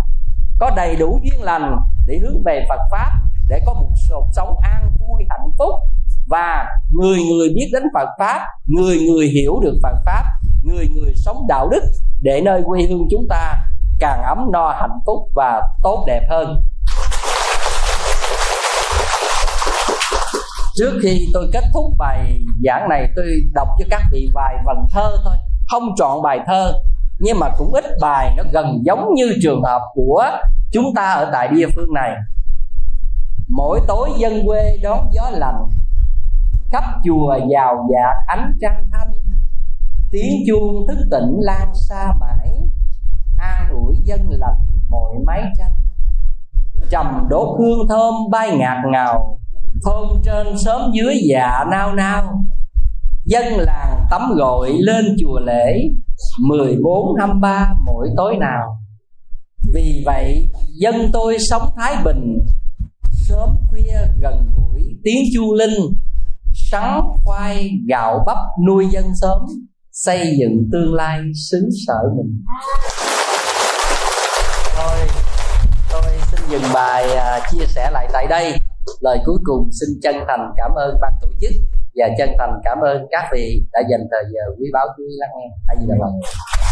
có 0.59 0.70
đầy 0.76 0.96
đủ 0.96 1.20
duyên 1.22 1.42
lành 1.42 1.76
để 2.06 2.18
hướng 2.18 2.42
về 2.44 2.66
Phật 2.68 2.80
pháp, 2.90 3.10
để 3.48 3.60
có 3.66 3.72
một 3.74 3.88
cuộc 4.09 4.26
sống 4.32 4.56
an 4.62 4.90
vui, 4.98 5.24
hạnh 5.30 5.51
phúc. 5.59 5.74
Và 6.26 6.66
người 6.90 7.18
người 7.18 7.48
biết 7.55 7.70
đến 7.72 7.82
Phật 7.94 8.09
pháp, 8.18 8.40
người 8.66 8.98
người 9.09 9.26
hiểu 9.26 9.60
được 9.62 9.78
Phật 9.82 9.96
pháp, 10.05 10.24
người 10.62 10.88
người 10.88 11.12
sống 11.16 11.46
đạo 11.48 11.68
đức 11.68 11.82
để 12.22 12.40
nơi 12.44 12.62
quê 12.66 12.86
hương 12.88 13.06
chúng 13.10 13.26
ta 13.30 13.55
càng 13.98 14.22
ấm 14.22 14.51
no, 14.52 14.70
hạnh 14.80 14.98
phúc 15.06 15.28
và 15.34 15.62
tốt 15.82 16.05
đẹp 16.06 16.26
hơn. 16.30 16.62
Trước 20.74 20.98
khi 21.02 21.28
tôi 21.34 21.51
kết 21.52 21.64
thúc 21.72 21.84
bài 21.98 22.40
giảng 22.64 22.88
này, 22.88 23.09
tôi 23.16 23.26
đọc 23.55 23.68
cho 23.78 23.84
các 23.90 24.02
vị 24.12 24.30
vài 24.34 24.56
vần 24.66 24.76
thơ 24.90 25.16
thôi. 25.24 25.36
Không 25.68 25.94
chọn 25.96 26.22
bài 26.22 26.38
thơ, 26.46 26.72
nhưng 27.18 27.38
mà 27.40 27.48
cũng 27.59 27.72
ít 27.72 27.84
bài 28.01 28.34
nó 28.36 28.42
gần 28.52 28.80
giống 28.84 29.14
như 29.14 29.34
trường 29.42 29.62
hợp 29.62 29.80
của 29.94 30.30
chúng 30.72 30.94
ta 30.96 31.12
ở 31.12 31.30
tại 31.32 31.48
địa 31.48 31.66
phương 31.76 31.94
này. 31.94 32.14
Mỗi 33.48 33.80
tối 33.88 34.10
dân 34.18 34.46
quê 34.46 34.76
đón 34.82 35.09
gió 35.12 35.30
lành, 35.30 35.68
khắp 36.70 36.84
chùa 37.05 37.38
giàu 37.51 37.88
dạt 37.92 38.16
ánh 38.26 38.52
trăng 38.60 38.88
thanh. 38.92 39.12
Tiếng 40.10 40.42
chuông 40.46 40.86
thức 40.88 40.98
tỉnh 41.10 41.38
lan 41.40 41.74
xa 41.74 42.12
mãi, 42.20 42.51
an 43.38 43.68
ủi 43.70 43.96
dân 44.05 44.20
lành 44.30 44.80
mọi 44.88 45.14
mái 45.26 45.42
tranh. 45.59 45.72
Trầm 46.90 47.26
đốt 47.28 47.59
hương 47.59 47.88
thơm 47.88 48.14
bay 48.30 48.56
ngạt 48.56 48.78
ngào 48.92 49.38
thôn 49.84 50.22
trên 50.24 50.46
sớm 50.64 50.92
dưới 50.94 51.14
dạ 51.28 51.64
nao 51.70 51.94
nao, 51.94 52.44
dân 53.24 53.44
làng 53.56 54.06
tắm 54.10 54.22
gội 54.36 54.72
lên 54.78 55.16
chùa 55.20 55.40
lễ 55.40 55.74
14 56.48 57.16
23 57.18 57.74
mỗi 57.86 58.09
tối 58.16 58.36
nào. 58.40 58.78
Vì 59.74 60.02
vậy, 60.06 60.48
dân 60.80 61.10
tôi 61.12 61.36
sống 61.51 61.62
thái 61.76 61.96
bình, 62.05 62.46
sớm 63.12 63.48
khuya 63.68 63.98
gần 64.20 64.51
gũi, 64.55 64.82
tiếng 65.05 65.22
chu 65.34 65.55
linh, 65.55 65.96
sắn 66.70 67.01
khoai 67.24 67.70
gạo 67.88 68.24
bắp 68.26 68.38
nuôi 68.66 68.86
dân 68.90 69.05
sớm, 69.20 69.38
xây 69.92 70.36
dựng 70.38 70.68
tương 70.72 70.94
lai 70.94 71.20
xứ 71.51 71.68
sở 71.86 71.98
mình. 72.16 72.42
Thôi, 74.76 74.98
tôi 75.92 76.12
xin 76.30 76.40
dừng 76.51 76.72
bài 76.74 77.14
à, 77.16 77.40
chia 77.51 77.66
sẻ 77.66 77.90
lại 77.90 78.09
tại 78.12 78.26
đây 78.26 78.59
lời 79.01 79.19
cuối 79.27 79.39
cùng 79.44 79.69
xin 79.73 79.89
chân 80.02 80.15
thành 80.28 80.52
cảm 80.56 80.70
ơn 80.74 80.98
ban 81.01 81.12
tổ 81.23 81.28
chức 81.40 81.52
và 81.94 82.09
chân 82.19 82.28
thành 82.39 82.61
cảm 82.65 82.78
ơn 82.81 83.06
các 83.11 83.24
vị 83.32 83.62
đã 83.73 83.81
dành 83.90 84.06
thời 84.11 84.24
giờ 84.32 84.43
quý 84.59 84.66
báu 84.73 84.86
chú 84.97 85.02
ý 85.02 85.15
lắng 85.19 85.31
nghe. 85.39 85.48
A 85.69 85.74
gì 85.81 85.86
đó 85.89 85.94
Phật. 86.01 86.64